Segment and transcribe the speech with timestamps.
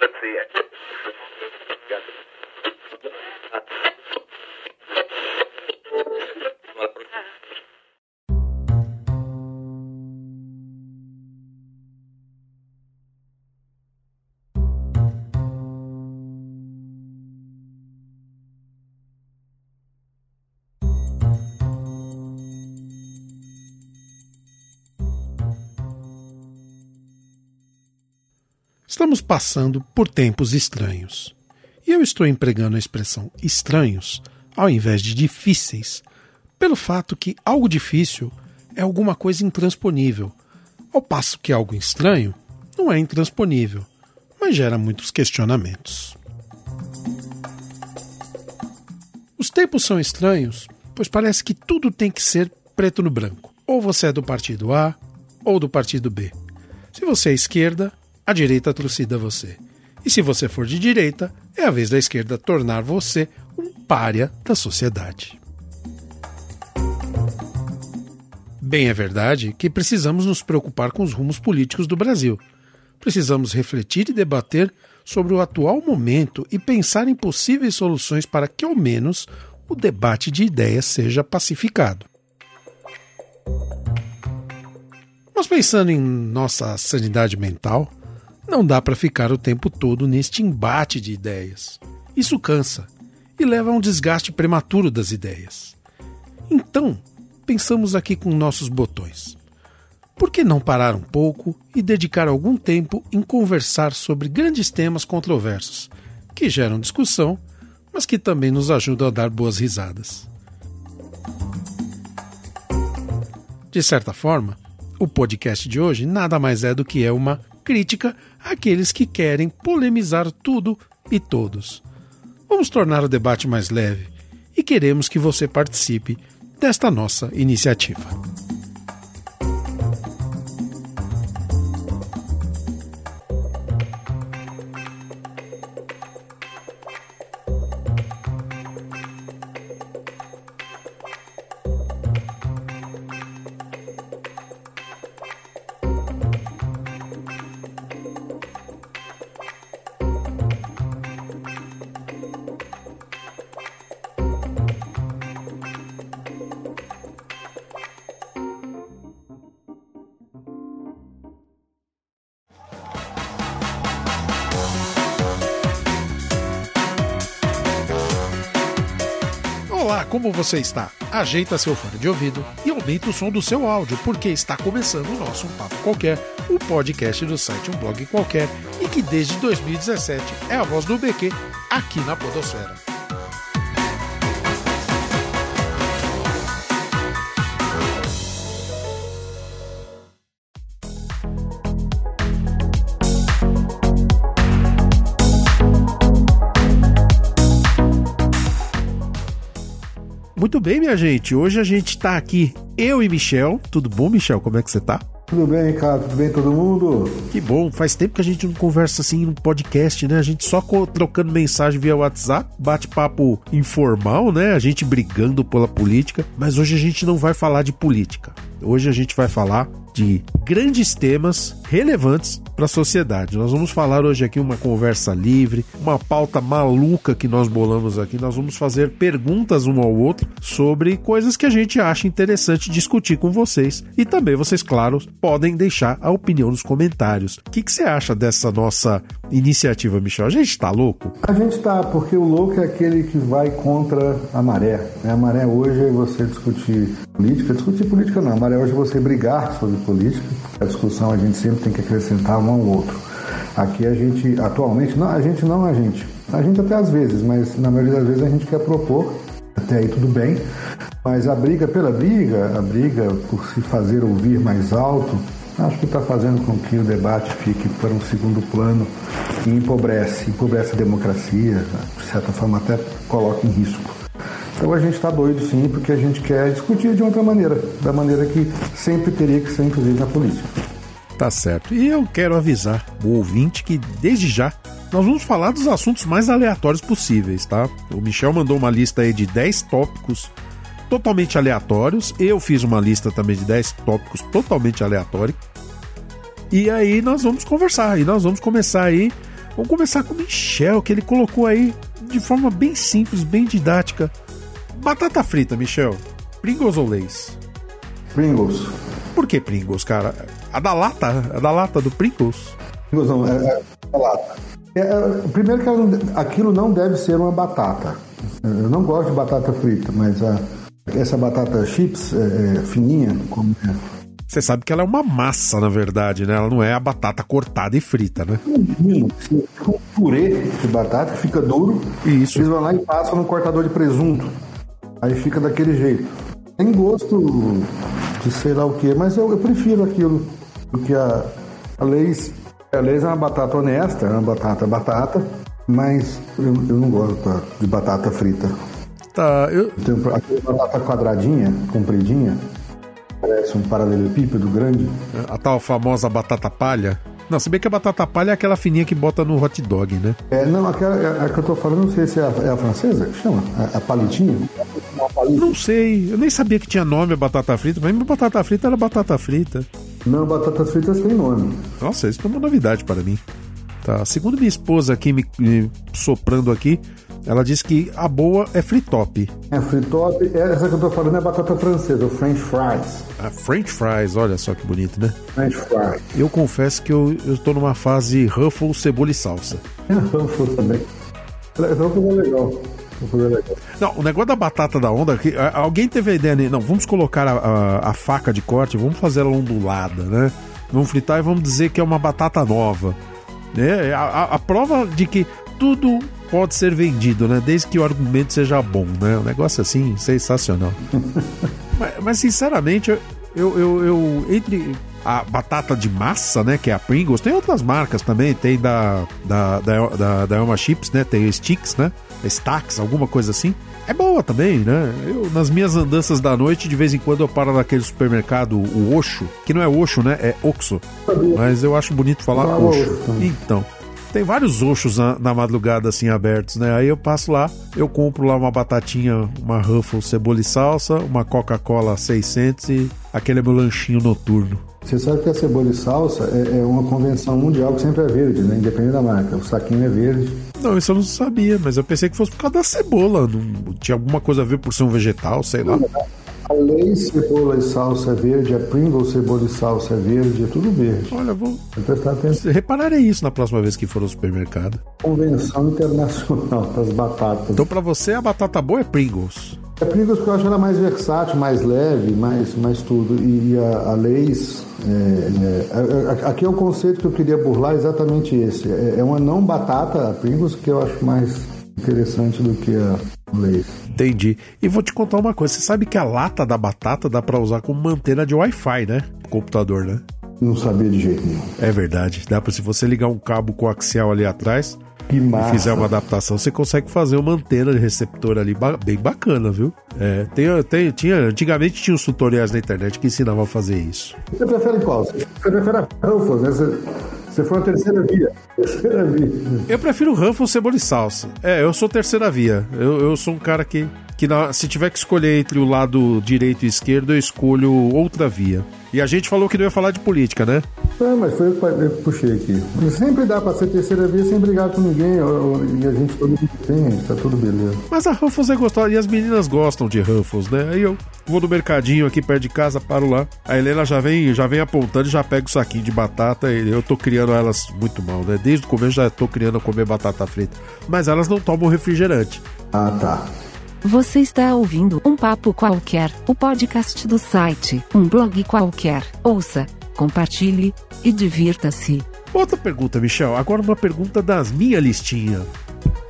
[0.00, 0.38] Let's see.
[1.90, 2.27] it
[28.98, 31.32] Estamos passando por tempos estranhos.
[31.86, 34.20] E eu estou empregando a expressão estranhos
[34.56, 36.02] ao invés de difíceis,
[36.58, 38.32] pelo fato que algo difícil
[38.74, 40.32] é alguma coisa intransponível,
[40.92, 42.34] ao passo que algo estranho
[42.76, 43.86] não é intransponível,
[44.40, 46.16] mas gera muitos questionamentos.
[49.38, 53.54] Os tempos são estranhos, pois parece que tudo tem que ser preto no branco.
[53.64, 54.92] Ou você é do partido A
[55.44, 56.32] ou do partido B.
[56.92, 57.92] Se você é esquerda,
[58.28, 59.56] a direita trucida você.
[60.04, 63.26] E se você for de direita, é a vez da esquerda tornar você
[63.56, 65.40] um pária da sociedade.
[68.60, 72.38] Bem, é verdade que precisamos nos preocupar com os rumos políticos do Brasil.
[73.00, 74.70] Precisamos refletir e debater
[75.06, 79.26] sobre o atual momento e pensar em possíveis soluções para que, ao menos,
[79.66, 82.04] o debate de ideias seja pacificado.
[85.34, 87.90] Mas pensando em nossa sanidade mental,
[88.48, 91.78] não dá para ficar o tempo todo neste embate de ideias.
[92.16, 92.86] Isso cansa
[93.38, 95.76] e leva a um desgaste prematuro das ideias.
[96.50, 96.98] Então,
[97.44, 99.36] pensamos aqui com nossos botões.
[100.16, 105.04] Por que não parar um pouco e dedicar algum tempo em conversar sobre grandes temas
[105.04, 105.88] controversos,
[106.34, 107.38] que geram discussão,
[107.92, 110.28] mas que também nos ajudam a dar boas risadas?
[113.70, 114.58] De certa forma,
[114.98, 119.50] o podcast de hoje nada mais é do que é uma crítica àqueles que querem
[119.50, 120.78] polemizar tudo
[121.10, 121.82] e todos.
[122.48, 124.06] Vamos tornar o debate mais leve
[124.56, 126.16] e queremos que você participe
[126.58, 128.47] desta nossa iniciativa.
[170.38, 170.92] Você está?
[171.10, 175.08] Ajeita seu fone de ouvido e aumenta o som do seu áudio, porque está começando
[175.08, 176.16] o nosso Um Papo Qualquer,
[176.48, 178.48] o podcast do site Um Blog Qualquer
[178.80, 181.32] e que desde 2017 é a voz do BQ
[181.70, 182.87] aqui na Podosfera.
[200.48, 201.34] Muito bem, minha gente.
[201.34, 203.60] Hoje a gente está aqui, eu e Michel.
[203.70, 204.40] Tudo bom, Michel?
[204.40, 204.98] Como é que você tá?
[205.26, 206.04] Tudo bem, Ricardo?
[206.04, 207.04] Tudo bem, todo mundo?
[207.30, 207.70] Que bom.
[207.70, 210.18] Faz tempo que a gente não conversa assim no podcast, né?
[210.18, 214.54] A gente só trocando mensagem via WhatsApp, bate-papo informal, né?
[214.54, 216.24] A gente brigando pela política.
[216.38, 218.32] Mas hoje a gente não vai falar de política.
[218.62, 223.36] Hoje a gente vai falar de grandes temas relevantes para a sociedade.
[223.36, 228.20] Nós vamos falar hoje aqui uma conversa livre, uma pauta maluca que nós bolamos aqui.
[228.20, 233.16] Nós vamos fazer perguntas um ao outro sobre coisas que a gente acha interessante discutir
[233.16, 233.84] com vocês.
[233.96, 237.38] E também vocês, claro, podem deixar a opinião nos comentários.
[237.46, 240.26] O que, que você acha dessa nossa iniciativa, Michel?
[240.26, 241.12] A gente está louco?
[241.22, 244.84] A gente está, porque o louco é aquele que vai contra a maré.
[245.04, 247.54] A maré hoje é você discutir política.
[247.54, 250.26] Discutir política não, a maré hoje é você brigar sobre política.
[250.58, 252.98] A discussão a gente sempre tem que acrescentar um ao outro.
[253.54, 256.06] Aqui a gente, atualmente, não, a gente não a gente.
[256.32, 259.12] A gente até às vezes, mas na maioria das vezes a gente quer propor,
[259.54, 260.40] até aí tudo bem,
[261.04, 265.14] mas a briga pela briga, a briga por se fazer ouvir mais alto,
[265.58, 268.86] acho que está fazendo com que o debate fique para um segundo plano
[269.46, 271.64] e empobrece, empobrece a democracia,
[271.98, 272.78] de certa forma até
[273.08, 273.97] coloca em risco.
[274.58, 277.92] Então a gente está doido sim, porque a gente quer discutir de outra maneira, da
[277.92, 280.48] maneira que sempre teria que ser, inclusive, na política.
[281.16, 281.72] Tá certo.
[281.72, 284.52] E eu quero avisar o ouvinte que, desde já,
[284.92, 287.68] nós vamos falar dos assuntos mais aleatórios possíveis, tá?
[287.94, 290.28] O Michel mandou uma lista aí de 10 tópicos
[290.90, 292.12] totalmente aleatórios.
[292.18, 295.36] Eu fiz uma lista também de 10 tópicos totalmente aleatórios.
[296.50, 297.96] E aí nós vamos conversar.
[297.96, 299.12] E nós vamos começar aí
[299.58, 304.08] Vamos começar com o Michel, que ele colocou aí de forma bem simples, bem didática.
[304.80, 305.96] Batata frita, Michel.
[306.40, 307.36] Pringles ou Lays?
[308.14, 308.66] Pringles.
[309.14, 310.14] Por que Pringles, cara?
[310.52, 311.08] A da lata?
[311.34, 312.54] A da lata do Pringles?
[312.90, 314.36] Pringles não, é, é a lata.
[314.74, 317.96] É, é, primeiro que aquilo não deve ser uma batata.
[318.42, 320.40] Eu não gosto de batata frita, mas a,
[320.94, 323.98] essa batata chips é, é fininha, como é
[324.28, 326.34] você sabe que ela é uma massa, na verdade, né?
[326.34, 328.38] Ela não é a batata cortada e frita, né?
[329.18, 331.80] Fica um purê de batata que fica duro.
[332.04, 332.36] Isso.
[332.36, 334.28] Eles vão lá e passam no cortador de presunto.
[335.00, 336.06] Aí fica daquele jeito.
[336.56, 337.62] Tem gosto
[338.22, 340.26] de sei lá o que, mas eu, eu prefiro aquilo.
[340.70, 341.24] Porque a,
[341.78, 342.32] a Leis.
[342.72, 345.26] A Leis é uma batata honesta, é uma batata batata,
[345.66, 348.48] mas eu, eu não gosto de batata frita.
[349.14, 349.70] Tá, eu.
[349.70, 352.36] Tem aquela batata quadradinha, compridinha.
[353.20, 354.88] Parece um paralelepípedo grande.
[355.28, 357.00] A tal famosa batata palha.
[357.30, 359.94] Não, se bem que a batata palha é aquela fininha que bota no hot dog,
[359.94, 360.14] né?
[360.30, 362.50] É, não, aquela a, a que eu tô falando, não sei se é a, é
[362.50, 364.36] a francesa que chama, a, a palitinha.
[365.28, 368.76] Não sei, eu nem sabia que tinha nome a batata frita, mas batata frita era
[368.76, 369.64] batata frita.
[370.06, 371.56] Não, batatas fritas tem nome.
[371.80, 373.18] Nossa, isso é uma novidade para mim.
[373.84, 376.78] Tá, segundo minha esposa aqui me, me soprando aqui,
[377.26, 379.28] ela disse que a boa é fritop.
[379.50, 383.04] É, fritop, é, essa que eu tô falando é batata francesa, o French fries.
[383.18, 385.12] A French fries, olha só que bonito, né?
[385.34, 386.02] French fries.
[386.16, 389.58] Eu confesso que eu, eu tô numa fase Ruffles, cebola e salsa.
[389.88, 390.80] É, Ruffles também.
[391.58, 392.52] Ruffles é legal.
[393.80, 396.48] Não, o negócio da batata da onda, que alguém teve a ideia, né?
[396.48, 400.32] Não, vamos colocar a, a, a, faca de corte, vamos fazer ela ondulada, né?
[400.72, 402.94] Vamos fritar e vamos dizer que é uma batata nova.
[403.56, 405.26] É, a, a, prova de que
[405.58, 405.98] tudo
[406.30, 407.42] pode ser vendido, né?
[407.44, 409.18] Desde que o argumento seja bom, né?
[409.18, 410.72] Um negócio assim, sensacional.
[411.78, 413.00] mas, mas, sinceramente, eu,
[413.36, 416.58] eu, eu, entre a batata de massa, né?
[416.58, 420.56] Que é a Pringles, tem outras marcas também, tem da, da, da, da, da Elma
[420.56, 421.04] Chips, né?
[421.04, 421.92] Tem Sticks, né?
[422.24, 423.54] Stacks, alguma coisa assim.
[423.86, 424.92] É boa também, né?
[425.06, 428.94] Eu, nas minhas andanças da noite, de vez em quando eu paro naquele supermercado, o
[428.94, 430.12] Oxo, que não é Oxo, né?
[430.20, 430.78] É Oxo.
[431.36, 433.00] Mas eu acho bonito falar Oxo.
[433.18, 433.64] Então,
[434.12, 436.74] tem vários oxos na, na, madrugada assim abertos, né?
[436.74, 441.24] Aí eu passo lá, eu compro lá uma batatinha, uma Ruffles cebola e salsa, uma
[441.24, 444.58] Coca-Cola 600 e aquele é meu lanchinho noturno.
[444.82, 448.06] Você sabe que a cebola e salsa é, é, uma convenção mundial que sempre é
[448.06, 448.56] verde, né?
[448.56, 449.36] Independente da marca.
[449.36, 450.32] O saquinho é verde.
[450.62, 453.28] Não, isso eu não sabia, mas eu pensei que fosse por causa da cebola.
[453.28, 455.78] Não, tinha alguma coisa a ver por ser um vegetal, sei lá.
[456.48, 460.46] A lei cebola e salsa é verde, a Pringles cebola e salsa é verde, é
[460.46, 461.08] tudo verde.
[461.12, 462.50] Olha, vou prestar atenção.
[462.50, 464.80] Repararei isso na próxima vez que for ao supermercado.
[465.02, 467.50] Convenção Internacional das Batatas.
[467.50, 469.58] Então, para você, a batata boa é Pringles.
[469.78, 473.22] É Pringles porque eu acho ela mais versátil, mais leve, mais, mais tudo.
[473.22, 477.74] E, e a, a Leis, é, é, aqui é o conceito que eu queria burlar
[477.74, 478.72] exatamente esse.
[478.72, 482.98] É, é uma não batata, a Pringles, que eu acho mais interessante do que a
[483.36, 483.66] Leis.
[483.88, 484.36] Entendi.
[484.62, 487.38] E vou te contar uma coisa: você sabe que a lata da batata dá para
[487.38, 489.02] usar como antena de Wi-Fi, né?
[489.30, 490.00] Computador, né?
[490.40, 491.42] Não sabia de jeito nenhum.
[491.60, 492.24] É verdade.
[492.28, 494.78] Dá para se você ligar um cabo coaxial ali atrás
[495.10, 498.54] e fizer uma adaptação, você consegue fazer uma antena de receptor ali
[498.84, 499.72] bem bacana, viu?
[499.98, 504.14] É, tem, tem, tinha, antigamente tinha os tutoriais na internet que ensinavam a fazer isso.
[504.32, 505.04] Você prefere qual?
[505.04, 506.50] Você prefere a Ruffles, né?
[506.50, 506.78] Você,
[507.38, 508.32] você foi a terceira via.
[508.56, 509.30] Terceira via.
[509.68, 511.28] Eu prefiro Ruffles, cebola e salsa.
[511.42, 512.66] É, eu sou terceira via.
[512.72, 513.86] Eu, eu sou um cara que
[514.18, 518.28] que na, se tiver que escolher entre o lado direito e esquerdo, eu escolho outra
[518.28, 518.64] via.
[518.92, 520.60] E a gente falou que não ia falar de política, né?
[521.00, 522.60] É, mas foi eu que puxei aqui.
[522.90, 525.18] Sempre dá pra ser terceira via sem brigar com ninguém.
[525.18, 527.76] E a gente todo mundo tem, tá tudo beleza.
[527.88, 530.70] Mas a Ruffles é gostosa e as meninas gostam de Ruffles, né?
[530.72, 533.28] Aí eu vou no mercadinho aqui perto de casa, paro lá.
[533.44, 536.50] A Helena já vem, já vem apontando e já pega o saquinho de batata.
[536.50, 538.40] E eu tô criando elas muito mal, né?
[538.42, 540.56] Desde o começo já tô criando a comer batata frita.
[540.88, 542.42] Mas elas não tomam refrigerante.
[542.72, 543.47] Ah, tá.
[543.82, 549.04] Você está ouvindo um papo qualquer, o podcast do site, um blog qualquer.
[549.22, 549.66] Ouça,
[549.96, 552.02] compartilhe e divirta-se.
[552.34, 553.36] Outra pergunta, Michel.
[553.36, 555.42] Agora uma pergunta das minha listinha.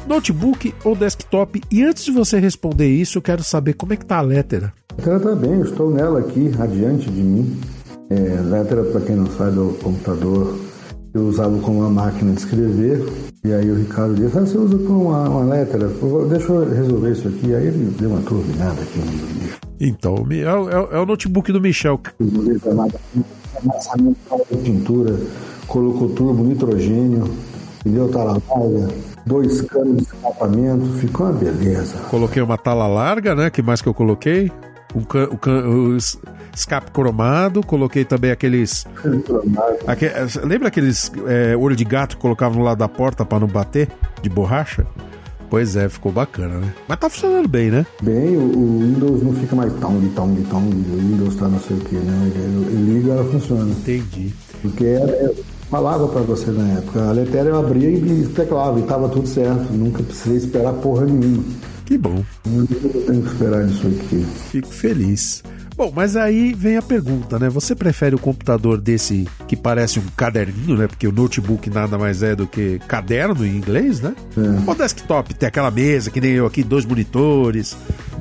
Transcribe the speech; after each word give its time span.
Notebook 0.07 0.75
ou 0.83 0.97
desktop? 0.97 1.61
E 1.71 1.85
antes 1.85 2.07
de 2.07 2.11
você 2.11 2.39
responder 2.39 2.89
isso, 2.89 3.19
eu 3.19 3.23
quero 3.23 3.45
saber 3.45 3.75
como 3.75 3.93
é 3.93 3.97
que 3.97 4.07
tá 4.07 4.17
a 4.17 4.23
Lettera. 4.23 4.73
Ela 4.97 5.21
tá 5.21 5.35
bem, 5.35 5.53
eu 5.53 5.65
estou 5.65 5.91
nela 5.91 6.21
aqui, 6.21 6.51
adiante 6.59 7.11
de 7.11 7.23
mim. 7.23 7.61
É, 8.09 8.15
Lettera, 8.15 8.83
para 8.85 9.03
quem 9.03 9.15
não 9.15 9.27
sabe, 9.27 9.59
é 9.59 9.61
o 9.61 9.75
computador 9.75 10.59
eu 11.15 11.23
usava 11.23 11.59
como 11.61 11.81
uma 11.81 11.91
máquina 11.91 12.33
de 12.33 12.41
escrever. 12.41 13.05
E 13.45 13.53
aí 13.53 13.71
o 13.71 13.77
Ricardo 13.77 14.15
disse, 14.15 14.37
ah, 14.37 14.41
você 14.41 14.59
usa 14.59 14.79
como 14.79 15.09
uma, 15.11 15.29
uma 15.29 15.45
letra, 15.45 15.89
deixa 16.29 16.53
eu 16.53 16.69
resolver 16.69 17.13
isso 17.13 17.29
aqui. 17.29 17.55
Aí 17.55 17.69
ele 17.69 17.95
deu 17.99 18.11
uma 18.11 18.21
turbinada 18.21 18.81
aqui 18.83 18.99
no 18.99 19.43
lixo. 19.43 19.59
Então, 19.81 20.27
é, 20.31 20.41
é, 20.41 20.97
é, 20.97 21.01
o 21.01 21.07
notebook 21.07 21.53
do 21.53 21.61
Michel. 21.61 22.01
Pintura, 24.65 25.19
colocou 25.67 26.09
turbo, 26.11 26.43
nitrogênio, 26.43 27.31
pneu 27.83 28.09
tala 28.09 28.41
larga, 28.49 28.89
dois 29.25 29.61
canos 29.63 29.97
de 29.97 30.03
escapamento, 30.03 30.87
ficou 30.95 31.27
uma 31.27 31.33
beleza. 31.33 31.97
Coloquei 32.11 32.43
uma 32.43 32.59
tala 32.59 32.87
larga, 32.89 33.35
né? 33.35 33.51
que 33.51 33.63
mais 33.63 33.81
que 33.81 33.89
eu 33.89 33.95
coloquei? 33.95 34.51
O, 34.95 35.05
can, 35.05 35.29
escape 36.55 36.91
cromado, 36.91 37.61
coloquei 37.65 38.05
também 38.05 38.31
aqueles. 38.31 38.87
Aque, 39.87 40.07
lembra 40.43 40.69
aqueles 40.69 41.13
é, 41.27 41.57
olho 41.57 41.77
de 41.77 41.85
gato 41.85 42.17
que 42.17 42.23
colocavam 42.23 42.59
no 42.59 42.65
lado 42.65 42.79
da 42.79 42.89
porta 42.89 43.25
para 43.25 43.41
não 43.41 43.47
bater? 43.47 43.89
De 44.23 44.31
borracha? 44.31 44.87
Pois 45.51 45.77
é, 45.77 45.89
ficou 45.89 46.13
bacana, 46.13 46.59
né? 46.59 46.75
Mas 46.87 46.99
tá 46.99 47.09
funcionando 47.09 47.49
bem, 47.49 47.71
né? 47.71 47.87
Bem, 48.03 48.37
o, 48.37 48.41
o 48.41 48.81
Windows 48.81 49.23
não 49.23 49.33
fica 49.33 49.57
mais 49.57 49.73
tão, 49.75 50.01
tão, 50.15 50.35
tão. 50.45 50.61
O 50.61 50.97
Windows 50.99 51.37
tá 51.37 51.49
não 51.49 51.59
sei 51.59 51.77
o 51.77 51.81
que, 51.81 51.97
né? 51.97 52.33
Ele, 52.35 52.67
ele 52.67 52.93
liga 52.95 53.13
ela 53.13 53.25
funciona. 53.25 53.71
Entendi. 53.71 54.35
Porque 54.61 54.85
é, 54.85 54.99
é, 54.99 55.35
falava 55.71 56.07
para 56.09 56.21
você 56.21 56.51
na 56.51 56.69
época, 56.79 57.09
a 57.09 57.13
Letéria 57.13 57.51
eu 57.51 57.59
abria 57.59 57.91
e 57.91 58.27
teclava, 58.29 58.79
e 58.79 58.83
tava 58.83 59.09
tudo 59.09 59.27
certo. 59.27 59.73
Nunca 59.73 60.03
precisei 60.03 60.37
esperar 60.37 60.75
porra 60.75 61.07
nenhuma. 61.07 61.45
Que 61.89 61.97
bom. 61.97 62.23
Eu 62.45 62.67
tenho 63.07 63.23
que 63.23 63.29
esperar 63.33 63.67
isso 63.67 63.87
aqui. 63.87 64.27
Fico 64.51 64.69
feliz. 64.69 65.43
Bom, 65.79 65.93
mas 65.95 66.17
aí 66.17 66.53
vem 66.55 66.77
a 66.77 66.83
pergunta, 66.83 67.39
né? 67.39 67.49
Você 67.49 67.73
prefere 67.73 68.17
o 68.17 68.19
computador 68.19 68.79
desse 68.79 69.29
que 69.47 69.55
parece 69.55 70.01
um 70.01 70.03
caderninho, 70.17 70.77
né? 70.77 70.89
Porque 70.89 71.07
o 71.07 71.13
notebook 71.13 71.71
nada 71.71 71.97
mais 71.97 72.21
é 72.21 72.35
do 72.35 72.49
que 72.49 72.81
caderno 72.89 73.47
em 73.47 73.57
inglês, 73.57 74.01
né? 74.01 74.13
É. 74.37 74.69
Ou 74.69 74.75
desktop, 74.75 75.33
tem 75.35 75.47
aquela 75.47 75.71
mesa 75.71 76.11
que 76.11 76.21
nem 76.21 76.33
eu 76.33 76.47
aqui, 76.47 76.65
dois 76.65 76.85
monitores, 76.85 77.77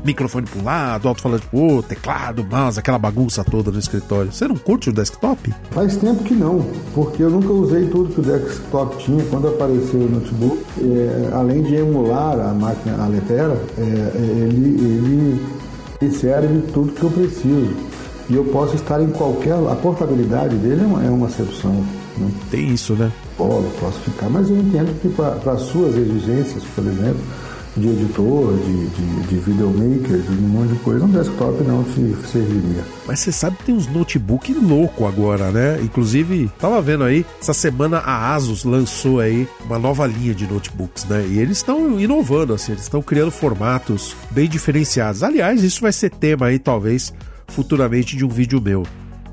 microfone 0.05 0.45
para 0.45 0.61
um 0.61 0.63
lado, 0.65 1.07
alto-falante 1.07 1.47
pro 1.47 1.59
outro, 1.59 1.89
teclado, 1.89 2.45
mouse, 2.45 2.77
aquela 2.77 2.99
bagunça 2.99 3.43
toda 3.43 3.71
no 3.71 3.79
escritório. 3.79 4.31
Você 4.31 4.47
não 4.47 4.55
curte 4.55 4.91
o 4.91 4.93
desktop? 4.93 5.51
Faz 5.71 5.97
tempo 5.97 6.23
que 6.23 6.35
não, 6.35 6.63
porque 6.93 7.23
eu 7.23 7.31
nunca 7.31 7.51
usei 7.51 7.87
tudo 7.87 8.13
que 8.13 8.19
o 8.19 8.23
desktop 8.23 8.97
tinha. 9.03 9.25
Quando 9.31 9.47
apareceu 9.47 10.01
o 10.01 10.07
notebook, 10.07 10.63
é, 10.79 11.29
além 11.33 11.63
de 11.63 11.73
emular 11.73 12.39
a 12.39 12.53
máquina, 12.53 13.03
a 13.03 13.07
Letera, 13.07 13.59
é, 13.79 13.81
é 13.81 14.21
ele, 14.47 14.79
ele 14.79 15.57
e 16.01 16.09
serve 16.11 16.61
tudo 16.73 16.91
que 16.93 17.03
eu 17.03 17.09
preciso. 17.11 17.75
E 18.29 18.35
eu 18.35 18.43
posso 18.45 18.75
estar 18.75 19.01
em 19.01 19.09
qualquer. 19.09 19.53
A 19.53 19.75
portabilidade 19.75 20.55
dele 20.57 20.81
é 20.81 20.85
uma, 20.85 21.05
é 21.05 21.09
uma 21.09 21.27
exceção. 21.27 21.85
Né? 22.17 22.31
Tem 22.51 22.73
isso, 22.73 22.93
né? 22.93 23.11
Posso, 23.37 23.67
posso 23.79 23.99
ficar, 23.99 24.29
mas 24.29 24.49
eu 24.49 24.57
entendo 24.57 24.99
que 25.01 25.09
para 25.09 25.53
as 25.53 25.61
suas 25.61 25.95
exigências, 25.95 26.63
por 26.75 26.85
exemplo, 26.85 27.21
de 27.77 27.87
editor, 27.87 28.53
de, 28.55 28.87
de, 28.87 29.27
de 29.27 29.35
videomaker, 29.37 30.17
de 30.17 30.43
um 30.43 30.47
monte 30.47 30.73
de 30.73 30.79
coisa, 30.79 31.05
um 31.05 31.09
desktop 31.09 31.63
não 31.63 31.83
te 31.83 32.15
serviria. 32.27 32.83
Mas 33.07 33.21
você 33.21 33.31
sabe 33.31 33.55
que 33.57 33.63
tem 33.63 33.75
uns 33.75 33.87
notebook 33.87 34.53
louco 34.53 35.07
agora, 35.07 35.49
né? 35.49 35.79
Inclusive, 35.81 36.51
tava 36.59 36.81
vendo 36.81 37.05
aí, 37.05 37.25
essa 37.41 37.53
semana 37.53 37.99
a 37.99 38.35
Asus 38.35 38.65
lançou 38.65 39.21
aí 39.21 39.47
uma 39.65 39.79
nova 39.79 40.05
linha 40.05 40.35
de 40.35 40.45
notebooks, 40.45 41.05
né? 41.05 41.25
E 41.25 41.39
eles 41.39 41.57
estão 41.57 41.97
inovando, 41.99 42.53
assim, 42.53 42.73
eles 42.73 42.83
estão 42.83 43.01
criando 43.01 43.31
formatos 43.31 44.13
bem 44.31 44.49
diferenciados. 44.49 45.23
Aliás, 45.23 45.63
isso 45.63 45.81
vai 45.81 45.93
ser 45.93 46.09
tema 46.09 46.47
aí, 46.47 46.59
talvez, 46.59 47.13
futuramente 47.47 48.17
de 48.17 48.25
um 48.25 48.29
vídeo 48.29 48.61
meu. 48.61 48.85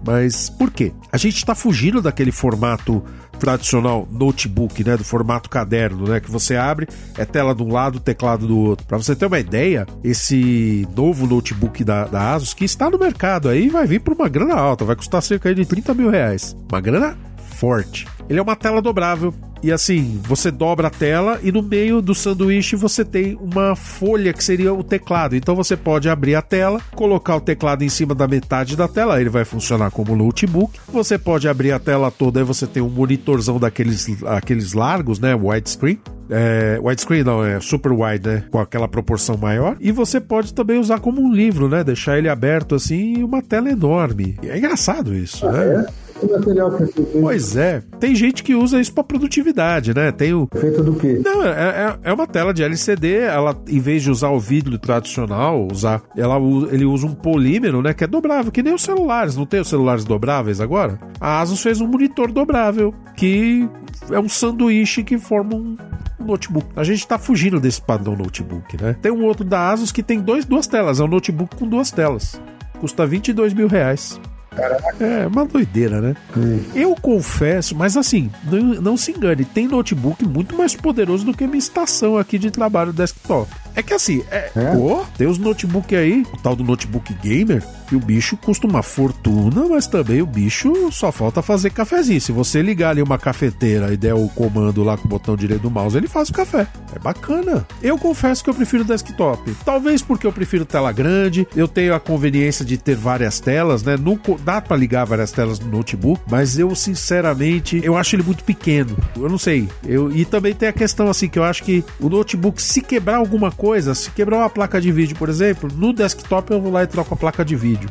Mas 0.06 0.48
por 0.50 0.70
quê? 0.70 0.92
A 1.10 1.16
gente 1.16 1.36
está 1.36 1.54
fugindo 1.54 2.00
daquele 2.00 2.30
formato 2.30 3.02
tradicional 3.34 4.08
notebook, 4.10 4.82
né, 4.84 4.96
do 4.96 5.04
formato 5.04 5.48
caderno, 5.48 6.08
né, 6.08 6.20
que 6.20 6.30
você 6.30 6.56
abre, 6.56 6.88
é 7.18 7.24
tela 7.24 7.54
de 7.54 7.62
um 7.62 7.72
lado, 7.72 8.00
teclado 8.00 8.46
do 8.46 8.58
outro. 8.58 8.86
Para 8.86 8.98
você 8.98 9.14
ter 9.14 9.26
uma 9.26 9.38
ideia, 9.38 9.86
esse 10.02 10.86
novo 10.96 11.26
notebook 11.26 11.84
da, 11.84 12.04
da 12.06 12.34
Asus 12.34 12.54
que 12.54 12.64
está 12.64 12.90
no 12.90 12.98
mercado 12.98 13.48
aí 13.48 13.68
vai 13.68 13.86
vir 13.86 14.00
por 14.00 14.14
uma 14.14 14.28
grana 14.28 14.54
alta, 14.54 14.84
vai 14.84 14.96
custar 14.96 15.22
cerca 15.22 15.54
de 15.54 15.64
30 15.64 15.94
mil 15.94 16.10
reais. 16.10 16.56
Uma 16.70 16.80
grana 16.80 17.16
forte. 17.56 18.06
Ele 18.28 18.38
é 18.38 18.42
uma 18.42 18.56
tela 18.56 18.80
dobrável, 18.80 19.32
e 19.64 19.72
assim, 19.72 20.20
você 20.24 20.50
dobra 20.50 20.88
a 20.88 20.90
tela 20.90 21.40
e 21.42 21.50
no 21.50 21.62
meio 21.62 22.02
do 22.02 22.14
sanduíche 22.14 22.76
você 22.76 23.02
tem 23.02 23.34
uma 23.40 23.74
folha 23.74 24.30
que 24.30 24.44
seria 24.44 24.74
o 24.74 24.84
teclado. 24.84 25.34
Então 25.34 25.56
você 25.56 25.74
pode 25.74 26.06
abrir 26.06 26.34
a 26.34 26.42
tela, 26.42 26.82
colocar 26.94 27.36
o 27.36 27.40
teclado 27.40 27.82
em 27.82 27.88
cima 27.88 28.14
da 28.14 28.28
metade 28.28 28.76
da 28.76 28.86
tela, 28.86 29.18
ele 29.18 29.30
vai 29.30 29.42
funcionar 29.42 29.90
como 29.90 30.14
notebook. 30.14 30.78
Você 30.92 31.16
pode 31.16 31.48
abrir 31.48 31.72
a 31.72 31.78
tela 31.78 32.10
toda 32.10 32.40
e 32.40 32.44
você 32.44 32.66
tem 32.66 32.82
um 32.82 32.90
monitorzão 32.90 33.58
daqueles 33.58 34.06
aqueles 34.26 34.74
largos, 34.74 35.18
né? 35.18 35.34
Widescreen. 35.34 35.98
É, 36.28 36.78
widescreen 36.82 37.24
não, 37.24 37.42
é 37.42 37.58
super 37.58 37.92
wide, 37.92 38.28
né? 38.28 38.44
Com 38.50 38.58
aquela 38.58 38.86
proporção 38.86 39.38
maior. 39.38 39.78
E 39.80 39.90
você 39.90 40.20
pode 40.20 40.52
também 40.52 40.78
usar 40.78 41.00
como 41.00 41.22
um 41.22 41.32
livro, 41.32 41.70
né? 41.70 41.82
Deixar 41.82 42.18
ele 42.18 42.28
aberto 42.28 42.74
assim 42.74 43.20
e 43.20 43.24
uma 43.24 43.40
tela 43.40 43.70
enorme. 43.70 44.36
É 44.42 44.58
engraçado 44.58 45.14
isso, 45.14 45.46
ah, 45.46 45.52
né? 45.52 45.86
É? 45.88 46.03
Material 46.30 46.70
que 46.72 46.84
você 46.84 47.02
Pois 47.20 47.56
é, 47.56 47.82
tem 47.98 48.14
gente 48.14 48.42
que 48.42 48.54
usa 48.54 48.80
isso 48.80 48.92
para 48.92 49.04
produtividade, 49.04 49.94
né? 49.94 50.12
Tem 50.12 50.32
o. 50.32 50.48
Feito 50.54 50.82
do 50.82 50.94
quê? 50.94 51.20
Não, 51.24 51.44
é, 51.44 51.48
é, 51.50 51.98
é 52.10 52.12
uma 52.12 52.26
tela 52.26 52.52
de 52.52 52.62
LCD, 52.62 53.18
ela, 53.18 53.56
em 53.68 53.80
vez 53.80 54.02
de 54.02 54.10
usar 54.10 54.30
o 54.30 54.38
vidro 54.38 54.78
tradicional, 54.78 55.66
usar, 55.70 56.02
ela, 56.16 56.36
ele 56.70 56.84
usa 56.84 57.06
um 57.06 57.14
polímero, 57.14 57.82
né? 57.82 57.94
Que 57.94 58.04
é 58.04 58.06
dobrável, 58.06 58.52
que 58.52 58.62
nem 58.62 58.74
os 58.74 58.82
celulares, 58.82 59.36
não 59.36 59.46
tem 59.46 59.60
os 59.60 59.68
celulares 59.68 60.04
dobráveis 60.04 60.60
agora? 60.60 60.98
A 61.20 61.40
Asus 61.40 61.62
fez 61.62 61.80
um 61.80 61.86
monitor 61.86 62.30
dobrável, 62.32 62.94
que 63.16 63.68
é 64.10 64.18
um 64.18 64.28
sanduíche 64.28 65.02
que 65.02 65.18
forma 65.18 65.54
um 65.54 65.76
notebook. 66.18 66.66
A 66.76 66.84
gente 66.84 67.06
tá 67.06 67.18
fugindo 67.18 67.60
desse 67.60 67.80
padrão 67.80 68.16
notebook, 68.16 68.80
né? 68.82 68.96
Tem 69.00 69.12
um 69.12 69.24
outro 69.24 69.44
da 69.44 69.70
Asus 69.70 69.92
que 69.92 70.02
tem 70.02 70.20
dois, 70.20 70.44
duas 70.44 70.66
telas, 70.66 71.00
é 71.00 71.04
um 71.04 71.08
notebook 71.08 71.56
com 71.56 71.66
duas 71.66 71.90
telas. 71.90 72.40
Custa 72.80 73.06
22 73.06 73.54
mil 73.54 73.68
reais. 73.68 74.20
Caraca. 74.54 75.04
É 75.04 75.26
uma 75.26 75.44
doideira, 75.44 76.00
né? 76.00 76.14
Hum. 76.36 76.60
Eu 76.74 76.94
confesso, 76.94 77.74
mas 77.74 77.96
assim, 77.96 78.30
não, 78.44 78.60
não, 78.80 78.96
se 78.96 79.12
engane, 79.12 79.44
tem 79.44 79.66
notebook 79.66 80.24
muito 80.26 80.56
mais 80.56 80.74
poderoso 80.74 81.24
do 81.24 81.34
que 81.34 81.46
minha 81.46 81.58
estação 81.58 82.16
aqui 82.16 82.38
de 82.38 82.50
trabalho 82.50 82.92
desktop. 82.92 83.50
É 83.76 83.82
que 83.82 83.92
assim, 83.92 84.22
é, 84.30 84.50
é? 84.54 84.76
Pô, 84.76 85.04
tem 85.18 85.26
os 85.26 85.36
notebook 85.36 85.94
aí, 85.96 86.24
o 86.32 86.36
tal 86.36 86.54
do 86.54 86.62
notebook 86.62 87.12
gamer, 87.14 87.64
que 87.88 87.96
o 87.96 88.00
bicho 88.00 88.36
custa 88.36 88.66
uma 88.66 88.82
fortuna, 88.82 89.66
mas 89.68 89.86
também 89.86 90.22
o 90.22 90.26
bicho 90.26 90.92
só 90.92 91.10
falta 91.10 91.42
fazer 91.42 91.70
cafezinho. 91.70 92.20
Se 92.20 92.30
você 92.30 92.62
ligar 92.62 92.90
ali 92.90 93.02
uma 93.02 93.18
cafeteira 93.18 93.92
e 93.92 93.96
der 93.96 94.14
o 94.14 94.28
comando 94.28 94.84
lá 94.84 94.96
com 94.96 95.06
o 95.06 95.08
botão 95.08 95.36
direito 95.36 95.62
do 95.62 95.70
mouse, 95.70 95.96
ele 95.96 96.06
faz 96.06 96.28
o 96.28 96.32
café. 96.32 96.68
É 96.94 96.98
bacana. 97.00 97.66
Eu 97.82 97.98
confesso 97.98 98.44
que 98.44 98.50
eu 98.50 98.54
prefiro 98.54 98.84
desktop. 98.84 99.54
Talvez 99.64 100.02
porque 100.02 100.26
eu 100.26 100.32
prefiro 100.32 100.64
tela 100.64 100.92
grande, 100.92 101.46
eu 101.56 101.66
tenho 101.66 101.94
a 101.94 102.00
conveniência 102.00 102.64
de 102.64 102.78
ter 102.78 102.94
várias 102.94 103.40
telas, 103.40 103.82
né? 103.82 103.96
No, 103.96 104.18
dá 104.44 104.60
para 104.60 104.76
ligar 104.76 105.04
várias 105.04 105.32
telas 105.32 105.58
no 105.58 105.70
notebook, 105.70 106.22
mas 106.30 106.58
eu 106.58 106.74
sinceramente, 106.74 107.80
eu 107.82 107.96
acho 107.96 108.14
ele 108.14 108.22
muito 108.22 108.44
pequeno. 108.44 108.96
Eu 109.16 109.28
não 109.28 109.38
sei. 109.38 109.68
Eu, 109.84 110.14
e 110.14 110.24
também 110.24 110.54
tem 110.54 110.68
a 110.68 110.72
questão 110.72 111.08
assim 111.08 111.28
que 111.28 111.38
eu 111.38 111.44
acho 111.44 111.62
que 111.62 111.84
o 111.98 112.08
notebook 112.08 112.60
se 112.60 112.80
quebrar 112.80 113.16
alguma 113.16 113.50
coisa 113.50 113.94
se 113.94 114.10
quebrar 114.10 114.38
uma 114.38 114.50
placa 114.50 114.80
de 114.80 114.92
vídeo, 114.92 115.16
por 115.16 115.28
exemplo, 115.28 115.70
no 115.74 115.92
desktop 115.92 116.50
eu 116.50 116.60
vou 116.60 116.70
lá 116.70 116.82
e 116.82 116.86
troco 116.86 117.14
a 117.14 117.16
placa 117.16 117.44
de 117.44 117.56
vídeo. 117.56 117.88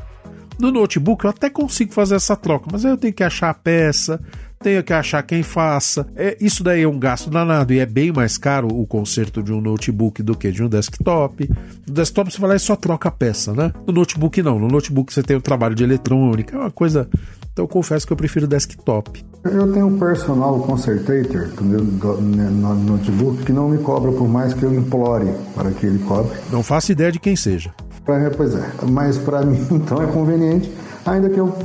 No 0.59 0.71
notebook 0.71 1.23
eu 1.23 1.31
até 1.31 1.49
consigo 1.49 1.91
fazer 1.91 2.15
essa 2.15 2.35
troca, 2.35 2.67
mas 2.71 2.85
aí 2.85 2.91
eu 2.91 2.97
tenho 2.97 3.13
que 3.13 3.23
achar 3.23 3.49
a 3.49 3.53
peça, 3.53 4.21
tenho 4.63 4.83
que 4.83 4.93
achar 4.93 5.21
quem 5.23 5.43
faça. 5.43 6.07
É, 6.15 6.37
isso 6.39 6.63
daí 6.63 6.83
é 6.83 6.87
um 6.87 6.97
gasto 6.97 7.29
danado 7.29 7.73
e 7.73 7.79
é 7.79 7.85
bem 7.85 8.11
mais 8.11 8.37
caro 8.37 8.67
o 8.67 8.87
conserto 8.87 9.43
de 9.43 9.51
um 9.51 9.59
notebook 9.59 10.23
do 10.23 10.35
que 10.35 10.51
de 10.51 10.63
um 10.63 10.69
desktop. 10.69 11.49
No 11.85 11.93
desktop 11.93 12.31
você 12.31 12.39
vai 12.39 12.51
lá 12.51 12.55
e 12.55 12.59
só 12.59 12.75
troca 12.75 13.09
a 13.09 13.11
peça, 13.11 13.53
né? 13.53 13.73
No 13.85 13.93
notebook 13.93 14.41
não. 14.41 14.57
No 14.57 14.69
notebook 14.69 15.13
você 15.13 15.21
tem 15.21 15.35
o 15.35 15.41
trabalho 15.41 15.75
de 15.75 15.83
eletrônica, 15.83 16.55
é 16.55 16.59
uma 16.59 16.71
coisa. 16.71 17.07
Então 17.51 17.65
eu 17.65 17.67
confesso 17.67 18.07
que 18.07 18.13
eu 18.13 18.17
prefiro 18.17 18.47
desktop. 18.47 19.23
Eu 19.43 19.71
tenho 19.73 19.87
um 19.87 19.99
personal 19.99 20.57
concertator 20.59 21.49
do 21.49 21.63
meu 21.63 21.81
notebook 21.81 23.43
que 23.43 23.51
não 23.51 23.69
me 23.69 23.77
cobra 23.79 24.11
por 24.11 24.27
mais 24.27 24.53
que 24.53 24.63
eu 24.63 24.73
implore 24.73 25.27
para 25.53 25.71
que 25.71 25.85
ele 25.85 25.99
cobre. 25.99 26.37
Não 26.49 26.63
faço 26.63 26.93
ideia 26.93 27.11
de 27.11 27.19
quem 27.19 27.35
seja. 27.35 27.73
Pra, 28.05 28.31
pois 28.31 28.55
é, 28.55 28.69
mas 28.89 29.17
para 29.17 29.43
mim 29.45 29.65
então 29.71 30.01
é 30.01 30.07
conveniente, 30.07 30.71
ainda 31.05 31.29
que 31.29 31.39
eu 31.39 31.55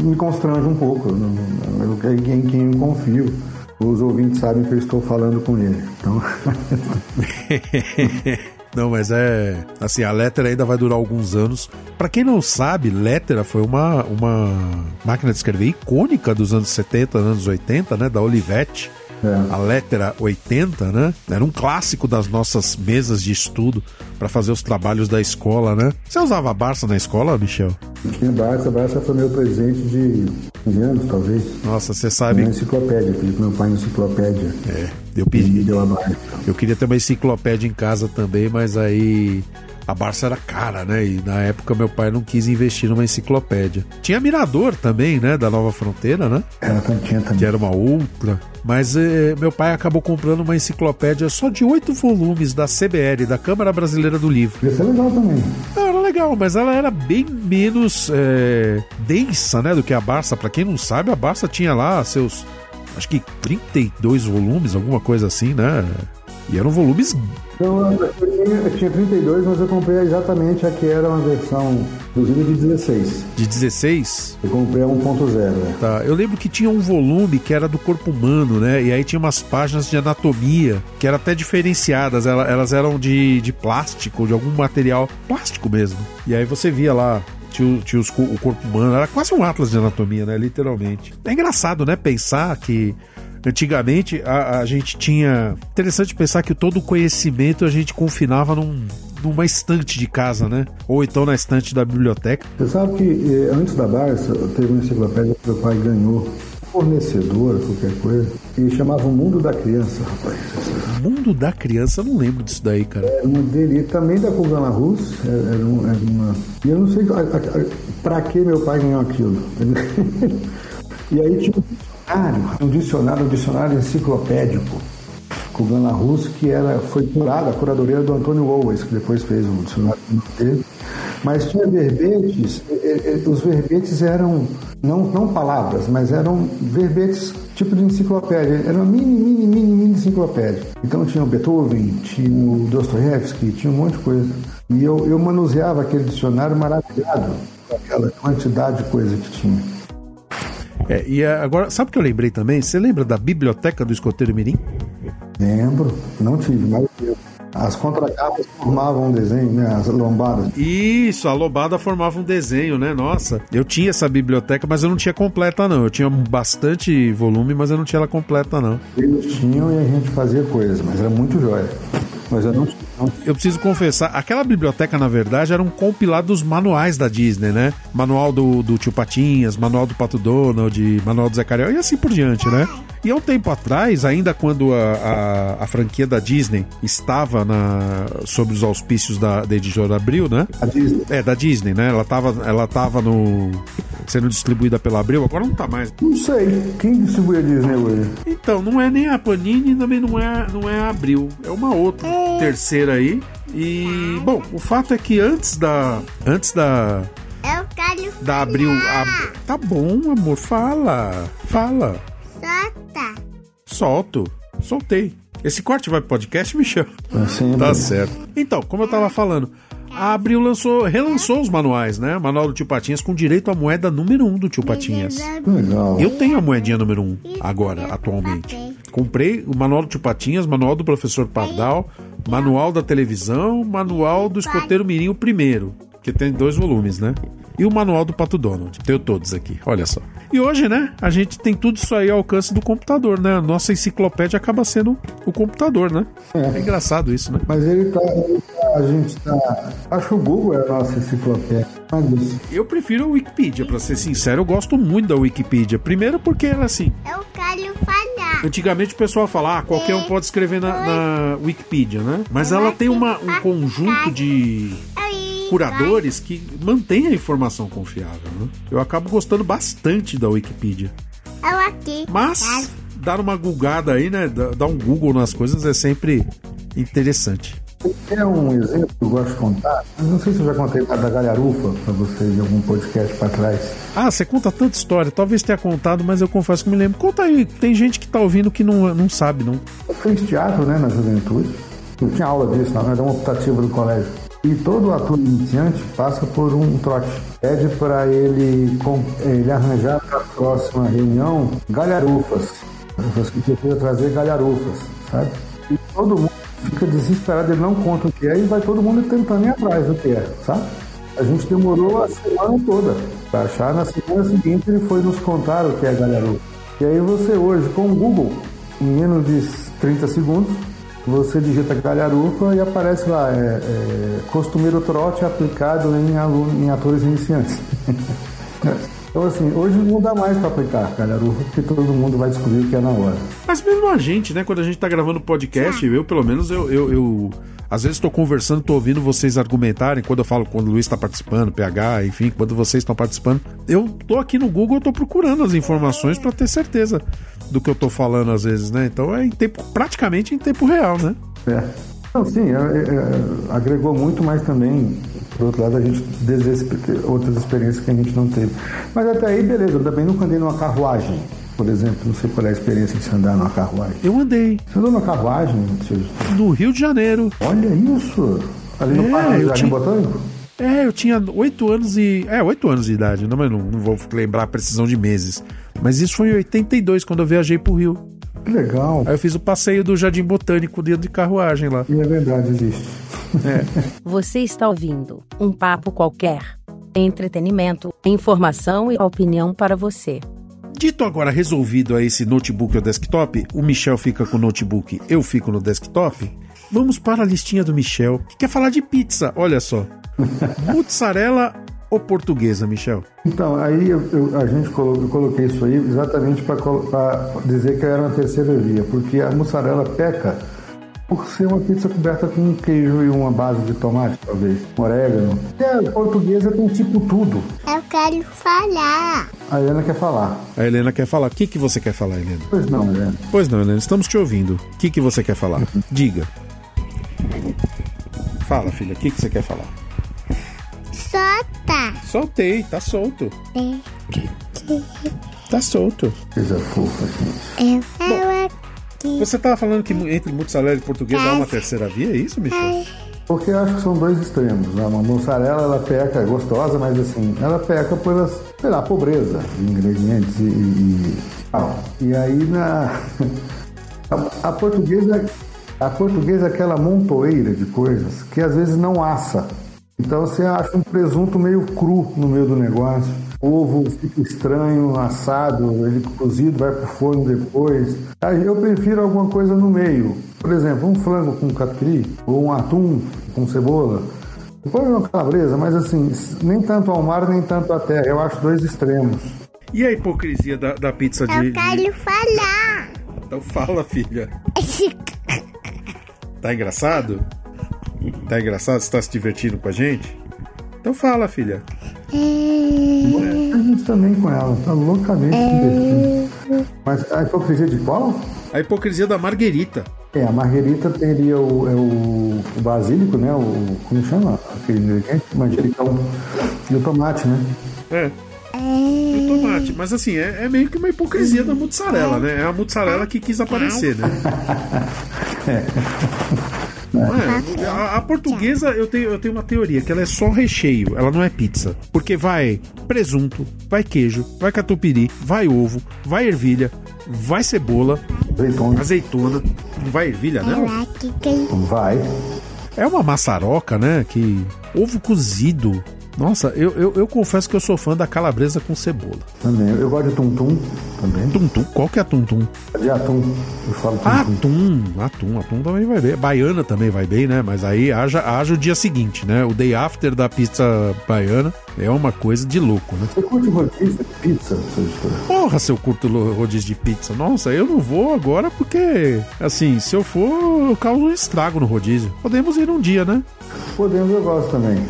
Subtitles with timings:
[0.00, 3.32] me constranjo um pouco, eu, em quem eu confio.
[3.80, 5.80] Os ouvintes sabem que eu estou falando com ele.
[6.00, 6.20] Então...
[8.74, 9.56] Não, mas é.
[9.80, 11.70] Assim, a Lettera ainda vai durar alguns anos.
[11.96, 14.52] Para quem não sabe, Lettera foi uma, uma
[15.04, 18.08] máquina de escrever icônica dos anos 70, anos 80, né?
[18.08, 18.90] Da Olivetti.
[19.24, 19.52] É.
[19.52, 21.14] A Lettera 80, né?
[21.30, 23.82] Era um clássico das nossas mesas de estudo
[24.18, 25.92] para fazer os trabalhos da escola, né?
[26.08, 27.70] Você usava a Barça na escola, Michel?
[28.18, 30.26] Tinha Barça, Barça foi meu presente de
[30.64, 31.42] 15 anos, talvez.
[31.64, 32.40] Nossa, você sabe.
[32.40, 34.54] Minha enciclopédia, pro meu pai uma enciclopédia.
[34.68, 35.62] É, eu pedi.
[35.62, 36.16] Deu a Barça.
[36.46, 39.42] Eu queria ter uma enciclopédia em casa também, mas aí
[39.88, 41.02] a Barça era cara, né?
[41.02, 43.86] E na época meu pai não quis investir numa enciclopédia.
[44.02, 45.38] Tinha Mirador também, né?
[45.38, 46.44] Da Nova Fronteira, né?
[46.60, 47.38] Era, tinha também.
[47.38, 48.38] Que era uma ultra.
[48.62, 53.38] Mas eh, meu pai acabou comprando uma enciclopédia só de oito volumes da CBL, da
[53.38, 54.68] Câmara Brasileira do Livro.
[54.68, 55.42] Isso é legal também.
[55.74, 60.36] Não, era legal, mas ela era bem menos é, densa, né, do que a Barça.
[60.36, 62.44] Para quem não sabe, a Barça tinha lá seus,
[62.94, 65.82] acho que 32 volumes, alguma coisa assim, né?
[66.50, 67.16] E eram volumes.
[67.54, 71.84] Então, eu tinha, eu tinha 32, mas eu comprei exatamente a que era uma versão,
[72.10, 73.24] inclusive de 16.
[73.36, 74.38] De 16?
[74.44, 75.32] Eu comprei a 1.0.
[75.32, 75.76] Né?
[75.80, 76.02] Tá.
[76.04, 78.82] Eu lembro que tinha um volume que era do corpo humano, né?
[78.82, 82.26] E aí tinha umas páginas de anatomia que eram até diferenciadas.
[82.26, 85.98] Elas eram de, de plástico, de algum material plástico mesmo.
[86.26, 89.70] E aí você via lá tinha, tinha os, o corpo humano, era quase um atlas
[89.70, 90.36] de anatomia, né?
[90.38, 91.12] Literalmente.
[91.24, 91.96] É engraçado, né?
[91.96, 92.94] Pensar que
[93.46, 95.54] Antigamente a, a gente tinha.
[95.72, 98.86] Interessante pensar que todo o conhecimento a gente confinava num,
[99.22, 100.66] numa estante de casa, né?
[100.86, 102.46] Ou então na estante da biblioteca.
[102.58, 106.28] Você sabe que eh, antes da Barça, teve uma enciclopédia que meu pai ganhou
[106.72, 110.38] fornecedor, qualquer coisa, e chamava o Mundo da Criança, rapaz.
[111.02, 112.00] Mundo da Criança?
[112.00, 113.06] Eu não lembro disso daí, cara.
[113.06, 116.34] Era uma dele, também da Kugana Rus, era, era, uma...
[116.64, 117.06] E eu não sei
[118.02, 119.42] para que meu pai ganhou aquilo.
[121.10, 121.64] e aí tinha
[122.60, 124.80] um dicionário, um dicionário enciclopédico
[125.52, 129.44] com Gana Russo, que era, foi curada, a curadoria do Antônio Owens, que depois fez
[129.44, 129.98] o dicionário
[130.38, 130.64] dele.
[131.24, 132.62] Mas tinha verbetes,
[133.26, 134.46] os verbetes eram,
[134.80, 139.94] não, não palavras, mas eram verbetes tipo de enciclopédia, era uma mini, mini, mini, mini
[139.94, 140.62] enciclopédia.
[140.84, 144.28] Então tinha o Beethoven, tinha o Dostoiévski, tinha um monte de coisa.
[144.70, 147.32] E eu, eu manuseava aquele dicionário maravilhado
[147.74, 149.77] aquela quantidade de coisa que tinha.
[150.88, 152.62] É, e agora, sabe o que eu lembrei também?
[152.62, 154.56] Você lembra da biblioteca do escoteiro Mirim?
[155.38, 156.86] Lembro, não tive, mas
[157.54, 159.74] as contracapas formavam um desenho, né?
[159.74, 160.56] As lombadas.
[160.56, 162.94] Isso, a lombada formava um desenho, né?
[162.94, 165.84] Nossa, eu tinha essa biblioteca, mas eu não tinha completa, não.
[165.84, 168.80] Eu tinha bastante volume, mas eu não tinha ela completa, não.
[168.96, 171.68] Eles tinham e a gente fazia coisas, mas era muito jóia.
[172.30, 172.88] Mas eu não tinha
[173.24, 177.72] eu preciso confessar, aquela biblioteca, na verdade, era um compilado dos manuais da Disney, né?
[177.92, 181.96] Manual do, do Tio Patinhas, manual do Pato Donald, manual do Zé Carioca e assim
[181.96, 182.66] por diante, né?
[183.04, 188.06] E há um tempo atrás, ainda quando a, a, a franquia da Disney estava na,
[188.24, 190.48] sob os auspícios da, da editora Abril, né?
[190.60, 191.04] A Disney.
[191.08, 191.90] É, da Disney, né?
[191.90, 193.52] Ela estava ela tava no,
[194.06, 195.94] sendo distribuída pela Abril, agora não tá mais.
[196.00, 196.74] Não sei.
[196.80, 198.10] Quem distribui a Disney hoje?
[198.26, 201.28] Então, não é nem a Panini, também não é, não é a Abril.
[201.44, 202.17] É uma outra, é.
[202.38, 203.22] Terceira aí.
[203.54, 206.00] E, bom, o fato é que antes da.
[206.26, 207.02] Antes da.
[207.42, 208.70] Eu quero Da Abril.
[208.70, 211.28] A, tá bom, amor, fala.
[211.46, 212.00] Fala.
[212.40, 213.22] Solta.
[213.66, 214.24] Solto.
[214.60, 215.14] Soltei.
[215.42, 216.86] Esse corte vai pro podcast, Michel?
[217.14, 218.28] Assim, tá certo.
[218.36, 219.52] Então, como eu tava falando,
[219.90, 222.18] a Abril lançou, relançou os manuais, né?
[222.18, 225.16] Manual do Tio Patinhas com direito à moeda número 1 um do Tio Patinhas.
[225.46, 226.00] Legal.
[226.00, 228.56] Eu tenho a moedinha número 1 um agora, atualmente.
[228.98, 231.88] Comprei o manual do Tio Patinhas, manual do Professor Pardal,
[232.28, 237.14] manual da televisão, manual do Escoteiro Mirim, o primeiro, que tem dois volumes, né?
[237.56, 238.76] E o manual do Pato Donald.
[238.80, 240.00] Tenho todos aqui, olha só.
[240.32, 243.36] E hoje, né, a gente tem tudo isso aí ao alcance do computador, né?
[243.36, 246.04] A nossa enciclopédia acaba sendo o computador, né?
[246.34, 247.38] É, é engraçado isso, né?
[247.46, 249.72] Mas ele tá, ele tá, A gente tá.
[249.92, 251.68] Acho que o Google é a nossa enciclopédia.
[252.50, 255.78] Eu prefiro a Wikipedia, para ser sincero, eu gosto muito da Wikipedia.
[255.78, 256.92] Primeiro porque ela assim.
[257.08, 258.07] Eu quero falar.
[258.44, 262.24] Antigamente o pessoal fala, ah, qualquer um pode escrever na, na Wikipedia, né?
[262.30, 264.72] Mas ela tem uma, um conjunto de
[265.48, 268.30] curadores que mantém a informação confiável.
[268.38, 268.48] Né?
[268.70, 270.92] Eu acabo gostando bastante da Wikipedia.
[272.08, 274.28] Mas dar uma googada aí, né?
[274.28, 276.26] Dar um Google nas coisas é sempre
[276.76, 277.56] interessante.
[278.10, 279.84] É um exemplo que eu gosto de contar.
[279.98, 283.72] Não sei se eu já contei da galharufa para vocês em algum podcast para trás.
[283.94, 285.10] Ah, você conta tanta história.
[285.10, 286.98] Talvez tenha contado, mas eu confesso que me lembro.
[286.98, 287.44] Conta aí.
[287.44, 289.60] Tem gente que tá ouvindo que não, não sabe, não.
[289.88, 291.54] Eu fiz teatro, né, na juventude.
[292.00, 294.10] Eu tinha aula disso, na verdade, uma optativa do colégio.
[294.44, 297.10] E todo ator iniciante passa por um trote.
[297.40, 298.78] Pede para ele,
[299.24, 302.48] ele arranjar para a próxima reunião galharufas.
[303.14, 304.78] Você precisa trazer galharufas,
[305.10, 305.30] sabe?
[305.70, 309.08] E todo mundo fica desesperado, ele não conta o que é e vai todo mundo
[309.08, 310.62] tentando ir atrás do que é, sabe?
[311.16, 312.94] A gente demorou a semana toda
[313.30, 313.74] para achar.
[313.74, 316.40] Na semana seguinte ele foi nos contar o que é galharufa.
[316.80, 318.32] E aí você hoje, com o Google,
[318.80, 319.42] em menos de
[319.80, 320.56] 30 segundos,
[321.04, 327.02] você digita galharufa e aparece lá, é, é costumeiro trote aplicado em, aluno, em atores
[327.02, 327.58] iniciantes.
[329.18, 332.70] Então, assim, hoje não dá mais para aplicar galharufa, porque todo mundo vai descobrir o
[332.70, 333.16] que é na hora.
[333.48, 336.70] Mas mesmo a gente, né, quando a gente tá gravando podcast, eu, pelo menos, eu,
[336.70, 337.30] eu, eu
[337.68, 340.96] às vezes estou conversando, estou ouvindo vocês argumentarem, quando eu falo quando o Luiz está
[340.96, 343.40] participando, PH, enfim, quando vocês estão participando.
[343.66, 347.02] Eu tô aqui no Google, eu tô procurando as informações para ter certeza
[347.50, 348.86] do que eu tô falando às vezes, né?
[348.86, 351.16] Então é em tempo, praticamente em tempo real, né?
[351.48, 351.64] É.
[352.14, 354.96] Não, sim, é, é, agregou muito, mas também
[355.38, 356.66] Por outro lado, a gente deseja
[357.04, 358.50] outras experiências que a gente não teve.
[358.94, 361.18] Mas até aí, beleza, eu também nunca andei numa carruagem.
[361.56, 363.96] Por exemplo, não sei qual é a experiência de andar numa carruagem.
[364.02, 364.58] Eu andei.
[364.66, 365.64] Você andou numa carruagem?
[366.36, 367.30] No Rio de Janeiro.
[367.40, 368.40] Olha isso!
[368.80, 370.20] Ali no É, Parque Jardim tinha- Botânico?
[370.60, 372.26] É, eu tinha oito anos e.
[372.28, 375.42] É, oito anos de idade, não, mas não, não vou lembrar a precisão de meses.
[375.80, 377.96] Mas isso foi em 82, quando eu viajei pro Rio.
[378.44, 379.02] Que legal.
[379.06, 381.84] Aí eu fiz o passeio do Jardim Botânico dentro de carruagem lá.
[381.88, 382.88] E é verdade, existe.
[384.04, 386.58] Você está ouvindo um papo qualquer.
[386.94, 390.20] Entretenimento, informação e opinião para você.
[390.76, 395.22] Dito agora resolvido a esse notebook ou desktop, o Michel fica com o notebook, eu
[395.22, 396.30] fico no desktop.
[396.70, 399.86] Vamos para a listinha do Michel, que quer falar de pizza, olha só.
[400.72, 401.52] Mussarela
[401.90, 403.02] ou portuguesa, Michel?
[403.24, 406.56] Então, aí eu- eu- a gente colo- eu coloquei isso aí exatamente para
[407.44, 410.36] dizer que era uma terceira via, porque a mussarela peca
[411.06, 415.38] por ser uma pizza coberta com queijo e uma base de tomate, talvez, um orégano.
[415.58, 417.42] E a portuguesa tem tipo tudo.
[417.66, 419.26] Eu quero falar.
[419.50, 420.38] A Helena quer falar.
[420.54, 421.28] A Helena quer falar.
[421.28, 422.42] O que, que você quer falar, Helena?
[422.50, 423.14] Pois não, Helena.
[423.30, 424.60] Pois não, Helena, estamos te ouvindo.
[424.74, 425.62] O que, que você quer falar?
[425.90, 426.24] Diga.
[428.46, 429.64] Fala, filha, o que, que você quer falar?
[431.10, 432.06] Solta.
[432.06, 433.30] Soltei, tá solto.
[435.50, 436.12] Tá solto.
[436.34, 437.82] Coisa fofa, gente.
[438.98, 439.18] Aqui.
[439.18, 442.84] Você tava falando que entre mussarela e portuguesa há uma terceira via, é isso, Michel?
[443.26, 444.74] Porque eu acho que são dois extremos.
[444.74, 444.86] Né?
[444.86, 448.26] Uma mussarela, ela peca, é gostosa, mas assim, ela peca pela,
[448.60, 451.78] sei lá, pobreza de ingredientes e, e, e tal.
[452.00, 453.00] E aí na.
[454.10, 455.26] A, a portuguesa.
[455.78, 459.46] A portuguesa é aquela montoeira de coisas que às vezes não assa.
[459.98, 463.12] Então você acha um presunto meio cru no meio do negócio.
[463.40, 467.96] O ovo fica estranho, assado, ele cozido, vai pro forno depois.
[468.20, 470.16] Aí eu prefiro alguma coisa no meio.
[470.38, 473.00] Por exemplo, um frango com catupiry ou um atum
[473.34, 474.02] com cebola.
[474.64, 478.06] Depois uma calabresa, mas assim, nem tanto ao mar, nem tanto à terra.
[478.06, 479.20] Eu acho dois extremos.
[479.72, 482.88] E a hipocrisia da, da pizza de, Eu quero falar.
[483.24, 484.28] Então fala, filha.
[486.40, 487.20] Tá engraçado?
[488.28, 488.80] Tá engraçado?
[488.80, 490.16] Você tá se divertindo com a gente?
[490.80, 491.62] Então fala, filha.
[492.10, 496.66] A gente também com ela, tá loucamente divertido.
[496.84, 498.18] Mas a hipocrisia de qual?
[498.52, 499.84] A hipocrisia da Marguerita.
[500.14, 503.30] É, a marguerita teria o, é o, o basílico, né?
[503.30, 504.40] O, como chama?
[504.56, 505.22] Aquele ingrediente?
[505.34, 505.98] Manjericão.
[506.70, 507.44] E o tomate, né?
[507.90, 508.10] É.
[508.54, 509.74] E o tomate.
[509.76, 512.40] Mas assim, é, é meio que uma hipocrisia da mussarela, né?
[512.40, 514.08] É a mussarela que quis aparecer, né?
[515.46, 516.37] Não
[516.98, 517.66] é?
[517.66, 521.10] A, a portuguesa, eu tenho, eu tenho uma teoria, que ela é só recheio, ela
[521.10, 521.76] não é pizza.
[521.92, 526.70] Porque vai presunto, vai queijo, vai catupiry, vai ovo, vai ervilha,
[527.06, 528.00] vai cebola,
[528.32, 528.80] Azeitona.
[528.80, 529.42] azeitona,
[529.82, 530.86] não vai ervilha, não?
[531.20, 531.98] quem Vai.
[532.76, 534.04] É uma maçaroca, né?
[534.08, 534.44] Que.
[534.74, 535.82] Ovo cozido.
[536.18, 539.20] Nossa, eu, eu, eu confesso que eu sou fã da calabresa com cebola.
[539.40, 539.68] Também.
[539.68, 540.58] Eu gosto de tum-tum
[541.00, 541.30] também.
[541.30, 541.62] Tum-tum?
[541.72, 542.40] Qual que é tum-tum?
[542.80, 543.22] De atum.
[543.68, 544.82] Eu falo tum-tum.
[544.98, 546.16] Atum, atum, atum também vai bem.
[546.16, 547.40] Baiana também vai bem, né?
[547.40, 549.44] Mas aí haja, haja o dia seguinte, né?
[549.44, 550.64] O day after da pizza
[551.06, 553.06] baiana é uma coisa de louco, né?
[553.14, 554.58] Você curte rodízio de pizza?
[555.28, 557.14] Porra, se eu curto rodízio de pizza.
[557.14, 561.66] Nossa, eu não vou agora porque, assim, se eu for, eu causo um estrago no
[561.66, 562.12] rodízio.
[562.20, 563.22] Podemos ir um dia, né?
[563.76, 564.84] Podemos, eu gosto também.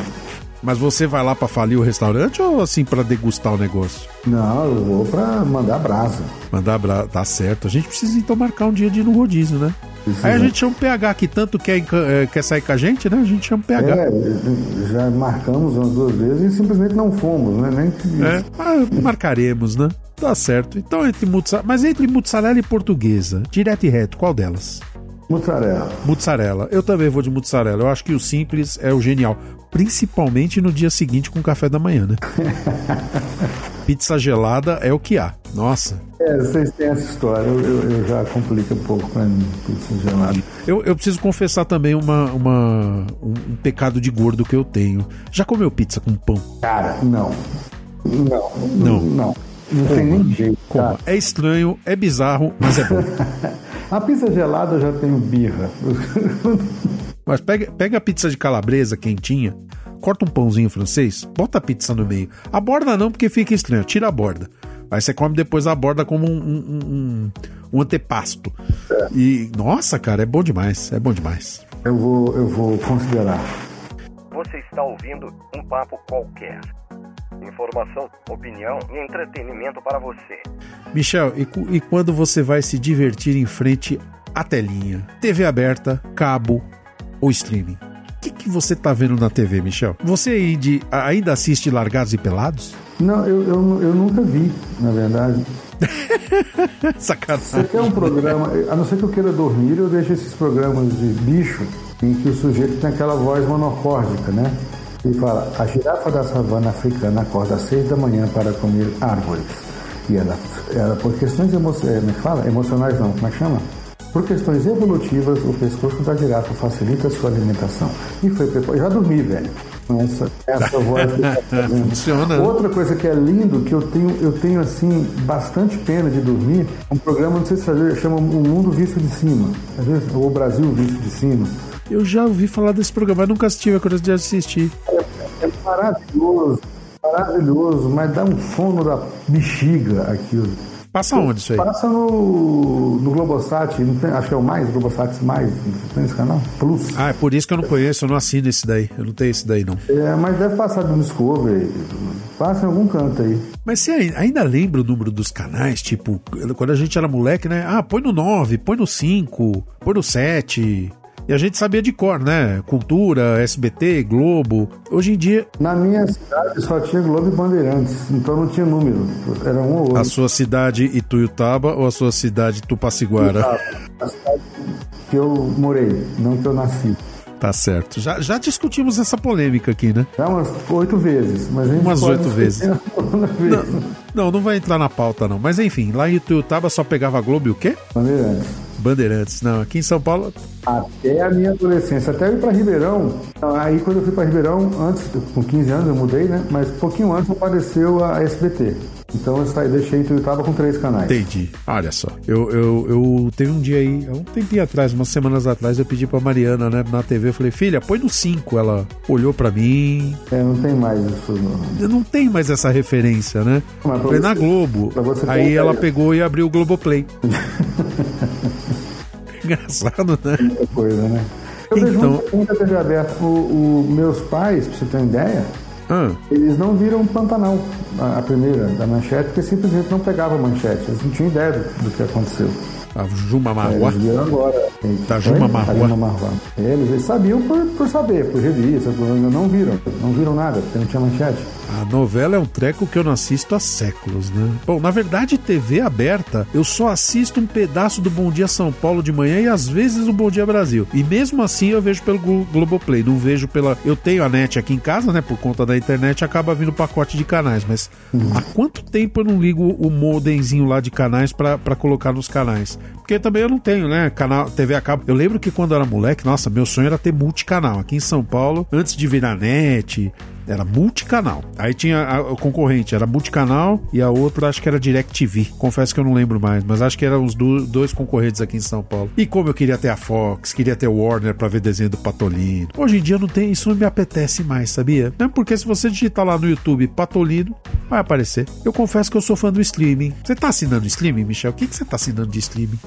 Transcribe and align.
Mas 0.62 0.78
você 0.78 1.06
vai 1.06 1.22
lá 1.22 1.34
pra 1.34 1.46
falir 1.46 1.78
o 1.78 1.82
restaurante 1.82 2.42
ou 2.42 2.60
assim 2.60 2.84
pra 2.84 3.02
degustar 3.02 3.54
o 3.54 3.58
negócio? 3.58 4.08
Não, 4.26 4.64
eu 4.64 4.84
vou 4.84 5.04
pra 5.06 5.44
mandar 5.44 5.78
brasa. 5.78 6.22
Mandar 6.50 6.78
bra... 6.78 7.06
Tá 7.06 7.24
certo. 7.24 7.66
A 7.66 7.70
gente 7.70 7.88
precisa 7.88 8.18
então 8.18 8.34
marcar 8.34 8.66
um 8.66 8.72
dia 8.72 8.90
de 8.90 9.00
ir 9.00 9.04
no 9.04 9.12
rodízio, 9.12 9.58
né? 9.58 9.72
Precisa. 10.04 10.26
Aí 10.26 10.34
a 10.34 10.38
gente 10.38 10.58
chama 10.58 10.72
o 10.72 10.74
PH 10.74 11.14
que 11.14 11.28
tanto 11.28 11.58
quer, 11.58 11.78
eh, 11.78 12.28
quer 12.32 12.42
sair 12.42 12.60
com 12.60 12.72
a 12.72 12.76
gente, 12.76 13.08
né? 13.08 13.20
A 13.20 13.24
gente 13.24 13.46
chama 13.46 13.62
o 13.62 13.66
PH. 13.66 13.94
É, 13.94 14.10
já 14.92 15.10
marcamos 15.10 15.76
umas 15.76 15.90
duas 15.90 16.14
vezes 16.14 16.52
e 16.52 16.56
simplesmente 16.56 16.94
não 16.94 17.12
fomos, 17.12 17.56
né? 17.62 17.70
Nem 17.70 17.90
que 17.90 18.22
É, 18.22 18.44
mas 18.56 19.02
marcaremos, 19.02 19.76
né? 19.76 19.88
Tá 20.16 20.34
certo. 20.34 20.78
Então, 20.78 21.06
entre 21.06 21.26
mussarela. 21.26 21.64
Mas 21.66 21.84
entre 21.84 22.06
mussarela 22.06 22.58
e 22.58 22.62
portuguesa, 22.62 23.42
direto 23.50 23.86
e 23.86 23.88
reto, 23.88 24.16
qual 24.16 24.34
delas? 24.34 24.80
Mussarela. 25.28 25.92
Mussarela. 26.04 26.68
Eu 26.70 26.82
também 26.82 27.08
vou 27.08 27.20
de 27.22 27.30
mussarela. 27.30 27.82
Eu 27.82 27.88
acho 27.88 28.02
que 28.04 28.14
o 28.14 28.20
simples 28.20 28.78
é 28.82 28.92
o 28.92 29.00
genial. 29.00 29.36
Principalmente 29.70 30.60
no 30.62 30.72
dia 30.72 30.88
seguinte 30.88 31.30
com 31.30 31.40
o 31.40 31.42
café 31.42 31.68
da 31.68 31.78
manhã, 31.78 32.06
né? 32.06 32.16
Pizza 33.86 34.18
gelada 34.18 34.72
é 34.82 34.92
o 34.92 34.98
que 34.98 35.16
há. 35.18 35.34
Nossa. 35.54 36.00
É, 36.20 36.36
vocês 36.38 36.70
têm 36.72 36.88
essa 36.88 37.00
história, 37.10 37.46
eu, 37.46 37.60
eu- 37.60 37.90
eu 37.90 38.08
já 38.08 38.24
complica 38.24 38.74
um 38.74 38.78
pouco 38.84 39.08
pra 39.10 39.22
mim, 39.24 39.46
pizza 39.66 39.94
gelada. 40.02 40.38
Eu, 40.66 40.82
eu 40.84 40.94
preciso 40.94 41.20
confessar 41.20 41.64
também 41.64 41.94
uma, 41.94 42.24
uma- 42.32 43.06
um, 43.22 43.32
pecado 43.62 44.00
de 44.00 44.10
gordo 44.10 44.44
que 44.44 44.54
eu 44.56 44.64
tenho. 44.64 45.06
Já 45.30 45.44
comeu 45.44 45.70
pizza 45.70 46.00
com 46.00 46.14
pão? 46.14 46.36
Cara, 46.60 46.98
não. 47.02 47.30
Não. 48.04 48.50
Não. 48.76 49.00
Não. 49.00 49.36
Não 49.70 49.86
tem 49.86 50.04
nem 50.06 50.32
jeito, 50.34 50.58
cara. 50.72 50.96
É 51.06 51.14
estranho, 51.16 51.78
é 51.86 51.94
bizarro, 51.94 52.52
mas 52.58 52.78
é 52.78 52.84
bom. 52.84 53.02
A 53.90 54.00
pizza 54.00 54.30
gelada 54.30 54.76
eu 54.76 54.80
já 54.80 54.92
tenho 54.98 55.18
birra. 55.18 55.70
Mas 57.24 57.40
pega, 57.40 57.70
pega 57.72 57.98
a 57.98 58.00
pizza 58.00 58.28
de 58.30 58.36
calabresa 58.36 58.96
quentinha, 58.96 59.54
corta 60.00 60.24
um 60.24 60.28
pãozinho 60.28 60.70
francês, 60.70 61.24
bota 61.36 61.58
a 61.58 61.60
pizza 61.60 61.94
no 61.94 62.04
meio. 62.06 62.28
A 62.52 62.60
borda 62.60 62.96
não, 62.96 63.10
porque 63.10 63.28
fica 63.28 63.54
estranho, 63.54 63.84
tira 63.84 64.08
a 64.08 64.10
borda. 64.12 64.48
Aí 64.90 65.00
você 65.00 65.12
come 65.12 65.34
depois 65.36 65.66
a 65.66 65.74
borda 65.74 66.04
como 66.04 66.26
um, 66.26 66.36
um, 66.38 66.78
um- 66.86 67.30
um 67.72 67.82
antepasto. 67.82 68.50
E, 69.14 69.50
nossa, 69.56 69.98
cara, 69.98 70.22
é 70.22 70.26
bom 70.26 70.42
demais, 70.42 70.90
é 70.92 70.98
bom 70.98 71.12
demais. 71.12 71.66
Eu 71.84 71.96
vou, 71.96 72.34
eu 72.36 72.46
vou 72.48 72.78
considerar. 72.78 73.38
Você 74.32 74.58
está 74.58 74.82
ouvindo 74.82 75.26
um 75.54 75.62
papo 75.64 75.98
qualquer. 76.08 76.60
Informação, 77.42 78.08
opinião 78.28 78.78
e 78.92 79.04
entretenimento 79.04 79.80
para 79.82 79.98
você. 79.98 80.40
Michel, 80.94 81.32
e, 81.36 81.46
e 81.76 81.80
quando 81.80 82.12
você 82.12 82.42
vai 82.42 82.62
se 82.62 82.78
divertir 82.78 83.36
em 83.36 83.46
frente 83.46 83.98
à 84.34 84.42
telinha? 84.44 85.06
TV 85.20 85.44
aberta, 85.44 86.02
cabo 86.14 86.62
ou 87.20 87.30
streaming? 87.30 87.76
O 88.16 88.20
que, 88.20 88.30
que 88.30 88.48
você 88.48 88.74
tá 88.74 88.92
vendo 88.92 89.14
na 89.16 89.30
TV, 89.30 89.60
Michel? 89.60 89.96
Você 90.02 90.30
aí 90.30 90.56
de- 90.56 90.82
ainda 90.90 91.32
assiste 91.32 91.70
Largados 91.70 92.12
e 92.12 92.18
Pelados? 92.18 92.74
Não, 92.98 93.24
eu, 93.26 93.42
eu, 93.42 93.82
eu 93.82 93.94
nunca 93.94 94.20
vi, 94.22 94.52
na 94.80 94.90
verdade. 94.90 95.44
Você 96.82 96.98
Sacanagem. 96.98 97.64
quer 97.70 97.80
um 97.80 97.90
programa, 97.92 98.50
a 98.68 98.74
não 98.74 98.84
ser 98.84 98.96
que 98.96 99.04
eu 99.04 99.08
queira 99.08 99.32
dormir, 99.32 99.78
eu 99.78 99.88
deixo 99.88 100.12
esses 100.12 100.34
programas 100.34 100.88
de 100.98 101.06
bicho 101.22 101.62
em 102.02 102.14
que 102.14 102.28
o 102.28 102.34
sujeito 102.34 102.80
tem 102.80 102.90
aquela 102.90 103.14
voz 103.14 103.46
monocórdica, 103.46 104.32
né? 104.32 104.50
Ele 105.08 105.18
fala, 105.18 105.50
a 105.58 105.64
girafa 105.64 106.10
da 106.10 106.22
savana 106.22 106.68
africana 106.68 107.22
acorda 107.22 107.54
às 107.54 107.62
seis 107.62 107.88
da 107.88 107.96
manhã 107.96 108.28
para 108.28 108.52
comer 108.52 108.92
árvores. 109.00 109.46
E 110.10 110.16
ela, 110.16 110.36
ela 110.74 110.96
por 110.96 111.14
questões 111.14 111.50
emo 111.54 111.70
eh, 111.70 111.98
como 111.98 112.10
é 112.10 112.12
fala? 112.12 112.46
emocionais, 112.46 113.00
não, 113.00 113.12
como 113.12 113.26
é 113.26 113.30
que 113.30 113.38
chama? 113.38 113.58
Por 114.12 114.22
questões 114.24 114.66
evolutivas, 114.66 115.38
o 115.44 115.54
pescoço 115.54 116.02
da 116.02 116.14
girafa 116.14 116.52
facilita 116.52 117.08
a 117.08 117.10
sua 117.10 117.30
alimentação. 117.30 117.90
E 118.22 118.28
foi 118.28 118.48
preparado. 118.48 118.78
Já 118.78 118.88
dormi, 118.90 119.22
velho. 119.22 119.50
Com 119.86 120.02
essa, 120.02 120.30
essa 120.46 120.76
voz 120.80 121.10
que 121.10 121.20
tá. 121.22 121.68
Funciona, 121.68 122.36
né? 122.36 122.46
Outra 122.46 122.68
coisa 122.68 122.94
que 122.94 123.06
é 123.06 123.14
lindo, 123.14 123.60
que 123.60 123.72
eu 123.72 123.80
tenho, 123.80 124.14
eu 124.20 124.32
tenho 124.32 124.60
assim, 124.60 125.08
bastante 125.20 125.78
pena 125.78 126.10
de 126.10 126.20
dormir, 126.20 126.66
é 126.90 126.94
um 126.94 126.98
programa, 126.98 127.38
não 127.38 127.46
sei 127.46 127.56
se 127.56 127.64
você 127.64 127.96
chama 127.96 128.16
O 128.16 128.20
Mundo 128.20 128.70
Visto 128.70 129.00
de 129.00 129.08
Cima. 129.08 129.50
Às 129.78 129.86
vezes, 129.86 130.14
ou 130.14 130.26
O 130.26 130.30
Brasil 130.30 130.70
Visto 130.72 131.00
de 131.00 131.10
Cima. 131.10 131.46
Eu 131.90 132.04
já 132.04 132.24
ouvi 132.24 132.46
falar 132.46 132.72
desse 132.72 132.92
programa, 132.92 133.22
mas 133.22 133.28
nunca 133.28 133.48
tive 133.48 133.76
a 133.76 133.80
curiosidade 133.80 134.20
de 134.22 134.26
assistir. 134.26 134.70
É 135.40 135.48
maravilhoso, 135.64 136.60
maravilhoso, 137.02 137.88
mas 137.88 138.12
dá 138.12 138.24
um 138.24 138.38
sono 138.54 138.84
da 138.84 139.02
bexiga 139.28 140.02
aquilo. 140.12 140.48
Passa 140.92 141.16
onde 141.16 141.38
isso 141.38 141.52
aí? 141.52 141.58
Passa 141.58 141.86
no, 141.86 142.98
no 142.98 143.10
Globosat, 143.10 143.78
não 143.82 143.94
tem- 143.96 144.10
acho 144.10 144.28
que 144.28 144.34
é 144.34 144.36
o 144.36 144.42
mais, 144.42 144.68
Globosat 144.70 145.22
mais, 145.22 145.50
tem 145.94 146.04
esse 146.04 146.14
canal? 146.14 146.40
Plus. 146.58 146.88
Ah, 146.96 147.10
é 147.10 147.12
por 147.12 147.34
isso 147.34 147.46
que 147.46 147.52
eu 147.52 147.58
não 147.58 147.64
conheço, 147.68 148.04
eu 148.04 148.08
não 148.08 148.16
assino 148.16 148.48
esse 148.48 148.66
daí. 148.66 148.90
Eu 148.98 149.04
não 149.04 149.12
tenho 149.12 149.30
esse 149.30 149.46
daí, 149.46 149.64
não. 149.64 149.76
É, 149.88 150.16
mas 150.16 150.36
deve 150.38 150.56
passar 150.56 150.82
do 150.82 150.98
Discovery, 151.00 151.70
passa 152.38 152.62
em 152.64 152.68
algum 152.68 152.86
canto 152.88 153.22
aí. 153.22 153.38
Mas 153.64 153.80
você 153.80 153.90
ai- 153.92 154.14
ainda 154.16 154.42
lembra 154.42 154.80
o 154.80 154.84
número 154.84 155.10
dos 155.12 155.30
canais? 155.30 155.80
Tipo, 155.82 156.20
quando 156.56 156.70
a 156.70 156.76
gente 156.76 156.96
era 156.98 157.06
moleque, 157.06 157.48
né? 157.48 157.64
Ah, 157.68 157.82
põe 157.82 158.00
no 158.02 158.12
9, 158.12 158.56
põe 158.58 158.76
no 158.76 158.86
5, 158.86 159.62
põe 159.80 159.94
no 159.94 160.02
7. 160.02 160.90
E 161.28 161.34
a 161.34 161.36
gente 161.36 161.58
sabia 161.58 161.82
de 161.82 161.92
cor, 161.92 162.18
né? 162.18 162.62
Cultura, 162.66 163.38
SBT, 163.42 164.02
Globo. 164.02 164.66
Hoje 164.90 165.12
em 165.12 165.16
dia, 165.18 165.46
Na 165.60 165.74
minha 165.74 166.06
cidade 166.06 166.62
só 166.62 166.80
tinha 166.80 167.02
Globo 167.02 167.28
e 167.28 167.30
Bandeirantes, 167.30 168.10
então 168.10 168.34
não 168.34 168.46
tinha 168.48 168.64
número, 168.64 169.06
era 169.44 169.60
um 169.60 169.74
ou 169.74 169.80
outro. 169.80 169.98
a 169.98 170.04
sua 170.04 170.30
cidade 170.30 170.84
Ituiutaba 170.84 171.74
ou 171.74 171.86
a 171.86 171.90
sua 171.90 172.10
cidade 172.12 172.62
Tupaciguara? 172.62 173.60
A 174.00 174.08
cidade 174.08 174.40
que 175.10 175.16
eu 175.16 175.28
morei, 175.58 176.02
não 176.18 176.34
que 176.38 176.46
eu 176.46 176.54
nasci. 176.54 176.96
Tá 177.38 177.52
certo. 177.52 178.00
Já, 178.00 178.20
já 178.20 178.38
discutimos 178.38 178.98
essa 178.98 179.16
polêmica 179.16 179.70
aqui, 179.70 179.92
né? 179.92 180.06
Já 180.16 180.28
umas 180.28 180.48
oito 180.70 180.96
vezes, 180.96 181.48
mas 181.52 181.70
a 181.70 181.74
gente 181.74 181.82
Umas 181.84 182.02
oito 182.02 182.28
vezes. 182.30 182.66
vez. 183.38 183.84
Não, 184.18 184.32
não 184.32 184.40
vai 184.40 184.56
entrar 184.56 184.80
na 184.80 184.88
pauta, 184.88 185.28
não. 185.28 185.38
Mas 185.38 185.60
enfim, 185.60 185.92
lá 185.92 186.10
em 186.10 186.16
Ituiutaba 186.16 186.68
só 186.68 186.82
pegava 186.82 187.20
Globo 187.20 187.46
e 187.46 187.50
o 187.52 187.54
quê? 187.54 187.76
Bandeirantes. 187.94 188.48
Bandeirantes. 188.78 189.42
Não, 189.42 189.60
aqui 189.60 189.78
em 189.78 189.82
São 189.82 190.00
Paulo. 190.00 190.34
Até 190.66 191.22
a 191.22 191.30
minha 191.30 191.52
adolescência, 191.52 192.12
até 192.12 192.26
eu 192.26 192.34
ir 192.34 192.40
pra 192.40 192.50
Ribeirão. 192.50 193.14
Aí 193.40 193.78
quando 193.78 193.98
eu 193.98 194.02
fui 194.02 194.12
pra 194.12 194.24
Ribeirão, 194.24 194.70
antes, 194.80 195.04
com 195.32 195.42
15 195.42 195.70
anos 195.70 195.86
eu 195.86 195.94
mudei, 195.94 196.24
né? 196.24 196.44
Mas 196.50 196.68
pouquinho 196.72 197.12
antes 197.12 197.30
apareceu 197.30 198.04
a 198.04 198.20
SBT. 198.22 198.74
Então 199.14 199.38
eu 199.38 199.46
saí, 199.46 199.68
deixei 199.68 200.00
Ituiutaba 200.00 200.44
com 200.44 200.52
três 200.52 200.76
canais. 200.76 201.10
Entendi. 201.10 201.48
Olha 201.66 201.90
só. 201.90 202.08
Eu, 202.26 202.50
eu, 202.50 202.86
eu 202.88 203.30
teve 203.34 203.50
um 203.50 203.60
dia 203.60 203.78
aí, 203.78 204.06
um 204.10 204.22
tempinho 204.22 204.62
atrás, 204.62 204.92
umas 204.92 205.08
semanas 205.08 205.46
atrás, 205.46 205.78
eu 205.78 205.84
pedi 205.86 206.06
pra 206.06 206.20
Mariana, 206.20 206.68
né, 206.68 206.84
na 206.92 207.02
TV, 207.02 207.30
eu 207.30 207.32
falei, 207.32 207.50
filha, 207.50 207.80
põe 207.80 207.98
no 207.98 208.10
5. 208.10 208.58
Ela 208.58 208.86
olhou 209.08 209.32
pra 209.32 209.50
mim. 209.50 210.14
É, 210.30 210.42
não 210.42 210.54
tem 210.56 210.74
mais 210.74 211.00
isso. 211.00 211.32
Não. 211.32 211.88
Não 211.88 212.02
tenho 212.02 212.30
mais 212.30 212.50
essa 212.50 212.68
referência, 212.68 213.42
né? 213.42 213.62
Mas 213.82 214.02
Foi 214.08 214.18
na 214.20 214.34
Globo. 214.34 214.92
Aí 215.28 215.54
ela 215.56 215.72
ideia. 215.72 215.80
pegou 215.80 216.14
e 216.14 216.22
abriu 216.22 216.46
o 216.46 216.50
Globoplay. 216.50 217.06
Engraçado, 219.44 220.18
né? 220.24 220.36
muita 220.40 220.66
coisa, 220.68 221.02
né? 221.02 221.24
Eu 221.70 221.76
vejo 221.80 221.98
Então- 221.98 222.10
muita, 222.10 222.36
muita 222.36 222.54
TV 222.56 222.76
aberta. 222.76 223.14
O, 223.22 223.26
o- 223.26 223.86
meus 223.90 224.20
pais, 224.22 224.66
pra 224.66 224.78
você 224.78 224.84
ter 224.86 224.96
uma 224.98 225.06
ideia, 225.06 225.44
Ah, 225.90 226.10
eles 226.30 226.58
não 226.58 226.76
viram 226.76 227.06
Pantanal, 227.06 227.58
a, 227.98 228.18
a 228.18 228.22
primeira, 228.22 228.66
da 228.78 228.86
manchete, 228.86 229.24
porque 229.26 229.42
simplesmente 229.42 229.90
não 229.90 229.98
pegava 229.98 230.34
a 230.34 230.38
manchete. 230.38 230.82
Eles 230.88 231.02
não 231.02 231.10
tinham 231.12 231.30
ideia 231.30 231.52
do, 231.52 231.84
do 231.84 231.90
que 231.90 232.02
aconteceu. 232.02 232.48
A 232.98 233.04
Juma 233.06 233.50
É, 233.50 233.54
Marua. 233.54 233.88
Eles 233.90 234.02
viram 234.02 234.22
agora. 234.22 234.68
Da 235.08 235.20
Juma? 235.20 235.48
Marruá. 235.48 235.88
Marruá. 235.96 236.30
Eles, 236.56 236.90
eles 236.90 237.02
sabiam 237.02 237.40
por, 237.42 237.64
por 237.76 237.88
saber, 237.88 238.26
por 238.30 238.40
revista, 238.40 238.90
por, 238.90 239.06
não 239.08 239.48
viram. 239.48 239.78
Não 240.02 240.12
viram 240.12 240.34
nada, 240.34 240.60
porque 240.60 240.78
não 240.78 240.86
tinha 240.86 241.00
manchete. 241.00 241.38
A 241.80 241.84
novela 241.84 242.34
é 242.34 242.38
um 242.38 242.46
treco 242.46 242.86
que 242.86 242.98
eu 242.98 243.04
não 243.04 243.12
assisto 243.12 243.54
há 243.54 243.60
séculos, 243.60 244.30
né? 244.30 244.50
Bom, 244.66 244.80
na 244.80 244.90
verdade, 244.90 245.36
TV 245.36 245.80
aberta, 245.82 246.46
eu 246.54 246.64
só 246.64 246.88
assisto 246.88 247.40
um 247.40 247.46
pedaço 247.46 248.00
do 248.00 248.08
Bom 248.10 248.30
Dia 248.30 248.48
São 248.48 248.72
Paulo 248.72 249.02
de 249.02 249.12
manhã 249.12 249.38
e 249.40 249.46
às 249.48 249.68
vezes 249.68 250.08
o 250.08 250.12
Bom 250.12 250.30
Dia 250.30 250.46
Brasil. 250.46 250.86
E 250.94 251.04
mesmo 251.04 251.42
assim 251.42 251.68
eu 251.68 251.82
vejo 251.82 252.02
pelo 252.02 252.18
Glo- 252.18 252.46
Globoplay, 252.52 253.02
não 253.04 253.18
vejo 253.18 253.46
pela. 253.46 253.76
Eu 253.84 253.94
tenho 253.94 254.24
a 254.24 254.28
net 254.30 254.58
aqui 254.58 254.72
em 254.72 254.78
casa, 254.78 255.12
né? 255.12 255.20
Por 255.20 255.36
conta 255.38 255.66
da 255.66 255.76
internet, 255.76 256.24
acaba 256.24 256.54
vindo 256.54 256.72
pacote 256.72 257.16
de 257.18 257.24
canais. 257.24 257.64
Mas 257.68 257.90
há 258.34 258.40
quanto 258.54 258.82
tempo 258.82 259.20
eu 259.20 259.24
não 259.24 259.38
ligo 259.40 259.62
o 259.78 259.90
modemzinho 259.90 260.64
lá 260.64 260.80
de 260.80 260.90
canais 260.90 261.32
pra 261.32 261.58
colocar 261.78 262.12
nos 262.14 262.28
canais? 262.28 262.78
Porque 262.94 263.18
também 263.18 263.42
eu 263.42 263.48
não 263.48 263.58
tenho, 263.58 263.88
né? 263.88 264.10
Canal, 264.10 264.50
TV 264.50 264.74
a 264.74 264.80
cabo. 264.80 265.04
Eu 265.06 265.14
lembro 265.14 265.40
que 265.40 265.50
quando 265.50 265.72
eu 265.72 265.76
era 265.76 265.86
moleque, 265.86 266.24
nossa, 266.24 266.50
meu 266.50 266.66
sonho 266.66 266.86
era 266.86 266.98
ter 266.98 267.12
multicanal. 267.12 267.78
Aqui 267.78 267.96
em 267.96 268.00
São 268.00 268.22
Paulo, 268.22 268.66
antes 268.72 268.94
de 268.94 269.06
virar 269.06 269.36
net, 269.36 270.12
era 270.48 270.64
multicanal. 270.64 271.42
Aí 271.56 271.74
tinha 271.74 272.02
a, 272.04 272.20
o 272.32 272.36
concorrente, 272.36 272.94
era 272.94 273.06
multicanal 273.06 273.80
e 273.92 274.00
a 274.00 274.10
outra 274.10 274.48
acho 274.48 274.60
que 274.62 274.68
era 274.68 274.80
DirecTV. 274.80 275.46
Confesso 275.58 275.94
que 275.94 276.00
eu 276.00 276.04
não 276.04 276.14
lembro 276.14 276.40
mais, 276.40 276.64
mas 276.64 276.82
acho 276.82 276.96
que 276.98 277.04
eram 277.04 277.24
os 277.24 277.34
do- 277.34 277.66
dois 277.66 277.92
concorrentes 277.92 278.40
aqui 278.40 278.56
em 278.56 278.60
São 278.60 278.82
Paulo. 278.82 279.10
E 279.16 279.26
como 279.26 279.48
eu 279.48 279.54
queria 279.54 279.76
ter 279.78 279.88
a 279.88 279.96
Fox, 279.96 280.52
queria 280.52 280.74
ter 280.76 280.88
o 280.88 280.94
Warner 280.96 281.34
pra 281.34 281.48
ver 281.48 281.60
desenho 281.60 281.90
do 281.90 281.96
Patolino. 281.98 282.68
Hoje 282.76 282.98
em 282.98 283.02
dia 283.02 283.18
não 283.18 283.28
tem, 283.28 283.50
isso 283.52 283.68
não 283.68 283.76
me 283.76 283.84
apetece 283.84 284.42
mais, 284.42 284.70
sabia? 284.70 285.12
Mesmo 285.18 285.32
porque 285.32 285.56
se 285.56 285.66
você 285.66 285.90
digitar 285.90 286.24
lá 286.24 286.38
no 286.38 286.48
YouTube 286.48 286.86
Patolino, 286.88 287.54
vai 287.88 288.00
aparecer. 288.00 288.46
Eu 288.64 288.72
confesso 288.72 289.10
que 289.10 289.16
eu 289.16 289.20
sou 289.22 289.36
fã 289.36 289.52
do 289.52 289.60
streaming. 289.60 290.12
Você 290.24 290.34
tá 290.34 290.48
assinando 290.48 290.86
streaming, 290.86 291.24
Michel? 291.24 291.50
O 291.50 291.54
que, 291.54 291.66
que 291.66 291.74
você 291.74 291.84
tá 291.84 291.96
assinando 291.96 292.28
de 292.30 292.38
streaming? 292.38 292.78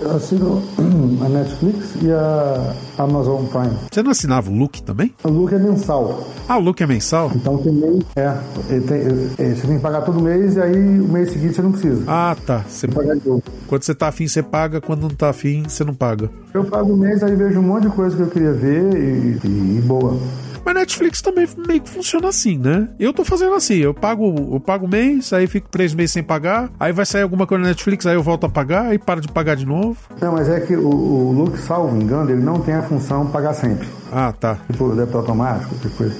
Eu 0.00 0.12
assino 0.16 0.62
a 1.24 1.28
Netflix 1.28 1.94
e 2.02 2.10
a 2.10 2.74
Amazon 2.98 3.44
Prime. 3.46 3.76
Você 3.92 4.02
não 4.02 4.10
assinava 4.10 4.50
o 4.50 4.54
Look 4.54 4.82
também? 4.82 5.14
O 5.22 5.28
look 5.28 5.52
é 5.54 5.58
mensal. 5.58 6.26
Ah, 6.48 6.56
o 6.58 6.60
Look 6.60 6.80
é 6.82 6.86
mensal? 6.86 7.30
Então 7.34 7.58
tem 7.58 7.72
mês. 7.72 8.02
É, 8.16 8.30
tem- 8.68 9.46
é, 9.46 9.54
você 9.54 9.66
tem 9.66 9.76
que 9.76 9.82
pagar 9.82 10.00
todo 10.02 10.20
mês 10.20 10.56
e 10.56 10.60
aí 10.60 11.00
o 11.00 11.08
mês 11.08 11.30
seguinte 11.32 11.54
você 11.54 11.62
não 11.62 11.72
precisa. 11.72 12.02
Ah, 12.06 12.36
tá. 12.46 12.64
Você, 12.66 12.88
pagar 12.88 13.14
de 13.16 13.28
novo. 13.28 13.42
quando 13.68 13.82
você 13.82 13.94
tá 13.94 14.08
afim, 14.08 14.26
você 14.26 14.42
paga. 14.42 14.80
Quando 14.80 15.02
não 15.02 15.10
tá 15.10 15.28
afim, 15.30 15.64
você 15.68 15.84
não 15.84 15.94
paga. 15.94 16.30
Eu 16.54 16.64
pago 16.64 16.92
o 16.92 16.96
mês, 16.96 17.22
aí 17.22 17.34
vejo 17.36 17.60
um 17.60 17.62
monte 17.62 17.82
de 17.82 17.90
coisa 17.90 18.16
que 18.16 18.22
eu 18.22 18.28
queria 18.28 18.52
ver 18.52 18.94
e, 18.96 19.38
e- 19.46 19.76
e 19.78 19.80
boa. 19.82 20.16
Mas 20.64 20.74
Netflix 20.74 21.20
também 21.22 21.48
meio 21.66 21.80
que 21.80 21.88
funciona 21.88 22.28
assim, 22.28 22.58
né? 22.58 22.88
Eu 22.98 23.12
tô 23.12 23.24
fazendo 23.24 23.54
assim, 23.54 23.76
eu 23.76 23.94
pago 23.94 24.50
eu 24.52 24.60
pago 24.60 24.86
mês, 24.88 25.32
aí 25.32 25.46
fico 25.46 25.68
três 25.68 25.94
meses 25.94 26.12
sem 26.12 26.22
pagar, 26.22 26.70
aí 26.78 26.92
vai 26.92 27.06
sair 27.06 27.22
alguma 27.22 27.46
coisa 27.46 27.62
na 27.62 27.68
Netflix, 27.68 28.06
aí 28.06 28.14
eu 28.14 28.22
volto 28.22 28.46
a 28.46 28.48
pagar, 28.48 28.86
aí 28.86 28.98
paro 28.98 29.20
de 29.20 29.28
pagar 29.28 29.56
de 29.56 29.66
novo. 29.66 29.96
Não, 30.20 30.32
mas 30.32 30.48
é 30.48 30.60
que 30.60 30.76
o, 30.76 30.88
o 30.88 31.32
look, 31.32 31.58
salvo 31.58 31.96
engano, 31.96 32.30
ele 32.30 32.42
não 32.42 32.60
tem 32.60 32.74
a 32.74 32.82
função 32.82 33.26
pagar 33.26 33.54
sempre. 33.54 33.88
Ah, 34.12 34.32
tá. 34.32 34.58
Tipo, 34.70 34.94
débito 34.94 35.16
automático, 35.16 35.74
qualquer 35.74 35.96
coisa. 35.96 36.16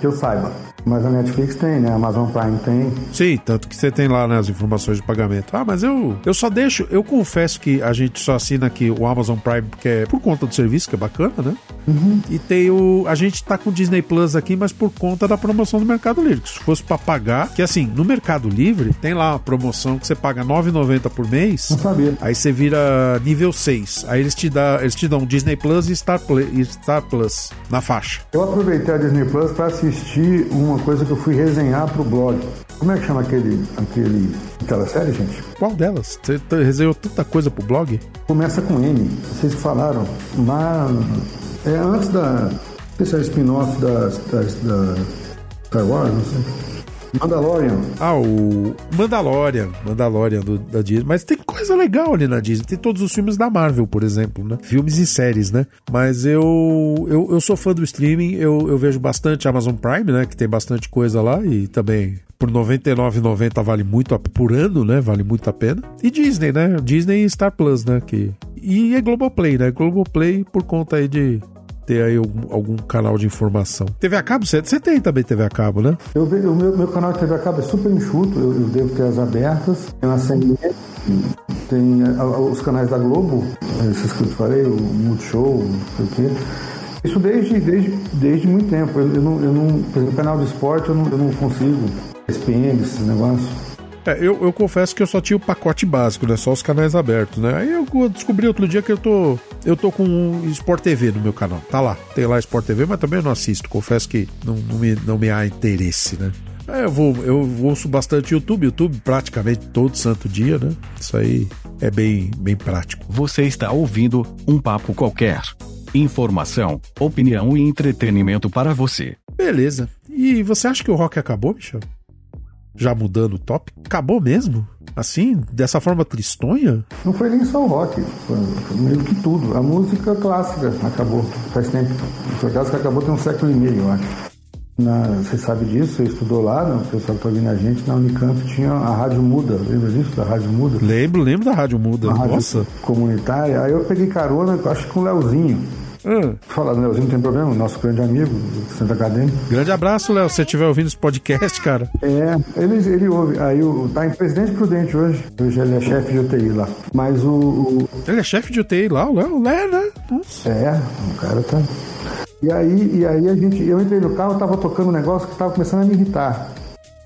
Que 0.00 0.06
eu 0.06 0.12
saiba. 0.12 0.50
Mas 0.84 1.04
a 1.04 1.10
Netflix 1.10 1.54
tem, 1.56 1.80
né? 1.80 1.90
A 1.90 1.94
Amazon 1.94 2.30
Prime 2.30 2.58
tem. 2.58 2.92
Sim, 3.12 3.38
tanto 3.44 3.68
que 3.68 3.76
você 3.76 3.90
tem 3.90 4.08
lá 4.08 4.26
né, 4.26 4.38
as 4.38 4.48
informações 4.48 4.98
de 4.98 5.02
pagamento. 5.02 5.54
Ah, 5.56 5.64
mas 5.64 5.82
eu, 5.82 6.16
eu 6.24 6.34
só 6.34 6.50
deixo. 6.50 6.86
Eu 6.90 7.04
confesso 7.04 7.60
que 7.60 7.82
a 7.82 7.92
gente 7.92 8.20
só 8.20 8.34
assina 8.34 8.66
aqui 8.66 8.90
o 8.90 9.06
Amazon 9.06 9.38
Prime 9.38 9.62
porque 9.62 9.88
é 9.88 10.06
por 10.06 10.20
conta 10.20 10.46
do 10.46 10.54
serviço, 10.54 10.88
que 10.88 10.94
é 10.94 10.98
bacana, 10.98 11.32
né? 11.38 11.56
E 12.30 12.38
tem 12.38 12.70
o. 12.70 13.04
A 13.06 13.14
gente 13.14 13.42
tá 13.42 13.58
com 13.58 13.70
o 13.70 13.72
Disney 13.72 14.02
Plus 14.02 14.36
aqui, 14.36 14.56
mas 14.56 14.72
por 14.72 14.90
conta 14.90 15.26
da 15.26 15.36
promoção 15.36 15.80
do 15.80 15.86
Mercado 15.86 16.22
Livre. 16.22 16.48
Se 16.48 16.58
fosse 16.60 16.82
pra 16.82 16.96
pagar, 16.96 17.48
que 17.50 17.62
assim, 17.62 17.86
no 17.86 18.04
Mercado 18.04 18.48
Livre 18.48 18.92
tem 19.00 19.14
lá 19.14 19.32
uma 19.32 19.38
promoção 19.38 19.98
que 19.98 20.06
você 20.06 20.14
paga 20.14 20.42
R$ 20.42 20.48
9,90 20.48 21.10
por 21.10 21.28
mês. 21.28 21.70
Não 21.70 21.78
sabia. 21.78 22.14
Aí 22.20 22.34
você 22.34 22.52
vira 22.52 23.20
nível 23.24 23.52
6. 23.52 24.06
Aí 24.08 24.20
eles 24.20 24.34
te, 24.34 24.48
dá, 24.48 24.78
eles 24.80 24.94
te 24.94 25.08
dão 25.08 25.26
Disney 25.26 25.56
Plus 25.56 25.88
e 25.88 25.96
Star, 25.96 26.20
Play, 26.20 26.48
e 26.52 26.64
Star 26.64 27.02
Plus 27.02 27.50
na 27.70 27.80
faixa. 27.80 28.20
Eu 28.32 28.44
aproveitei 28.44 28.94
a 28.94 28.98
Disney 28.98 29.24
Plus 29.24 29.50
para 29.52 29.66
assistir 29.66 30.46
uma 30.50 30.71
coisa 30.78 31.04
que 31.04 31.10
eu 31.10 31.16
fui 31.16 31.34
resenhar 31.34 31.88
pro 31.92 32.04
blog. 32.04 32.38
Como 32.78 32.90
é 32.92 32.98
que 32.98 33.06
chama 33.06 33.20
aquele, 33.20 33.64
aquele, 33.76 34.34
aquela 34.62 34.86
série, 34.86 35.12
gente? 35.12 35.42
Qual 35.58 35.72
delas? 35.74 36.18
Você 36.22 36.38
tá- 36.40 36.56
resenhou 36.56 36.94
tanta 36.94 37.24
coisa 37.24 37.50
pro 37.50 37.64
blog? 37.64 38.00
Começa 38.26 38.60
com 38.62 38.74
M. 38.82 39.08
Vocês 39.40 39.54
falaram. 39.54 40.04
Mas 40.36 40.90
é 41.66 41.76
antes 41.76 42.08
da. 42.08 42.50
Não 42.98 43.06
sei 43.06 43.06
se 43.06 43.16
é 43.16 43.20
spin-off 43.20 43.80
das, 43.80 44.18
das, 44.32 44.54
da 44.62 44.94
Star 45.66 45.86
Wars, 45.86 46.12
não 46.12 46.24
sei. 46.24 46.71
Mandalorian. 47.20 47.80
Ah, 48.00 48.14
o 48.14 48.74
Mandalorian. 48.96 49.68
Mandalorian 49.86 50.40
do, 50.40 50.58
da 50.58 50.82
Disney. 50.82 51.04
Mas 51.06 51.24
tem 51.24 51.36
coisa 51.36 51.74
legal 51.74 52.14
ali 52.14 52.26
na 52.26 52.40
Disney. 52.40 52.64
Tem 52.64 52.78
todos 52.78 53.02
os 53.02 53.12
filmes 53.12 53.36
da 53.36 53.50
Marvel, 53.50 53.86
por 53.86 54.02
exemplo, 54.02 54.46
né? 54.46 54.58
Filmes 54.62 54.98
e 54.98 55.06
séries, 55.06 55.50
né? 55.50 55.66
Mas 55.90 56.24
eu, 56.24 57.06
eu, 57.08 57.28
eu 57.30 57.40
sou 57.40 57.56
fã 57.56 57.74
do 57.74 57.84
streaming. 57.84 58.34
Eu, 58.34 58.68
eu 58.68 58.78
vejo 58.78 58.98
bastante 58.98 59.46
Amazon 59.46 59.74
Prime, 59.74 60.10
né? 60.10 60.26
Que 60.26 60.36
tem 60.36 60.48
bastante 60.48 60.88
coisa 60.88 61.20
lá. 61.20 61.44
E 61.44 61.68
também 61.68 62.18
por 62.38 62.48
R$ 62.48 62.54
99,90 62.54 63.62
vale 63.62 63.84
muito 63.84 64.14
a, 64.14 64.18
por 64.18 64.52
ano, 64.52 64.84
né? 64.84 65.00
Vale 65.00 65.22
muito 65.22 65.48
a 65.48 65.52
pena. 65.52 65.82
E 66.02 66.10
Disney, 66.10 66.50
né? 66.50 66.76
Disney 66.82 67.24
e 67.24 67.30
Star 67.30 67.52
Plus, 67.52 67.84
né? 67.84 68.00
Que, 68.00 68.32
e 68.60 68.94
é 68.96 69.00
Globoplay, 69.00 69.56
né? 69.56 69.70
Globoplay 69.70 70.44
por 70.50 70.64
conta 70.64 70.96
aí 70.96 71.06
de 71.06 71.40
ter 71.92 72.02
aí 72.02 72.16
algum, 72.16 72.52
algum 72.52 72.76
canal 72.76 73.18
de 73.18 73.26
informação. 73.26 73.86
TV 74.00 74.16
a 74.16 74.22
cabo? 74.22 74.46
Você, 74.46 74.62
você 74.62 74.80
tem 74.80 75.00
também 75.00 75.22
TV 75.22 75.44
a 75.44 75.50
cabo, 75.50 75.82
né? 75.82 75.96
Eu 76.14 76.24
o 76.24 76.54
meu, 76.54 76.76
meu 76.76 76.88
canal 76.88 77.12
de 77.12 77.18
TV 77.18 77.34
a 77.34 77.38
cabo 77.38 77.60
é 77.60 77.62
super 77.62 77.92
enxuto, 77.92 78.38
eu, 78.38 78.52
eu 78.54 78.68
devo 78.68 78.94
ter 78.94 79.02
as 79.02 79.18
abertas, 79.18 79.94
tem 80.00 80.08
uma 80.08 80.18
CNN, 80.18 80.56
tem 81.68 82.02
a, 82.18 82.22
a, 82.22 82.40
os 82.40 82.62
canais 82.62 82.88
da 82.88 82.96
Globo, 82.96 83.44
esses 83.90 84.12
que 84.12 84.22
eu 84.22 84.28
te 84.28 84.34
falei, 84.34 84.64
o 84.64 84.76
Multishow, 84.76 85.64
não 85.64 85.96
sei 85.96 86.06
o 86.06 86.08
quê. 86.08 86.36
Isso 87.04 87.18
desde, 87.18 87.60
desde, 87.60 87.90
desde 88.14 88.46
muito 88.46 88.70
tempo. 88.70 88.98
Eu, 88.98 89.14
eu 89.14 89.22
não, 89.22 89.42
eu 89.42 89.52
não, 89.52 89.82
por 89.82 89.98
exemplo, 89.98 90.16
canal 90.16 90.38
de 90.38 90.44
esporte 90.44 90.88
eu 90.88 90.94
não, 90.94 91.08
eu 91.10 91.18
não 91.18 91.32
consigo. 91.32 91.88
SPN, 92.28 92.80
esses 92.80 93.00
negócios. 93.00 93.71
É, 94.04 94.18
eu, 94.18 94.42
eu 94.42 94.52
confesso 94.52 94.94
que 94.94 95.02
eu 95.02 95.06
só 95.06 95.20
tinha 95.20 95.36
o 95.36 95.40
pacote 95.40 95.86
básico, 95.86 96.26
né? 96.26 96.36
Só 96.36 96.52
os 96.52 96.62
canais 96.62 96.94
abertos, 96.94 97.38
né? 97.38 97.54
Aí 97.54 97.70
eu 97.70 98.08
descobri 98.08 98.46
outro 98.46 98.66
dia 98.66 98.82
que 98.82 98.90
eu 98.90 98.98
tô. 98.98 99.38
Eu 99.64 99.76
tô 99.76 99.92
com 99.92 100.02
um 100.04 100.48
Sport 100.48 100.82
TV 100.82 101.12
no 101.12 101.20
meu 101.20 101.32
canal. 101.32 101.60
Tá 101.70 101.80
lá. 101.80 101.96
Tem 102.14 102.26
lá 102.26 102.38
Sport 102.38 102.66
TV, 102.66 102.86
mas 102.86 102.98
também 102.98 103.20
eu 103.20 103.22
não 103.22 103.30
assisto. 103.30 103.68
Confesso 103.68 104.08
que 104.08 104.28
não, 104.44 104.56
não, 104.56 104.78
me, 104.78 104.94
não 105.06 105.18
me 105.18 105.30
há 105.30 105.46
interesse, 105.46 106.16
né? 106.20 106.32
É, 106.66 106.84
eu 106.84 106.90
vou, 106.90 107.16
eu 107.24 107.40
ouço 107.62 107.88
bastante 107.88 108.34
YouTube, 108.34 108.64
YouTube 108.64 109.00
praticamente 109.04 109.66
todo 109.68 109.96
santo 109.96 110.28
dia, 110.28 110.58
né? 110.58 110.72
Isso 111.00 111.16
aí 111.16 111.48
é 111.80 111.90
bem, 111.90 112.30
bem 112.38 112.56
prático. 112.56 113.04
Você 113.08 113.42
está 113.42 113.70
ouvindo 113.70 114.26
um 114.46 114.60
papo 114.60 114.94
qualquer. 114.94 115.42
Informação, 115.94 116.80
opinião 116.98 117.56
e 117.56 117.60
entretenimento 117.60 118.48
para 118.48 118.72
você. 118.72 119.16
Beleza. 119.36 119.88
E 120.08 120.42
você 120.42 120.68
acha 120.68 120.82
que 120.82 120.90
o 120.90 120.94
rock 120.94 121.18
acabou, 121.18 121.54
Michel? 121.54 121.80
Já 122.76 122.94
mudando 122.94 123.34
o 123.34 123.38
top? 123.38 123.72
Acabou 123.84 124.20
mesmo? 124.20 124.66
Assim, 124.94 125.40
dessa 125.52 125.80
forma 125.80 126.04
tristonha? 126.04 126.84
Não 127.04 127.12
foi 127.12 127.30
nem 127.30 127.44
só 127.44 127.64
o 127.64 127.66
rock, 127.66 128.00
foi 128.26 128.36
meio 128.76 128.98
que 129.00 129.14
tudo. 129.16 129.56
A 129.56 129.62
música 129.62 130.14
clássica 130.14 130.72
acabou, 130.86 131.22
faz 131.52 131.68
tempo. 131.68 131.90
Foi 132.40 132.50
caso 132.50 132.70
que 132.70 132.76
acabou 132.76 133.00
tem 133.02 133.10
um 133.12 133.18
século 133.18 133.50
e 133.50 133.54
meio, 133.54 133.78
eu 133.78 133.90
acho. 133.90 134.04
Na, 134.78 135.02
você 135.22 135.36
sabe 135.38 135.66
disso, 135.66 135.94
você 135.96 136.04
estudou 136.04 136.42
lá, 136.42 136.64
né? 136.64 136.74
o 136.76 136.78
pessoal 136.86 137.16
que 137.18 137.26
está 137.26 137.28
ouvindo 137.28 137.48
a 137.48 137.54
gente, 137.54 137.86
na 137.86 137.94
Unicamp 137.94 138.40
tinha 138.54 138.72
a 138.72 138.96
Rádio 138.96 139.22
Muda, 139.22 139.54
lembra 139.68 139.90
disso, 139.90 140.16
da 140.16 140.24
Rádio 140.24 140.48
Muda? 140.48 140.78
Lembro, 140.84 141.22
lembro 141.22 141.44
da 141.44 141.52
Rádio 141.52 141.78
Muda, 141.78 142.08
Uma 142.08 142.18
rádio 142.18 142.34
nossa. 142.34 142.66
comunitária. 142.80 143.62
Aí 143.62 143.72
eu 143.72 143.84
peguei 143.84 144.06
carona, 144.06 144.58
acho 144.70 144.86
que 144.86 144.92
com 144.92 145.00
o 145.00 145.04
Leozinho. 145.04 145.62
Hum. 146.04 146.34
Falar 146.42 146.74
do 146.74 146.80
Leozinho 146.80 147.04
não 147.04 147.10
tem 147.10 147.20
problema, 147.20 147.54
nosso 147.54 147.78
grande 147.78 148.00
amigo 148.02 148.30
do 148.32 148.74
Centro 148.76 148.94
Acadêmico. 148.94 149.36
Grande 149.48 149.70
abraço, 149.70 150.12
Léo, 150.12 150.28
se 150.28 150.36
você 150.36 150.42
estiver 150.42 150.66
ouvindo 150.66 150.86
esse 150.86 150.96
podcast, 150.96 151.60
cara. 151.62 151.88
É, 152.02 152.60
ele, 152.60 152.76
ele 152.76 153.08
ouve. 153.08 153.38
Aí 153.38 153.62
o, 153.62 153.88
tá 153.92 154.06
em 154.06 154.10
Presidente 154.10 154.52
Prudente 154.52 154.96
hoje. 154.96 155.24
Hoje 155.40 155.60
ele 155.60 155.76
é 155.76 155.80
chefe 155.80 156.12
de 156.12 156.18
UTI 156.18 156.48
lá. 156.50 156.68
Mas 156.92 157.22
o. 157.24 157.30
o 157.30 157.88
Ele 158.06 158.20
é 158.20 158.22
chefe 158.22 158.52
de 158.52 158.60
UTI 158.60 158.88
lá, 158.88 159.08
o 159.08 159.14
Léo, 159.14 159.42
Léo, 159.42 159.70
né? 159.70 159.90
Nossa. 160.10 160.48
é, 160.48 160.80
o 161.12 161.14
cara 161.20 161.42
tá. 161.42 161.62
E 162.42 162.50
aí, 162.50 162.98
e 162.98 163.06
aí 163.06 163.28
a 163.28 163.34
gente, 163.36 163.62
eu 163.62 163.80
entrei 163.80 164.00
no 164.00 164.16
carro, 164.16 164.36
tava 164.36 164.56
tocando 164.56 164.88
um 164.88 164.92
negócio 164.92 165.28
que 165.28 165.36
tava 165.36 165.52
começando 165.52 165.82
a 165.82 165.84
me 165.84 165.94
irritar. 165.94 166.48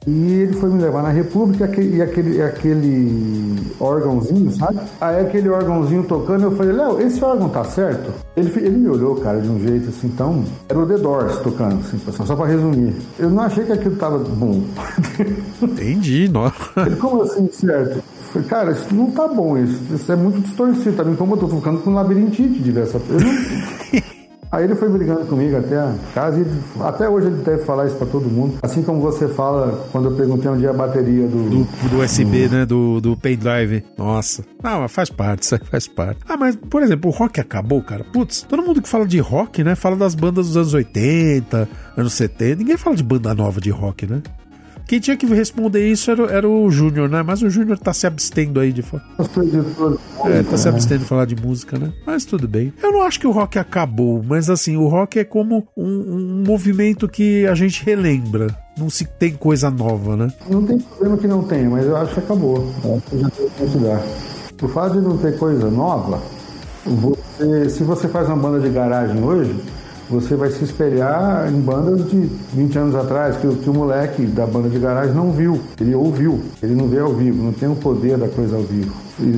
E 0.06 0.34
ele 0.34 0.52
foi 0.52 0.70
me 0.70 0.80
levar 0.80 1.02
na 1.02 1.08
República 1.08 1.64
e 1.80 2.00
aquele, 2.00 2.40
aquele, 2.40 3.56
órgãozinho, 3.80 4.52
sabe? 4.52 4.78
Aí 5.00 5.20
aquele 5.20 5.48
órgãozinho 5.48 6.04
tocando, 6.04 6.44
eu 6.44 6.52
falei, 6.52 6.72
Léo, 6.72 7.00
esse 7.00 7.22
órgão 7.24 7.48
tá 7.48 7.64
certo? 7.64 8.12
Ele, 8.36 8.52
ele 8.56 8.76
me 8.76 8.88
olhou, 8.88 9.16
cara, 9.16 9.40
de 9.40 9.48
um 9.48 9.58
jeito 9.58 9.88
assim, 9.88 10.06
então. 10.06 10.44
Era 10.68 10.78
o 10.78 10.86
The 10.86 10.98
Doors 10.98 11.38
tocando, 11.38 11.80
assim, 11.80 11.98
só- 12.12 12.24
só 12.24 12.36
pra 12.36 12.46
resumir. 12.46 12.94
Eu 13.18 13.30
não 13.30 13.42
achei 13.42 13.64
que 13.64 13.72
aquilo 13.72 13.96
tava 13.96 14.18
bom. 14.18 14.62
Entendi, 15.60 16.28
nossa. 16.28 16.54
Ele, 16.86 16.96
como 16.96 17.22
assim, 17.22 17.48
certo? 17.50 18.00
Falei, 18.32 18.48
cara, 18.48 18.72
isso 18.72 18.94
não 18.94 19.10
tá 19.10 19.26
bom, 19.26 19.58
isso, 19.58 19.80
isso 19.92 20.12
é 20.12 20.16
muito 20.16 20.40
distorcido, 20.40 20.96
tá 20.96 21.02
me 21.04 21.12
incomodando, 21.14 21.46
eu 21.46 21.48
tô 21.50 21.56
ficando 21.56 21.80
com 21.80 21.92
labirintite 21.92 22.60
de 22.60 22.70
ver 22.70 22.84
essa. 22.84 22.98
Eu 22.98 23.20
não... 23.20 24.15
Aí 24.50 24.64
ele 24.64 24.74
foi 24.74 24.88
brigando 24.88 25.26
comigo 25.26 25.56
até 25.56 25.76
a 25.76 25.94
casa 26.14 26.40
e 26.40 26.82
até 26.82 27.08
hoje 27.08 27.26
ele 27.26 27.42
deve 27.42 27.64
falar 27.64 27.86
isso 27.86 27.96
pra 27.96 28.06
todo 28.06 28.28
mundo. 28.28 28.58
Assim 28.62 28.82
como 28.82 29.00
você 29.00 29.28
fala 29.28 29.86
quando 29.92 30.10
eu 30.10 30.16
perguntei 30.16 30.50
onde 30.50 30.66
é 30.66 30.68
a 30.68 30.72
bateria 30.72 31.26
do. 31.26 31.50
Do, 31.50 31.88
do 31.88 31.98
USB, 32.02 32.48
né? 32.48 32.64
Do, 32.64 33.00
do 33.00 33.16
pendrive. 33.16 33.84
Nossa. 33.96 34.44
Ah, 34.62 34.78
mas 34.80 34.92
faz 34.92 35.10
parte, 35.10 35.42
isso 35.42 35.54
aí 35.54 35.60
faz 35.64 35.86
parte. 35.86 36.20
Ah, 36.28 36.36
mas, 36.36 36.56
por 36.56 36.82
exemplo, 36.82 37.10
o 37.10 37.14
rock 37.14 37.40
acabou, 37.40 37.82
cara. 37.82 38.04
Putz, 38.04 38.42
todo 38.42 38.62
mundo 38.62 38.82
que 38.82 38.88
fala 38.88 39.06
de 39.06 39.18
rock, 39.18 39.62
né? 39.62 39.74
Fala 39.74 39.96
das 39.96 40.14
bandas 40.14 40.46
dos 40.48 40.56
anos 40.56 40.74
80, 40.74 41.68
anos 41.96 42.12
70. 42.14 42.56
Ninguém 42.56 42.76
fala 42.76 42.96
de 42.96 43.02
banda 43.02 43.34
nova 43.34 43.60
de 43.60 43.70
rock, 43.70 44.06
né? 44.06 44.22
Quem 44.86 45.00
tinha 45.00 45.16
que 45.16 45.26
responder 45.26 45.90
isso 45.90 46.10
era, 46.10 46.24
era 46.30 46.48
o 46.48 46.70
Júnior, 46.70 47.08
né? 47.08 47.22
Mas 47.22 47.42
o 47.42 47.50
Júnior 47.50 47.78
tá 47.78 47.92
se 47.92 48.06
abstendo 48.06 48.60
aí 48.60 48.72
de 48.72 48.82
falar. 48.82 49.04
É, 50.26 50.42
tá 50.44 50.56
se 50.56 50.68
abstendo 50.68 51.00
de 51.00 51.06
falar 51.06 51.24
de 51.24 51.34
música, 51.34 51.76
né? 51.78 51.92
Mas 52.06 52.24
tudo 52.24 52.46
bem. 52.46 52.72
Eu 52.80 52.92
não 52.92 53.02
acho 53.02 53.18
que 53.18 53.26
o 53.26 53.32
rock 53.32 53.58
acabou, 53.58 54.22
mas 54.24 54.48
assim, 54.48 54.76
o 54.76 54.86
rock 54.86 55.18
é 55.18 55.24
como 55.24 55.66
um, 55.76 55.84
um 55.84 56.44
movimento 56.46 57.08
que 57.08 57.46
a 57.46 57.54
gente 57.54 57.84
relembra. 57.84 58.46
Não 58.78 58.88
se 58.88 59.04
tem 59.04 59.34
coisa 59.34 59.70
nova, 59.70 60.16
né? 60.16 60.32
Não 60.48 60.64
tem 60.64 60.78
problema 60.78 61.16
que 61.16 61.26
não 61.26 61.42
tenha, 61.42 61.68
mas 61.68 61.84
eu 61.84 61.96
acho 61.96 62.14
que 62.14 62.20
acabou. 62.20 62.72
Eu 62.84 62.96
acho 62.96 63.06
que 63.06 63.18
já 63.18 63.30
tem 63.30 63.48
que. 63.48 64.64
O 64.64 64.68
fato 64.68 64.92
de 64.94 65.00
não 65.00 65.18
ter 65.18 65.36
coisa 65.36 65.70
nova, 65.70 66.22
você, 66.86 67.68
se 67.68 67.82
você 67.82 68.08
faz 68.08 68.28
uma 68.28 68.36
banda 68.36 68.60
de 68.60 68.72
garagem 68.72 69.22
hoje, 69.22 69.54
você 70.08 70.36
vai 70.36 70.50
se 70.50 70.64
espelhar 70.64 71.48
em 71.52 71.60
bandas 71.60 72.08
de 72.10 72.28
20 72.54 72.78
anos 72.78 72.94
atrás, 72.94 73.36
que, 73.36 73.48
que 73.56 73.70
o 73.70 73.74
moleque 73.74 74.26
da 74.26 74.46
banda 74.46 74.68
de 74.68 74.78
garagem 74.78 75.14
não 75.14 75.32
viu. 75.32 75.60
Ele 75.80 75.94
ouviu, 75.94 76.40
ele 76.62 76.74
não 76.74 76.86
vê 76.88 77.00
ao 77.00 77.12
vivo, 77.12 77.42
não 77.42 77.52
tem 77.52 77.68
o 77.68 77.76
poder 77.76 78.16
da 78.16 78.28
coisa 78.28 78.56
ao 78.56 78.62
vivo. 78.62 78.92
E, 79.20 79.32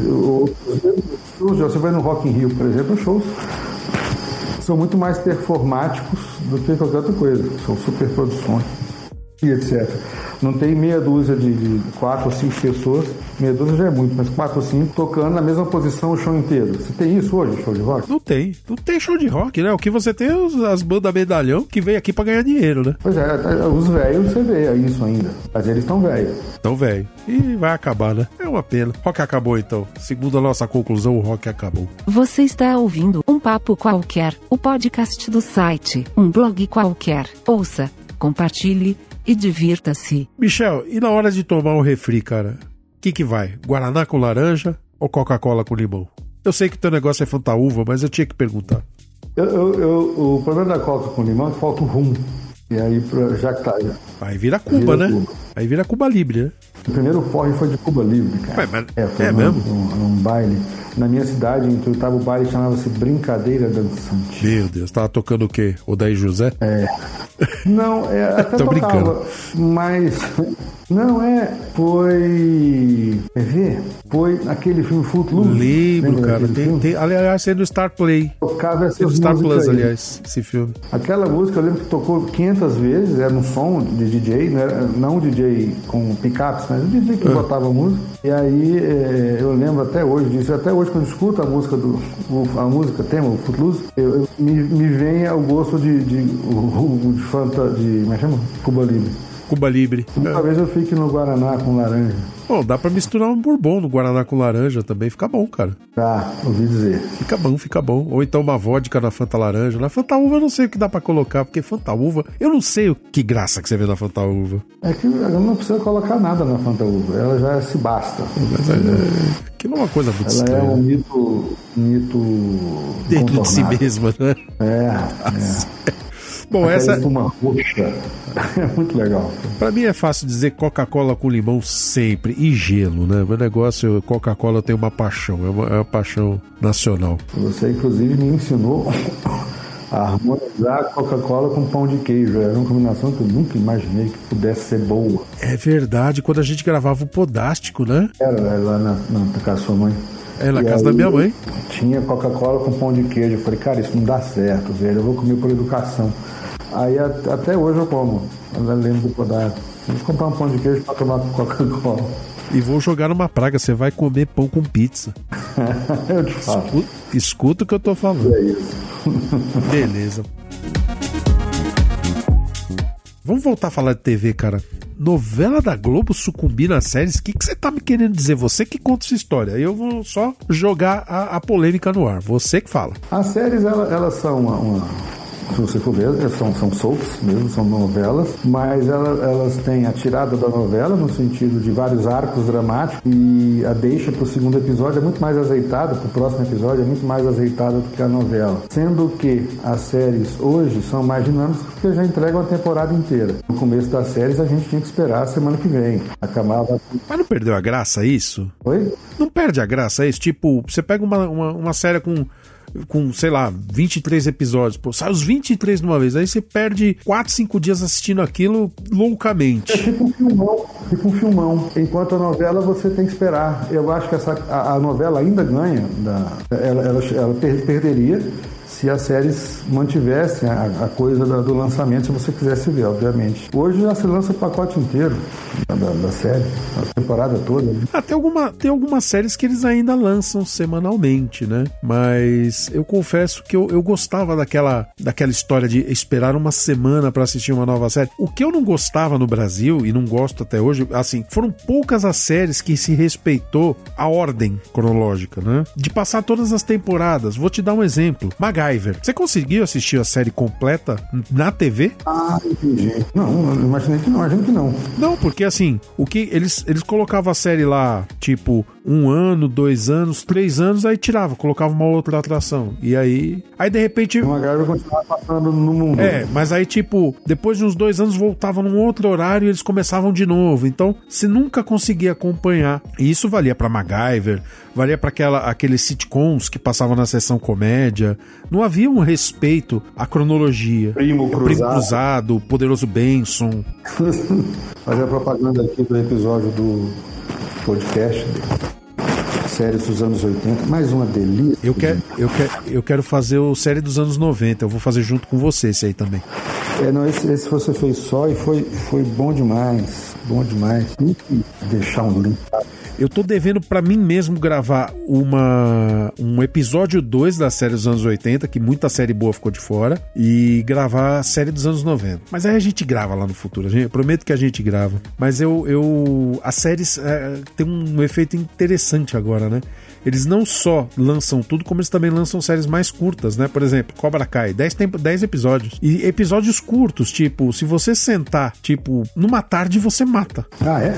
você 1.40 1.78
vai 1.78 1.92
no 1.92 2.00
Rock 2.00 2.28
in 2.28 2.32
Rio, 2.32 2.50
por 2.50 2.66
exemplo, 2.66 2.96
shows 2.96 3.24
são 4.60 4.76
muito 4.76 4.98
mais 4.98 5.16
performáticos 5.16 6.20
do 6.50 6.58
que 6.58 6.76
qualquer 6.76 6.98
outra 6.98 7.12
coisa. 7.14 7.42
São 7.64 7.74
superproduções 7.74 8.64
e 9.42 9.50
etc. 9.50 9.88
Não 10.42 10.52
tem 10.52 10.74
meia 10.74 11.00
dúzia 11.00 11.36
de, 11.36 11.52
de 11.52 11.92
quatro 11.98 12.26
ou 12.26 12.32
cinco 12.32 12.60
pessoas, 12.60 13.06
meia 13.38 13.52
dúzia 13.52 13.76
já 13.76 13.86
é 13.86 13.90
muito, 13.90 14.14
mas 14.14 14.28
quatro 14.28 14.56
ou 14.56 14.62
cinco 14.62 14.92
tocando 14.94 15.34
na 15.34 15.40
mesma 15.40 15.66
posição 15.66 16.12
o 16.12 16.16
show 16.16 16.36
inteiro. 16.36 16.74
Você 16.74 16.92
tem 16.92 17.18
isso 17.18 17.36
hoje, 17.36 17.62
show 17.62 17.74
de 17.74 17.80
rock? 17.80 18.08
Não 18.08 18.20
tem. 18.20 18.54
Não 18.68 18.76
tem 18.76 19.00
show 19.00 19.16
de 19.16 19.26
rock, 19.26 19.62
né? 19.62 19.72
O 19.72 19.76
que 19.76 19.90
você 19.90 20.12
tem 20.14 20.28
é 20.28 20.66
as 20.66 20.82
bandas 20.82 21.12
medalhão 21.12 21.62
que 21.64 21.80
vem 21.80 21.96
aqui 21.96 22.12
pra 22.12 22.24
ganhar 22.24 22.42
dinheiro, 22.42 22.82
né? 22.84 22.94
Pois 23.02 23.16
é, 23.16 23.26
os 23.66 23.88
velhos 23.88 24.32
você 24.32 24.42
vê 24.42 24.74
isso 24.76 25.04
ainda, 25.04 25.30
mas 25.52 25.66
eles 25.66 25.80
estão 25.80 26.00
velhos. 26.00 26.36
Então, 26.58 26.76
velho. 26.76 27.08
E 27.26 27.56
vai 27.56 27.72
acabar, 27.72 28.14
né? 28.14 28.26
É 28.38 28.48
uma 28.48 28.62
pena. 28.62 28.92
Rock 29.04 29.20
acabou, 29.20 29.58
então. 29.58 29.86
Segundo 29.98 30.38
a 30.38 30.40
nossa 30.40 30.66
conclusão, 30.66 31.16
o 31.16 31.20
rock 31.20 31.48
acabou. 31.48 31.88
Você 32.06 32.42
está 32.42 32.76
ouvindo 32.76 33.22
um 33.26 33.38
papo 33.38 33.76
qualquer, 33.76 34.34
o 34.50 34.58
podcast 34.58 35.30
do 35.30 35.40
site, 35.40 36.04
um 36.16 36.30
blog 36.30 36.66
qualquer. 36.66 37.28
Ouça, 37.46 37.90
compartilhe 38.18 38.96
e 39.28 39.34
divirta-se. 39.34 40.28
Michel, 40.38 40.84
e 40.88 40.98
na 40.98 41.10
hora 41.10 41.30
de 41.30 41.44
tomar 41.44 41.74
o 41.74 41.82
refri, 41.82 42.22
cara? 42.22 42.58
O 42.96 43.00
que 43.00 43.12
que 43.12 43.22
vai? 43.22 43.54
Guaraná 43.66 44.04
com 44.06 44.16
laranja 44.18 44.76
ou 44.98 45.08
Coca-Cola 45.08 45.64
com 45.64 45.74
limão? 45.74 46.08
Eu 46.44 46.52
sei 46.52 46.68
que 46.68 46.78
teu 46.78 46.90
negócio 46.90 47.22
é 47.22 47.26
fantaúva, 47.26 47.84
mas 47.86 48.02
eu 48.02 48.08
tinha 48.08 48.26
que 48.26 48.34
perguntar. 48.34 48.82
Eu, 49.36 49.44
eu- 49.44 49.74
eu- 49.80 50.34
o 50.36 50.42
problema 50.42 50.76
da 50.76 50.80
coca 50.84 51.10
com 51.10 51.22
limão 51.22 51.48
é 51.48 51.52
que 51.52 51.60
falta 51.60 51.82
o 51.82 51.86
rum. 51.86 52.14
E 52.70 52.78
aí, 52.78 53.02
já 53.40 53.54
que 53.54 53.64
tá. 53.64 53.74
Aí 54.20 54.36
vira 54.36 54.58
Cuba, 54.58 54.78
Vira 54.78 54.96
né? 54.96 55.08
Cuba. 55.10 55.32
Aí 55.56 55.66
vira 55.66 55.84
Cuba 55.84 56.08
Libre, 56.08 56.42
né? 56.44 56.52
O 56.88 56.90
primeiro 56.90 57.20
porre 57.22 57.52
foi 57.52 57.68
de 57.68 57.76
Cuba 57.78 58.02
Livre, 58.02 58.38
cara. 58.38 58.60
Ué, 58.62 58.68
mas 58.72 58.86
é, 58.96 59.06
foi 59.06 59.26
é 59.26 59.30
um, 59.30 59.34
mesmo? 59.34 59.62
Um, 59.72 60.06
um 60.06 60.16
baile. 60.16 60.58
Na 60.96 61.06
minha 61.06 61.24
cidade, 61.24 61.68
em 61.68 61.76
Tuiutaba, 61.76 62.16
o 62.16 62.18
baile 62.18 62.50
chamava-se 62.50 62.88
Brincadeira 62.88 63.68
Dançante. 63.68 64.44
Meu 64.44 64.68
Deus, 64.68 64.90
tava 64.90 65.08
tocando 65.08 65.44
o 65.44 65.48
quê? 65.48 65.76
O 65.86 65.94
Daí 65.94 66.14
José? 66.16 66.52
Não, 67.64 68.10
é, 68.10 68.24
até 68.40 68.56
Tô 68.56 68.64
tocava, 68.64 68.72
brincando. 68.72 69.22
mas 69.54 70.18
não 70.90 71.22
é, 71.22 71.54
foi, 71.74 73.20
quer 73.34 73.42
ver? 73.42 73.82
Foi 74.10 74.40
aquele 74.48 74.82
filme 74.82 75.04
Footloose. 75.04 75.50
Lembro, 75.50 76.16
Lembra 76.16 76.32
cara. 76.32 76.48
Tem, 76.48 76.78
tem, 76.78 76.96
aliás, 76.96 77.46
é 77.46 77.54
no 77.54 77.64
Star 77.66 77.90
Play. 77.90 78.32
Tocava 78.40 78.86
essas 78.86 78.98
Tem 78.98 79.06
no 79.06 79.14
Star 79.14 79.36
Plus, 79.36 79.68
aí. 79.68 79.70
aliás, 79.70 80.22
esse 80.24 80.42
filme. 80.42 80.72
Aquela 80.90 81.26
música 81.26 81.60
eu 81.60 81.64
lembro 81.64 81.80
que 81.80 81.86
tocou 81.90 82.22
500 82.24 82.76
vezes, 82.76 83.18
era 83.20 83.32
um 83.32 83.44
som 83.44 83.82
de 83.82 84.08
DJ, 84.08 84.50
não, 84.50 84.60
era, 84.60 84.80
não 84.82 85.20
DJ 85.20 85.76
com 85.86 86.14
picapes, 86.16 86.68
mas 86.78 86.84
um 86.84 87.00
DJ 87.00 87.14
É. 87.14 87.16
que 87.18 87.28
botava 87.28 87.70
música. 87.72 88.00
E 88.24 88.30
aí 88.30 88.78
é, 88.78 89.38
eu 89.40 89.54
lembro 89.54 89.82
até 89.82 90.04
hoje 90.04 90.30
disso, 90.30 90.52
até 90.54 90.72
hoje 90.72 90.90
quando 90.90 91.04
eu 91.04 91.10
escuto 91.10 91.42
a 91.42 91.46
música 91.46 91.76
do 91.76 91.98
o- 92.30 92.46
a 92.58 92.64
música 92.64 93.02
tema, 93.02 93.28
o 93.28 93.36
Footloose, 93.38 93.80
eu, 93.96 94.10
eu- 94.20 94.28
me, 94.38 94.52
me 94.52 94.88
vem 94.88 95.28
o 95.30 95.40
gosto 95.40 95.78
de, 95.78 95.98
de, 96.04 96.16
o- 96.46 97.08
o- 97.08 97.12
de, 97.14 97.22
fanta, 97.22 97.68
de 97.70 98.00
como 98.02 98.12
é 98.12 98.16
que 98.16 98.20
chama? 98.22 98.38
Cuba 98.62 98.82
Libre. 98.84 99.10
Cuba 99.48 99.68
Libre. 99.68 100.04
Talvez 100.22 100.58
eu 100.58 100.66
fique 100.66 100.94
no 100.94 101.08
Guaraná 101.08 101.56
com 101.58 101.76
laranja. 101.76 102.14
Bom, 102.48 102.64
dá 102.64 102.78
pra 102.78 102.90
misturar 102.90 103.28
um 103.28 103.36
bourbon 103.40 103.80
no 103.80 103.88
Guaraná 103.88 104.24
com 104.24 104.38
laranja 104.38 104.82
também, 104.82 105.10
fica 105.10 105.28
bom, 105.28 105.46
cara. 105.46 105.76
Tá, 105.94 106.32
ouvi 106.44 106.66
dizer. 106.66 106.98
Fica 107.18 107.36
bom, 107.36 107.58
fica 107.58 107.82
bom. 107.82 108.06
Ou 108.10 108.22
então 108.22 108.40
uma 108.40 108.56
vodka 108.56 109.00
na 109.00 109.10
Fanta 109.10 109.36
laranja. 109.36 109.78
Na 109.78 109.88
Fanta 109.88 110.16
uva 110.16 110.36
eu 110.36 110.40
não 110.40 110.48
sei 110.48 110.66
o 110.66 110.68
que 110.68 110.78
dá 110.78 110.88
pra 110.88 111.00
colocar, 111.00 111.44
porque 111.44 111.62
Fanta 111.62 111.92
uva, 111.92 112.24
eu 112.38 112.48
não 112.50 112.60
sei 112.60 112.90
o 112.90 112.94
que 112.94 113.22
graça 113.22 113.60
que 113.62 113.68
você 113.68 113.76
vê 113.76 113.86
na 113.86 113.96
Fanta 113.96 114.20
uva. 114.22 114.62
É 114.82 114.92
que 114.92 115.06
não 115.06 115.56
precisa 115.56 115.78
colocar 115.80 116.18
nada 116.20 116.44
na 116.44 116.58
Fanta 116.58 116.84
Uva, 116.84 117.18
ela 117.18 117.38
já 117.38 117.60
se 117.62 117.78
basta. 117.78 118.22
Mas 118.52 118.70
é, 118.70 118.74
que 119.58 119.66
não 119.66 119.78
é 119.78 119.80
uma 119.80 119.88
coisa 119.88 120.12
muito 120.12 120.30
Ela 120.30 120.32
é 120.32 120.36
estranha. 120.36 120.62
um 120.70 120.76
mito, 120.76 121.56
mito 121.76 122.18
Dentro 123.08 123.42
de 123.42 123.48
si 123.48 123.64
mesma, 123.64 124.14
né? 124.18 124.34
É, 124.60 124.94
é. 125.90 126.07
Bom, 126.50 126.64
Aquela 126.64 126.72
essa, 126.76 126.92
espuma 126.96 127.32
roxa. 127.42 127.92
É 128.56 128.66
muito 128.76 128.96
legal. 128.96 129.32
pra 129.58 129.70
mim 129.72 129.82
é 129.84 129.92
fácil 129.92 130.26
dizer 130.26 130.52
Coca-Cola 130.52 131.16
com 131.16 131.28
limão 131.28 131.60
sempre 131.60 132.36
e 132.38 132.54
gelo, 132.54 133.04
né? 133.06 133.24
Meu 133.28 133.36
negócio, 133.36 134.00
Coca-Cola 134.02 134.62
tem 134.62 134.76
uma 134.76 134.90
paixão, 134.92 135.44
é 135.44 135.50
uma, 135.50 135.64
é 135.66 135.74
uma 135.74 135.84
paixão 135.84 136.40
nacional. 136.60 137.18
Você, 137.34 137.70
inclusive, 137.70 138.14
me 138.14 138.34
ensinou 138.36 138.92
a 139.90 140.02
harmonizar 140.02 140.84
Coca-Cola 140.94 141.52
com 141.54 141.66
pão 141.66 141.86
de 141.88 141.96
queijo. 141.98 142.38
Era 142.40 142.52
uma 142.52 142.64
combinação 142.68 143.10
que 143.10 143.20
eu 143.22 143.26
nunca 143.26 143.56
imaginei 143.58 144.06
que 144.06 144.18
pudesse 144.28 144.60
ser 144.60 144.78
boa. 144.80 145.22
É 145.40 145.56
verdade, 145.56 146.22
quando 146.22 146.38
a 146.38 146.44
gente 146.44 146.62
gravava 146.62 147.02
o 147.04 147.06
Podástico, 147.06 147.84
né? 147.84 148.08
Era 148.20 148.40
lá 148.58 148.78
na, 148.78 148.92
na 149.10 149.40
casa 149.40 149.60
da 149.60 149.66
sua 149.66 149.74
mãe. 149.74 149.94
É 150.40 150.52
na 150.52 150.60
E 150.62 150.64
casa 150.64 150.84
da 150.84 150.92
minha 150.92 151.10
mãe. 151.10 151.34
Tinha 151.70 152.00
Coca-Cola 152.02 152.64
com 152.64 152.70
pão 152.72 152.92
de 152.92 153.02
queijo. 153.04 153.34
Eu 153.36 153.40
falei, 153.40 153.58
cara, 153.58 153.80
isso 153.80 153.96
não 153.96 154.04
dá 154.04 154.20
certo, 154.20 154.72
velho. 154.72 154.98
Eu 154.98 155.02
vou 155.02 155.14
comer 155.14 155.34
por 155.34 155.50
educação. 155.50 156.12
Aí 156.72 156.98
até 156.98 157.56
hoje 157.56 157.78
eu 157.78 157.86
como. 157.86 158.22
Eu 158.54 158.62
lembro 158.74 159.08
do 159.08 159.14
podástico. 159.14 159.60
Vou 159.86 159.96
comprar 160.04 160.26
um 160.26 160.32
pão 160.32 160.48
de 160.48 160.58
queijo 160.58 160.82
pra 160.82 160.94
tomar 160.94 161.18
com 161.18 161.28
Coca-Cola. 161.30 162.04
E 162.52 162.60
vou 162.60 162.80
jogar 162.80 163.08
numa 163.08 163.28
praga, 163.28 163.58
você 163.58 163.72
vai 163.74 163.90
comer 163.90 164.26
pão 164.26 164.48
com 164.48 164.62
pizza. 164.62 165.14
eu 166.08 166.24
te 166.24 166.32
falo. 166.34 166.64
Escu- 166.66 166.84
Escuta 167.14 167.64
o 167.64 167.66
que 167.66 167.74
eu 167.74 167.80
tô 167.80 167.94
falando. 167.94 168.34
É 168.34 168.40
isso. 168.40 168.76
Beleza. 169.70 170.22
Vamos 173.24 173.42
voltar 173.44 173.68
a 173.68 173.70
falar 173.70 173.92
de 173.92 174.00
TV, 174.00 174.32
cara. 174.32 174.62
Novela 174.98 175.60
da 175.60 175.76
Globo 175.76 176.14
sucumbir 176.14 176.68
nas 176.68 176.84
séries? 176.86 177.16
O 177.16 177.22
que, 177.22 177.32
que 177.34 177.44
você 177.44 177.54
tá 177.54 177.70
me 177.70 177.80
querendo 177.80 178.14
dizer? 178.16 178.34
Você 178.34 178.64
que 178.64 178.78
conta 178.78 179.04
essa 179.04 179.14
história. 179.14 179.52
Eu 179.52 179.74
vou 179.74 180.02
só 180.02 180.34
jogar 180.48 181.04
a, 181.06 181.36
a 181.36 181.40
polêmica 181.40 181.92
no 181.92 182.08
ar. 182.08 182.20
Você 182.20 182.60
que 182.60 182.70
fala. 182.70 182.94
As 183.10 183.26
séries, 183.26 183.64
ela- 183.64 183.86
elas, 183.92 184.14
são 184.14 184.40
uma, 184.40 184.56
uma- 184.56 184.88
Se 185.54 185.60
você 185.62 185.78
for 185.78 185.92
ver, 185.92 186.04
elas 186.04 186.32
são, 186.38 186.54
são 186.54 186.72
soaps 186.72 187.20
mesmo, 187.22 187.48
são 187.48 187.64
novelas, 187.64 188.28
mas 188.44 188.86
ela- 188.86 189.24
elas 189.24 189.56
têm 189.58 189.86
a 189.86 189.92
tirada 189.92 190.36
da 190.36 190.48
novela, 190.48 190.94
no 190.94 191.08
sentido 191.12 191.60
de 191.60 191.70
vários 191.70 192.06
arcos 192.06 192.46
dramáticos, 192.46 193.00
e 193.04 193.64
a 193.66 193.72
deixa 193.72 194.12
pro 194.12 194.26
segundo 194.26 194.56
episódio 194.58 194.98
é 194.98 195.02
muito 195.02 195.20
mais 195.20 195.36
azeitada, 195.36 195.94
pro 195.96 196.08
próximo 196.10 196.44
episódio 196.46 196.82
é 196.82 196.86
muito 196.86 197.04
mais 197.04 197.26
azeitada 197.26 197.78
do 197.78 197.88
que 197.88 198.02
a 198.02 198.08
novela. 198.08 198.62
Sendo 198.70 199.08
que 199.18 199.48
as 199.64 199.80
séries 199.80 200.38
hoje 200.38 200.80
são 200.82 201.02
mais 201.02 201.24
dinâmicas 201.24 201.62
porque 201.72 201.92
já 201.92 202.04
entregam 202.04 202.40
a 202.40 202.44
temporada 202.44 202.94
inteira. 202.94 203.34
No 203.48 203.56
começo 203.56 203.88
das 203.88 204.08
séries 204.08 204.38
a 204.38 204.44
gente 204.44 204.68
tinha 204.68 204.80
que 204.80 204.86
esperar 204.86 205.22
a 205.22 205.26
semana 205.26 205.56
que 205.56 205.66
vem. 205.68 206.02
Acabava. 206.20 206.80
Mas 207.08 207.18
não 207.18 207.24
perdeu 207.24 207.54
a 207.54 207.60
graça 207.60 208.04
isso? 208.04 208.50
Oi? 208.64 208.92
Não 209.18 209.28
perde 209.28 209.60
a 209.60 209.66
graça 209.66 210.06
isso? 210.06 210.20
Tipo, 210.20 210.62
você 210.68 210.82
pega 210.82 211.02
uma, 211.04 211.28
uma, 211.28 211.52
uma 211.52 211.72
série 211.72 211.98
com, 212.00 212.24
com, 212.86 213.12
sei 213.12 213.30
lá, 213.30 213.52
23 213.72 214.26
episódios, 214.26 214.76
pô, 214.76 214.92
sai 214.92 215.10
os 215.10 215.22
23 215.22 215.80
de 215.80 215.86
uma 215.86 215.98
vez, 215.98 216.14
aí 216.16 216.26
você 216.26 216.40
perde 216.40 216.96
4, 217.04 217.32
5 217.32 217.60
dias 217.60 217.82
assistindo 217.82 218.20
aquilo 218.22 218.70
loucamente. 218.90 219.76
Fica 219.76 220.02
um 220.04 220.12
filmão, 220.12 220.66
fica 220.88 221.08
um 221.08 221.12
filmão. 221.12 221.70
Enquanto 221.76 222.14
a 222.14 222.18
novela 222.18 222.60
você 222.60 222.90
tem 222.90 223.06
que 223.06 223.12
esperar. 223.12 223.68
Eu 223.70 223.90
acho 223.92 224.08
que 224.08 224.14
essa, 224.14 224.32
a, 224.50 224.74
a 224.74 224.80
novela 224.80 225.20
ainda 225.20 225.42
ganha, 225.44 225.84
da, 225.98 226.32
ela, 226.50 226.82
ela, 226.82 227.04
ela 227.04 227.34
per- 227.34 227.64
perderia 227.66 228.20
se 228.78 228.88
as 228.88 229.02
séries 229.02 229.62
mantivessem 229.68 230.48
a, 230.48 230.64
a 230.84 230.88
coisa 230.88 231.26
da- 231.26 231.40
do 231.40 231.52
lançamento, 231.54 232.06
se 232.06 232.12
você 232.12 232.30
quisesse 232.32 232.70
ver, 232.70 232.84
obviamente. 232.84 233.48
Hoje 233.54 233.80
já 233.82 233.94
se 233.94 234.06
lança 234.06 234.30
o 234.30 234.34
pacote 234.34 234.78
inteiro 234.78 235.16
da, 235.66 235.74
da- 235.74 236.12
série, 236.12 236.44
a 236.80 236.94
temporada 237.00 237.38
toda. 237.40 237.72
né? 237.72 237.80
Ah, 237.92 238.00
tem, 238.00 238.14
alguma, 238.14 238.52
tem 238.52 238.70
algumas 238.70 239.04
séries 239.04 239.34
que 239.36 239.46
eles 239.46 239.64
ainda 239.64 239.94
lançam 239.94 240.44
semanalmente, 240.44 241.46
né? 241.46 241.64
Mas 241.82 242.70
eu 242.72 242.84
confesso 242.84 243.42
que 243.42 243.56
eu, 243.56 243.68
eu 243.70 243.82
gostava 243.82 244.36
daquela, 244.36 244.86
daquela 245.00 245.30
história 245.30 245.68
de 245.68 245.80
esperar 245.90 246.36
uma 246.36 246.52
semana 246.52 247.10
pra 247.10 247.24
assistir 247.24 247.52
uma 247.52 247.66
nova 247.66 247.90
série. 247.90 248.10
O 248.18 248.28
que 248.28 248.44
eu 248.44 248.52
não 248.52 248.62
gostava 248.64 249.18
no 249.18 249.26
Brasil, 249.26 249.84
e 249.84 249.92
não 249.92 250.04
gosto 250.04 250.42
até 250.44 250.60
hoje, 250.60 250.86
assim, 250.92 251.24
foram 251.30 251.50
poucas 251.50 252.04
as 252.04 252.16
séries 252.16 252.60
que 252.60 252.76
se 252.76 252.94
respeitou 252.94 253.76
a 253.96 254.06
ordem 254.08 254.60
cronológica, 254.72 255.40
né? 255.40 255.64
De 255.76 255.90
passar 255.90 256.22
todas 256.22 256.52
as 256.52 256.62
temporadas. 256.62 257.36
Vou 257.36 257.50
te 257.50 257.60
dar 257.60 257.74
um 257.74 257.82
exemplo. 257.82 258.28
MacGyver. 258.68 258.96
Você 259.02 259.12
conseguiu 259.12 259.64
assistir 259.64 259.98
a 259.98 260.04
série 260.04 260.30
completa 260.30 260.96
na 261.30 261.50
TV? 261.50 261.92
Ah, 262.04 262.38
entendi. 262.44 263.04
Não, 263.14 263.54
imaginei 263.54 263.98
que 263.98 264.10
não, 264.10 264.18
imagino 264.20 264.42
que 264.42 264.52
não. 264.52 264.74
Não, 264.98 265.16
porque 265.16 265.44
assim, 265.44 265.80
o 265.96 266.04
que 266.04 266.28
eles, 266.32 266.64
eles 266.66 266.82
colocavam 266.82 267.30
a 267.30 267.34
série 267.34 267.64
lá, 267.64 268.06
tipo, 268.20 268.66
um 268.88 269.10
ano, 269.10 269.46
dois 269.46 269.90
anos, 269.90 270.22
três 270.22 270.58
anos, 270.60 270.86
aí 270.86 270.96
tirava, 270.96 271.36
colocava 271.36 271.74
uma 271.74 271.84
outra 271.84 272.18
atração. 272.18 272.74
E 272.82 272.96
aí. 272.96 273.44
Aí 273.58 273.68
de 273.68 273.78
repente. 273.78 274.20
Uma 274.20 274.40
garra 274.40 274.64
continuar 274.64 275.04
passando 275.04 275.52
no 275.52 275.74
mundo. 275.74 276.00
É, 276.00 276.26
mas 276.32 276.52
aí, 276.52 276.64
tipo, 276.64 277.14
depois 277.26 277.58
de 277.58 277.64
uns 277.64 277.74
dois 277.74 278.00
anos 278.00 278.16
voltava 278.16 278.62
num 278.62 278.78
outro 278.78 279.08
horário 279.08 279.46
e 279.46 279.48
eles 279.48 279.62
começavam 279.62 280.12
de 280.12 280.24
novo. 280.24 280.66
Então, 280.66 280.94
você 281.08 281.28
nunca 281.28 281.62
conseguia 281.62 282.12
acompanhar. 282.12 282.80
E 282.98 283.10
isso 283.10 283.28
valia 283.28 283.54
pra 283.54 283.68
MacGyver, 283.68 284.42
valia 284.74 284.96
pra 284.96 285.08
aquela, 285.08 285.40
aqueles 285.40 285.82
sitcoms 285.82 286.48
que 286.48 286.58
passavam 286.58 286.96
na 286.96 287.04
sessão 287.04 287.38
comédia. 287.38 288.18
Não 288.50 288.57
havia 288.62 288.90
um 288.90 289.00
respeito 289.00 289.82
à 289.96 290.06
cronologia. 290.06 290.92
Primo 290.92 291.28
Primo 291.28 291.44
Cruzado. 291.44 291.72
Cruzado, 291.72 292.40
Poderoso 292.48 292.86
Benson. 292.86 293.64
Fazer 294.84 295.02
a 295.02 295.06
propaganda 295.06 295.62
aqui 295.62 295.82
do 295.82 295.96
episódio 295.96 296.50
do 296.50 296.90
podcast 297.64 298.24
séries 299.58 299.88
dos 299.88 300.00
anos 300.02 300.22
80. 300.22 300.66
Mais 300.66 300.92
uma 300.92 301.04
delícia. 301.04 301.58
Eu 301.64 301.74
quero, 301.74 302.00
eu, 302.16 302.28
quero, 302.28 302.50
eu 302.68 302.82
quero 302.82 303.02
fazer 303.02 303.38
o 303.38 303.56
série 303.56 303.80
dos 303.80 303.98
anos 303.98 304.16
90. 304.16 304.64
Eu 304.64 304.68
vou 304.68 304.78
fazer 304.78 305.02
junto 305.02 305.26
com 305.26 305.36
você 305.36 305.70
esse 305.70 305.86
aí 305.86 305.94
também. 305.94 306.22
É, 306.80 306.92
não, 306.92 307.04
esse, 307.08 307.26
esse 307.32 307.48
você 307.48 307.74
fez 307.74 307.98
só 307.98 308.28
e 308.28 308.36
foi, 308.36 308.62
foi 308.62 309.02
bom 309.02 309.32
demais. 309.32 310.14
Bom 310.26 310.44
demais. 310.44 310.94
Tem 310.96 311.12
que 311.12 311.44
deixar 311.62 312.04
um 312.04 312.22
link. 312.22 312.38
Eu 312.98 313.08
tô 313.08 313.22
devendo 313.22 313.60
pra 313.60 313.80
mim 313.80 313.96
mesmo 313.96 314.40
gravar 314.40 314.92
uma 315.06 316.12
um 316.18 316.42
episódio 316.42 317.00
2 317.00 317.36
da 317.36 317.48
série 317.48 317.74
dos 317.74 317.86
anos 317.86 318.04
80, 318.04 318.48
que 318.48 318.58
muita 318.58 318.88
série 318.88 319.14
boa 319.14 319.32
ficou 319.32 319.52
de 319.52 319.60
fora, 319.60 320.02
e 320.16 320.64
gravar 320.66 321.18
a 321.18 321.22
série 321.22 321.52
dos 321.52 321.64
anos 321.64 321.84
90. 321.84 322.22
Mas 322.30 322.44
aí 322.44 322.56
a 322.56 322.58
gente 322.58 322.84
grava 322.84 323.14
lá 323.14 323.24
no 323.24 323.34
futuro, 323.34 323.68
eu 323.78 323.88
prometo 323.88 324.26
que 324.26 324.32
a 324.32 324.36
gente 324.36 324.62
grava. 324.62 325.00
Mas 325.16 325.40
eu. 325.40 325.64
eu 325.68 326.40
as 326.42 326.56
séries 326.56 326.98
é, 326.98 327.38
tem 327.56 327.66
um 327.66 328.02
efeito 328.02 328.36
interessante 328.36 329.16
agora, 329.16 329.48
né? 329.48 329.60
Eles 330.04 330.26
não 330.26 330.44
só 330.44 330.88
lançam 330.96 331.40
tudo, 331.40 331.64
como 331.64 331.80
eles 331.80 331.88
também 331.88 332.10
lançam 332.10 332.40
séries 332.40 332.66
mais 332.66 332.90
curtas, 332.90 333.36
né? 333.36 333.46
Por 333.46 333.62
exemplo, 333.62 333.94
Cobra 333.96 334.26
Kai, 334.26 334.52
10, 334.52 334.74
tempo, 334.74 334.98
10 334.98 335.22
episódios. 335.22 335.78
E 335.82 336.04
episódios 336.04 336.60
curtos, 336.60 337.12
tipo, 337.12 337.52
se 337.52 337.64
você 337.64 337.94
sentar, 337.94 338.52
tipo, 338.62 339.04
numa 339.14 339.42
tarde 339.42 339.78
você 339.78 340.04
mata. 340.04 340.46
Ah, 340.60 340.82
é? 340.82 340.96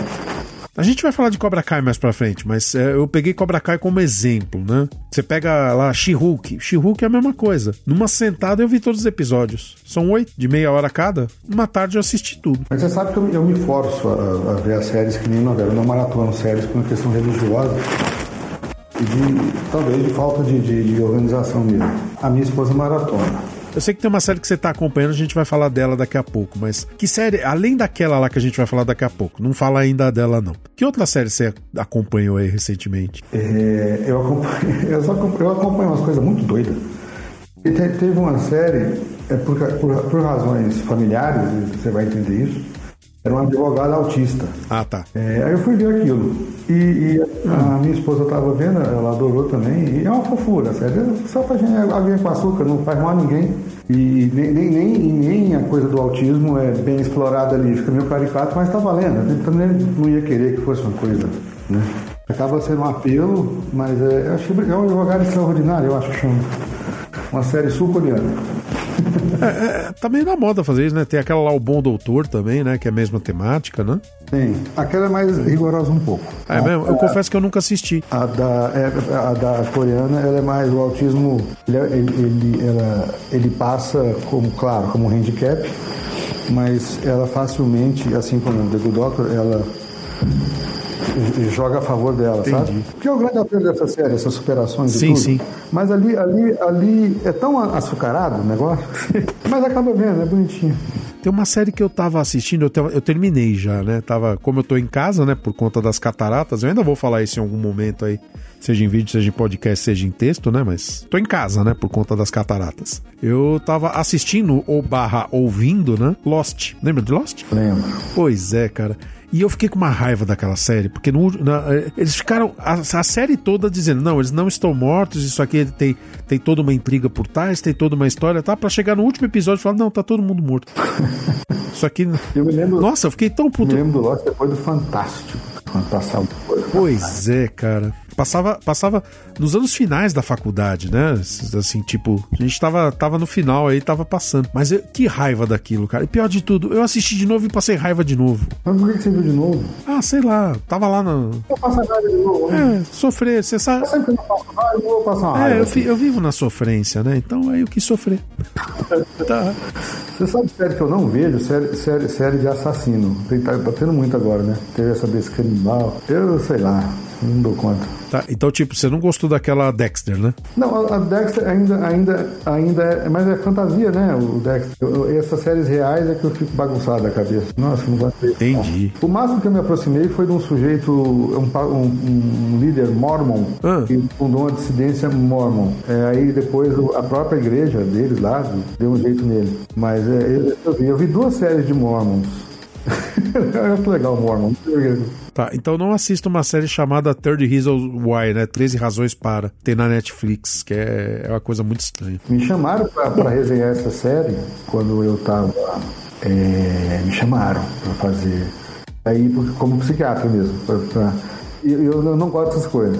A 0.76 0.84
gente 0.84 1.02
vai 1.02 1.10
falar 1.10 1.30
de 1.30 1.38
Cobra 1.38 1.62
Kai 1.64 1.80
mais 1.80 1.98
pra 1.98 2.12
frente, 2.12 2.46
mas 2.46 2.74
é, 2.76 2.92
eu 2.92 3.06
peguei 3.08 3.34
Cobra 3.34 3.60
Kai 3.60 3.76
como 3.76 3.98
exemplo, 3.98 4.64
né? 4.66 4.88
Você 5.10 5.20
pega 5.22 5.72
lá 5.72 5.92
She-Hulk. 5.92 6.58
She-Hulk 6.60 7.02
é 7.02 7.06
a 7.08 7.10
mesma 7.10 7.34
coisa. 7.34 7.74
Numa 7.84 8.06
sentada 8.06 8.62
eu 8.62 8.68
vi 8.68 8.78
todos 8.78 9.00
os 9.00 9.06
episódios. 9.06 9.76
São 9.84 10.10
oito, 10.10 10.32
de 10.36 10.46
meia 10.46 10.70
hora 10.70 10.88
cada. 10.88 11.26
Numa 11.46 11.66
tarde 11.66 11.96
eu 11.96 12.00
assisti 12.00 12.38
tudo. 12.38 12.60
Mas 12.70 12.80
você 12.80 12.88
sabe 12.88 13.12
que 13.12 13.18
eu, 13.18 13.28
eu 13.30 13.44
me 13.44 13.58
forço 13.58 14.08
a, 14.08 14.52
a 14.52 14.54
ver 14.60 14.74
as 14.74 14.86
séries 14.86 15.16
que 15.16 15.28
nem 15.28 15.40
novela. 15.40 15.70
Eu 15.70 15.74
não 15.74 15.84
maratono 15.84 16.32
séries 16.32 16.64
por 16.66 16.76
uma 16.76 16.84
questão 16.88 17.10
religiosa. 17.10 17.74
E 19.00 19.04
de, 19.04 19.52
talvez 19.72 20.06
de 20.06 20.10
falta 20.14 20.44
de, 20.44 20.60
de, 20.60 20.94
de 20.94 21.02
organização 21.02 21.64
mesmo. 21.64 21.90
A 22.22 22.30
minha 22.30 22.44
esposa 22.44 22.72
maratona. 22.72 23.59
Eu 23.74 23.80
sei 23.80 23.94
que 23.94 24.00
tem 24.00 24.08
uma 24.08 24.20
série 24.20 24.40
que 24.40 24.46
você 24.48 24.56
tá 24.56 24.70
acompanhando, 24.70 25.10
a 25.12 25.16
gente 25.16 25.34
vai 25.34 25.44
falar 25.44 25.68
dela 25.68 25.96
daqui 25.96 26.18
a 26.18 26.22
pouco, 26.24 26.58
mas 26.58 26.86
que 26.98 27.06
série, 27.06 27.42
além 27.42 27.76
daquela 27.76 28.18
lá 28.18 28.28
que 28.28 28.38
a 28.38 28.42
gente 28.42 28.56
vai 28.56 28.66
falar 28.66 28.82
daqui 28.84 29.04
a 29.04 29.10
pouco, 29.10 29.40
não 29.42 29.52
fala 29.52 29.80
ainda 29.80 30.10
dela 30.10 30.40
não. 30.40 30.54
Que 30.74 30.84
outra 30.84 31.06
série 31.06 31.30
você 31.30 31.54
acompanhou 31.76 32.36
aí 32.38 32.48
recentemente? 32.48 33.22
É, 33.32 34.04
eu, 34.06 34.20
acompanho, 34.20 34.82
eu, 34.90 35.02
só 35.04 35.12
eu 35.12 35.50
acompanho 35.52 35.90
umas 35.90 36.00
coisas 36.00 36.22
muito 36.22 36.42
doidas. 36.44 36.74
E 37.64 37.70
te- 37.70 37.88
teve 37.90 38.18
uma 38.18 38.38
série, 38.38 39.00
é 39.28 39.36
por, 39.36 39.56
por, 39.74 40.02
por 40.10 40.22
razões 40.22 40.80
familiares, 40.80 41.42
você 41.76 41.90
vai 41.90 42.06
entender 42.06 42.44
isso, 42.44 42.64
Era 43.22 43.34
um 43.34 43.38
advogado 43.38 43.92
autista. 43.92 44.46
Ah, 44.70 44.82
tá. 44.82 45.04
É, 45.14 45.42
aí 45.44 45.52
eu 45.52 45.58
fui 45.58 45.76
ver 45.76 46.00
aquilo. 46.00 46.34
E, 46.70 46.72
e 46.72 47.22
a 47.46 47.78
minha 47.78 47.92
esposa 47.92 48.22
estava 48.22 48.50
vendo, 48.54 48.80
ela 48.80 49.10
adorou 49.10 49.44
também. 49.44 50.00
E 50.00 50.06
é 50.06 50.10
uma 50.10 50.24
fofura, 50.24 50.72
sério. 50.72 51.16
Só 51.26 51.42
pra 51.42 51.58
gente, 51.58 51.92
alguém 51.92 52.16
com 52.16 52.28
açúcar, 52.30 52.64
não 52.64 52.78
faz 52.78 52.98
mal 52.98 53.10
a 53.10 53.14
ninguém. 53.16 53.54
E 53.90 54.30
nem, 54.32 54.52
nem, 54.52 54.70
nem, 54.70 54.98
nem 54.98 55.56
a 55.56 55.60
coisa 55.60 55.86
do 55.88 56.00
autismo 56.00 56.56
é 56.58 56.70
bem 56.70 56.96
explorada 57.00 57.56
ali, 57.56 57.76
fica 57.76 57.90
meio 57.90 58.08
caricato, 58.08 58.56
mas 58.56 58.72
tá 58.72 58.78
valendo. 58.78 59.30
Eu 59.30 59.44
também 59.44 59.68
não 59.68 60.08
ia 60.08 60.22
querer 60.22 60.54
que 60.54 60.62
fosse 60.62 60.80
uma 60.80 60.92
coisa, 60.92 61.28
né? 61.68 61.82
Acaba 62.26 62.58
sendo 62.60 62.80
um 62.80 62.88
apelo, 62.88 63.62
mas 63.72 64.00
é, 64.00 64.28
eu 64.28 64.34
achei 64.34 64.56
é 64.56 64.76
um 64.76 64.84
advogado 64.84 65.22
extraordinário, 65.24 65.88
eu 65.88 65.98
acho 65.98 66.10
que 66.10 66.16
chama. 66.18 66.38
Uma 67.32 67.42
série 67.42 67.70
sul-coreana. 67.70 68.32
É, 69.40 69.92
tá 69.92 70.08
meio 70.08 70.24
na 70.24 70.36
moda 70.36 70.62
fazer 70.62 70.86
isso, 70.86 70.94
né? 70.94 71.04
Tem 71.04 71.18
aquela 71.18 71.40
lá, 71.42 71.52
O 71.52 71.60
Bom 71.60 71.80
Doutor 71.80 72.26
também, 72.26 72.62
né? 72.62 72.78
Que 72.78 72.88
é 72.88 72.90
a 72.90 72.94
mesma 72.94 73.18
temática, 73.18 73.82
né? 73.82 74.00
Tem. 74.30 74.54
Aquela 74.76 75.06
é 75.06 75.08
mais 75.08 75.38
rigorosa 75.38 75.90
um 75.90 75.98
pouco. 75.98 76.24
É 76.48 76.60
mesmo? 76.60 76.86
Eu 76.86 76.94
confesso 76.96 77.30
que 77.30 77.36
eu 77.36 77.40
nunca 77.40 77.58
assisti. 77.58 78.04
A 78.10 78.26
da, 78.26 78.72
é, 78.74 78.92
a 79.16 79.32
da 79.32 79.64
coreana, 79.72 80.20
ela 80.20 80.38
é 80.38 80.42
mais 80.42 80.72
o 80.72 80.78
autismo, 80.78 81.40
ele, 81.66 81.76
é, 81.76 81.84
ele, 81.86 82.22
ele, 82.22 82.68
ela, 82.68 83.14
ele 83.32 83.50
passa 83.50 84.14
como, 84.26 84.50
claro, 84.52 84.88
como 84.88 85.06
um 85.06 85.08
handicap, 85.08 85.68
mas 86.50 86.98
ela 87.04 87.26
facilmente, 87.26 88.14
assim 88.14 88.38
como 88.38 88.62
o 88.62 88.70
The 88.70 88.78
Good 88.78 88.94
Doctor, 88.94 89.32
ela 89.32 89.64
joga 91.50 91.78
a 91.78 91.82
favor 91.82 92.14
dela, 92.14 92.38
Entendi. 92.40 92.50
sabe? 92.56 92.84
Que 93.00 93.08
é 93.08 93.12
o 93.12 93.18
grande 93.18 93.38
apelo 93.38 93.64
dessa 93.64 93.86
série, 93.86 94.14
essas 94.14 94.34
superações 94.34 94.94
e 94.94 94.98
Sim, 94.98 95.06
tudo. 95.08 95.18
sim. 95.18 95.40
Mas 95.72 95.90
ali, 95.90 96.16
ali, 96.16 96.56
ali 96.60 97.20
é 97.24 97.32
tão 97.32 97.58
açucarado 97.58 98.40
o 98.40 98.44
negócio, 98.44 98.84
mas 99.48 99.64
acaba 99.64 99.92
vendo, 99.92 100.22
é 100.22 100.26
bonitinho. 100.26 100.76
Tem 101.22 101.30
uma 101.30 101.44
série 101.44 101.70
que 101.70 101.82
eu 101.82 101.90
tava 101.90 102.18
assistindo, 102.18 102.70
eu, 102.74 102.90
eu 102.90 103.00
terminei 103.00 103.54
já, 103.54 103.82
né? 103.82 104.00
Tava, 104.00 104.38
como 104.38 104.60
eu 104.60 104.64
tô 104.64 104.76
em 104.78 104.86
casa, 104.86 105.26
né? 105.26 105.34
Por 105.34 105.52
conta 105.52 105.82
das 105.82 105.98
cataratas, 105.98 106.62
eu 106.62 106.70
ainda 106.70 106.82
vou 106.82 106.96
falar 106.96 107.22
isso 107.22 107.38
em 107.38 107.42
algum 107.42 107.58
momento 107.58 108.06
aí, 108.06 108.18
seja 108.58 108.82
em 108.82 108.88
vídeo, 108.88 109.10
seja 109.12 109.28
em 109.28 109.32
podcast, 109.32 109.84
seja 109.84 110.06
em 110.06 110.10
texto, 110.10 110.50
né? 110.50 110.62
Mas 110.64 111.06
tô 111.10 111.18
em 111.18 111.24
casa, 111.24 111.62
né? 111.62 111.74
Por 111.78 111.90
conta 111.90 112.16
das 112.16 112.30
cataratas. 112.30 113.02
Eu 113.22 113.60
tava 113.66 113.90
assistindo, 113.90 114.64
ou 114.66 114.80
barra 114.80 115.26
ouvindo, 115.30 115.94
né? 115.98 116.16
Lost. 116.24 116.72
Lembra 116.82 117.02
de 117.02 117.12
Lost? 117.12 117.42
Lembro. 117.52 117.84
Pois 118.14 118.54
é, 118.54 118.70
cara. 118.70 118.96
E 119.32 119.42
eu 119.42 119.48
fiquei 119.48 119.68
com 119.68 119.76
uma 119.76 119.90
raiva 119.90 120.24
daquela 120.24 120.56
série, 120.56 120.88
porque 120.88 121.12
no, 121.12 121.30
na- 121.42 121.64
eh, 121.72 121.92
eles 121.96 122.16
ficaram 122.16 122.52
a, 122.58 122.72
a 122.74 123.02
série 123.04 123.36
toda 123.36 123.70
dizendo: 123.70 124.02
não, 124.02 124.16
eles 124.18 124.32
não 124.32 124.48
estão 124.48 124.74
mortos, 124.74 125.24
isso 125.24 125.40
aqui 125.40 125.64
tem, 125.64 125.96
tem 126.26 126.38
toda 126.38 126.62
uma 126.62 126.72
intriga 126.74 127.08
por 127.08 127.26
trás, 127.28 127.60
tem 127.60 127.72
toda 127.72 127.94
uma 127.94 128.08
história, 128.08 128.42
tá? 128.42 128.56
Pra 128.56 128.68
chegar 128.68 128.96
no 128.96 129.04
último 129.04 129.26
episódio 129.26 129.60
e 129.60 129.62
falar: 129.62 129.76
não, 129.76 129.90
tá 129.90 130.02
todo 130.02 130.20
mundo 130.22 130.42
morto. 130.42 130.72
Isso 131.72 131.86
aqui. 131.86 132.08
Eu 132.34 132.44
me 132.44 132.52
lembro, 132.52 132.80
Nossa, 132.80 133.06
eu 133.06 133.10
fiquei 133.12 133.30
tão 133.30 133.46
me 133.46 133.52
puto. 133.52 133.74
lembro 133.74 133.92
do 133.92 134.00
Lost 134.00 134.24
depois 134.24 134.50
do 134.50 134.56
Fantástico. 134.56 135.38
Depois. 136.48 136.66
Pois 136.72 137.28
é, 137.28 137.46
cara. 137.48 137.92
Passava, 138.20 138.60
passava 138.62 139.02
nos 139.38 139.56
anos 139.56 139.74
finais 139.74 140.12
da 140.12 140.20
faculdade, 140.20 140.92
né? 140.92 141.12
Assim, 141.58 141.80
tipo, 141.80 142.22
a 142.38 142.42
gente 142.42 142.60
tava, 142.60 142.92
tava 142.92 143.18
no 143.18 143.26
final 143.26 143.66
aí, 143.66 143.80
tava 143.80 144.04
passando. 144.04 144.46
Mas 144.52 144.70
eu- 144.70 144.82
que 144.92 145.06
raiva 145.06 145.46
daquilo, 145.46 145.88
cara. 145.88 146.04
E 146.04 146.06
pior 146.06 146.28
de 146.28 146.42
tudo, 146.42 146.74
eu 146.74 146.82
assisti 146.82 147.16
de 147.16 147.24
novo 147.24 147.46
e 147.46 147.48
passei 147.48 147.76
raiva 147.76 148.04
de 148.04 148.14
novo. 148.14 148.46
Mas 148.62 148.76
por 148.78 148.92
que 148.92 148.98
você 149.02 149.08
viu 149.08 149.22
de 149.22 149.30
novo? 149.32 149.64
Ah, 149.86 150.02
sei 150.02 150.20
lá, 150.20 150.54
tava 150.68 150.86
lá 150.86 151.02
no. 151.02 151.30
Eu 151.48 151.56
passo 151.56 151.76
raiva 151.78 152.08
de 152.10 152.16
novo. 152.16 152.50
né? 152.50 152.82
É, 152.82 152.94
sofrer, 152.94 153.42
você 153.42 153.58
sabe. 153.58 153.88
Sempre 153.88 154.04
que 154.04 154.10
eu 154.10 154.14
não 154.16 154.24
passo 154.24 154.44
raiva, 154.54 154.74
eu 154.74 154.82
vou 154.90 155.02
passar 155.02 155.20
uma 155.28 155.38
raiva. 155.38 155.56
É, 155.56 155.60
eu, 155.62 155.66
fi- 155.66 155.84
eu 155.84 155.96
vivo 155.96 156.20
na 156.20 156.30
sofrência, 156.30 157.02
né? 157.02 157.16
Então 157.16 157.48
aí 157.48 157.62
eu 157.62 157.66
quis 157.66 157.84
sofrer. 157.84 158.20
tá. 159.26 159.54
Você 160.18 160.26
sabe 160.26 160.50
série 160.54 160.74
que 160.74 160.80
eu 160.82 160.90
não 160.90 161.08
vejo? 161.08 161.40
Série, 161.40 161.74
série, 161.74 162.06
série 162.10 162.36
de 162.36 162.48
assassino. 162.48 163.16
Tem, 163.30 163.40
tá, 163.40 163.56
tá 163.58 163.72
tendo 163.72 163.94
muito 163.94 164.14
agora, 164.14 164.42
né? 164.42 164.54
Teve 164.76 164.90
essa 164.90 165.06
desse 165.06 165.30
canibal. 165.30 165.96
Eu 166.06 166.38
sei 166.40 166.58
lá, 166.58 166.86
não 167.22 167.42
dou 167.42 167.54
conta. 167.54 167.80
Tá, 168.10 168.24
então, 168.28 168.50
tipo, 168.50 168.74
você 168.74 168.88
não 168.88 168.98
gostou 168.98 169.28
daquela 169.30 169.70
Dexter, 169.70 170.18
né? 170.18 170.34
Não, 170.56 170.86
a, 170.86 170.96
a 170.96 170.98
Dexter 170.98 171.46
ainda, 171.48 171.86
ainda, 171.86 172.28
ainda 172.46 172.82
é. 172.82 173.08
Mas 173.08 173.28
é 173.28 173.36
fantasia, 173.36 173.90
né? 173.90 174.14
O 174.16 174.40
Dexter. 174.40 174.72
Eu- 174.80 175.06
eu- 175.06 175.18
essas 175.18 175.40
séries 175.40 175.68
reais 175.68 176.08
é 176.10 176.14
que 176.14 176.24
eu 176.24 176.30
fico 176.30 176.50
bagunçado 176.54 177.02
da 177.04 177.10
cabeça. 177.10 177.46
Nossa, 177.56 177.84
não 177.88 177.96
gosto 177.98 178.16
disso. 178.20 178.32
Entendi. 178.42 178.92
O 179.00 179.06
máximo 179.08 179.40
que 179.40 179.46
eu 179.46 179.52
me 179.52 179.60
aproximei 179.60 180.08
foi 180.08 180.26
de 180.26 180.32
um 180.32 180.40
sujeito, 180.40 180.90
um, 180.90 181.44
um- 181.58 182.54
um 182.54 182.58
líder 182.60 182.88
mormon, 182.88 183.44
Ah. 183.62 183.84
que 183.86 184.02
fundou 184.18 184.42
uma 184.42 184.52
dissidência 184.52 185.08
mormon. 185.08 185.72
É, 185.88 186.06
aí 186.10 186.32
depois 186.32 186.72
a 186.96 187.02
própria 187.02 187.38
igreja 187.38 187.78
deles 187.78 188.20
lá 188.20 188.44
deu 188.78 188.90
um 188.90 188.96
jeito 188.96 189.24
nele. 189.24 189.58
Mas 189.76 190.06
é, 190.08 190.36
eu, 190.36 190.56
eu 190.64 190.72
vi, 190.72 190.86
eu 190.86 190.96
vi 190.96 191.06
duas 191.06 191.34
séries 191.34 191.66
de 191.66 191.74
mormons. 191.74 192.26
Eu 193.54 193.74
acho 193.74 193.90
legal 193.90 194.14
o 194.14 194.20
mormon. 194.20 194.52
Tá, 195.32 195.50
então 195.52 195.78
não 195.78 195.92
assista 195.92 196.28
uma 196.28 196.42
série 196.42 196.66
chamada 196.66 197.14
30 197.14 197.44
Reasons 197.44 197.82
Why, 198.04 198.34
né? 198.34 198.46
13 198.46 198.76
Razões 198.76 199.14
Para. 199.14 199.52
Tem 199.62 199.74
na 199.74 199.88
Netflix, 199.88 200.62
que 200.62 200.74
é, 200.74 201.22
é 201.26 201.30
uma 201.30 201.40
coisa 201.40 201.62
muito 201.62 201.80
estranha. 201.80 202.20
Me 202.28 202.44
chamaram 202.44 202.86
para 202.88 203.30
resenhar 203.30 203.70
essa 203.70 203.90
série 203.90 204.36
quando 204.66 205.04
eu 205.04 205.16
tava. 205.18 205.54
é, 206.22 207.00
me 207.04 207.12
chamaram 207.12 207.62
para 207.84 207.94
fazer. 207.94 208.46
Aí, 209.04 209.28
porque- 209.30 209.52
como 209.58 209.78
psiquiatra 209.78 210.28
mesmo. 210.28 210.58
pra- 210.66 210.78
pra- 210.92 211.12
eu, 211.62 211.84
eu 212.02 212.16
não 212.16 212.28
gosto 212.30 212.54
dessas 212.54 212.66
coisas. 212.66 212.98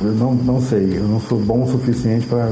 Eu 0.00 0.12
não, 0.12 0.34
não 0.34 0.60
sei. 0.60 0.98
Eu 0.98 1.04
não 1.04 1.20
sou 1.20 1.38
bom 1.38 1.62
o 1.62 1.68
suficiente 1.70 2.26
para 2.26 2.50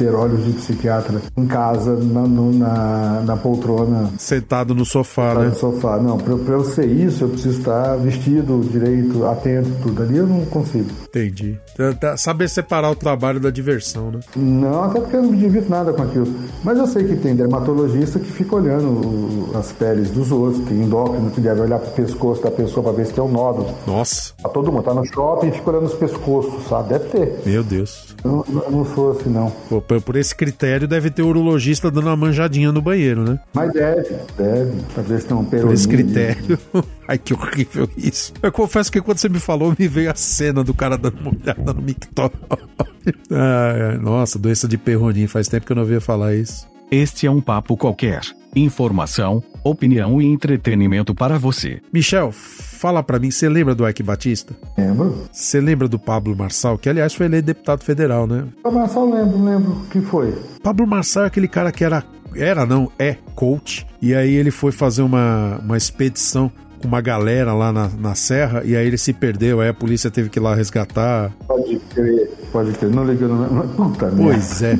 ter 0.00 0.14
olhos 0.14 0.44
de 0.46 0.52
psiquiatra 0.52 1.20
em 1.36 1.46
casa, 1.46 1.94
na, 1.96 2.22
no- 2.22 2.52
na, 2.52 3.22
na 3.26 3.36
poltrona. 3.36 4.10
Sentado 4.18 4.74
no 4.74 4.84
sofá, 4.86 5.34
No 5.34 5.40
né? 5.40 5.50
sofá. 5.52 5.98
Não, 5.98 6.16
para 6.16 6.32
eu 6.54 6.64
ser 6.64 6.86
isso, 6.86 7.24
eu 7.24 7.28
preciso 7.28 7.58
estar 7.58 7.96
vestido 7.96 8.60
direito, 8.70 9.26
atento, 9.26 9.68
tudo. 9.82 10.02
Ali 10.02 10.16
eu 10.16 10.26
não 10.26 10.44
consigo. 10.46 10.88
Entendi. 11.08 11.58
Tá- 11.76 11.92
tá- 11.92 12.16
Saber 12.16 12.48
separar 12.48 12.90
o 12.90 12.94
trabalho 12.96 13.38
da 13.40 13.50
diversão, 13.50 14.10
né? 14.10 14.20
Não, 14.34 14.84
até 14.84 15.00
porque 15.00 15.16
eu 15.16 15.22
não 15.22 15.30
me 15.32 15.36
divirto 15.36 15.68
nada 15.70 15.92
com 15.92 16.02
aquilo. 16.02 16.26
Mas 16.64 16.78
eu 16.78 16.86
sei 16.86 17.04
que 17.04 17.16
tem 17.16 17.34
dermatologista 17.36 18.18
que 18.18 18.30
fica 18.32 18.56
olhando 18.56 19.50
as 19.54 19.70
peles 19.72 20.10
dos 20.10 20.32
outros, 20.32 20.64
tem 20.66 20.82
endócrino 20.82 21.30
que 21.30 21.40
deve 21.40 21.60
olhar 21.60 21.78
pro 21.78 21.90
pescoço 21.90 22.42
da 22.42 22.50
pessoa 22.50 22.82
para 22.84 22.92
ver 22.92 23.06
se 23.06 23.12
tem 23.12 23.22
um 23.22 23.28
nódulo. 23.28 23.68
Nossa, 23.86 24.32
Tá 24.42 24.48
todo 24.48 24.72
mundo, 24.72 24.82
tá 24.84 24.94
no 24.94 25.04
shopping 25.04 25.48
e 25.48 25.52
fica 25.52 25.70
olhando 25.70 25.86
os 25.86 25.94
pescoços, 25.94 26.66
sabe? 26.68 26.88
Deve 26.90 27.04
ter. 27.10 27.42
meu 27.44 27.62
Deus. 27.62 28.14
Eu 28.24 28.44
eu 28.48 28.70
não 28.70 28.84
sou 28.84 29.12
assim, 29.12 29.30
não. 29.30 29.50
Pô, 29.68 29.80
por 29.98 30.10
por 30.10 30.16
esse 30.16 30.34
critério, 30.34 30.86
deve 30.86 31.10
ter 31.10 31.22
urologista 31.22 31.90
dando 31.90 32.06
uma 32.08 32.16
manjadinha 32.16 32.70
no 32.70 32.82
banheiro, 32.82 33.24
né? 33.24 33.40
Mas 33.54 33.72
deve, 33.72 34.16
deve. 34.36 34.82
Pra 34.92 35.02
ver 35.02 35.20
se 35.20 35.26
tem 35.26 35.36
um 35.36 35.44
Por 35.44 35.50
peronismo. 35.50 35.72
esse 35.72 35.88
critério. 35.88 36.58
Ai, 37.08 37.18
que 37.18 37.32
horrível 37.34 37.88
isso. 37.96 38.32
Eu 38.42 38.52
confesso 38.52 38.90
que 38.90 39.00
quando 39.00 39.18
você 39.18 39.28
me 39.28 39.40
falou, 39.40 39.74
me 39.76 39.88
veio 39.88 40.10
a 40.10 40.14
cena 40.14 40.62
do 40.62 40.74
cara 40.74 40.98
dando 40.98 41.20
uma 41.20 41.30
olhada 41.30 41.72
no 41.72 41.80
mictório. 41.82 42.32
Ai, 43.30 43.82
ai, 43.82 43.98
nossa, 43.98 44.38
doença 44.38 44.68
de 44.68 44.76
perronim. 44.76 45.26
Faz 45.26 45.48
tempo 45.48 45.64
que 45.64 45.72
eu 45.72 45.76
não 45.76 45.82
ouvia 45.82 46.00
falar 46.00 46.34
isso. 46.34 46.66
Este 46.90 47.26
é 47.26 47.30
um 47.30 47.40
papo 47.40 47.76
qualquer. 47.76 48.20
Informação, 48.54 49.42
opinião 49.62 50.20
e 50.20 50.26
entretenimento 50.26 51.14
para 51.14 51.38
você. 51.38 51.80
Michel, 51.92 52.32
fala 52.32 53.02
pra 53.02 53.18
mim, 53.18 53.30
você 53.30 53.48
lembra 53.48 53.74
do 53.74 53.88
Ike 53.88 54.02
Batista? 54.02 54.54
Lembro? 54.76 55.24
Você 55.30 55.60
lembra 55.60 55.86
do 55.86 55.98
Pablo 55.98 56.36
Marçal, 56.36 56.76
que 56.76 56.88
aliás 56.88 57.14
foi 57.14 57.26
eleito 57.26 57.46
deputado 57.46 57.84
federal, 57.84 58.26
né? 58.26 58.44
Mas 58.64 58.92
só 58.92 59.04
lembro, 59.04 59.42
lembro 59.42 59.72
o 59.72 59.86
que 59.86 60.00
foi. 60.00 60.34
Pablo 60.62 60.86
Marçal 60.86 61.24
é 61.24 61.26
aquele 61.26 61.48
cara 61.48 61.70
que 61.70 61.84
era, 61.84 62.02
era 62.34 62.66
não, 62.66 62.90
é 62.98 63.16
coach, 63.34 63.86
e 64.02 64.14
aí 64.14 64.34
ele 64.34 64.50
foi 64.50 64.72
fazer 64.72 65.02
uma, 65.02 65.58
uma 65.58 65.76
expedição 65.76 66.50
com 66.80 66.88
uma 66.88 67.00
galera 67.00 67.52
lá 67.52 67.72
na, 67.72 67.88
na 67.88 68.14
serra, 68.14 68.62
e 68.64 68.74
aí 68.74 68.86
ele 68.86 68.98
se 68.98 69.12
perdeu, 69.12 69.60
aí 69.60 69.68
a 69.68 69.74
polícia 69.74 70.10
teve 70.10 70.28
que 70.28 70.38
ir 70.38 70.42
lá 70.42 70.54
resgatar. 70.54 71.30
Pode 71.46 71.78
crer, 71.94 72.30
pode 72.50 72.72
crer. 72.72 72.90
Não 72.90 73.04
liguei, 73.04 73.28
não 73.28 73.42
lembro. 73.42 73.68
Puta 73.68 74.06
merda. 74.06 74.22
Pois 74.22 74.62
é. 74.62 74.78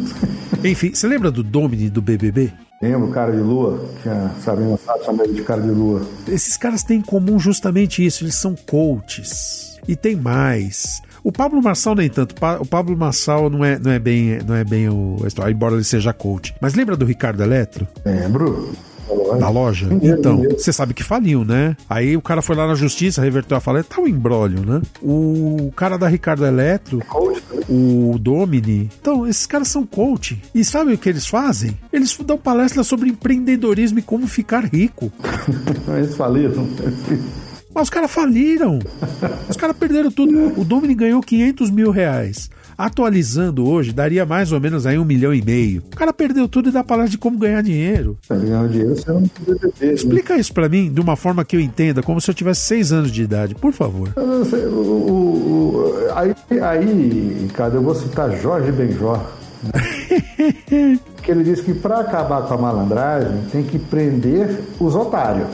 Enfim, 0.64 0.92
você 0.94 1.06
lembra 1.06 1.30
do 1.30 1.42
Domini 1.42 1.90
do 1.90 2.00
BBB? 2.02 2.52
Lembro, 2.82 3.10
cara 3.10 3.30
de 3.30 3.42
lua, 3.42 3.84
que 4.02 4.08
a 4.08 4.30
Sabrina 4.42 4.74
Sato 4.78 5.04
ele 5.22 5.34
de 5.34 5.42
cara 5.42 5.60
de 5.60 5.68
lua. 5.68 6.00
Esses 6.26 6.56
caras 6.56 6.82
têm 6.82 7.00
em 7.00 7.02
comum 7.02 7.38
justamente 7.38 8.04
isso, 8.04 8.24
eles 8.24 8.36
são 8.36 8.56
coaches. 8.56 9.78
E 9.86 9.94
tem 9.94 10.16
mais. 10.16 11.02
O 11.22 11.30
Pablo 11.30 11.62
Marçal 11.62 11.94
nem 11.94 12.08
tanto. 12.08 12.34
O 12.58 12.64
Pablo 12.64 12.96
Marçal 12.96 13.50
não 13.50 13.62
é, 13.62 13.78
não 13.78 13.90
é 13.90 13.98
bem, 13.98 14.38
não 14.46 14.54
é 14.54 14.64
bem 14.64 14.88
o 14.88 15.18
embora 15.50 15.74
ele 15.74 15.84
seja 15.84 16.14
coach. 16.14 16.54
Mas 16.58 16.72
lembra 16.72 16.96
do 16.96 17.04
Ricardo 17.04 17.42
Eletro? 17.42 17.86
Lembro. 18.02 18.72
Da 19.38 19.48
loja? 19.48 19.88
Então, 20.02 20.42
você 20.56 20.72
sabe 20.72 20.94
que 20.94 21.02
faliu, 21.02 21.44
né? 21.44 21.76
Aí 21.88 22.16
o 22.16 22.22
cara 22.22 22.42
foi 22.42 22.56
lá 22.56 22.66
na 22.66 22.74
justiça, 22.74 23.22
reverteu 23.22 23.56
a 23.56 23.60
falha, 23.60 23.82
tá 23.84 24.00
um 24.00 24.06
embrólio, 24.06 24.64
né? 24.64 24.82
O 25.02 25.72
cara 25.76 25.96
da 25.96 26.08
Ricardo 26.08 26.44
Eletro, 26.44 27.00
Coach 27.06 27.40
também. 27.42 27.64
o 27.68 28.18
Domini. 28.18 28.90
Então, 29.00 29.26
esses 29.26 29.46
caras 29.46 29.68
são 29.68 29.84
coach. 29.86 30.40
E 30.54 30.64
sabe 30.64 30.92
o 30.92 30.98
que 30.98 31.08
eles 31.08 31.26
fazem? 31.26 31.76
Eles 31.92 32.16
dão 32.24 32.38
palestra 32.38 32.82
sobre 32.82 33.08
empreendedorismo 33.08 33.98
e 33.98 34.02
como 34.02 34.26
ficar 34.26 34.64
rico. 34.64 35.12
Eles 35.96 36.16
faliram. 36.16 36.66
Mas 37.74 37.84
os 37.84 37.90
caras 37.90 38.10
faliram. 38.10 38.78
Os 39.48 39.56
caras 39.56 39.76
perderam 39.76 40.10
tudo. 40.10 40.60
O 40.60 40.64
Domini 40.64 40.94
ganhou 40.94 41.20
500 41.20 41.70
mil 41.70 41.90
reais. 41.90 42.50
Atualizando 42.76 43.68
hoje, 43.68 43.92
daria 43.92 44.24
mais 44.24 44.50
ou 44.52 44.60
menos 44.60 44.86
aí 44.86 44.98
um 44.98 45.04
milhão 45.04 45.34
e 45.34 45.42
meio. 45.42 45.82
O 45.92 45.96
cara 45.96 46.12
perdeu 46.12 46.48
tudo 46.48 46.70
e 46.70 46.72
dá 46.72 46.82
palestra 46.82 47.10
de 47.12 47.18
como 47.18 47.38
ganhar 47.38 47.62
dinheiro. 47.62 48.16
Ganhando 48.28 48.70
dinheiro, 48.70 48.96
você 48.96 49.12
não 49.12 49.22
precisa 49.28 49.70
né? 49.86 49.92
Explica 49.92 50.36
isso 50.36 50.52
pra 50.54 50.68
mim 50.68 50.90
de 50.90 51.00
uma 51.00 51.14
forma 51.14 51.44
que 51.44 51.54
eu 51.56 51.60
entenda, 51.60 52.02
como 52.02 52.20
se 52.20 52.30
eu 52.30 52.34
tivesse 52.34 52.62
seis 52.62 52.90
anos 52.90 53.12
de 53.12 53.22
idade, 53.22 53.54
por 53.54 53.72
favor. 53.72 54.08
Eu 54.16 54.44
sei, 54.46 54.64
o- 54.64 54.72
o- 54.72 55.94
aí, 56.14 56.34
aí, 56.62 57.48
cara, 57.52 57.74
eu 57.74 57.82
vou 57.82 57.94
citar 57.94 58.30
Jorge 58.40 58.72
Benjor. 58.72 59.18
né? 59.62 59.70
que 61.22 61.30
ele 61.30 61.44
disse 61.44 61.62
que 61.62 61.74
para 61.74 62.00
acabar 62.00 62.42
com 62.48 62.54
a 62.54 62.58
malandragem 62.58 63.42
tem 63.52 63.62
que 63.62 63.78
prender 63.78 64.58
os 64.80 64.94
otários. 64.94 65.46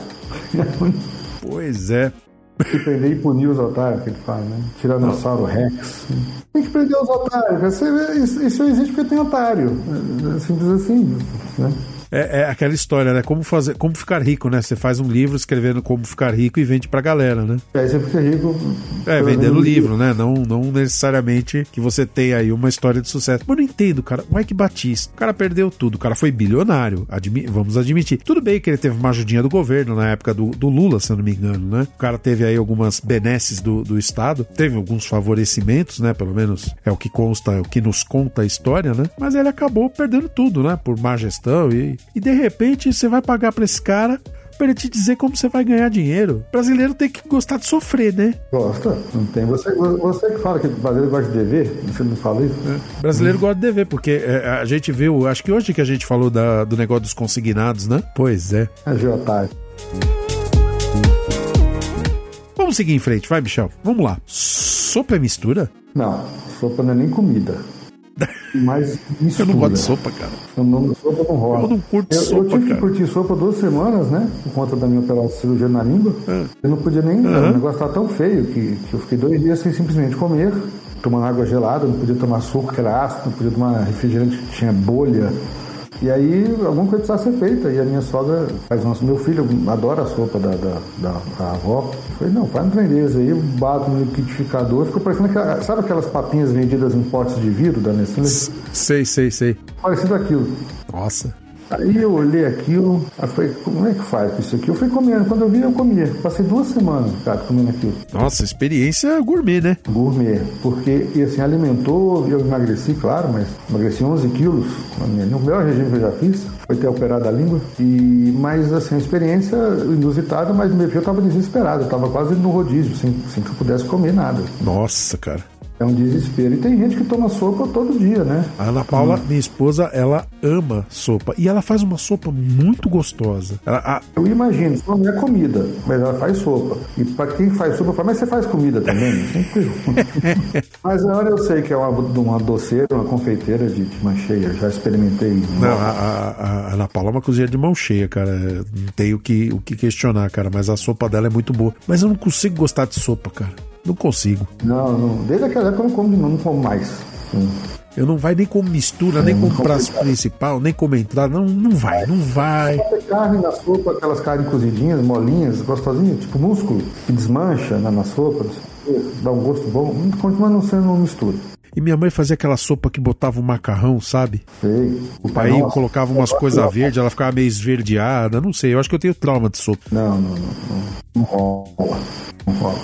Pois 1.49 1.91
é. 1.91 2.11
Tem 2.57 2.71
que 2.71 2.79
prender 2.79 3.11
e 3.11 3.15
punir 3.15 3.47
os 3.47 3.59
otários, 3.59 4.01
que 4.03 4.09
ele 4.09 4.17
fala, 4.25 4.41
né? 4.41 4.59
Tiranossauro 4.81 5.45
Rex. 5.45 6.07
Tem 6.51 6.63
que 6.63 6.69
prender 6.69 6.97
os 6.99 7.07
otários. 7.07 7.81
Isso, 8.15 8.43
isso 8.43 8.63
existe 8.63 8.93
porque 8.93 9.09
tem 9.09 9.19
otário. 9.19 9.77
É 10.35 10.39
Simples 10.39 10.69
assim. 10.69 11.17
Né? 11.59 11.71
É, 12.11 12.41
é 12.41 12.49
aquela 12.49 12.73
história, 12.73 13.13
né? 13.13 13.21
Como 13.21 13.43
fazer, 13.43 13.75
como 13.75 13.95
ficar 13.95 14.21
rico, 14.21 14.49
né? 14.49 14.61
Você 14.61 14.75
faz 14.75 14.99
um 14.99 15.07
livro 15.09 15.35
escrevendo 15.35 15.81
como 15.81 16.05
ficar 16.05 16.33
rico 16.33 16.59
e 16.59 16.63
vende 16.63 16.87
pra 16.87 17.01
galera, 17.01 17.43
né? 17.43 17.57
Aí 17.73 17.87
você 17.87 17.99
fica 17.99 18.19
rico. 18.21 18.55
É, 19.05 19.21
vendendo 19.21 19.59
livro, 19.59 19.97
né? 19.97 20.13
Não, 20.13 20.33
não 20.33 20.71
necessariamente 20.71 21.65
que 21.71 21.79
você 21.81 22.05
tenha 22.05 22.37
aí 22.37 22.51
uma 22.51 22.69
história 22.69 23.01
de 23.01 23.09
sucesso. 23.09 23.43
Mas 23.47 23.57
eu 23.57 23.63
não 23.63 23.69
entendo, 23.69 24.01
cara. 24.03 24.23
O 24.29 24.35
Mike 24.35 24.53
Batista, 24.53 25.13
o 25.13 25.17
cara 25.17 25.33
perdeu 25.33 25.69
tudo. 25.69 25.95
O 25.95 25.99
cara 25.99 26.15
foi 26.15 26.31
bilionário. 26.31 27.05
admi- 27.09 27.45
vamos 27.47 27.77
admitir. 27.77 28.17
Tudo 28.23 28.41
bem 28.41 28.59
que 28.59 28.69
ele 28.69 28.77
teve 28.77 28.97
uma 28.97 29.09
ajudinha 29.09 29.41
do 29.43 29.49
governo 29.49 29.95
na 29.95 30.09
época 30.09 30.33
do, 30.33 30.51
do 30.51 30.69
Lula, 30.69 30.99
se 30.99 31.11
eu 31.11 31.17
não 31.17 31.23
me 31.23 31.31
engano, 31.33 31.77
né? 31.77 31.87
O 31.95 31.97
cara 31.97 32.17
teve 32.17 32.43
aí 32.45 32.55
algumas 32.55 32.99
benesses 32.99 33.59
do, 33.61 33.83
do 33.83 33.97
Estado. 33.97 34.43
Teve 34.45 34.75
alguns 34.75 35.05
favorecimentos, 35.05 35.99
né? 35.99 36.13
Pelo 36.13 36.33
menos 36.33 36.73
é 36.85 36.91
o 36.91 36.97
que 36.97 37.09
consta, 37.09 37.51
é 37.53 37.59
o 37.59 37.63
que 37.63 37.81
nos 37.81 38.03
conta 38.03 38.41
a 38.41 38.45
história, 38.45 38.93
né? 38.93 39.03
Mas 39.19 39.35
ele 39.35 39.49
acabou 39.49 39.89
perdendo 39.89 40.29
tudo, 40.29 40.63
né? 40.63 40.77
Por 40.81 40.97
má 40.99 41.15
gestão. 41.17 41.69
E, 41.69 41.96
e 42.15 42.19
de 42.19 42.31
repente 42.31 42.91
você 42.91 43.07
vai 43.07 43.21
pagar 43.21 43.51
pra 43.51 43.63
esse 43.65 43.81
cara 43.81 44.19
pra 44.57 44.65
ele 44.65 44.73
te 44.73 44.89
dizer 44.89 45.15
como 45.17 45.37
você 45.37 45.47
vai 45.47 45.63
ganhar 45.63 45.87
dinheiro. 45.87 46.43
O 46.49 46.51
brasileiro 46.51 46.95
tem 46.95 47.07
que 47.07 47.21
gostar 47.29 47.57
de 47.57 47.67
sofrer, 47.67 48.11
né? 48.11 48.33
Gosta, 48.51 48.97
não 49.13 49.23
tem. 49.27 49.45
Você, 49.45 49.71
você 49.75 50.31
que 50.31 50.39
fala 50.39 50.59
que 50.59 50.65
o 50.65 50.71
brasileiro 50.71 51.11
gosta 51.11 51.31
de 51.31 51.37
dever, 51.37 51.67
você 51.85 52.03
não 52.03 52.15
fala 52.15 52.43
isso? 52.43 52.55
O 52.97 53.01
brasileiro 53.03 53.37
gosta 53.37 53.55
de 53.55 53.61
dever, 53.61 53.85
porque 53.85 54.11
é, 54.25 54.49
a 54.49 54.65
gente 54.65 54.91
viu, 54.91 55.27
acho 55.27 55.43
que 55.43 55.51
hoje 55.51 55.73
que 55.75 55.81
a 55.81 55.85
gente 55.85 56.07
falou 56.07 56.31
da- 56.31 56.63
do 56.63 56.75
negócio 56.75 57.03
dos 57.03 57.13
consignados, 57.13 57.87
né? 57.87 58.01
Pois 58.15 58.51
é. 58.51 58.67
Agiotagem. 58.83 59.55
Vamos 62.55 62.75
seguir 62.75 62.93
em 62.93 62.99
frente, 62.99 63.29
vai, 63.29 63.41
Michel. 63.41 63.69
Vamos 63.83 64.03
lá. 64.03 64.17
Sopa 64.25 65.15
é 65.15 65.19
mistura? 65.19 65.69
Não, 65.93 66.25
sopa 66.59 66.81
não 66.83 66.93
é 66.93 66.95
nem 66.95 67.09
comida. 67.09 67.57
Mas 68.55 68.97
mistura. 69.19 69.49
Eu 69.49 69.53
não 69.53 69.59
gosto 69.61 69.73
de 69.73 69.79
sopa, 69.79 70.11
cara. 70.11 70.31
Eu 70.55 70.63
não, 70.63 70.95
sopa 70.95 71.23
não 71.27 71.35
rola. 71.35 71.63
Eu 71.63 71.67
não 71.69 71.79
curto 71.79 72.15
eu, 72.15 72.21
sopa, 72.21 72.37
eu 72.37 72.49
tive 72.49 72.61
cara. 72.61 72.75
que 72.75 72.81
curtir 72.81 73.07
sopa 73.07 73.35
duas 73.35 73.57
semanas, 73.57 74.07
né? 74.07 74.29
Por 74.43 74.53
conta 74.53 74.75
da 74.75 74.87
minha 74.87 74.99
operação 74.99 75.27
de 75.27 75.33
cirurgia 75.33 75.67
na 75.67 75.83
língua. 75.83 76.15
Ah. 76.27 76.45
Eu 76.63 76.69
não 76.69 76.77
podia 76.77 77.01
nem. 77.01 77.19
O 77.19 77.53
negócio 77.53 77.75
estava 77.75 77.93
tão 77.93 78.07
feio 78.07 78.45
que, 78.45 78.77
que 78.89 78.93
eu 78.93 78.99
fiquei 78.99 79.17
dois 79.17 79.39
dias 79.39 79.59
sem 79.59 79.73
simplesmente 79.73 80.15
comer, 80.15 80.53
tomando 81.01 81.25
água 81.25 81.45
gelada, 81.45 81.85
não 81.85 81.99
podia 81.99 82.15
tomar 82.15 82.41
suco 82.41 82.73
que 82.73 82.79
era 82.79 83.03
ácido, 83.03 83.29
não 83.29 83.31
podia 83.33 83.51
tomar 83.51 83.79
refrigerante 83.83 84.37
que 84.37 84.57
tinha 84.57 84.71
bolha. 84.71 85.31
E 86.01 86.09
aí 86.11 86.45
alguma 86.65 86.87
coisa 86.87 87.05
precisava 87.05 87.23
ser 87.23 87.31
feita. 87.39 87.69
E 87.69 87.79
a 87.79 87.83
minha 87.83 88.01
sogra 88.01 88.47
faz 88.67 88.83
nosso. 88.83 89.03
Meu 89.03 89.17
filho 89.17 89.47
adora 89.67 90.03
a 90.03 90.05
sopa 90.05 90.39
da, 90.39 90.51
da, 90.51 90.77
da, 90.99 91.21
da 91.37 91.51
avó. 91.51 91.91
Eu 91.93 92.15
falei, 92.17 92.33
não, 92.33 92.47
faz 92.47 92.67
um 92.67 92.69
trem 92.69 92.87
desse 92.87 93.17
aí, 93.17 93.33
bato 93.33 93.89
no 93.89 94.01
liquidificador, 94.01 94.85
ficou 94.85 95.01
parecendo 95.01 95.29
aquela, 95.29 95.61
sabe 95.61 95.81
aquelas 95.81 96.05
papinhas 96.05 96.51
vendidas 96.51 96.93
em 96.93 97.03
potes 97.03 97.35
de 97.35 97.49
vidro 97.49 97.81
da 97.81 97.91
Nestlé? 97.91 98.25
Sei, 98.73 99.05
sei, 99.05 99.31
sei. 99.31 99.57
Parecido 99.81 100.15
aquilo. 100.15 100.47
Nossa. 100.91 101.46
Aí 101.69 101.97
eu 101.97 102.13
olhei 102.13 102.45
aquilo, 102.45 103.05
aí 103.17 103.27
falei, 103.27 103.51
como 103.63 103.87
é 103.87 103.93
que 103.93 104.03
faz 104.03 104.31
com 104.31 104.39
isso 104.39 104.55
aqui? 104.55 104.69
Eu 104.69 104.75
fui 104.75 104.89
comendo, 104.89 105.25
quando 105.25 105.41
eu 105.41 105.49
vi 105.49 105.61
eu 105.61 105.71
comia. 105.71 106.07
Passei 106.21 106.45
duas 106.45 106.67
semanas, 106.67 107.11
cara, 107.23 107.39
comendo 107.39 107.69
aquilo. 107.69 107.93
Nossa, 108.13 108.43
experiência 108.43 109.19
gourmet, 109.21 109.61
né? 109.61 109.77
Gourmet, 109.89 110.41
porque 110.61 111.07
e 111.13 111.21
assim, 111.23 111.41
alimentou, 111.41 112.27
eu 112.27 112.39
emagreci, 112.39 112.93
claro, 112.93 113.29
mas 113.31 113.47
emagreci 113.69 114.03
11 114.03 114.29
quilos 114.29 114.65
no 114.99 115.39
melhor 115.39 115.65
regime 115.65 115.89
que 115.89 115.95
eu 115.97 116.01
já 116.01 116.11
fiz, 116.11 116.45
foi 116.65 116.75
ter 116.75 116.87
operado 116.87 117.27
a 117.27 117.31
língua. 117.31 117.59
E, 117.79 118.33
mas 118.37 118.71
assim, 118.73 118.97
experiência 118.97 119.57
inusitada, 119.85 120.53
mas 120.53 120.73
meu 120.73 120.87
filho 120.87 120.99
estava 120.99 121.21
desesperado, 121.21 121.81
eu 121.81 121.85
estava 121.85 122.09
quase 122.09 122.35
no 122.35 122.49
rodízio, 122.49 122.95
sem, 122.95 123.13
sem 123.33 123.43
que 123.43 123.49
eu 123.49 123.55
pudesse 123.55 123.83
comer 123.85 124.13
nada. 124.13 124.41
Nossa, 124.61 125.17
cara. 125.17 125.56
É 125.79 125.85
um 125.85 125.93
desespero. 125.93 126.55
E 126.55 126.57
tem 126.57 126.75
gente 126.77 126.95
que 126.95 127.03
toma 127.03 127.29
sopa 127.29 127.67
todo 127.67 127.99
dia, 127.99 128.23
né? 128.23 128.43
A 128.57 128.63
Ana 128.65 128.83
Paula, 128.83 129.19
minha 129.27 129.39
esposa, 129.39 129.83
ela 129.93 130.25
ama 130.41 130.85
sopa. 130.89 131.35
E 131.37 131.47
ela 131.47 131.61
faz 131.61 131.83
uma 131.83 131.97
sopa 131.99 132.31
muito 132.31 132.89
gostosa. 132.89 133.59
Ela, 133.65 133.77
a- 133.85 134.01
Eu 134.15 134.25
imagino, 134.25 134.73
isso 134.73 134.83
não 134.97 135.07
é 135.07 135.11
comida, 135.19 135.67
mas 135.85 136.01
ela 136.01 136.15
faz 136.15 136.37
sopa. 136.39 136.77
E 136.97 137.05
para 137.05 137.27
quem 137.33 137.51
faz 137.51 137.77
sopa, 137.77 137.93
fala, 137.93 138.07
mas 138.07 138.17
você 138.17 138.25
faz 138.25 138.45
comida 138.47 138.81
também? 138.81 139.13
Mas 140.83 141.03
agora 141.05 141.29
eu 141.29 141.37
sei 141.39 141.61
que 141.61 141.73
é 141.73 141.77
uma, 141.77 141.89
uma 141.89 142.39
doceira, 142.39 142.87
uma 142.91 143.03
confeiteira 143.05 143.67
de, 143.67 143.83
de 143.85 144.03
mancheia, 144.03 144.53
já 144.53 144.69
experimentei. 144.69 145.43
Não, 145.59 145.69
a, 145.77 145.89
a- 145.89 146.35
a 146.69 146.73
Ana 146.73 146.87
Paula 146.87 147.09
é 147.09 147.11
uma 147.11 147.21
cozinheira 147.21 147.51
de 147.51 147.57
mão 147.57 147.75
cheia, 147.75 148.07
cara. 148.07 148.31
Não 148.35 148.87
tem 148.95 149.13
o 149.13 149.19
que, 149.19 149.49
o 149.53 149.59
que 149.59 149.75
questionar, 149.75 150.29
cara. 150.31 150.49
Mas 150.53 150.69
a 150.69 150.77
sopa 150.77 151.09
dela 151.09 151.27
é 151.27 151.29
muito 151.29 151.53
boa. 151.53 151.73
Mas 151.87 152.01
eu 152.01 152.07
não 152.09 152.15
consigo 152.15 152.55
gostar 152.55 152.85
de 152.85 152.95
sopa, 152.95 153.29
cara. 153.29 153.51
Não 153.87 153.95
consigo. 153.95 154.45
Não, 154.63 154.97
não, 154.97 155.23
desde 155.23 155.45
aquela 155.45 155.69
época 155.69 155.83
eu 155.83 155.87
não 155.87 155.95
como 155.95 156.09
novo, 156.09 156.29
não 156.29 156.37
como 156.37 156.61
mais. 156.61 156.87
Sim. 157.31 157.49
Eu 157.95 158.05
não 158.05 158.15
vai 158.15 158.35
nem 158.35 158.45
como 158.45 158.69
mistura, 158.69 159.23
nem 159.23 159.39
como 159.39 159.55
prato 159.55 159.91
principal, 159.93 160.59
nem 160.59 160.71
como 160.71 160.95
entrada. 160.95 161.33
Não, 161.33 161.45
não 161.45 161.71
vai, 161.71 162.05
não 162.05 162.17
vai. 162.17 162.77
Carne 163.07 163.41
na 163.41 163.51
sopa, 163.51 163.91
aquelas 163.91 164.19
carnes 164.19 164.47
cozidinhas, 164.49 165.01
molinhas, 165.01 165.61
gostosinhas, 165.63 166.19
tipo 166.19 166.37
músculo, 166.37 166.83
que 167.07 167.11
desmancha 167.13 167.77
né, 167.79 167.89
na 167.89 168.03
sopa, 168.03 168.45
não 168.85 169.23
dá 169.23 169.31
um 169.31 169.41
gosto 169.41 169.67
bom, 169.69 169.95
continua 170.21 170.49
não 170.49 170.61
sendo 170.61 170.83
uma 170.83 170.97
mistura. 170.97 171.37
E 171.75 171.81
minha 171.81 171.95
mãe 171.97 172.09
fazia 172.09 172.33
aquela 172.33 172.57
sopa 172.57 172.89
que 172.89 172.99
botava 172.99 173.39
o 173.39 173.43
macarrão, 173.43 173.99
sabe? 174.01 174.43
Sei. 174.61 175.01
O 175.21 175.29
pai 175.29 175.51
Aí 175.51 175.61
colocava 175.71 176.11
umas 176.11 176.31
coisas 176.31 176.71
verdes, 176.73 176.97
ela 176.97 177.09
ficava 177.09 177.31
meio 177.31 177.47
esverdeada. 177.47 178.41
Não 178.41 178.51
sei, 178.53 178.73
eu 178.73 178.79
acho 178.79 178.89
que 178.89 178.95
eu 178.95 178.99
tenho 178.99 179.13
trauma 179.13 179.49
de 179.49 179.57
sopa. 179.57 179.81
Não, 179.91 180.19
não, 180.19 180.35
não, 180.35 180.43
não, 181.15 181.23
rola. 181.23 181.99
Não 182.45 182.53
rola. 182.55 182.79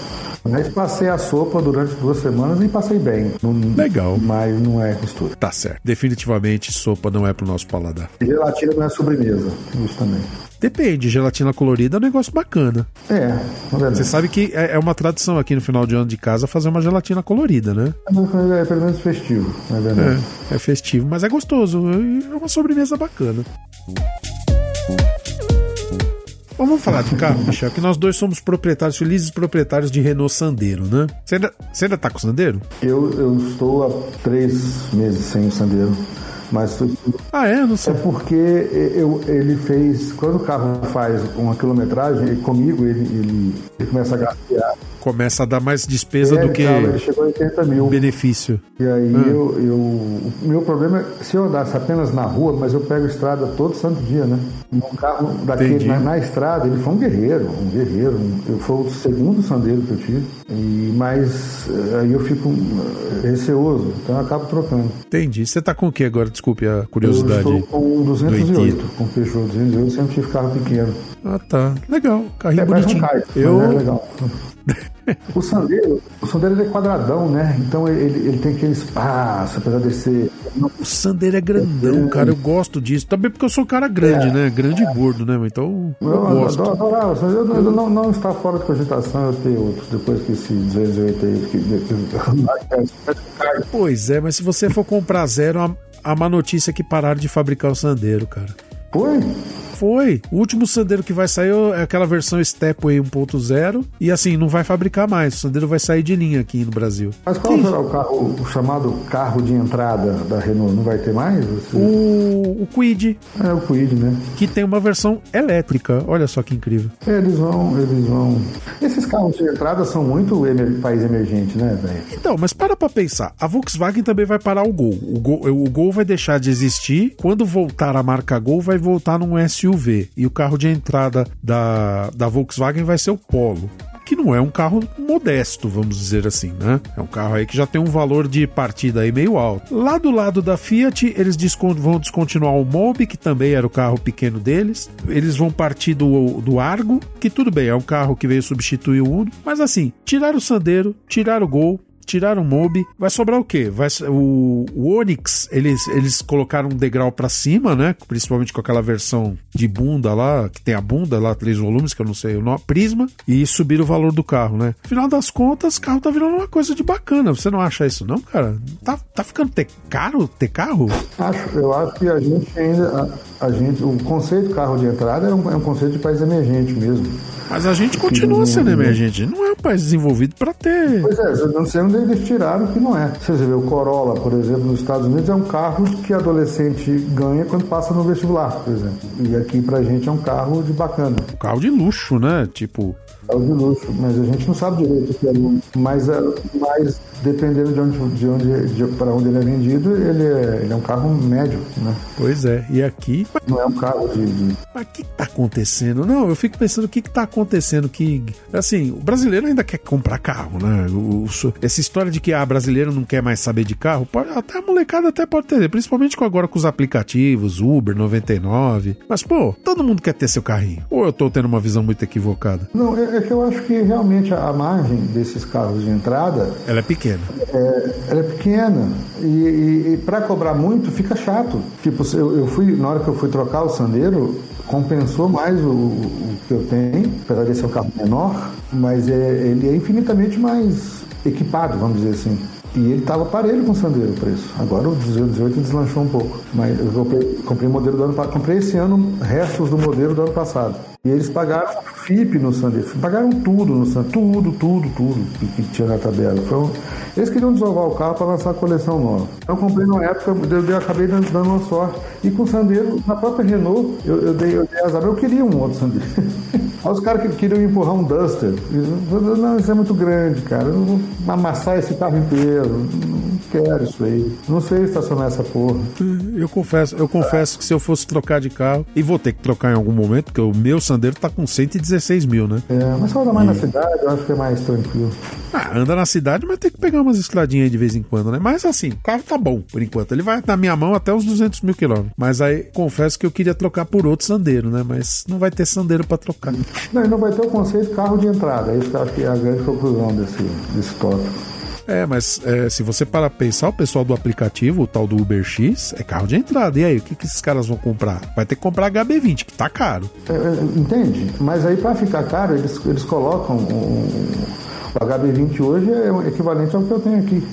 Mas 0.45 0.67
passei 0.69 1.07
a 1.07 1.17
sopa 1.17 1.61
durante 1.61 1.95
duas 1.95 2.17
semanas 2.17 2.59
e 2.61 2.67
passei 2.67 2.99
bem. 2.99 3.31
Não- 3.41 3.53
Legal. 3.75 4.17
Mas 4.21 4.59
não 4.61 4.81
é 4.83 4.93
mistura. 4.99 5.33
Tá 5.37 5.51
certo. 5.51 5.79
Definitivamente 5.85 6.71
sopa 6.71 7.09
não 7.09 7.25
é 7.25 7.31
pro 7.31 7.47
nosso 7.47 7.65
paladar. 7.67 8.09
E 8.19 8.25
gelatina 8.25 8.73
não 8.73 8.83
é 8.83 8.89
sobremesa. 8.89 9.49
Isso 9.85 9.95
também. 9.97 10.19
Depende, 10.59 11.09
gelatina 11.09 11.53
colorida 11.53 11.97
é 11.97 11.99
um 11.99 12.01
negócio 12.01 12.31
bacana. 12.31 12.87
É, 13.09 13.27
na 13.27 13.35
Você 13.69 13.77
verdade. 13.77 14.05
sabe 14.05 14.27
que 14.29 14.51
é 14.53 14.71
é 14.75 14.79
uma 14.79 14.95
tradição 14.95 15.37
aqui 15.37 15.53
no 15.55 15.59
final 15.61 15.85
de 15.85 15.93
ano 15.93 16.05
de 16.05 16.15
casa 16.15 16.47
fazer 16.47 16.69
uma 16.69 16.81
gelatina 16.81 17.21
colorida, 17.21 17.73
né? 17.73 17.93
É 18.61 18.65
pelo 18.65 18.82
menos 18.85 19.01
festivo, 19.01 19.53
na 19.69 19.79
verdade. 19.79 20.23
É, 20.51 20.55
é 20.55 20.59
festivo, 20.59 21.07
mas 21.09 21.23
é 21.23 21.29
gostoso. 21.29 21.83
É 21.89 22.35
uma 22.35 22.47
sobremesa 22.47 22.95
bacana. 22.97 23.43
Bom, 26.57 26.67
vamos 26.67 26.83
falar 26.83 27.01
de 27.01 27.15
carro, 27.15 27.43
Michel, 27.43 27.71
que 27.71 27.81
nós 27.81 27.97
dois 27.97 28.15
somos 28.15 28.39
proprietários, 28.39 28.95
felizes 28.97 29.31
proprietários 29.31 29.89
de 29.89 29.99
Renault 29.99 30.31
Sandero, 30.33 30.85
né? 30.85 31.07
Você 31.25 31.35
ainda, 31.35 31.53
você 31.73 31.85
ainda 31.85 31.97
tá 31.97 32.09
com 32.11 32.17
o 32.17 32.21
Sandero? 32.21 32.61
Eu, 32.81 33.11
eu 33.19 33.37
estou 33.49 33.83
há 33.83 34.17
três 34.21 34.93
meses 34.93 35.25
sem 35.25 35.47
o 35.47 35.51
Sandeiro. 35.51 35.95
Mas 36.51 36.77
Ah, 37.31 37.47
é? 37.47 37.65
Não 37.65 37.73
é 37.73 37.77
sei. 37.77 37.93
porque 37.95 38.35
eu, 38.35 39.19
ele 39.27 39.55
fez. 39.57 40.11
Quando 40.11 40.35
o 40.35 40.39
carro 40.41 40.79
faz 40.93 41.19
uma 41.35 41.55
quilometragem, 41.55 42.27
ele- 42.27 42.41
comigo 42.41 42.85
ele, 42.85 42.99
ele, 42.99 43.55
ele 43.79 43.89
começa 43.89 44.13
a 44.13 44.17
gastear. 44.19 44.73
Começa 45.03 45.43
a 45.43 45.45
dar 45.45 45.59
mais 45.59 45.85
despesa 45.85 46.35
É, 46.39 46.41
do 46.47 46.53
que 46.53 46.61
ele 46.61 46.97
chegou 46.97 47.25
a 47.25 47.27
80 47.27 47.63
mil. 47.65 47.87
benefício. 47.87 48.57
E 48.79 48.85
aí 48.87 49.13
eu, 49.13 49.59
eu. 49.61 49.75
O 49.75 50.31
meu 50.43 50.61
problema 50.61 51.01
é 51.01 51.23
se 51.23 51.35
eu 51.35 51.43
andasse 51.43 51.75
apenas 51.75 52.13
na 52.13 52.21
rua, 52.23 52.53
mas 52.57 52.73
eu 52.73 52.79
pego 52.79 53.05
estrada 53.05 53.45
todo 53.57 53.75
santo 53.75 54.01
dia, 54.03 54.23
né? 54.23 54.39
Um 54.71 54.79
carro 54.95 55.33
daquele 55.45 55.85
na, 55.85 55.99
na 55.99 56.17
estrada, 56.17 56.67
ele 56.67 56.77
foi 56.81 56.93
um 56.93 56.97
guerreiro, 56.97 57.49
um 57.49 57.69
guerreiro. 57.69 58.13
Um, 58.15 58.39
eu 58.47 58.59
foi 58.59 58.75
o 58.77 58.89
segundo 58.89 59.43
sandeiro 59.43 59.81
que 59.81 59.91
eu 59.91 59.97
tive. 59.97 60.23
E, 60.49 60.93
mas 60.95 61.67
eh, 61.69 61.99
aí 61.99 62.13
eu 62.13 62.19
fico 62.21 62.49
eh, 63.23 63.27
receoso, 63.27 63.93
então 64.01 64.15
eu 64.15 64.21
acabo 64.21 64.45
trocando. 64.45 64.89
Entendi. 65.05 65.45
Você 65.45 65.61
tá 65.61 65.75
com 65.75 65.87
o 65.87 65.91
que 65.91 66.05
agora? 66.05 66.29
Desculpe 66.29 66.65
a 66.65 66.69
Eu 66.83 66.87
curiosidade. 66.87 67.39
estou 67.39 67.53
aí. 67.55 67.63
com 67.63 67.97
um 67.97 68.03
208, 68.05 68.51
Doidito. 68.53 68.83
com 68.97 69.07
Peugeot 69.07 69.47
208, 69.47 69.91
sempre 69.91 70.13
tive 70.15 70.27
carro 70.31 70.49
pequeno. 70.51 70.93
Ah, 71.25 71.39
tá. 71.39 71.75
Legal. 71.89 72.23
Carrinho 72.39 72.61
É, 72.61 72.65
parece 72.65 72.87
um 72.95 72.99
bonitinho. 73.01 73.21
kite, 73.25 73.39
eu, 73.39 73.61
é 73.61 73.67
legal. 73.67 74.07
O 75.35 75.41
Sandero, 75.41 76.01
o 76.21 76.27
Sandero 76.27 76.61
é 76.61 76.65
quadradão, 76.65 77.29
né? 77.29 77.55
Então 77.59 77.87
ele, 77.87 78.27
ele 78.27 78.37
tem 78.37 78.55
aquele 78.55 78.71
espaço, 78.71 79.57
apesar 79.57 79.79
de 79.79 79.93
ser. 79.93 80.31
O 80.79 80.85
Sandero 80.85 81.37
é 81.37 81.41
grandão, 81.41 82.07
cara. 82.07 82.29
Eu 82.29 82.35
gosto 82.35 82.79
disso. 82.79 83.05
Também 83.07 83.29
porque 83.29 83.45
eu 83.45 83.49
sou 83.49 83.63
um 83.63 83.67
cara 83.67 83.87
grande, 83.87 84.31
né? 84.31 84.49
Grande 84.49 84.83
e 84.83 84.93
gordo, 84.93 85.25
né? 85.25 85.39
Então 85.45 85.95
eu, 85.99 86.09
Eu 86.09 86.21
gosto. 86.21 86.63
adorava, 86.63 87.27
não, 87.27 87.71
não, 87.71 87.89
não 87.89 88.11
está 88.11 88.31
fora 88.33 88.59
de 88.59 88.65
cogitação 88.65 89.27
eu 89.27 89.33
ter 89.33 89.57
outro, 89.57 89.83
depois 89.91 90.21
que 90.23 90.31
esse 90.31 90.53
208 90.53 91.25
aí. 91.25 91.47
Que, 91.51 91.59
que, 91.59 93.63
Pois 93.71 94.09
é, 94.09 94.21
mas 94.21 94.35
se 94.35 94.43
você 94.43 94.69
for 94.69 94.83
comprar 94.85 95.25
zero, 95.27 95.59
a, 95.59 95.75
a 96.03 96.15
má 96.15 96.29
notícia 96.29 96.71
é 96.71 96.73
que 96.73 96.83
pararam 96.83 97.19
de 97.19 97.27
fabricar 97.27 97.71
o 97.71 97.75
Sandero, 97.75 98.27
cara. 98.27 98.49
Foi? 98.91 99.19
Foi. 99.83 100.21
O 100.31 100.37
último 100.37 100.65
Sandero 100.65 101.03
que 101.03 101.11
vai 101.11 101.27
sair 101.27 101.51
é 101.75 101.81
aquela 101.81 102.05
versão 102.07 102.41
Stepway 102.41 103.01
1.0 103.01 103.83
e 103.99 104.09
assim, 104.11 104.37
não 104.37 104.47
vai 104.47 104.63
fabricar 104.63 105.09
mais. 105.09 105.33
O 105.35 105.37
Sandero 105.39 105.67
vai 105.67 105.77
sair 105.77 106.01
de 106.01 106.15
linha 106.15 106.39
aqui 106.39 106.63
no 106.63 106.71
Brasil. 106.71 107.09
Mas 107.25 107.37
qual 107.37 107.57
será 107.61 107.79
o 107.81 107.89
carro, 107.89 108.33
o 108.39 108.45
chamado 108.45 108.91
carro 109.09 109.41
de 109.41 109.51
entrada 109.51 110.13
da 110.29 110.39
Renault? 110.39 110.73
Não 110.73 110.83
vai 110.83 110.97
ter 110.99 111.11
mais? 111.13 111.43
Você- 111.45 111.75
O, 111.75 112.61
o 112.63 112.67
Quid, 112.73 113.17
É 113.43 113.51
o 113.51 113.59
Kwid, 113.59 113.93
né? 113.95 114.15
que 114.37 114.47
tem 114.47 114.63
uma 114.63 114.79
versão 114.79 115.21
elétrica. 115.33 116.01
Olha 116.07 116.27
só 116.27 116.41
que 116.41 116.55
incrível. 116.55 116.89
Eles 117.05 117.37
vão, 117.37 117.77
eles 117.77 118.05
vão. 118.07 118.41
Esses 118.81 119.05
carros 119.05 119.35
de 119.35 119.43
entrada 119.43 119.83
são 119.83 120.01
muito 120.01 120.47
emer... 120.47 120.79
país 120.79 121.03
emergente, 121.03 121.57
né, 121.57 121.77
velho? 121.83 122.03
Então, 122.13 122.37
mas 122.39 122.53
para 122.53 122.73
pra 122.77 122.87
pensar. 122.87 123.33
A 123.37 123.47
Volkswagen 123.47 124.01
também 124.01 124.25
vai 124.25 124.39
parar 124.39 124.63
o 124.63 124.71
Gol. 124.71 124.97
O 125.01 125.19
Gol, 125.19 125.41
o 125.45 125.69
Gol 125.69 125.91
vai 125.91 126.05
deixar 126.05 126.39
de 126.39 126.49
existir. 126.49 127.15
Quando 127.17 127.45
voltar 127.45 127.97
a 127.97 128.01
marca 128.01 128.39
Gol, 128.39 128.61
vai 128.61 128.77
voltar 128.77 129.19
num 129.19 129.33
SUV. 129.49 129.72
E 130.17 130.25
o 130.25 130.31
carro 130.31 130.57
de 130.57 130.67
entrada 130.67 131.25
da, 131.41 132.09
da 132.15 132.27
Volkswagen 132.27 132.83
vai 132.83 132.97
ser 132.97 133.11
o 133.11 133.17
Polo. 133.17 133.69
Que 134.05 134.17
não 134.17 134.35
é 134.35 134.41
um 134.41 134.49
carro 134.51 134.81
modesto, 134.99 135.69
vamos 135.69 135.97
dizer 135.97 136.27
assim, 136.27 136.51
né? 136.59 136.81
É 136.97 137.01
um 137.01 137.07
carro 137.07 137.35
aí 137.35 137.45
que 137.45 137.55
já 137.55 137.65
tem 137.65 137.79
um 137.79 137.85
valor 137.85 138.27
de 138.27 138.45
partida 138.45 138.99
aí 138.99 139.13
meio 139.13 139.37
alto. 139.37 139.73
Lá 139.73 139.97
do 139.97 140.11
lado 140.11 140.41
da 140.41 140.57
Fiat, 140.57 141.13
eles 141.17 141.37
descon- 141.37 141.73
vão 141.73 141.97
descontinuar 141.99 142.53
o 142.53 142.65
Mobi, 142.65 143.07
que 143.07 143.15
também 143.17 143.53
era 143.53 143.65
o 143.65 143.69
carro 143.69 143.97
pequeno 143.97 144.41
deles. 144.41 144.89
Eles 145.07 145.37
vão 145.37 145.49
partir 145.49 145.93
do, 145.93 146.41
do 146.41 146.59
Argo, 146.59 146.99
que 147.17 147.29
tudo 147.29 147.49
bem, 147.49 147.69
é 147.69 147.75
um 147.75 147.79
carro 147.81 148.13
que 148.15 148.27
veio 148.27 148.43
substituir 148.43 148.99
o 149.01 149.09
Uno. 149.09 149.31
Mas 149.45 149.61
assim, 149.61 149.93
tirar 150.03 150.35
o 150.35 150.41
Sandero, 150.41 150.93
tirar 151.07 151.41
o 151.41 151.47
Gol, 151.47 151.79
Tiraram 152.05 152.41
o 152.41 152.45
Mobi, 152.45 152.85
vai 152.97 153.09
sobrar 153.09 153.39
o 153.39 153.43
quê? 153.43 153.69
Vai, 153.69 153.87
o, 154.07 154.65
o 154.73 154.95
Onix, 154.95 155.47
eles, 155.51 155.87
eles 155.87 156.21
colocaram 156.21 156.69
um 156.69 156.75
degrau 156.75 157.11
pra 157.11 157.29
cima, 157.29 157.75
né? 157.75 157.95
Principalmente 158.07 158.53
com 158.53 158.61
aquela 158.61 158.81
versão 158.81 159.37
de 159.53 159.67
bunda 159.67 160.13
lá, 160.13 160.49
que 160.49 160.61
tem 160.61 160.73
a 160.73 160.81
bunda 160.81 161.19
lá, 161.19 161.35
três 161.35 161.57
volumes, 161.57 161.93
que 161.93 162.01
eu 162.01 162.05
não 162.05 162.13
sei 162.13 162.35
o 162.35 162.41
nome, 162.41 162.61
Prisma, 162.65 163.07
e 163.27 163.45
subiram 163.45 163.83
o 163.83 163.87
valor 163.87 164.11
do 164.11 164.23
carro, 164.23 164.57
né? 164.57 164.75
Afinal 164.83 165.07
das 165.07 165.29
contas, 165.29 165.77
o 165.77 165.81
carro 165.81 166.01
tá 166.01 166.09
virando 166.09 166.37
uma 166.37 166.47
coisa 166.47 166.75
de 166.75 166.83
bacana. 166.83 167.33
Você 167.33 167.49
não 167.49 167.59
acha 167.59 167.85
isso, 167.85 168.05
não, 168.05 168.19
cara? 168.19 168.57
Tá, 168.83 168.97
tá 169.13 169.23
ficando 169.23 169.51
ter 169.51 169.67
caro 169.89 170.27
ter 170.27 170.47
carro? 170.49 170.87
Acho, 171.17 171.57
eu 171.57 171.73
acho 171.73 171.93
que 171.95 172.07
a 172.07 172.19
gente 172.19 172.59
ainda. 172.59 173.19
A, 173.39 173.45
a 173.45 173.51
gente, 173.51 173.83
o 173.83 173.97
conceito 174.03 174.53
carro 174.53 174.77
de 174.77 174.85
entrada 174.85 175.27
é 175.27 175.33
um, 175.33 175.51
é 175.51 175.55
um 175.55 175.61
conceito 175.61 175.93
de 175.93 175.99
país 175.99 176.21
emergente 176.21 176.73
mesmo. 176.73 177.05
Mas 177.49 177.65
a 177.65 177.73
gente 177.73 177.97
continua 177.97 178.45
sendo 178.45 178.71
emergente. 178.71 179.25
Não 179.25 179.45
é 179.45 179.51
um 179.51 179.55
país 179.55 179.83
desenvolvido 179.83 180.35
pra 180.35 180.53
ter. 180.53 181.01
Pois 181.01 181.19
é, 181.19 181.33
eu 181.33 181.49
não 181.49 181.65
sei 181.65 181.81
onde 181.93 182.11
eles 182.11 182.27
tiraram 182.27 182.67
que 182.67 182.79
não 182.79 182.97
é. 182.97 183.07
Você 183.19 183.33
vê, 183.33 183.53
o 183.53 183.61
Corolla, 183.63 184.15
por 184.15 184.33
exemplo, 184.33 184.65
nos 184.65 184.79
Estados 184.79 185.07
Unidos 185.07 185.29
é 185.29 185.35
um 185.35 185.43
carro 185.43 185.85
que 186.03 186.13
adolescente 186.13 186.91
ganha 187.13 187.45
quando 187.45 187.65
passa 187.65 187.93
no 187.93 188.03
vestibular, 188.03 188.51
por 188.51 188.73
exemplo. 188.73 189.09
E 189.19 189.35
aqui 189.35 189.61
pra 189.61 189.81
gente 189.83 190.07
é 190.07 190.11
um 190.11 190.17
carro 190.17 190.63
de 190.63 190.73
bacana. 190.73 191.15
Um 191.33 191.37
carro 191.37 191.59
de 191.59 191.69
luxo, 191.69 192.19
né? 192.19 192.47
Tipo, 192.53 192.95
Carro 193.27 193.45
de 193.45 193.53
luxo, 193.53 193.87
mas 193.99 194.19
a 194.19 194.23
gente 194.25 194.47
não 194.47 194.53
sabe 194.53 194.83
direito 194.83 195.11
o 195.11 195.13
que 195.13 195.27
é 195.27 195.31
luxo. 195.31 195.63
Mas, 195.77 196.09
é, 196.09 196.21
mas 196.55 196.99
dependendo 197.23 197.71
de 197.73 197.79
onde, 197.79 198.15
de 198.15 198.27
onde 198.27 198.67
de, 198.73 198.83
para 198.95 199.11
onde 199.13 199.29
ele 199.29 199.37
é 199.37 199.41
vendido, 199.41 199.95
ele 199.95 200.23
é, 200.23 200.59
ele 200.63 200.73
é 200.73 200.75
um 200.75 200.81
carro 200.81 201.13
médio, 201.15 201.59
né? 201.77 201.95
pois 202.17 202.45
é. 202.45 202.65
E 202.69 202.83
aqui. 202.83 203.25
Não 203.47 203.59
é 203.59 203.65
um 203.65 203.71
carro 203.71 204.07
de. 204.09 204.25
de- 204.25 204.57
Mas 204.73 204.83
o 204.83 204.87
que, 204.91 205.03
que 205.03 205.09
tá 205.09 205.23
acontecendo? 205.23 206.05
Não, 206.05 206.27
eu 206.29 206.35
fico 206.35 206.57
pensando 206.57 206.85
o 206.85 206.89
que, 206.89 207.01
que 207.01 207.09
tá 207.09 207.23
acontecendo. 207.23 207.87
Que, 207.89 208.23
assim, 208.51 208.91
o 208.91 208.95
brasileiro 208.97 209.47
ainda 209.47 209.63
quer 209.63 209.77
comprar 209.79 210.17
carro, 210.19 210.57
né? 210.61 210.87
O- 210.89 211.25
o- 211.25 211.53
essa 211.61 211.79
história 211.79 212.11
de 212.11 212.19
que 212.19 212.33
a 212.33 212.45
brasileiro 212.45 212.93
não 212.93 213.03
quer 213.03 213.21
mais 213.21 213.39
saber 213.39 213.63
de 213.63 213.75
carro, 213.75 214.05
pode, 214.05 214.29
até 214.29 214.57
a 214.59 214.61
molecada 214.61 215.09
até 215.09 215.25
pode 215.25 215.47
ter, 215.47 215.69
principalmente 215.69 216.15
com 216.17 216.23
agora 216.25 216.47
com 216.47 216.57
os 216.57 216.65
aplicativos, 216.65 217.59
Uber 217.59 217.95
99. 217.95 218.97
Mas, 219.07 219.23
pô, 219.23 219.53
todo 219.63 219.83
mundo 219.83 220.01
quer 220.01 220.13
ter 220.13 220.27
seu 220.27 220.41
carrinho. 220.41 220.83
Ou 220.89 221.05
eu 221.05 221.13
tô 221.13 221.29
tendo 221.29 221.45
uma 221.45 221.59
visão 221.59 221.83
muito 221.83 222.03
equivocada? 222.03 222.69
Não, 222.73 222.97
é, 222.97 223.17
é 223.17 223.21
que 223.21 223.31
eu 223.31 223.43
acho 223.43 223.61
que 223.63 223.81
realmente 223.81 224.33
a 224.33 224.51
margem 224.53 224.97
desses 225.07 225.45
carros 225.45 225.83
de 225.83 225.89
entrada 225.89 226.51
Ela 226.67 226.79
é 226.79 226.81
pequena. 226.81 227.12
É, 227.49 227.95
ela 228.09 228.19
é 228.19 228.23
pequena 228.23 228.89
e, 229.21 229.93
e, 229.93 230.01
para 230.05 230.21
cobrar 230.21 230.53
muito 230.53 230.91
fica 230.91 231.15
chato. 231.15 231.61
Tipo, 231.81 232.03
eu, 232.15 232.37
eu 232.39 232.47
fui 232.47 232.75
na 232.75 232.89
hora 232.89 232.99
que 232.99 233.07
eu 233.07 233.15
fui 233.15 233.29
trocar 233.29 233.63
o 233.63 233.69
Sandero 233.69 234.35
compensou 234.67 235.27
mais 235.29 235.59
o, 235.59 235.69
o 235.69 236.35
que 236.47 236.53
eu 236.53 236.65
tenho, 236.69 237.11
apesar 237.23 237.45
de 237.45 237.55
ser 237.55 237.65
um 237.65 237.69
carro 237.69 237.91
menor, 237.95 238.51
mas 238.71 239.07
é, 239.07 239.13
ele 239.13 239.69
é 239.69 239.75
infinitamente 239.75 240.39
mais 240.39 241.03
equipado, 241.25 241.77
vamos 241.77 241.97
dizer 241.97 242.11
assim. 242.11 242.39
E 242.75 242.79
ele 242.79 243.01
estava 243.01 243.23
parelho 243.25 243.63
com 243.63 243.71
o 243.71 243.75
Sandero 243.75 244.11
o 244.11 244.15
preço. 244.15 244.49
Agora 244.57 244.89
o 244.89 244.95
218 244.95 245.59
deslanchou 245.59 246.03
um 246.03 246.07
pouco. 246.07 246.39
Mas 246.53 246.79
eu 246.79 246.91
comprei, 246.91 247.33
comprei 247.45 247.69
modelo 247.69 247.97
do 247.97 248.03
ano 248.03 248.13
passado. 248.13 248.33
Comprei 248.33 248.57
esse 248.57 248.77
ano 248.77 249.13
restos 249.21 249.69
do 249.69 249.77
modelo 249.77 250.15
do 250.15 250.23
ano 250.23 250.31
passado. 250.31 250.92
E 251.05 251.09
eles 251.09 251.29
pagaram 251.29 251.81
FIP 252.05 252.39
no 252.39 252.53
Sandero. 252.53 252.87
Pagaram 253.01 253.29
tudo 253.29 253.73
no 253.75 253.85
Sandero. 253.85 254.13
Tudo, 254.13 254.51
tudo, 254.53 254.89
tudo 254.95 255.39
que, 255.53 255.61
tinha 255.63 255.85
na 255.85 255.97
tabela. 255.97 256.39
Um- 256.55 256.71
Eles 257.17 257.29
queriam 257.29 257.51
desovar 257.51 257.87
o 257.87 257.95
carro 257.95 258.15
para 258.15 258.25
lançar 258.27 258.51
a 258.51 258.53
coleção 258.53 259.01
nova. 259.01 259.27
Eu 259.45 259.57
comprei 259.57 259.85
numa 259.85 260.05
época, 260.05 260.31
eu, 260.49 260.65
eu 260.65 260.77
acabei 260.77 261.05
dando, 261.05 261.29
dando 261.29 261.49
uma 261.49 261.59
sorte. 261.67 261.99
E 262.23 262.31
com 262.31 262.43
o 262.43 262.47
Sandero, 262.47 263.03
na 263.05 263.17
própria 263.17 263.43
Renault, 263.45 263.99
eu, 264.05 264.15
eu 264.27 264.33
dei, 264.33 264.55
eu 264.57 264.65
dei 264.65 264.79
azar. 264.81 265.03
Eu 265.03 265.13
queria 265.15 265.43
um 265.43 265.59
outro 265.59 265.77
Sandero. 265.77 266.05
Aí 266.83 266.91
os 266.91 266.99
caras 266.99 267.21
que 267.21 267.37
queriam 267.37 267.61
empurrar 267.61 267.93
um 267.93 268.03
Duster. 268.03 268.53
Não, 269.09 269.57
isso 269.57 269.71
é 269.71 269.73
muito 269.73 269.93
grande, 269.93 270.41
cara. 270.41 270.65
Eu 270.65 270.73
não 270.73 270.85
vou 270.85 270.99
amassar 271.27 271.77
esse 271.77 271.93
carro 271.95 272.17
inteiro. 272.17 272.87
Não 273.05 273.39
quero 273.51 273.83
isso 273.83 274.03
aí. 274.03 274.35
Não 274.49 274.59
sei 274.59 274.83
estacionar 274.83 275.27
essa 275.27 275.43
porra. 275.43 275.79
Eu 276.35 276.49
confesso, 276.49 276.95
eu 276.95 277.07
confesso 277.07 277.57
que 277.57 277.63
se 277.63 277.73
eu 277.73 277.79
fosse 277.79 278.05
trocar 278.05 278.41
de 278.41 278.49
carro, 278.49 278.85
e 278.95 279.01
vou 279.01 279.17
ter 279.17 279.33
que 279.33 279.41
trocar 279.41 279.71
em 279.71 279.75
algum 279.75 279.91
momento, 279.91 280.25
porque 280.25 280.41
o 280.41 280.53
meu 280.53 280.81
Sandero 280.81 281.15
tá 281.15 281.29
com 281.29 281.45
116 281.45 282.25
mil, 282.25 282.47
né? 282.47 282.61
É, 282.67 282.95
mas 282.99 283.11
se 283.11 283.15
roda 283.15 283.31
mais 283.31 283.47
na 283.47 283.55
cidade, 283.55 284.01
eu 284.01 284.09
acho 284.09 284.23
que 284.25 284.31
é 284.31 284.35
mais 284.35 284.59
tranquilo. 284.61 285.11
Ah, 285.53 285.77
anda 285.77 285.95
na 285.95 286.05
cidade, 286.05 286.45
mas 286.47 286.57
tem 286.57 286.71
que 286.71 286.79
pegar 286.79 287.01
umas 287.01 287.17
estradinhas 287.17 287.65
aí 287.65 287.69
de 287.69 287.77
vez 287.77 287.95
em 287.95 288.01
quando, 288.01 288.31
né? 288.31 288.39
Mas 288.41 288.65
assim, 288.65 288.89
o 288.89 288.97
carro 288.97 289.21
tá 289.21 289.37
bom 289.37 289.61
por 289.61 289.81
enquanto. 289.81 290.11
Ele 290.11 290.23
vai 290.23 290.41
na 290.45 290.57
minha 290.57 290.75
mão 290.75 290.95
até 290.95 291.13
uns 291.13 291.23
200 291.23 291.61
mil 291.61 291.75
quilômetros. 291.75 292.11
Mas 292.17 292.41
aí, 292.41 292.63
confesso 292.73 293.19
que 293.19 293.25
eu 293.25 293.31
queria 293.31 293.53
trocar 293.53 293.85
por 293.85 294.07
outro 294.07 294.25
Sandero, 294.25 294.69
né? 294.69 294.83
Mas 294.85 295.23
não 295.27 295.37
vai 295.37 295.51
ter 295.51 295.65
Sandero 295.65 296.05
pra 296.05 296.17
trocar. 296.17 296.53
Não, 296.91 297.03
não 297.07 297.17
vai 297.17 297.31
ter 297.31 297.41
o 297.45 297.49
conceito 297.49 297.93
carro 297.95 298.17
de 298.17 298.27
entrada. 298.27 298.71
É 298.71 298.77
isso 298.77 298.89
que 298.89 298.95
eu 298.95 299.01
acho 299.03 299.13
que 299.13 299.23
é 299.23 299.27
a 299.27 299.35
grande 299.35 299.63
conclusão 299.63 300.07
desse, 300.15 300.43
desse 300.75 300.93
tópico. 300.95 301.53
É, 301.85 302.05
mas 302.05 302.39
é, 302.45 302.69
se 302.69 302.81
você 302.81 303.05
parar 303.05 303.29
pra 303.29 303.39
pensar, 303.39 303.67
o 303.67 303.73
pessoal 303.73 304.05
do 304.05 304.13
aplicativo, 304.13 304.83
o 304.83 304.87
tal 304.87 305.05
do 305.05 305.17
Uber 305.21 305.43
X, 305.43 305.93
é 305.97 306.03
carro 306.03 306.25
de 306.25 306.37
entrada. 306.37 306.79
E 306.79 306.85
aí, 306.85 306.97
o 306.97 307.01
que, 307.01 307.13
que 307.13 307.25
esses 307.25 307.41
caras 307.41 307.67
vão 307.67 307.75
comprar? 307.75 308.21
Vai 308.37 308.45
ter 308.45 308.55
que 308.55 308.61
comprar 308.61 308.89
HB20, 308.89 309.43
que 309.45 309.53
tá 309.53 309.69
caro. 309.69 310.09
É, 310.29 310.33
é, 310.33 310.79
entende? 310.79 311.29
Mas 311.41 311.65
aí, 311.65 311.75
para 311.75 311.93
ficar 311.95 312.23
caro, 312.23 312.55
eles, 312.55 312.79
eles 312.85 313.03
colocam. 313.03 313.57
um- 313.57 314.07
o 314.95 314.99
HB20 315.05 315.59
hoje 315.61 315.91
é 315.91 316.11
o 316.11 316.25
equivalente 316.25 316.73
ao 316.75 316.83
que 316.83 316.91
eu 316.91 316.99
tenho 316.99 317.17
aqui. 317.19 317.43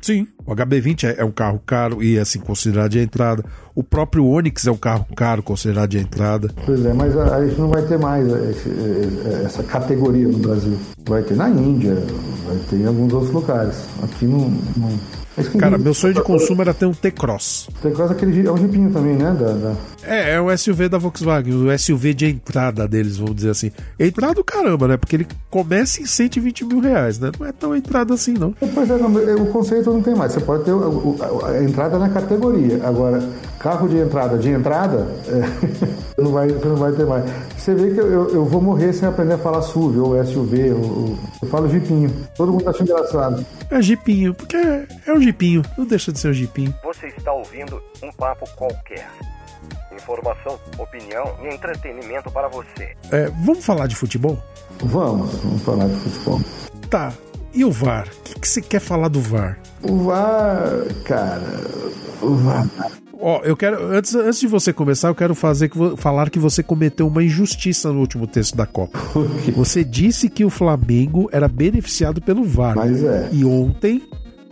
Sim. 0.00 0.26
O 0.46 0.54
HB20 0.54 1.04
é, 1.04 1.20
é 1.20 1.24
um 1.24 1.30
carro 1.30 1.60
caro 1.64 2.02
e, 2.02 2.18
assim, 2.18 2.38
considerado 2.40 2.90
de 2.90 2.98
entrada. 2.98 3.44
O 3.74 3.82
próprio 3.82 4.26
Onix 4.26 4.66
é 4.66 4.70
um 4.70 4.76
carro 4.76 5.06
caro, 5.16 5.42
considerado 5.42 5.90
de 5.90 5.98
entrada. 5.98 6.50
Pois 6.66 6.84
é, 6.84 6.92
mas 6.92 7.16
a, 7.16 7.36
a 7.36 7.46
gente 7.46 7.58
não 7.60 7.68
vai 7.68 7.82
ter 7.82 7.98
mais 7.98 8.26
esse- 8.26 8.68
é, 8.68 9.42
essa 9.44 9.62
categoria 9.62 10.26
no 10.28 10.38
Brasil. 10.38 10.76
Vai 11.08 11.22
ter 11.22 11.36
na 11.36 11.48
Índia, 11.48 11.94
vai 12.46 12.56
ter 12.68 12.76
em 12.76 12.86
alguns 12.86 13.12
outros 13.12 13.32
lugares. 13.32 13.76
Aqui 14.02 14.26
não. 14.26 14.50
não... 14.76 15.19
É 15.38 15.42
Cara, 15.58 15.78
meu 15.78 15.94
sonho 15.94 16.12
de 16.14 16.22
consumo 16.22 16.60
era 16.62 16.74
ter 16.74 16.86
um 16.86 16.92
T-Cross. 16.92 17.68
Tem 17.80 17.92
quase 17.92 18.12
aquele. 18.12 18.46
É 18.46 18.50
um 18.52 18.56
jipinho 18.56 18.90
também, 18.90 19.14
né? 19.14 19.34
Da, 19.38 19.52
da- 19.52 19.74
É, 20.02 20.34
é 20.34 20.40
o 20.40 20.50
SUV 20.56 20.88
da 20.88 20.98
Volkswagen, 20.98 21.54
o 21.54 21.78
SUV 21.78 22.12
de 22.14 22.26
entrada 22.26 22.88
deles, 22.88 23.16
vamos 23.18 23.36
dizer 23.36 23.50
assim. 23.50 23.70
Entrada 23.98 24.34
do 24.34 24.44
caramba, 24.44 24.88
né? 24.88 24.96
Porque 24.96 25.14
ele 25.16 25.28
começa 25.48 26.00
em 26.02 26.06
120 26.06 26.64
mil 26.64 26.80
reais, 26.80 27.18
né? 27.20 27.30
Não 27.38 27.46
é 27.46 27.52
tão 27.52 27.76
entrada 27.76 28.12
assim, 28.14 28.34
não. 28.34 28.52
Pois 28.74 28.90
é, 28.90 28.96
não, 28.98 29.12
o 29.42 29.46
conceito 29.46 29.92
não 29.92 30.02
tem 30.02 30.14
mais. 30.16 30.32
Você 30.32 30.40
pode 30.40 30.64
ter 30.64 30.72
o- 30.72 31.16
o- 31.16 31.44
a 31.46 31.62
entrada 31.62 31.98
na 31.98 32.08
categoria. 32.08 32.80
Agora, 32.84 33.22
carro 33.60 33.88
de 33.88 33.98
entrada 33.98 34.36
de 34.36 34.48
entrada, 34.50 35.06
é, 35.28 36.20
não 36.22 36.32
vai, 36.32 36.48
você 36.48 36.66
não 36.68 36.76
vai 36.76 36.92
ter 36.92 37.06
mais. 37.06 37.24
Você 37.70 37.74
vê 37.88 37.94
que 37.94 38.00
eu, 38.00 38.10
eu- 38.10 38.34
eu 38.34 38.44
vou 38.44 38.60
morrer 38.60 38.92
sem 38.92 39.08
aprender 39.08 39.34
a 39.34 39.38
falar 39.38 39.62
SUV 39.62 39.98
ou 40.00 40.16
SUV. 40.24 40.72
ou- 40.72 41.16
eu 41.42 41.48
falo 41.48 41.68
jipinho. 41.68 42.10
Todo 42.36 42.52
mundo 42.52 42.68
acha 42.68 42.82
engraçado. 42.82 43.46
É 43.70 43.80
Jeepinho, 43.80 44.34
porque 44.34 44.56
é, 44.56 44.86
é 45.06 45.12
um 45.12 45.20
Jeepinho, 45.20 45.62
não 45.78 45.84
deixa 45.84 46.12
de 46.12 46.18
ser 46.18 46.28
um 46.30 46.32
Jeepinho. 46.32 46.74
Você 46.82 47.06
está 47.06 47.32
ouvindo 47.32 47.80
um 48.02 48.10
papo 48.12 48.44
qualquer. 48.56 49.06
Informação, 49.94 50.58
opinião 50.78 51.36
e 51.44 51.54
entretenimento 51.54 52.30
para 52.30 52.48
você. 52.48 52.96
É, 53.12 53.30
vamos 53.44 53.64
falar 53.64 53.86
de 53.86 53.94
futebol? 53.94 54.38
Vamos, 54.82 55.32
vamos 55.42 55.62
falar 55.62 55.86
de 55.86 55.94
futebol. 55.96 56.40
Tá. 56.88 57.12
E 57.52 57.64
o 57.64 57.70
VAR? 57.72 58.06
O 58.08 58.22
que, 58.22 58.40
que 58.40 58.48
você 58.48 58.60
quer 58.62 58.80
falar 58.80 59.08
do 59.08 59.20
VAR? 59.20 59.58
O 59.82 60.04
VAR, 60.04 60.70
cara, 61.04 61.42
o 62.22 62.34
VAR. 62.34 62.66
Ó, 63.20 63.42
eu 63.44 63.56
quero. 63.56 63.84
Antes, 63.92 64.14
antes 64.14 64.40
de 64.40 64.46
você 64.46 64.72
começar, 64.72 65.08
eu 65.08 65.14
quero 65.14 65.34
fazer 65.34 65.68
que 65.68 65.96
falar 65.96 66.30
que 66.30 66.38
você 66.38 66.62
cometeu 66.62 67.06
uma 67.06 67.22
injustiça 67.22 67.92
no 67.92 68.00
último 68.00 68.26
texto 68.26 68.56
da 68.56 68.66
Copa. 68.66 68.98
Você 69.54 69.84
disse 69.84 70.28
que 70.28 70.44
o 70.44 70.50
Flamengo 70.50 71.28
era 71.32 71.46
beneficiado 71.46 72.20
pelo 72.20 72.44
VAR. 72.44 72.76
Mas 72.76 73.02
é. 73.04 73.28
E 73.32 73.44
ontem. 73.44 74.02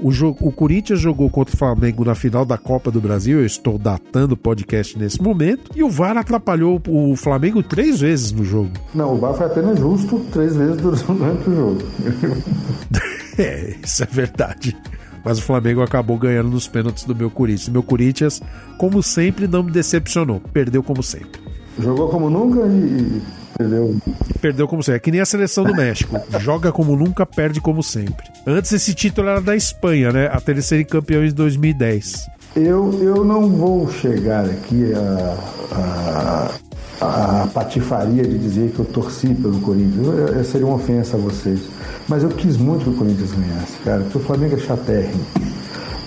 O, 0.01 0.13
jogo, 0.13 0.47
o 0.47 0.53
Corinthians 0.53 1.01
jogou 1.01 1.29
contra 1.29 1.53
o 1.53 1.59
Flamengo 1.59 2.05
na 2.05 2.15
final 2.15 2.45
da 2.45 2.57
Copa 2.57 2.89
do 2.89 3.01
Brasil. 3.01 3.41
Eu 3.41 3.47
estou 3.47 3.77
datando 3.77 4.35
o 4.35 4.37
podcast 4.37 4.97
nesse 4.97 5.21
momento. 5.21 5.73
E 5.75 5.83
o 5.83 5.91
VAR 5.91 6.17
atrapalhou 6.17 6.81
o 6.87 7.17
Flamengo 7.17 7.65
três 7.65 7.99
vezes 7.99 8.31
no 8.31 8.45
jogo. 8.45 8.71
Não, 8.95 9.15
o 9.15 9.19
VAR 9.19 9.35
foi 9.35 9.47
apenas 9.47 9.77
justo 9.77 10.21
três 10.33 10.55
vezes 10.55 10.77
durante 10.77 11.51
o 11.51 11.57
jogo. 11.57 11.83
É, 13.41 13.77
isso 13.85 14.03
é 14.03 14.07
verdade. 14.07 14.77
Mas 15.25 15.39
o 15.39 15.43
Flamengo 15.43 15.83
acabou 15.83 16.19
ganhando 16.19 16.51
nos 16.51 16.67
pênaltis 16.67 17.05
do 17.05 17.15
meu 17.15 17.31
Corinthians. 17.31 17.69
Meu 17.69 17.83
Corinthians, 17.83 18.43
como 18.79 19.03
sempre, 19.03 19.47
não 19.47 19.63
me 19.63 19.71
decepcionou. 19.71 20.41
Perdeu 20.53 20.83
como 20.83 21.03
sempre. 21.03 21.41
Jogou 21.79 22.09
como 22.09 22.29
nunca 22.29 22.61
e 22.67 23.23
perdeu. 23.57 23.97
Perdeu 24.41 24.69
como 24.69 24.83
sempre. 24.83 24.97
É 24.97 25.01
que 25.01 25.11
nem 25.11 25.21
a 25.21 25.27
seleção 25.27 25.65
do 25.65 25.75
México. 25.75 26.19
Joga 26.41 26.73
como 26.73 26.97
nunca, 26.97 27.25
perde 27.25 27.61
como 27.61 27.83
sempre. 27.83 28.27
Antes 28.47 28.73
esse 28.73 28.95
título 28.95 29.29
era 29.29 29.41
da 29.41 29.55
Espanha, 29.55 30.13
né? 30.13 30.31
Eles 30.47 30.65
serem 30.65 30.85
campeões 30.85 31.33
em 31.33 31.37
2010. 31.37 32.27
Eu, 32.57 32.93
eu 33.03 33.25
não 33.25 33.49
vou 33.49 33.91
chegar 33.91 34.45
aqui 34.45 34.93
a, 34.95 35.77
a, 35.77 36.51
a 37.01 37.47
patifaria 37.53 38.23
de 38.25 38.39
dizer 38.39 38.71
que 38.73 38.79
eu 38.81 38.85
torci 38.85 39.29
pelo 39.35 39.61
Corinthians. 39.61 40.07
Eu- 40.07 40.29
eu- 40.29 40.45
seria 40.45 40.67
uma 40.67 40.77
ofensa 40.77 41.17
a 41.17 41.21
vocês. 41.21 41.61
Mas 42.09 42.23
eu 42.23 42.29
quis 42.31 42.57
muito 42.57 42.85
que 42.85 42.91
o 42.91 42.95
Corinthians 42.95 43.31
ganhasse, 43.33 43.73
cara, 43.85 44.01
porque 44.03 44.19
o 44.19 44.21
Flamengo 44.21 44.55
é 44.57 44.59
chatérrimo. 44.59 45.21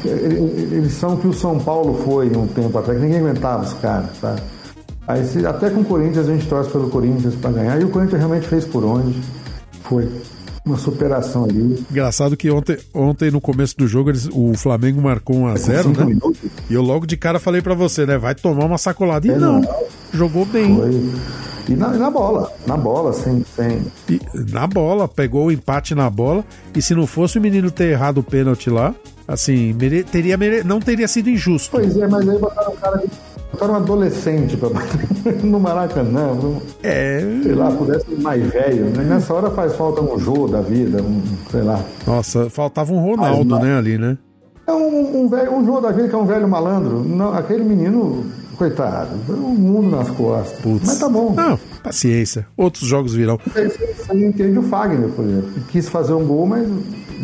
Ele- 0.03 0.75
Eles 0.75 0.93
são 0.93 1.13
o 1.13 1.17
que 1.17 1.27
o 1.27 1.33
São 1.33 1.59
Paulo 1.59 1.93
foi 2.03 2.27
um 2.35 2.47
tempo 2.47 2.75
atrás, 2.77 2.99
que 2.99 3.05
ninguém 3.05 3.19
aguentava 3.21 3.63
os 3.63 3.73
caras, 3.73 4.09
tá? 4.19 4.35
Aí, 5.07 5.23
se- 5.25 5.45
até 5.45 5.69
com 5.69 5.81
o 5.81 5.85
Corinthians 5.85 6.27
a 6.27 6.33
gente 6.33 6.47
torce 6.47 6.69
pelo 6.71 6.89
Corinthians 6.89 7.35
para 7.35 7.51
ganhar, 7.51 7.79
e 7.79 7.83
o 7.85 7.89
Corinthians 7.89 8.17
realmente 8.19 8.47
fez 8.47 8.65
por 8.65 8.83
onde. 8.83 9.15
Foi 9.83 10.09
uma 10.65 10.77
superação 10.77 11.43
ali. 11.43 11.83
Engraçado 11.91 12.35
que 12.37 12.49
ontem, 12.49 12.77
ontem 12.93 13.29
no 13.29 13.41
começo 13.41 13.77
do 13.77 13.87
jogo, 13.87 14.09
eles- 14.09 14.29
o 14.31 14.53
Flamengo 14.55 15.01
marcou 15.01 15.35
1 15.35 15.47
a 15.47 15.55
0 15.55 15.83
cinco 15.89 15.99
né? 15.99 16.05
minutos. 16.07 16.37
E 16.69 16.73
eu 16.73 16.81
logo 16.81 17.05
de 17.05 17.17
cara 17.17 17.39
falei 17.39 17.61
pra 17.61 17.73
você, 17.75 18.05
né? 18.05 18.17
Vai 18.17 18.33
tomar 18.33 18.65
uma 18.65 18.77
sacolada. 18.77 19.27
E 19.27 19.31
É, 19.31 19.37
não, 19.37 19.59
não. 19.61 19.69
Jogou 20.13 20.45
bem. 20.45 20.75
Foi. 20.75 21.09
E 21.69 21.75
na, 21.75 21.95
e 21.95 21.97
na 21.99 22.09
bola, 22.09 22.51
na 22.65 22.75
bola, 22.75 23.13
sem, 23.13 23.45
sem, 23.55 23.79
E 24.09 24.19
na 24.51 24.65
bola, 24.67 25.07
pegou 25.07 25.45
o 25.45 25.51
empate 25.51 25.93
na 25.93 26.09
bola. 26.09 26.43
E 26.75 26.81
se 26.81 26.95
não 26.95 27.05
fosse 27.05 27.37
o 27.37 27.41
menino 27.41 27.69
ter 27.69 27.91
errado 27.91 28.17
o 28.17 28.23
pênalti 28.23 28.69
lá, 28.69 28.95
assim, 29.27 29.71
mere- 29.73 30.03
teria 30.03 30.35
mere- 30.37 30.63
não 30.63 30.79
teria 30.79 31.07
sido 31.07 31.29
injusto. 31.29 31.69
Pois 31.71 31.95
é, 31.97 32.07
mas 32.07 32.27
aí 32.27 32.37
botaram 32.39 32.71
um 32.71 32.75
cara 32.75 33.03
botaram 33.53 33.73
um 33.73 33.77
adolescente 33.77 34.57
pra 34.57 34.69
bater 34.69 35.07
no 35.45 35.59
Maracanã, 35.59 36.31
um, 36.31 36.59
É. 36.81 37.19
sei 37.43 37.53
lá, 37.53 37.69
pudesse 37.71 38.05
ser 38.07 38.19
mais 38.21 38.43
velho. 38.51 38.85
Né? 38.85 39.03
Nessa 39.03 39.33
hora 39.33 39.51
faz 39.51 39.75
falta 39.75 40.01
um 40.01 40.17
jogo 40.17 40.47
da 40.47 40.61
vida, 40.61 41.01
um, 41.03 41.21
sei 41.51 41.61
lá. 41.61 41.79
Nossa, 42.07 42.49
faltava 42.49 42.91
um 42.91 42.99
Ronaldo, 42.99 43.45
Mas, 43.55 43.63
né, 43.63 43.77
ali, 43.77 43.97
né? 43.99 44.17
É 44.65 44.71
um, 44.71 45.23
um, 45.23 45.29
velho, 45.29 45.53
um 45.53 45.65
jogo 45.65 45.81
da 45.81 45.91
vida 45.91 46.07
que 46.07 46.15
é 46.15 46.17
um 46.17 46.25
velho 46.25 46.47
malandro. 46.47 47.03
Não, 47.03 47.33
aquele 47.33 47.63
menino, 47.63 48.25
coitado, 48.61 49.09
o 49.27 49.55
mundo 49.55 49.89
nas 49.89 50.11
costas. 50.11 50.59
Putz. 50.59 50.85
Mas 50.85 50.99
tá 50.99 51.09
bom. 51.09 51.33
Não, 51.33 51.57
paciência. 51.83 52.45
Outros 52.55 52.87
jogos 52.87 53.15
virão. 53.15 53.39
Você 53.43 54.13
entende 54.13 54.59
o 54.59 54.61
Fagner, 54.61 55.09
por 55.09 55.25
exemplo, 55.25 55.51
quis 55.71 55.89
fazer 55.89 56.13
um 56.13 56.23
gol, 56.23 56.45
mas 56.45 56.67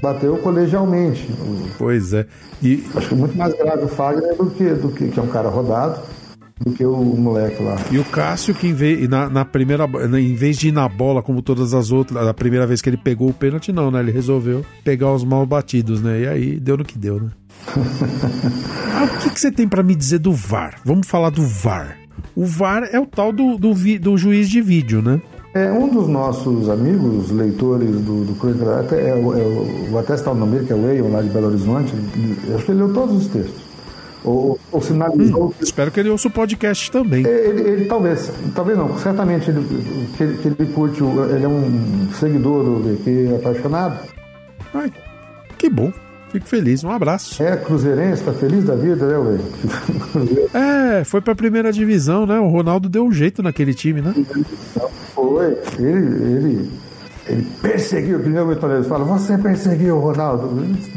bateu 0.01 0.35
colegialmente. 0.37 1.29
Pois 1.77 2.11
é. 2.13 2.25
E 2.63 2.83
Acho 2.95 3.09
que 3.09 3.13
é 3.13 3.17
muito 3.17 3.37
mais 3.37 3.53
grave 3.53 3.85
o 3.85 3.87
Fagner 3.87 4.35
do 4.35 4.49
que, 4.49 4.65
do 4.73 4.89
que, 4.89 5.09
que 5.09 5.19
é 5.19 5.21
um 5.21 5.27
cara 5.27 5.47
rodado, 5.47 6.01
do 6.59 6.71
que 6.71 6.83
o 6.83 6.97
moleque 7.03 7.61
lá. 7.61 7.75
E 7.91 7.99
o 7.99 8.05
Cássio, 8.05 8.55
que 8.55 8.67
em 8.67 8.73
vez, 8.73 9.07
na, 9.07 9.29
na 9.29 9.45
primeira, 9.45 9.85
em 10.19 10.33
vez 10.33 10.57
de 10.57 10.69
ir 10.69 10.71
na 10.71 10.89
bola 10.89 11.21
como 11.21 11.43
todas 11.43 11.75
as 11.75 11.91
outras, 11.91 12.25
a 12.25 12.33
primeira 12.33 12.65
vez 12.65 12.81
que 12.81 12.89
ele 12.89 12.97
pegou 12.97 13.29
o 13.29 13.33
pênalti, 13.33 13.71
não, 13.71 13.91
né? 13.91 13.99
Ele 13.99 14.11
resolveu 14.11 14.65
pegar 14.83 15.13
os 15.13 15.23
mal 15.23 15.45
batidos, 15.45 16.01
né? 16.01 16.21
E 16.21 16.27
aí 16.27 16.59
deu 16.59 16.77
no 16.77 16.83
que 16.83 16.97
deu, 16.97 17.21
né? 17.21 17.29
Ah, 18.95 19.03
o 19.03 19.17
que, 19.19 19.29
que 19.31 19.39
você 19.39 19.51
tem 19.51 19.67
pra 19.67 19.83
me 19.83 19.95
dizer 19.95 20.19
do 20.19 20.31
VAR? 20.33 20.75
Vamos 20.85 21.07
falar 21.07 21.29
do 21.29 21.41
VAR. 21.45 21.97
O 22.35 22.45
VAR 22.45 22.87
é 22.91 22.99
o 22.99 23.05
tal 23.05 23.31
do, 23.31 23.57
do, 23.57 23.73
vi- 23.73 23.99
do 23.99 24.17
juiz 24.17 24.49
de 24.49 24.61
vídeo, 24.61 25.01
né? 25.01 25.21
É, 25.53 25.71
um 25.71 25.89
dos 25.89 26.07
nossos 26.07 26.69
amigos, 26.69 27.31
leitores 27.31 27.89
do, 28.01 28.25
do 28.25 28.35
Crônica 28.35 28.79
até 28.79 29.09
é, 29.09 29.15
o- 29.15 29.33
é, 29.35 29.87
vou 29.89 29.99
até 29.99 30.15
citar 30.15 30.33
o 30.33 30.37
nome 30.37 30.53
dele, 30.53 30.65
que 30.67 30.73
é 30.73 30.75
o 30.75 30.87
Eion, 30.89 31.09
lá 31.11 31.21
de 31.21 31.29
Belo 31.29 31.47
Horizonte, 31.47 31.93
acho 32.55 32.65
que 32.65 32.71
ele 32.71 32.79
leu 32.83 32.93
todos 32.93 33.15
os 33.17 33.27
textos. 33.27 33.67
Ou, 34.23 34.59
ou 34.71 34.81
sinalizou 34.81 35.51
que 35.51 35.63
Espero 35.63 35.89
que 35.89 35.99
ele 35.99 36.09
ouça 36.09 36.27
o 36.27 36.31
podcast 36.31 36.91
também. 36.91 37.25
ele, 37.25 37.61
ele 37.61 37.85
talvez, 37.85 38.29
talvez 38.53 38.77
não, 38.77 38.97
certamente 38.99 39.49
ele, 39.49 39.65
que, 40.17 40.23
ele, 40.23 40.37
que 40.37 40.47
ele 40.47 40.73
curte, 40.73 41.01
ele 41.03 41.45
é 41.45 41.47
um 41.47 42.09
seguidor 42.19 42.63
do 42.63 42.79
VQ 42.83 43.35
apaixonado. 43.39 43.99
Ai, 44.73 44.91
que 45.57 45.69
bom. 45.69 45.91
Fico 46.31 46.47
feliz. 46.47 46.83
Um 46.83 46.91
abraço. 46.91 47.41
É 47.41 47.55
cruzeirense, 47.55 48.23
tá 48.23 48.33
feliz 48.33 48.63
da 48.65 48.75
vida, 48.75 49.05
né, 49.07 49.13
Eion? 49.15 49.37
É, 50.99 51.03
foi 51.03 51.21
pra 51.21 51.33
primeira 51.35 51.71
divisão, 51.71 52.25
né? 52.25 52.39
O 52.39 52.47
Ronaldo 52.49 52.89
deu 52.89 53.05
um 53.05 53.11
jeito 53.11 53.41
naquele 53.41 53.73
time, 53.73 54.01
né? 54.01 54.13
Foi. 55.15 55.57
Ele, 55.79 55.87
ele, 55.89 56.69
ele 57.27 57.47
perseguiu, 57.61 58.19
que 58.21 58.29
nem 58.29 58.41
o 58.41 58.47
Vitor 58.47 58.83
fala, 58.83 59.03
você 59.05 59.37
perseguiu 59.37 59.97
o 59.97 59.99
Ronaldo. 59.99 60.49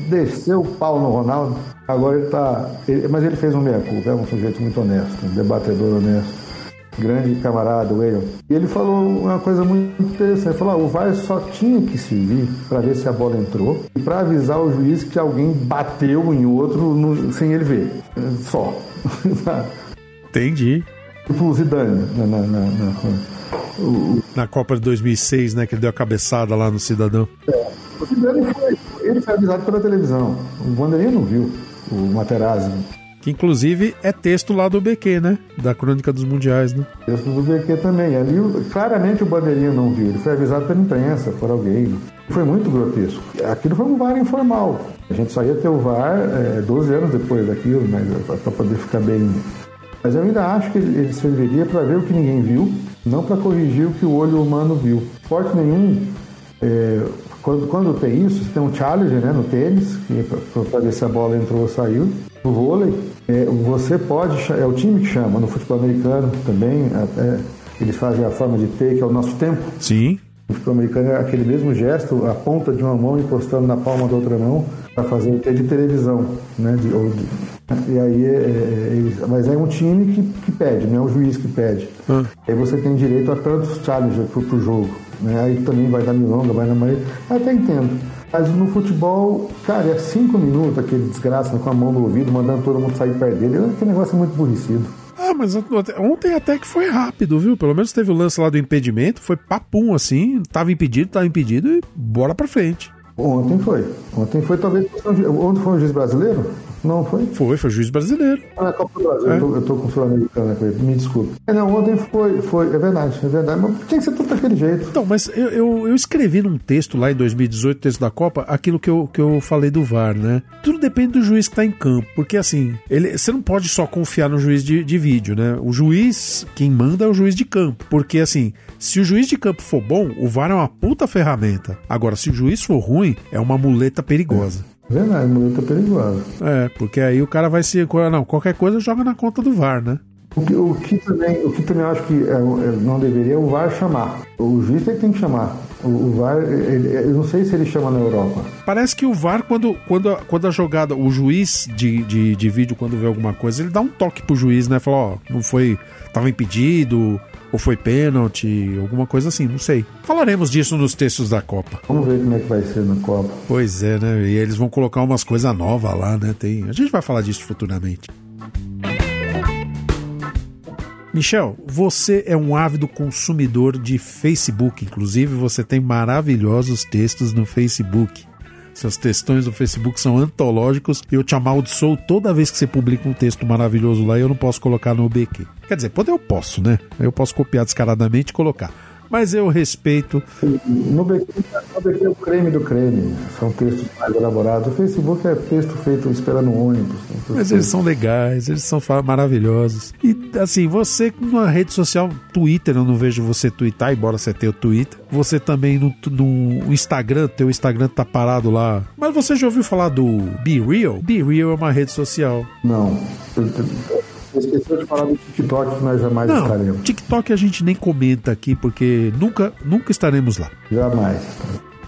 Desceu 0.09 0.61
o 0.62 0.64
pau 0.66 1.01
no 1.01 1.11
Ronaldo. 1.11 1.57
Agora 1.87 2.18
ele 2.18 2.26
tá. 2.28 2.70
ele- 2.89 3.09
mas 3.09 3.22
ele 3.24 3.37
fez 3.37 3.55
um 3.55 3.61
meia-culpa, 3.61 4.11
é 4.11 4.14
um 4.14 4.26
sujeito 4.26 4.61
muito 4.61 4.81
honesto, 4.81 5.26
um 5.26 5.28
debatedor 5.31 5.97
honesto. 5.99 6.49
Grande 6.99 7.36
camarada, 7.41 7.95
o 7.95 8.03
Eion. 8.03 8.20
E 8.49 8.55
ele 8.55 8.66
falou 8.66 9.07
uma 9.09 9.38
coisa 9.38 9.64
muito 9.64 10.03
interessante. 10.03 10.49
Ele 10.49 10.59
falou: 10.59 10.74
ah, 10.74 10.76
o 10.76 10.88
VAR 10.88 11.14
só 11.14 11.38
tinha 11.41 11.80
que 11.82 11.97
se 11.97 12.14
vir 12.14 12.49
para 12.68 12.80
ver 12.80 12.95
se 12.97 13.09
a 13.09 13.12
bola 13.12 13.36
entrou 13.38 13.84
e 13.97 14.01
para 14.01 14.20
avisar 14.20 14.61
o 14.61 14.72
juiz 14.72 15.05
que 15.05 15.18
alguém 15.18 15.53
bateu 15.53 16.34
em 16.34 16.45
outro 16.45 16.95
no- 16.95 17.32
sem 17.32 17.53
ele 17.53 17.64
ver. 17.64 17.91
Só. 18.43 18.74
Entendi. 20.28 20.84
tipo 21.26 21.45
o 21.45 21.55
Zidane. 21.55 22.07
Na, 22.16 22.26
na, 22.26 22.38
na, 22.38 22.61
na- 22.61 22.95
o, 23.78 24.22
Na 24.36 24.47
Copa 24.47 24.74
de 24.74 24.80
2006, 24.82 25.55
né? 25.55 25.66
Que 25.66 25.74
ele 25.74 25.80
deu 25.82 25.91
a 25.91 25.93
cabeçada 25.93 26.55
lá 26.55 26.70
no 26.70 26.78
Cidadão. 26.78 27.26
O 28.01 28.05
Zidane 28.05 28.53
foi, 28.53 28.76
ele 29.03 29.20
foi 29.20 29.34
avisado 29.34 29.62
pela 29.64 29.80
televisão. 29.80 30.36
O 30.61 30.70
Bandeirinha 30.70 31.12
não 31.12 31.22
viu 31.22 31.51
o 31.91 31.97
Materazzi. 32.12 32.70
Que 33.21 33.31
inclusive 33.31 33.95
é 34.03 34.12
texto 34.12 34.55
lá 34.55 34.68
do 34.68 34.81
BQ, 34.81 35.21
né? 35.21 35.39
Da 35.62 35.75
Crônica 35.75 36.11
dos 36.12 36.25
Mundiais, 36.25 36.73
né? 36.73 36.87
Texto 37.05 37.31
do 37.31 37.43
BQ 37.43 37.77
também. 37.77 38.16
Ali, 38.16 38.37
claramente 38.71 39.23
o 39.23 39.27
Bandeirinha 39.27 39.73
não 39.73 39.93
viu. 39.93 40.09
Ele 40.09 40.18
foi 40.18 40.33
avisado 40.33 40.66
pela 40.66 40.81
imprensa, 40.81 41.31
por 41.33 41.51
alguém. 41.51 41.95
Foi 42.31 42.45
muito 42.45 42.71
grotesco. 42.71 43.23
Aquilo 43.51 43.77
foi 43.77 43.87
um 43.87 43.99
VAR 43.99 44.16
informal. 44.16 44.81
A 45.11 45.14
gente 45.14 45.33
só 45.33 45.43
ia 45.43 45.55
ter 45.55 45.68
o 45.68 45.79
VAR 45.79 46.18
é, 46.18 46.62
12 46.62 46.95
anos 46.95 47.11
depois 47.11 47.47
daquilo, 47.47 47.87
mas 47.89 48.41
para 48.41 48.53
poder 48.53 48.77
ficar 48.77 49.01
bem. 49.01 49.31
Mas 50.03 50.14
eu 50.14 50.23
ainda 50.23 50.47
acho 50.47 50.71
que 50.71 50.79
ele, 50.79 51.12
serviria 51.12 51.66
para 51.66 51.83
ver 51.83 51.99
o 51.99 52.03
que 52.03 52.12
ninguém 52.14 52.41
viu, 52.41 52.73
não 53.05 53.23
para 53.23 53.37
corrigir 53.37 53.87
o 53.87 53.93
que 53.93 54.07
o 54.07 54.14
olho 54.14 54.41
humano 54.41 54.77
viu. 54.77 55.03
Esporte 55.23 55.55
nenhum 55.55 56.07
é, 56.62 57.05
quando, 57.43 57.66
quando 57.68 57.99
tem 57.99 58.27
isso, 58.27 58.45
tem 58.53 58.62
um 58.62 58.73
challenger 58.75 59.21
né, 59.21 59.33
no 59.33 59.45
tênis, 59.45 59.97
que 60.07 60.21
é 60.21 60.64
para 60.71 60.81
ver 60.81 60.93
se 60.93 61.05
a 61.05 61.09
bola 61.09 61.37
entrou 61.37 61.62
ou 61.62 61.68
saiu. 61.68 62.09
No 62.45 62.53
vôlei, 62.53 62.93
é, 63.28 63.45
você 63.45 63.99
pode, 63.99 64.51
é 64.53 64.64
o 64.64 64.72
time 64.72 65.01
que 65.01 65.07
chama, 65.07 65.38
no 65.38 65.47
futebol 65.47 65.78
americano 65.78 66.30
também, 66.47 66.86
até, 66.95 67.38
eles 67.80 67.97
fazem 67.97 68.24
a 68.24 68.30
forma 68.30 68.57
de 68.57 68.66
T, 68.66 68.95
que 68.95 69.03
é 69.03 69.07
o 69.07 69.12
nosso 69.12 69.34
tempo. 69.36 69.59
Sim. 69.78 70.18
No 70.49 70.55
futebol 70.55 70.74
americano 70.74 71.11
é 71.11 71.16
aquele 71.18 71.45
mesmo 71.45 71.74
gesto, 71.74 72.26
a 72.26 72.34
ponta 72.34 72.72
de 72.72 72.82
uma 72.82 72.95
mão 72.97 73.18
encostando 73.18 73.66
na 73.66 73.76
palma 73.76 74.09
da 74.09 74.16
outra 74.16 74.38
mão, 74.38 74.64
para 74.95 75.05
fazer 75.05 75.30
o 75.30 75.38
T 75.38 75.53
de 75.53 75.64
televisão. 75.64 76.24
Né, 76.59 76.76
de- 76.80 76.93
ou 76.93 77.11
de- 77.11 77.26
e 77.88 77.99
aí, 78.01 78.24
é, 78.24 78.28
é, 79.22 79.26
mas 79.28 79.47
é 79.47 79.57
um 79.57 79.66
time 79.66 80.12
que, 80.12 80.22
que 80.22 80.53
pede, 80.53 80.86
não 80.88 80.97
é 80.97 81.01
o 81.07 81.09
juiz 81.09 81.36
que 81.36 81.47
pede. 81.47 81.88
Ah. 82.09 82.24
Aí 82.49 82.55
você 82.55 82.76
tem 82.78 82.97
direito 82.97 83.30
a 83.30 83.36
tantos 83.36 83.78
challengers 83.84 84.28
pro, 84.30 84.43
pro 84.43 84.61
jogo. 84.61 84.88
Né? 85.20 85.38
Aí 85.41 85.57
também 85.62 85.88
vai 85.91 86.03
dar 86.03 86.14
milonga, 86.14 86.53
vai 86.53 86.66
na. 86.66 86.74
Eu 86.86 87.36
até 87.36 87.53
entendo. 87.53 87.91
Mas 88.33 88.49
no 88.49 88.68
futebol, 88.68 89.51
cara, 89.66 89.89
é 89.89 89.99
cinco 89.99 90.39
minutos 90.39 90.78
aquele 90.78 91.09
desgraça 91.09 91.59
com 91.59 91.70
a 91.70 91.74
mão 91.74 91.93
no 91.93 92.03
ouvido, 92.03 92.31
mandando 92.31 92.62
todo 92.62 92.78
mundo 92.78 92.97
sair 92.97 93.14
perto 93.18 93.37
dele. 93.37 93.59
Aquele 93.74 93.91
negócio 93.91 94.14
é 94.14 94.18
muito 94.18 94.33
aborrecido. 94.33 94.87
Ah, 95.18 95.35
mas 95.35 95.55
ontem 95.55 96.35
até 96.35 96.59
que 96.59 96.66
foi 96.66 96.89
rápido, 96.89 97.39
viu? 97.39 97.57
Pelo 97.57 97.74
menos 97.74 97.93
teve 97.93 98.11
o 98.11 98.14
lance 98.14 98.41
lá 98.41 98.49
do 98.49 98.57
impedimento, 98.57 99.20
foi 99.20 99.37
papum 99.37 99.93
assim, 99.95 100.43
tava 100.51 100.72
impedido, 100.72 101.11
tava 101.11 101.26
impedido 101.26 101.68
e 101.68 101.83
bora 101.95 102.35
pra 102.35 102.49
frente. 102.49 102.91
Ontem 103.21 103.59
foi. 103.59 103.85
Ontem 104.16 104.43
foi 104.43 104.57
talvez. 104.57 104.87
Ontem 105.05 105.61
foi 105.62 105.73
um 105.75 105.79
juiz 105.79 105.93
brasileiro? 105.93 106.45
Não 106.83 107.05
foi? 107.05 107.27
Foi, 107.27 107.59
foi 107.59 107.68
juiz 107.68 107.91
brasileiro. 107.91 108.41
Ah, 108.57 108.64
na 108.64 108.73
Copa 108.73 108.99
do 108.99 109.07
Brasil, 109.07 109.31
É. 109.31 109.37
eu, 109.37 109.41
tô, 109.41 109.55
eu 109.57 109.62
tô 109.62 109.77
com 109.77 109.87
o 109.89 109.91
Sul-Americana 109.91 110.55
com 110.55 110.64
ele, 110.64 110.83
me 110.83 110.95
desculpe. 110.95 111.33
É, 111.47 111.53
não, 111.53 111.77
ontem 111.77 111.95
foi, 111.95 112.41
foi, 112.41 112.75
é 112.75 112.79
verdade, 112.79 113.21
é 113.23 113.29
verdade, 113.29 113.61
mas 113.61 113.77
tinha 113.87 113.99
que 113.99 114.05
ser 114.05 114.12
tudo 114.12 114.31
daquele 114.31 114.57
jeito. 114.57 114.87
Então, 114.89 115.05
mas 115.05 115.29
eu, 115.37 115.49
eu, 115.51 115.89
eu 115.89 115.95
escrevi 115.95 116.41
num 116.41 116.57
texto 116.57 116.97
lá 116.97 117.12
em 117.12 117.14
2018, 117.14 117.79
texto 117.81 118.01
da 118.01 118.11
Copa, 118.11 118.47
aquilo 118.49 118.79
que 118.81 118.89
eu, 118.89 119.07
que 119.12 119.21
eu 119.21 119.43
falei 119.43 119.71
do 119.71 119.85
VAR, 119.85 120.16
né? 120.16 120.43
Tudo 120.62 120.79
depende 120.79 121.12
do 121.18 121.23
juiz 121.23 121.49
que 121.49 121.57
tá 121.57 121.66
em 121.66 121.71
campo. 121.71 122.07
Porque 122.16 122.39
assim, 122.39 122.75
ele, 122.89 123.18
você 123.18 123.31
não 123.31 123.43
pode 123.43 123.68
só 123.68 123.87
confiar 123.87 124.31
no 124.31 124.39
juiz 124.39 124.64
de, 124.64 124.83
de 124.83 124.97
vídeo, 124.97 125.37
né? 125.37 125.59
O 125.62 125.75
juiz, 125.75 126.47
quem 126.55 126.71
manda 126.71 127.05
é 127.05 127.09
o 127.09 127.12
juiz 127.12 127.35
de 127.35 127.45
campo. 127.45 127.85
Porque 127.91 128.18
assim, 128.21 128.55
se 128.79 128.99
o 129.01 129.05
juiz 129.05 129.27
de 129.29 129.37
campo 129.37 129.61
for 129.61 129.83
bom, 129.83 130.11
o 130.18 130.27
VAR 130.27 130.51
é 130.51 130.55
uma 130.55 130.68
puta 130.68 131.07
ferramenta. 131.07 131.77
Agora, 131.87 132.16
se 132.16 132.31
o 132.31 132.33
juiz 132.33 132.62
for 132.62 132.79
ruim, 132.79 133.10
é 133.33 133.39
uma 133.41 133.57
muleta 133.59 134.03
perigosa. 134.03 134.65
Verdade, 134.89 135.29
multa 135.29 135.63
perigosa. 135.63 136.21
É, 136.41 136.69
porque 136.71 137.01
aí 137.01 137.23
o 137.23 137.27
cara 137.27 137.49
vai 137.49 137.63
se. 137.63 137.87
Não, 138.11 138.25
qualquer 138.25 138.55
coisa 138.55 138.81
joga 138.81 139.05
na 139.05 139.15
conta 139.15 139.41
do 139.41 139.53
VAR, 139.53 139.81
né? 139.83 139.99
O 140.37 140.43
que, 140.43 140.55
o 140.55 140.75
que 140.77 140.97
também, 140.99 141.45
o 141.45 141.51
que 141.53 141.63
também 141.63 141.83
eu 141.83 141.91
acho 141.91 142.03
que 142.05 142.15
é, 142.15 142.31
é, 142.33 142.77
não 142.81 143.01
deveria 143.01 143.35
é 143.35 143.37
o 143.37 143.47
VAR 143.49 143.71
chamar. 143.73 144.21
O 144.39 144.63
juiz 144.63 144.87
é 144.87 144.93
que 144.95 145.01
tem 145.01 145.13
que 145.13 145.19
chamar. 145.19 145.57
O, 145.83 145.89
o 145.89 146.13
VAR, 146.19 146.39
ele- 146.43 146.95
eu 146.95 147.15
não 147.15 147.25
sei 147.25 147.45
se 147.45 147.53
ele 147.55 147.67
chama 147.67 147.91
na 147.91 147.99
Europa. 147.99 148.45
Parece 148.65 148.95
que 148.95 149.05
o 149.07 149.13
VAR, 149.13 149.43
quando, 149.45 149.75
quando, 149.89 150.09
a, 150.11 150.17
quando 150.17 150.47
a 150.47 150.51
jogada, 150.53 150.95
o 150.95 151.11
juiz 151.11 151.69
de, 151.77 152.03
de, 152.05 152.37
de 152.37 152.49
vídeo, 152.49 152.77
quando 152.77 152.97
vê 152.97 153.07
alguma 153.07 153.33
coisa, 153.33 153.63
ele 153.63 153.71
dá 153.71 153.81
um 153.81 153.89
toque 153.89 154.23
pro 154.23 154.37
juiz, 154.37 154.69
né? 154.69 154.79
Fala, 154.79 154.97
ó, 154.97 155.15
não 155.29 155.43
foi. 155.43 155.77
Tava 156.13 156.29
impedido, 156.29 157.21
ou 157.53 157.59
foi 157.59 157.76
pênalti, 157.76 158.76
alguma 158.80 159.07
coisa 159.07 159.28
assim, 159.28 159.46
não 159.46 159.59
sei. 159.59 159.84
Falaremos 160.03 160.51
disso 160.51 160.76
nos 160.76 160.94
textos 160.94 161.28
da 161.28 161.42
Copa. 161.42 161.80
Vamos 161.88 162.07
ver 162.07 162.18
como 162.20 162.34
é 162.34 162.38
que 162.38 162.46
vai 162.46 162.62
ser 162.62 162.80
na 162.80 162.96
Copa. 162.96 163.30
Pois 163.48 163.82
é, 163.82 163.98
né? 163.98 164.28
E 164.28 164.36
eles 164.36 164.57
vão 164.57 164.68
colocar 164.68 165.03
umas 165.03 165.24
coisas 165.24 165.57
novas 165.57 165.98
lá, 165.98 166.16
né? 166.16 166.34
Tem, 166.38 166.68
a 166.68 166.72
gente 166.72 166.90
vai 166.90 167.03
falar 167.03 167.22
disso 167.22 167.44
futuramente. 167.44 168.09
Michel, 171.12 171.57
você 171.66 172.22
é 172.24 172.36
um 172.36 172.55
ávido 172.55 172.86
consumidor 172.86 173.76
de 173.76 173.98
Facebook, 173.98 174.84
inclusive 174.84 175.34
você 175.34 175.64
tem 175.64 175.80
maravilhosos 175.80 176.84
textos 176.84 177.32
no 177.32 177.44
Facebook. 177.44 178.30
Seus 178.81 178.97
textões 178.97 179.45
no 179.45 179.53
Facebook 179.53 180.01
são 180.01 180.16
antológicos 180.16 181.03
e 181.12 181.14
eu 181.14 181.22
te 181.22 181.35
amaldiçoo 181.35 181.99
toda 181.99 182.33
vez 182.33 182.51
que 182.51 182.57
você 182.57 182.66
publica 182.66 183.07
um 183.07 183.12
texto 183.12 183.45
maravilhoso 183.45 184.07
lá 184.07 184.16
e 184.16 184.22
eu 184.22 184.28
não 184.28 184.35
posso 184.35 184.59
colocar 184.59 184.95
no 184.95 185.07
BQ. 185.07 185.47
Quer 185.68 185.76
dizer, 185.76 185.91
poder 185.91 186.12
eu 186.12 186.18
posso, 186.18 186.62
né? 186.62 186.78
Eu 186.99 187.12
posso 187.12 187.35
copiar 187.35 187.66
descaradamente 187.66 188.31
e 188.31 188.33
colocar. 188.33 188.72
Mas 189.11 189.35
eu 189.35 189.49
respeito. 189.49 190.23
No 190.65 191.05
BQ, 191.05 191.27
é 192.01 192.09
o 192.09 192.15
creme 192.15 192.51
do 192.51 192.61
creme. 192.61 193.13
São 193.39 193.51
textos 193.51 193.89
mais 193.99 194.15
elaborados. 194.15 194.69
O 194.69 194.77
Facebook 194.77 195.27
é 195.27 195.35
texto 195.35 195.73
feito 195.79 196.09
esperando 196.11 196.49
um 196.51 196.69
ônibus. 196.69 197.01
Mas 197.29 197.51
eles 197.51 197.67
são 197.67 197.83
legais, 197.83 198.49
eles 198.49 198.63
são 198.63 198.81
maravilhosos. 199.05 199.93
E 200.03 200.17
assim, 200.39 200.69
você 200.69 201.13
numa 201.21 201.49
rede 201.49 201.73
social, 201.73 202.09
Twitter, 202.33 202.77
eu 202.77 202.85
não 202.85 202.95
vejo 202.95 203.23
você 203.23 203.51
twittar, 203.51 203.93
embora 203.93 204.17
você 204.17 204.33
tenha 204.33 204.51
o 204.51 204.53
Twitter. 204.53 204.99
Você 205.11 205.41
também 205.41 205.79
no, 205.79 205.93
no 206.09 206.73
Instagram, 206.73 207.27
teu 207.29 207.51
Instagram 207.51 207.89
tá 207.89 208.05
parado 208.05 208.51
lá. 208.51 208.85
Mas 208.97 209.13
você 209.13 209.35
já 209.35 209.47
ouviu 209.49 209.65
falar 209.65 209.89
do 209.89 210.19
Be 210.45 210.61
Real? 210.61 211.01
Be 211.03 211.21
Real 211.23 211.51
é 211.51 211.55
uma 211.55 211.73
rede 211.73 211.91
social. 211.91 212.47
Não. 212.63 212.97
Eu, 214.35 214.41
eu, 214.41 214.49
eu 214.51 214.59
esqueci 214.59 214.76
de 214.81 214.87
falar 214.87 215.05
do 215.05 215.16
TikTok 215.16 215.76
que 215.78 215.85
nós 215.85 216.01
jamais 216.01 216.28
Não, 216.28 216.43
estaremos. 216.43 216.83
TikTok 216.83 217.33
a 217.33 217.37
gente 217.37 217.64
nem 217.64 217.74
comenta 217.74 218.31
aqui 218.33 218.55
porque 218.55 219.12
nunca, 219.18 219.53
nunca 219.64 219.91
estaremos 219.91 220.39
lá. 220.39 220.51
Jamais. 220.70 221.20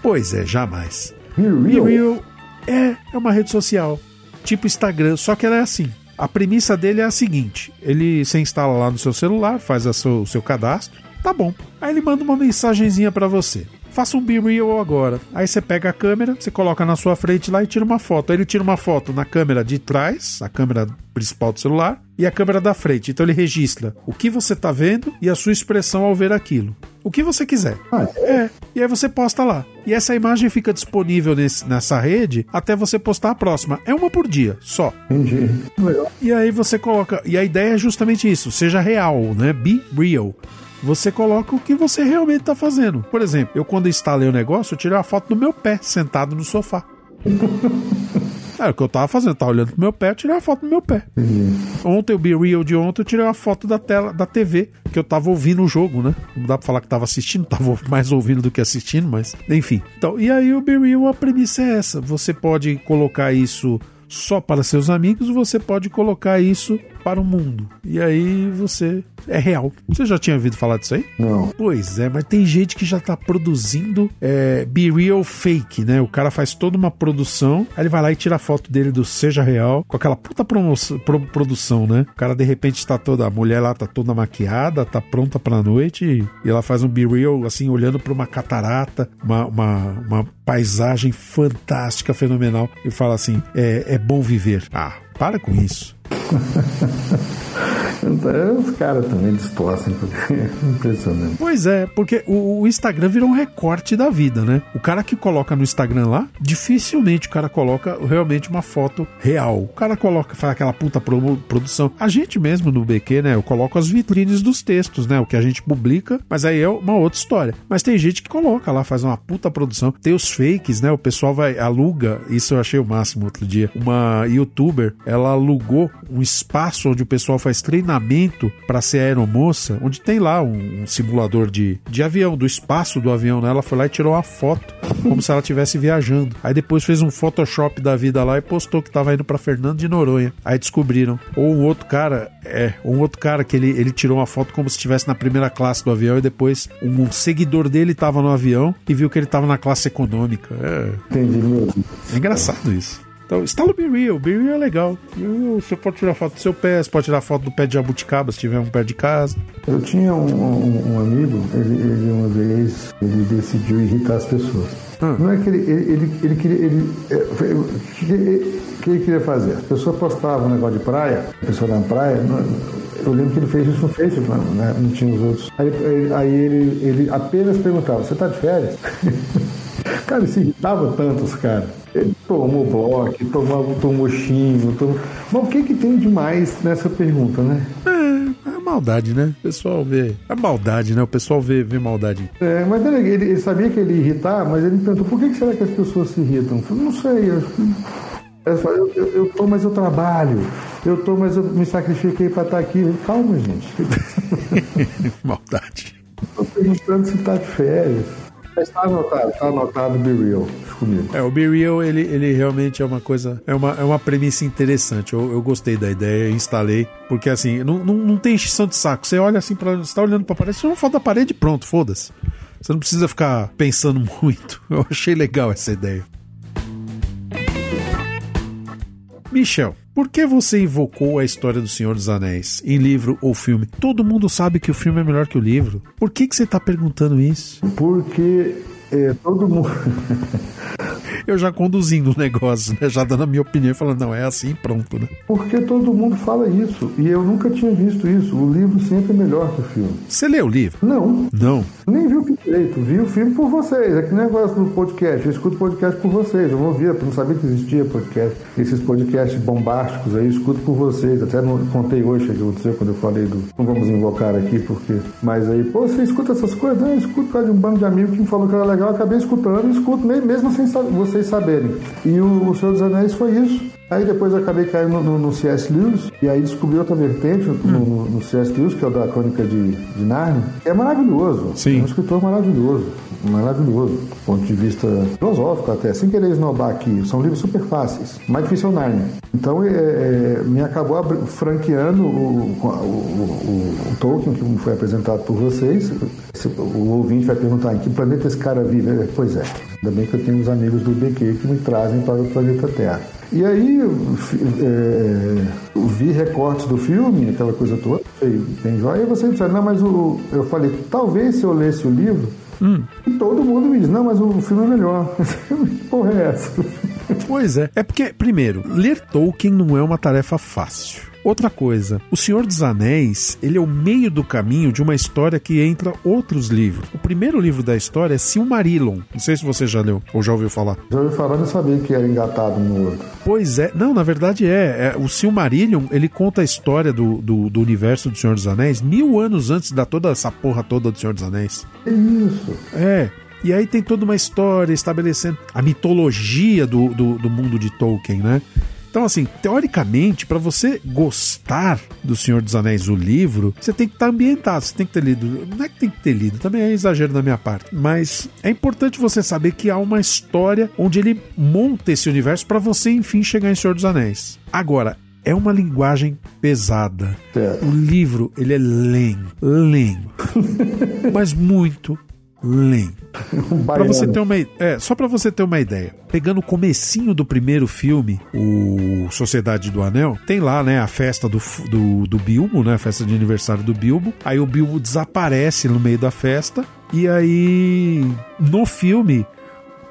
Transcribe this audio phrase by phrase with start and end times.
[0.01, 1.13] Pois é, jamais.
[1.37, 1.85] Be Be real.
[1.85, 2.23] Real
[2.67, 3.99] é, é uma rede social,
[4.43, 5.89] tipo Instagram, só que ela é assim.
[6.17, 9.93] A premissa dele é a seguinte: ele se instala lá no seu celular, faz a
[9.93, 11.53] seu- o seu cadastro, tá bom.
[11.81, 13.65] Aí ele manda uma mensagenzinha pra você.
[13.93, 15.19] Faça um Be Real agora.
[15.35, 18.31] Aí você pega a câmera, você coloca na sua frente lá e tira uma foto.
[18.31, 22.25] Aí ele tira uma foto na câmera de trás, a câmera principal do celular, e
[22.25, 23.11] a câmera da frente.
[23.11, 26.75] Então ele registra o que você tá vendo e a sua expressão ao ver aquilo.
[27.03, 27.77] O que você quiser.
[27.91, 29.63] Ah, É, e aí você posta lá.
[29.85, 33.79] E essa imagem fica disponível nesse- nessa rede até você postar a próxima.
[33.85, 34.91] É uma por dia, só.
[35.11, 35.49] entendi.
[36.19, 37.21] E aí você coloca.
[37.25, 39.53] E a ideia é justamente isso: seja real, né?
[39.53, 40.33] Be real.
[40.83, 43.03] Você coloca o que você realmente está fazendo.
[43.09, 46.35] Por exemplo, eu quando instalei o negócio, eu tirei uma foto do meu pé, sentado
[46.35, 46.83] no sofá.
[48.59, 50.41] Era o que eu tava fazendo, eu tava olhando pro meu pé, eu tirei uma
[50.41, 51.05] foto do meu pé.
[51.85, 54.99] Ontem, o Be Real de ontem, eu tirei uma foto da tela da TV, que
[54.99, 56.13] eu tava ouvindo o jogo, né?
[56.35, 59.81] Não dá pra falar que tava assistindo, tava mais ouvindo do que assistindo, mas enfim.
[59.97, 62.01] Então, e aí o Be Real, a premissa é essa.
[62.01, 63.79] Você pode colocar isso
[64.09, 67.67] só para seus amigos, você pode colocar isso para o mundo.
[67.83, 69.71] E aí você é real.
[69.87, 71.05] Você já tinha ouvido falar disso aí?
[71.19, 71.49] Não.
[71.57, 76.01] Pois é, mas tem gente que já tá produzindo é, Be Real Fake, né?
[76.01, 78.91] O cara faz toda uma produção, aí ele vai lá e tira a foto dele
[78.91, 82.05] do Seja Real, com aquela puta promoção, pro- produção, né?
[82.11, 85.61] O cara de repente tá toda, a mulher lá tá toda maquiada, tá pronta pra
[85.63, 86.05] noite,
[86.45, 89.77] e, ela faz um Be Real, assim, olhando pra uma catarata, uma, uma,
[90.07, 94.67] uma paisagem fantástica, fenomenal, e fala assim: é, é bom viver.
[94.73, 95.95] Ah, para com isso.
[98.05, 99.93] Então, os caras também distorcem.
[99.93, 101.35] porque é Impressionante.
[101.37, 104.61] Pois é, porque o, o Instagram virou um recorte da vida, né?
[104.75, 109.59] O cara que coloca no Instagram lá, dificilmente o cara coloca realmente uma foto real.
[109.63, 111.91] O cara coloca, faz aquela puta pro- produção.
[111.99, 113.35] A gente mesmo no BQ, né?
[113.35, 115.19] Eu coloco as vitrines dos textos, né?
[115.19, 117.53] O que a gente publica, mas aí é uma outra história.
[117.69, 119.93] Mas tem gente que coloca lá, faz uma puta produção.
[120.01, 120.91] Tem os fakes, né?
[120.91, 123.71] O pessoal vai, aluga, isso eu achei o máximo outro dia.
[123.75, 130.01] Uma youtuber, ela alugou um espaço onde o pessoal faz treinamento para ser aeromoça, onde
[130.01, 133.49] tem lá um, um simulador de, de avião, do espaço do avião, né?
[133.49, 136.35] Ela foi lá e tirou uma foto, como se ela estivesse viajando.
[136.43, 139.77] Aí depois fez um Photoshop da vida lá e postou que tava indo para Fernando
[139.77, 140.33] de Noronha.
[140.43, 141.19] Aí descobriram.
[141.35, 144.69] Ou um outro cara, é, um outro cara que ele, ele tirou uma foto como
[144.69, 148.73] se estivesse na primeira classe do avião e depois um seguidor dele tava no avião
[148.87, 150.53] e viu que ele tava na classe econômica.
[150.61, 151.85] É, Entendi mesmo.
[152.13, 153.01] é engraçado isso.
[153.25, 154.19] Então, instala o Be Real.
[154.19, 154.97] Be Real é legal.
[155.17, 157.73] Real, Você pode tirar foto do seu pé, você pode tirar foto do pé de
[157.75, 159.35] jabuticaba se tiver um pé de casa.
[159.67, 164.67] Eu tinha um, um- um amigo, ele, ele uma vez ele decidiu irritar as pessoas.
[165.01, 165.15] Ah.
[165.19, 166.57] Não é que ele, ele, ele, ele queria.
[166.65, 167.63] Ele, é, foi- o
[167.97, 169.53] que, ele- o que ele queria fazer?
[169.53, 172.17] A pessoa postava um negócio de praia, a pessoa na praia.
[172.21, 172.43] não-
[173.05, 174.73] eu lembro que ele fez isso no Facebook, não, né?
[174.79, 175.51] não tinha os outros.
[175.57, 178.77] Aí, aí- aí ele, ele apenas perguntava: Você está de férias?
[180.05, 181.69] Cara, se irritava tanto os caras.
[181.93, 184.99] Ele tomou bloco, tomou, tomou xingo, tomou...
[185.31, 187.65] Mas o que que tem de mais nessa pergunta, né?
[187.85, 189.33] É, é maldade, né?
[189.39, 190.15] O pessoal vê.
[190.27, 191.03] É maldade, né?
[191.03, 192.29] O pessoal vê, vê maldade.
[192.41, 195.35] É, mas ele, ele, sabia que ele ia irritar, mas ele perguntou por que, que
[195.35, 196.57] será que as pessoas se irritam?
[196.57, 197.43] Eu falei, não sei, eu
[198.45, 200.45] eu, eu, eu, tô, mas eu trabalho.
[200.85, 202.93] Eu tô, mas eu me sacrifiquei para estar aqui.
[203.05, 203.73] Calma, gente.
[205.23, 205.95] maldade.
[206.35, 208.05] Tô perguntando se tá de férias.
[208.55, 210.47] Mas tá anotado, tá anotado Be Real
[210.77, 211.15] comigo.
[211.15, 214.45] É, o Be Real, ele, ele realmente é uma coisa, é uma, é uma premissa
[214.45, 215.13] interessante.
[215.13, 219.07] Eu, eu gostei da ideia, instalei, porque assim, não, não, não tem encheção de saco.
[219.07, 222.11] Você olha assim, pra, você tá olhando pra parede, você não da parede pronto, foda-se.
[222.61, 224.61] Você não precisa ficar pensando muito.
[224.69, 226.05] Eu achei legal essa ideia.
[229.31, 233.67] Michel, por que você invocou a história do Senhor dos Anéis em livro ou filme?
[233.79, 235.81] Todo mundo sabe que o filme é melhor que o livro.
[235.97, 237.61] Por que, que você está perguntando isso?
[237.75, 238.55] Porque
[238.93, 239.69] é, todo mundo.
[241.25, 242.89] eu já conduzindo o negócio, né?
[242.89, 245.07] Já dando a minha opinião e falando, não, é assim pronto, né?
[245.27, 246.91] Porque todo mundo fala isso.
[246.97, 248.35] E eu nunca tinha visto isso.
[248.35, 249.93] O livro sempre é melhor que o filme.
[250.07, 250.77] Você leu o livro?
[250.81, 251.27] Não.
[251.33, 251.63] Não.
[251.87, 252.81] Nem vi o filme direito.
[252.81, 253.95] Vi o filme por vocês.
[253.95, 255.25] É que negócio do podcast.
[255.25, 256.51] Eu escuto podcast por vocês.
[256.51, 258.37] Eu não ouvia, não sabia que existia podcast.
[258.57, 261.21] Esses podcasts bombásticos aí, eu escuto por vocês.
[261.23, 263.43] Até não contei hoje o que aconteceu quando eu falei do.
[263.57, 264.99] Não vamos invocar aqui, porque.
[265.21, 266.81] Mas aí, pô, você escuta essas coisas?
[266.81, 268.65] Não, eu escuto por causa de um bando de amigos que me falou que era
[268.65, 268.82] legal.
[268.83, 271.77] Eu acabei escutando e escuto mesmo sem vocês saberem.
[272.05, 273.63] E o, o Senhor dos Anéis foi isso.
[273.89, 275.71] Aí depois acabei caindo no, no, no C.S.
[275.71, 278.51] Lewis, e aí descobri outra vertente no, no, no C.S.
[278.51, 281.51] Lewis, que é o da Crônica de, de Narnia, é maravilhoso.
[281.55, 281.79] Sim.
[281.79, 282.85] É um escritor maravilhoso,
[283.29, 284.87] maravilhoso, do ponto de vista
[285.19, 287.03] filosófico até, sem querer esnobar aqui.
[287.05, 289.05] São livros super fáceis, mais difícil é o Narnia.
[289.33, 295.35] Então é, é, me acabou franqueando o, o, o, o, Tolkien, que foi apresentado por
[295.35, 295.91] vocês.
[296.57, 299.03] O ouvinte vai perguntar em que planeta esse cara vive.
[299.03, 299.43] É, pois é,
[299.83, 302.67] ainda bem que eu tenho os amigos do BQ que me trazem para o planeta
[302.67, 303.01] Terra.
[303.31, 303.81] E aí
[304.61, 305.45] é,
[305.75, 308.03] vi recortes do filme, aquela coisa toda,
[308.63, 311.89] bem joia, e você disse, não, mas o, eu falei, talvez se eu lesse o
[311.89, 312.29] livro,
[312.61, 312.83] hum.
[313.07, 315.15] e todo mundo me diz, não, mas o filme é melhor.
[315.47, 316.51] que porra é essa?
[317.27, 321.12] Pois é, é porque, primeiro, ler Tolkien não é uma tarefa fácil.
[321.23, 325.39] Outra coisa, O Senhor dos Anéis, ele é o meio do caminho de uma história
[325.39, 326.87] que entra outros livros.
[326.93, 328.99] O primeiro livro da história é Silmarillion.
[329.11, 330.77] Não sei se você já leu ou já ouviu falar.
[330.91, 333.05] Já ouvi falar, não sabia que era engatado no outro.
[333.23, 334.93] Pois é, não, na verdade é.
[334.93, 338.81] é o Silmarillion, ele conta a história do, do, do, universo do Senhor dos Anéis
[338.81, 341.65] mil anos antes da toda essa porra toda do Senhor dos Anéis.
[341.85, 342.57] Que isso?
[342.73, 343.09] É.
[343.43, 348.19] E aí tem toda uma história estabelecendo a mitologia do, do, do mundo de Tolkien,
[348.19, 348.41] né?
[348.93, 353.95] Então, assim, teoricamente, para você gostar do Senhor dos Anéis, o livro, você tem que
[353.95, 355.47] estar tá ambientado, você tem que ter lido.
[355.47, 357.73] Não é que tem que ter lido, também é exagero da minha parte.
[357.73, 362.59] Mas é importante você saber que há uma história onde ele monta esse universo para
[362.59, 364.37] você, enfim, chegar em Senhor dos Anéis.
[364.51, 367.17] Agora, é uma linguagem pesada.
[367.35, 367.65] É.
[367.65, 370.13] O livro, ele é lento, lento,
[371.11, 371.97] mas muito
[372.43, 372.91] Um
[373.65, 377.23] Pra você ter uma, é, só para você ter uma ideia, pegando o comecinho do
[377.23, 382.63] primeiro filme, o Sociedade do Anel, tem lá, né, a festa do, do, do Bilbo,
[382.63, 384.13] né, a festa de aniversário do Bilbo.
[384.25, 388.05] Aí o Bilbo desaparece no meio da festa e aí
[388.39, 389.25] no filme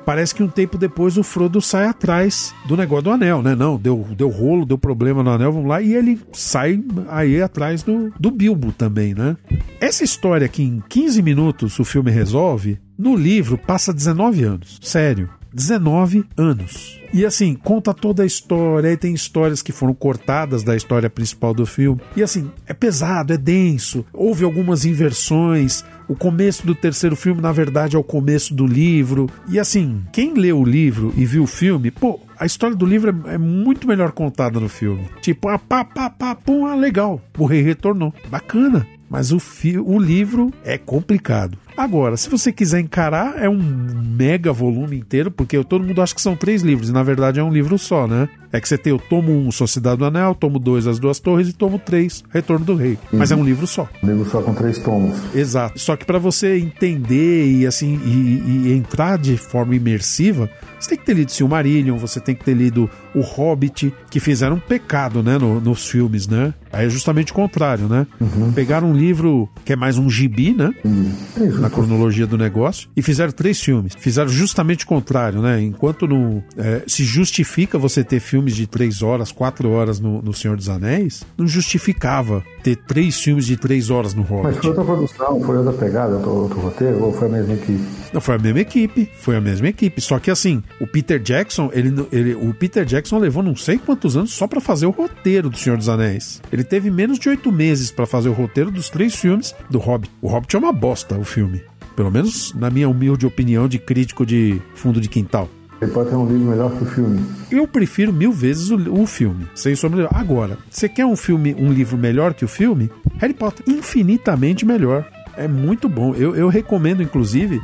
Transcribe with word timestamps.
Parece 0.05 0.35
que 0.35 0.43
um 0.43 0.49
tempo 0.49 0.77
depois 0.77 1.17
o 1.17 1.23
Frodo 1.23 1.61
sai 1.61 1.87
atrás 1.87 2.55
do 2.67 2.77
negócio 2.77 3.05
do 3.05 3.11
anel, 3.11 3.43
né? 3.43 3.55
Não, 3.55 3.77
deu, 3.77 4.07
deu 4.17 4.29
rolo, 4.29 4.67
deu 4.67 4.79
problema 4.79 5.23
no 5.23 5.31
anel, 5.31 5.53
vamos 5.53 5.69
lá. 5.69 5.81
E 5.81 5.95
ele 5.95 6.21
sai 6.33 6.83
aí 7.09 7.41
atrás 7.41 7.83
do, 7.83 8.13
do 8.19 8.31
Bilbo 8.31 8.73
também, 8.73 9.15
né? 9.15 9.37
Essa 9.81 10.05
história 10.05 10.49
que 10.49 10.63
em 10.63 10.83
15 10.89 11.23
minutos 11.23 11.79
o 11.79 11.85
filme 11.85 12.11
resolve, 12.11 12.79
no 12.99 13.17
livro 13.17 13.57
passa 13.59 13.93
19 13.93 14.45
anos. 14.45 14.79
Sério. 14.83 15.29
19 15.53 16.25
anos. 16.37 17.01
E 17.13 17.27
assim, 17.27 17.55
conta 17.55 17.93
toda 17.93 18.23
a 18.23 18.27
história, 18.27 18.89
aí 18.89 18.97
tem 18.97 19.13
histórias 19.13 19.61
que 19.61 19.71
foram 19.71 19.93
cortadas 19.93 20.63
da 20.63 20.75
história 20.75 21.11
principal 21.11 21.53
do 21.53 21.67
filme. 21.67 22.01
E 22.17 22.23
assim, 22.23 22.51
é 22.67 22.73
pesado, 22.73 23.35
é 23.35 23.37
denso, 23.37 24.05
houve 24.15 24.45
algumas 24.45 24.87
inversões. 24.87 25.85
O 26.13 26.15
começo 26.15 26.67
do 26.67 26.75
terceiro 26.75 27.17
filme, 27.17 27.41
na 27.41 27.53
verdade, 27.53 27.97
é 27.97 27.99
o 27.99 28.05
começo 28.05 28.55
do 28.55 28.67
livro. 28.67 29.31
E 29.49 29.59
assim, 29.59 30.03
quem 30.13 30.35
leu 30.35 30.61
o 30.61 30.65
livro 30.65 31.11
e 31.17 31.25
viu 31.25 31.45
o 31.45 31.47
filme, 31.47 31.91
pô, 31.91 32.21
a 32.39 32.45
história 32.45 32.77
do 32.77 32.85
livro 32.85 33.19
é, 33.27 33.37
é 33.37 33.39
muito 33.39 33.89
melhor 33.89 34.13
contada 34.13 34.61
no 34.61 34.69
filme. 34.69 35.09
Tipo, 35.23 35.49
ah, 35.49 35.59
pá, 35.59 35.83
pá, 35.83 36.11
pá, 36.11 36.35
pum, 36.35 36.67
ah, 36.67 36.75
legal. 36.75 37.19
O 37.39 37.47
rei 37.47 37.63
retornou. 37.63 38.13
Bacana. 38.29 38.87
Mas 39.09 39.33
o, 39.33 39.39
o 39.87 39.99
livro 39.99 40.53
é 40.63 40.77
complicado. 40.77 41.57
Agora, 41.77 42.17
se 42.17 42.29
você 42.29 42.53
quiser 42.53 42.81
encarar, 42.81 43.43
é 43.43 43.49
um 43.49 43.59
mega 43.59 44.53
volume 44.53 44.99
inteiro, 44.99 45.31
porque 45.31 45.63
todo 45.65 45.85
mundo 45.85 46.03
acha 46.03 46.15
que 46.15 46.21
são 46.21 46.37
três 46.37 46.63
livros, 46.63 46.89
e 46.89 46.93
na 46.93 47.03
verdade 47.03 47.41
é 47.41 47.43
um 47.43 47.53
livro 47.53 47.79
só, 47.79 48.07
né? 48.07 48.29
É 48.53 48.61
que 48.61 48.69
você 48.69 48.77
tem 48.77 48.93
o 48.93 48.99
tomo 48.99 49.33
1, 49.49 49.53
Sociedade 49.53 49.97
do 49.97 50.05
Anel, 50.05 50.35
tomo 50.35 50.59
2, 50.59 50.87
As 50.87 50.99
Duas 50.99 51.19
Torres, 51.19 51.49
e 51.49 51.55
tomo 51.55 51.79
3, 51.79 52.23
Retorno 52.29 52.67
do 52.67 52.75
Rei. 52.75 52.99
Uhum. 53.11 53.19
Mas 53.19 53.33
é 53.33 53.37
um 53.37 53.43
livro 53.43 53.67
só. 53.67 53.89
Um 54.03 54.09
livro 54.09 54.29
só 54.29 54.43
com 54.43 54.53
três 54.53 54.79
tomos. 54.79 55.17
Exato. 55.35 55.79
Só 55.79 55.97
que 55.97 56.05
para 56.05 56.19
você 56.19 56.59
entender 56.59 57.51
e 57.51 57.67
assim 57.67 57.99
e, 58.05 58.69
e, 58.69 58.73
entrar 58.75 59.17
de 59.17 59.39
forma 59.39 59.75
imersiva, 59.75 60.51
você 60.79 60.91
tem 60.91 60.99
que 60.99 61.07
ter 61.07 61.15
lido 61.15 61.33
Silmarillion, 61.33 61.97
você 61.97 62.21
tem 62.21 62.35
que 62.35 62.45
ter 62.45 62.55
lido 62.55 62.91
O 63.15 63.21
Hobbit, 63.21 63.95
que 64.11 64.21
fizeram 64.21 64.57
um 64.57 64.61
pecado, 64.61 65.23
né, 65.23 65.39
no, 65.39 65.59
nos 65.59 65.89
filmes, 65.89 66.29
né? 66.29 66.53
Aí 66.71 66.87
é 66.87 66.91
justamente 66.91 67.33
o 67.33 67.35
contrário, 67.35 67.87
né? 67.87 68.07
Uhum. 68.21 68.53
Pegaram 68.53 68.91
um 68.91 68.95
livro 68.95 69.49
que 69.65 69.73
é 69.73 69.77
mais 69.77 69.97
um 69.97 70.11
gibi, 70.11 70.53
né? 70.53 70.75
Uhum. 70.85 71.13
É 71.39 71.45
isso, 71.45 71.61
na 71.63 71.71
cronologia 71.71 72.27
do 72.27 72.37
negócio, 72.37 72.89
e 72.97 73.03
fizeram 73.03 73.33
três 73.33 73.61
filmes. 73.61 73.95
Fizeram 73.97 74.29
justamente 74.29 74.85
o 74.85 74.89
contrário, 74.89 75.41
né? 75.41 75.63
Enquanto 75.63 76.07
no, 76.07 76.43
é, 76.57 76.83
se 76.87 77.05
justifica 77.05 77.79
você 77.79 78.03
ter 78.03 78.21
filmes 78.21 78.55
de 78.57 78.67
três 78.67 79.03
horas, 79.03 79.31
quatro 79.31 79.71
horas 79.71 80.01
no, 80.01 80.21
no 80.21 80.35
Senhor 80.35 80.57
dos 80.57 80.69
Anéis, 80.69 81.23
não 81.39 81.47
justificava 81.47 82.43
ter 82.63 82.77
três 82.77 83.21
filmes 83.21 83.47
de 83.47 83.57
três 83.57 83.91
horas 83.91 84.15
no 84.15 84.23
Hobbit. 84.23 84.45
Mas 84.45 84.57
foi 84.59 84.69
outra 84.69 84.85
produção, 84.85 85.41
foi 85.41 85.57
outra 85.57 85.73
pegada, 85.73 86.17
outro, 86.17 86.31
outro 86.31 86.61
roteiro, 86.61 87.05
ou 87.05 87.13
foi 87.13 87.29
a 87.29 87.31
mesma 87.31 87.55
equipe? 87.55 87.85
Não, 88.13 88.21
foi 88.21 88.35
a 88.35 88.39
mesma 88.39 88.61
equipe, 88.61 89.11
foi 89.15 89.37
a 89.37 89.41
mesma 89.41 89.69
equipe. 89.69 90.01
Só 90.01 90.19
que 90.19 90.31
assim, 90.31 90.63
o 90.81 90.87
Peter 90.87 91.21
Jackson, 91.21 91.71
ele, 91.73 92.07
ele, 92.13 92.35
o 92.35 92.53
Peter 92.53 92.85
Jackson 92.85 93.19
levou 93.19 93.43
não 93.43 93.57
sei 93.57 93.79
quantos 93.79 94.17
anos 94.17 94.33
só 94.33 94.47
para 94.47 94.61
fazer 94.61 94.87
o 94.87 94.91
roteiro 94.91 95.49
do 95.49 95.57
Senhor 95.57 95.79
dos 95.79 95.89
Anéis. 95.89 96.41
Ele 96.53 96.65
teve 96.65 96.91
menos 96.91 97.19
de 97.19 97.29
oito 97.29 97.53
meses 97.53 97.91
para 97.91 98.07
fazer 98.07 98.29
o 98.29 98.33
roteiro 98.33 98.71
dos 98.71 98.91
três 98.91 99.15
filmes 99.15 99.55
do 99.71 99.79
Hobbit. 99.79 100.13
O 100.21 100.29
Hobbit 100.29 100.57
é 100.57 100.59
uma 100.59 100.73
bosta, 100.73 101.19
o 101.19 101.25
filme. 101.25 101.52
Pelo 101.95 102.11
menos 102.11 102.53
na 102.55 102.71
minha 102.71 102.89
humilde 102.89 103.27
opinião 103.27 103.69
de 103.69 103.79
crítico 103.79 104.25
de 104.25 104.61
fundo 104.75 105.01
de 105.01 105.09
quintal. 105.09 105.49
Ele 105.81 105.91
pode 105.91 106.11
ter 106.11 106.15
um 106.15 106.27
livro 106.27 106.51
melhor 106.51 106.71
que 106.71 106.85
o 106.85 106.87
filme. 106.87 107.21
Eu 107.51 107.67
prefiro 107.67 108.13
mil 108.13 108.31
vezes 108.31 108.71
o, 108.71 108.77
o 108.93 109.05
filme, 109.05 109.49
sem 109.53 109.75
sombra. 109.75 110.09
Agora, 110.13 110.57
você 110.71 110.89
quer 110.89 111.05
um 111.05 111.17
filme, 111.17 111.57
um 111.59 111.73
livro 111.73 111.99
melhor 111.99 112.35
que 112.35 112.45
o 112.45 112.49
filme? 112.49 112.89
Harry 113.19 113.35
Potter, 113.35 113.65
infinitamente 113.67 114.65
melhor. 114.65 115.05
É 115.37 115.49
muito 115.49 115.89
bom. 115.89 116.15
Eu, 116.15 116.37
eu 116.37 116.49
recomendo, 116.49 117.03
inclusive, 117.03 117.61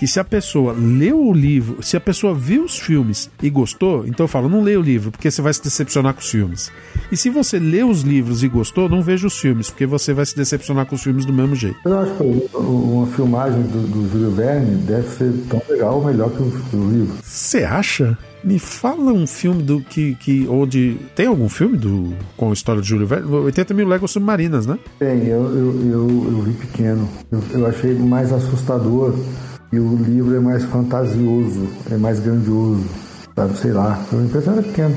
que 0.00 0.06
se 0.06 0.18
a 0.18 0.24
pessoa 0.24 0.72
leu 0.72 1.22
o 1.26 1.30
livro, 1.30 1.82
se 1.82 1.94
a 1.94 2.00
pessoa 2.00 2.34
viu 2.34 2.64
os 2.64 2.78
filmes 2.78 3.30
e 3.42 3.50
gostou, 3.50 4.06
então 4.06 4.24
eu 4.24 4.28
falo, 4.28 4.48
não 4.48 4.62
leia 4.62 4.80
o 4.80 4.82
livro, 4.82 5.10
porque 5.10 5.30
você 5.30 5.42
vai 5.42 5.52
se 5.52 5.62
decepcionar 5.62 6.14
com 6.14 6.20
os 6.20 6.30
filmes. 6.30 6.72
E 7.12 7.18
se 7.18 7.28
você 7.28 7.58
leu 7.58 7.90
os 7.90 8.00
livros 8.00 8.42
e 8.42 8.48
gostou, 8.48 8.88
não 8.88 9.02
veja 9.02 9.26
os 9.26 9.38
filmes, 9.38 9.68
porque 9.68 9.84
você 9.84 10.14
vai 10.14 10.24
se 10.24 10.34
decepcionar 10.34 10.86
com 10.86 10.94
os 10.94 11.02
filmes 11.02 11.26
do 11.26 11.34
mesmo 11.34 11.54
jeito. 11.54 11.76
Eu 11.84 11.98
acho 11.98 12.14
que 12.14 12.56
uma 12.56 13.06
filmagem 13.08 13.60
do, 13.64 13.86
do 13.88 14.10
Júlio 14.10 14.30
Verne 14.30 14.74
deve 14.86 15.06
ser 15.06 15.34
tão 15.50 15.60
legal 15.68 15.96
ou 15.96 16.04
melhor 16.06 16.30
que 16.30 16.42
o, 16.42 16.78
o 16.78 16.90
livro. 16.90 17.18
Você 17.22 17.64
acha? 17.64 18.16
Me 18.42 18.58
fala 18.58 19.12
um 19.12 19.26
filme 19.26 19.62
do 19.62 19.82
que, 19.82 20.14
que 20.14 20.48
onde 20.48 20.96
tem 21.14 21.26
algum 21.26 21.50
filme 21.50 21.76
do 21.76 22.14
com 22.38 22.48
a 22.48 22.52
história 22.54 22.80
de 22.80 22.88
Júlio 22.88 23.06
Verne? 23.06 23.30
80 23.30 23.74
mil 23.74 23.86
léguas 23.86 24.12
submarinas, 24.12 24.66
né? 24.66 24.78
Tem, 24.98 25.26
eu, 25.26 25.44
eu, 25.44 25.90
eu, 25.90 26.08
eu 26.08 26.40
vi 26.40 26.52
pequeno. 26.54 27.06
Eu, 27.30 27.42
eu 27.50 27.66
achei 27.66 27.92
mais 27.92 28.32
assustador 28.32 29.14
e 29.72 29.78
o 29.78 29.96
livro 29.96 30.34
é 30.36 30.40
mais 30.40 30.64
fantasioso, 30.64 31.68
é 31.90 31.96
mais 31.96 32.18
grandioso, 32.20 32.84
sabe? 33.36 33.56
Sei 33.58 33.72
lá. 33.72 33.98
A 34.12 34.16
impressão 34.16 34.54
era 34.54 34.62
pequena. 34.62 34.94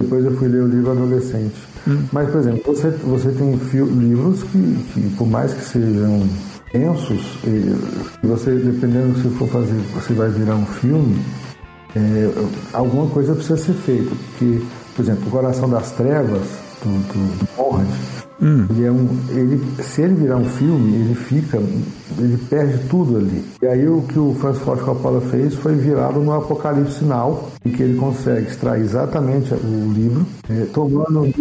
Depois 0.00 0.24
eu 0.24 0.36
fui 0.36 0.48
ler 0.48 0.62
o 0.62 0.66
livro 0.68 0.90
adolescente. 0.90 1.54
Hum. 1.86 2.02
Mas, 2.12 2.30
por 2.30 2.40
exemplo, 2.40 2.62
você, 2.66 2.90
você 2.90 3.30
tem 3.30 3.56
fio- 3.58 3.86
livros 3.86 4.42
que, 4.44 4.84
que, 4.94 5.00
por 5.16 5.28
mais 5.28 5.52
que 5.52 5.62
sejam 5.62 6.28
densos, 6.72 7.38
você, 8.22 8.54
dependendo 8.54 9.20
se 9.20 9.28
for 9.36 9.48
fazer, 9.48 9.78
você 9.94 10.14
vai 10.14 10.30
virar 10.30 10.56
um 10.56 10.66
filme, 10.66 11.20
é, 11.94 12.30
alguma 12.72 13.06
coisa 13.08 13.34
precisa 13.34 13.56
ser 13.56 13.74
feita. 13.74 14.10
Porque, 14.30 14.62
por 14.96 15.02
exemplo, 15.02 15.28
o 15.28 15.30
Coração 15.30 15.68
das 15.68 15.92
Trevas, 15.92 16.42
do, 16.82 16.88
do, 17.12 17.38
do 17.38 17.48
Conrad, 18.42 18.70
ele 18.70 18.84
é 18.84 18.90
um, 18.90 19.08
ele, 19.30 19.82
se 19.82 20.02
ele 20.02 20.14
virar 20.14 20.36
um 20.36 20.44
filme, 20.44 20.96
ele 20.96 21.14
fica, 21.14 21.58
ele 22.18 22.36
perde 22.50 22.78
tudo 22.88 23.16
ali. 23.16 23.44
E 23.62 23.66
aí 23.66 23.88
o 23.88 24.02
que 24.02 24.18
o 24.18 24.34
Francis 24.34 24.62
Ford 24.62 24.80
Coppola 24.80 25.20
fez 25.20 25.54
foi 25.54 25.74
virá-lo 25.76 26.22
no 26.24 26.32
Apocalipse 26.32 26.98
Sinal, 26.98 27.52
em 27.64 27.70
que 27.70 27.82
ele 27.82 27.96
consegue 27.96 28.48
extrair 28.48 28.82
exatamente 28.82 29.54
o 29.54 29.92
livro, 29.92 30.26
é, 30.50 30.66
tomando 30.72 31.32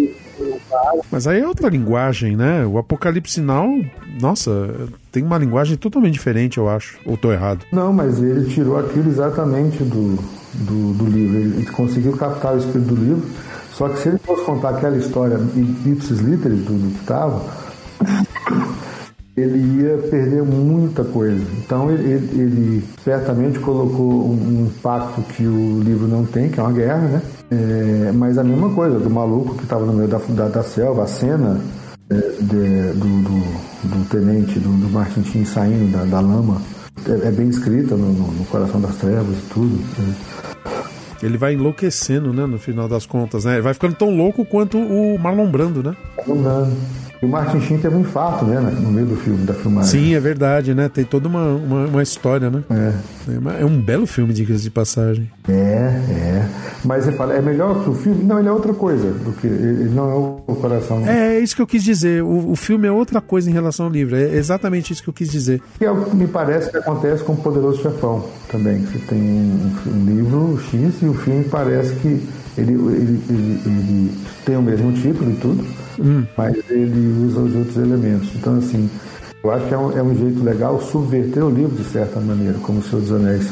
Mas 1.12 1.26
aí 1.26 1.42
é 1.42 1.48
outra 1.48 1.70
linguagem, 1.70 2.36
né? 2.36 2.66
O 2.66 2.78
Apocalipse 2.78 3.34
Sinal, 3.34 3.68
nossa, 4.20 4.90
tem 5.12 5.24
uma 5.24 5.38
linguagem 5.38 5.78
totalmente 5.78 6.14
diferente, 6.14 6.60
eu 6.60 6.70
acho. 6.70 7.00
Ou 7.06 7.18
tô 7.18 7.32
errado? 7.32 7.66
Não, 7.72 7.92
mas 7.92 8.22
ele 8.22 8.46
tirou 8.46 8.78
aquilo 8.78 9.10
exatamente 9.10 9.84
do, 9.84 10.18
do, 10.54 10.94
do 10.94 11.06
livro. 11.06 11.38
Ele 11.38 11.66
conseguiu 11.66 12.14
captar 12.14 12.54
o 12.54 12.58
espírito 12.60 12.94
do 12.94 12.96
livro. 12.96 13.24
Só 13.82 13.90
que 13.90 14.00
se 14.00 14.10
ele 14.10 14.20
fosse 14.20 14.44
contar 14.46 14.70
aquela 14.70 14.96
história 14.96 15.40
ipsis 15.88 16.20
literis 16.20 16.60
do, 16.66 16.74
do 16.74 16.92
que 16.94 17.00
estava, 17.02 17.42
ele 19.36 19.82
ia 19.82 19.98
perder 20.08 20.44
muita 20.44 21.04
coisa. 21.04 21.44
Então 21.58 21.90
ele, 21.90 22.04
ele, 22.14 22.42
ele 22.42 22.84
certamente 23.04 23.58
colocou 23.58 24.06
um, 24.30 24.34
um 24.34 24.66
impacto 24.68 25.22
que 25.34 25.48
o 25.48 25.80
livro 25.82 26.08
não 26.08 26.24
tem, 26.24 26.50
que 26.50 26.60
é 26.60 26.64
uma 26.64 26.72
guerra, 26.72 27.00
né? 27.08 27.22
É, 27.50 28.12
mas 28.14 28.38
a 28.38 28.44
mesma 28.44 28.70
coisa, 28.70 29.00
do 29.00 29.10
maluco 29.10 29.56
que 29.56 29.64
estava 29.64 29.84
no 29.84 29.94
meio 29.94 30.08
da, 30.08 30.20
da, 30.30 30.48
da 30.48 30.62
selva, 30.62 31.02
a 31.06 31.08
cena 31.08 31.60
é, 32.12 32.16
de- 32.16 32.94
do, 33.00 33.24
do, 33.24 33.88
do 33.90 34.10
tenente, 34.10 34.60
do, 34.60 34.70
do 34.80 34.90
Martin 34.92 35.24
Sheen 35.24 35.44
saindo 35.44 35.92
da, 35.92 36.04
da 36.06 36.20
lama, 36.20 36.62
é, 37.08 37.30
é 37.30 37.32
bem 37.32 37.50
escrita 37.50 37.96
no, 37.96 38.14
no- 38.14 38.32
no 38.32 38.46
Coração 38.46 38.80
das 38.80 38.96
Trevas 38.98 39.36
e 39.36 39.50
tudo. 39.52 39.76
né? 39.98 40.14
Ele 41.22 41.38
vai 41.38 41.54
enlouquecendo, 41.54 42.34
né? 42.34 42.46
No 42.46 42.58
final 42.58 42.88
das 42.88 43.06
contas, 43.06 43.46
né? 43.46 43.54
Ele 43.54 43.62
vai 43.62 43.74
ficando 43.74 43.96
tão 43.96 44.16
louco 44.16 44.44
quanto 44.46 44.78
o 44.78 45.18
Marlon 45.20 45.50
Brando, 45.50 45.84
né? 45.84 45.96
Lembrando. 46.28 46.76
E 47.22 47.26
o 47.26 47.30
Martin 47.30 47.62
Sheen 47.62 47.78
teve 47.78 47.96
um 47.96 48.02
infarto, 48.02 48.46
né? 48.46 48.60
No 48.60 48.92
meio 48.92 49.06
do 49.06 49.16
filme, 49.16 49.46
da 49.46 49.54
filmagem. 49.54 49.92
Sim, 49.92 50.16
é 50.16 50.20
verdade, 50.20 50.74
né? 50.74 50.90
Tem 50.90 51.06
toda 51.06 51.28
uma, 51.28 51.54
uma, 51.54 51.86
uma 51.86 52.04
história, 52.04 52.50
né? 52.50 52.64
É. 52.70 52.94
É, 53.58 53.62
é 53.62 53.66
um 53.66 53.80
belo 53.80 54.08
filme, 54.08 54.34
diga-se 54.34 54.64
de 54.64 54.72
passagem. 54.72 55.30
É, 55.48 55.54
é. 55.54 56.50
Mas 56.84 57.06
você 57.06 57.12
fala, 57.12 57.34
é 57.36 57.42
melhor 57.42 57.84
que 57.84 57.90
o 57.92 57.94
filme? 57.94 58.24
Não, 58.24 58.40
ele 58.40 58.48
é 58.48 58.52
outra 58.52 58.74
coisa 58.74 59.12
do 59.12 59.34
que. 59.34 59.46
Ele 59.46 59.90
não 59.94 60.10
é 60.10 60.16
o 60.16 60.56
coração. 60.56 61.06
É, 61.06 61.36
é 61.36 61.40
isso 61.40 61.56
que 61.56 61.62
eu 61.62 61.68
quis 61.68 61.84
dizer. 61.84 62.24
O, 62.24 62.52
o 62.52 62.56
filme 62.56 62.88
é 62.88 62.92
outra 62.92 63.22
coisa 63.22 63.50
em 63.50 63.54
relação 63.54 63.86
ao 63.86 63.92
livro. 63.92 64.16
É 64.16 64.36
exatamente 64.36 64.92
isso 64.92 65.04
que 65.04 65.10
eu 65.10 65.14
quis 65.14 65.30
dizer. 65.30 65.62
Que 65.78 65.86
é 65.86 65.92
o 65.92 66.04
que 66.04 66.16
me 66.16 66.28
parece 66.28 66.72
que 66.72 66.78
acontece 66.78 67.24
com 67.24 67.34
o 67.34 67.38
Poderoso 67.38 67.84
Chefão 67.84 68.26
também. 68.50 68.80
Você 68.80 68.98
tem 68.98 69.20
um, 69.20 69.72
um 69.88 70.06
livro 70.06 70.60
X 70.72 71.02
e 71.04 71.06
o 71.06 71.14
filme 71.14 71.44
parece 71.44 71.94
que 71.96 72.08
ele, 72.58 72.74
ele, 72.74 73.24
ele, 73.30 73.62
ele 73.66 74.12
tem 74.46 74.58
o 74.58 74.62
mesmo 74.62 74.92
título 74.94 75.32
e 75.32 75.36
tudo, 75.36 75.66
mas 76.38 76.56
ele 76.70 77.26
usa 77.26 77.40
os 77.42 77.56
outros 77.56 77.78
elementos. 77.78 78.30
Então, 78.36 78.58
assim, 78.58 78.90
eu 79.44 79.52
acho 79.52 79.68
que 79.68 79.74
é 79.74 79.78
um, 79.78 79.98
é 79.98 80.04
um 80.04 80.16
jeito 80.16 80.44
legal 80.44 80.80
subverter 80.82 81.44
o 81.46 81.50
livro 81.50 81.76
de 81.76 81.84
certa 81.84 82.20
maneira, 82.20 82.58
como 82.60 82.80
o 82.80 82.84
Senhor 82.84 83.02
dos 83.02 83.12
Anéis 83.12 83.52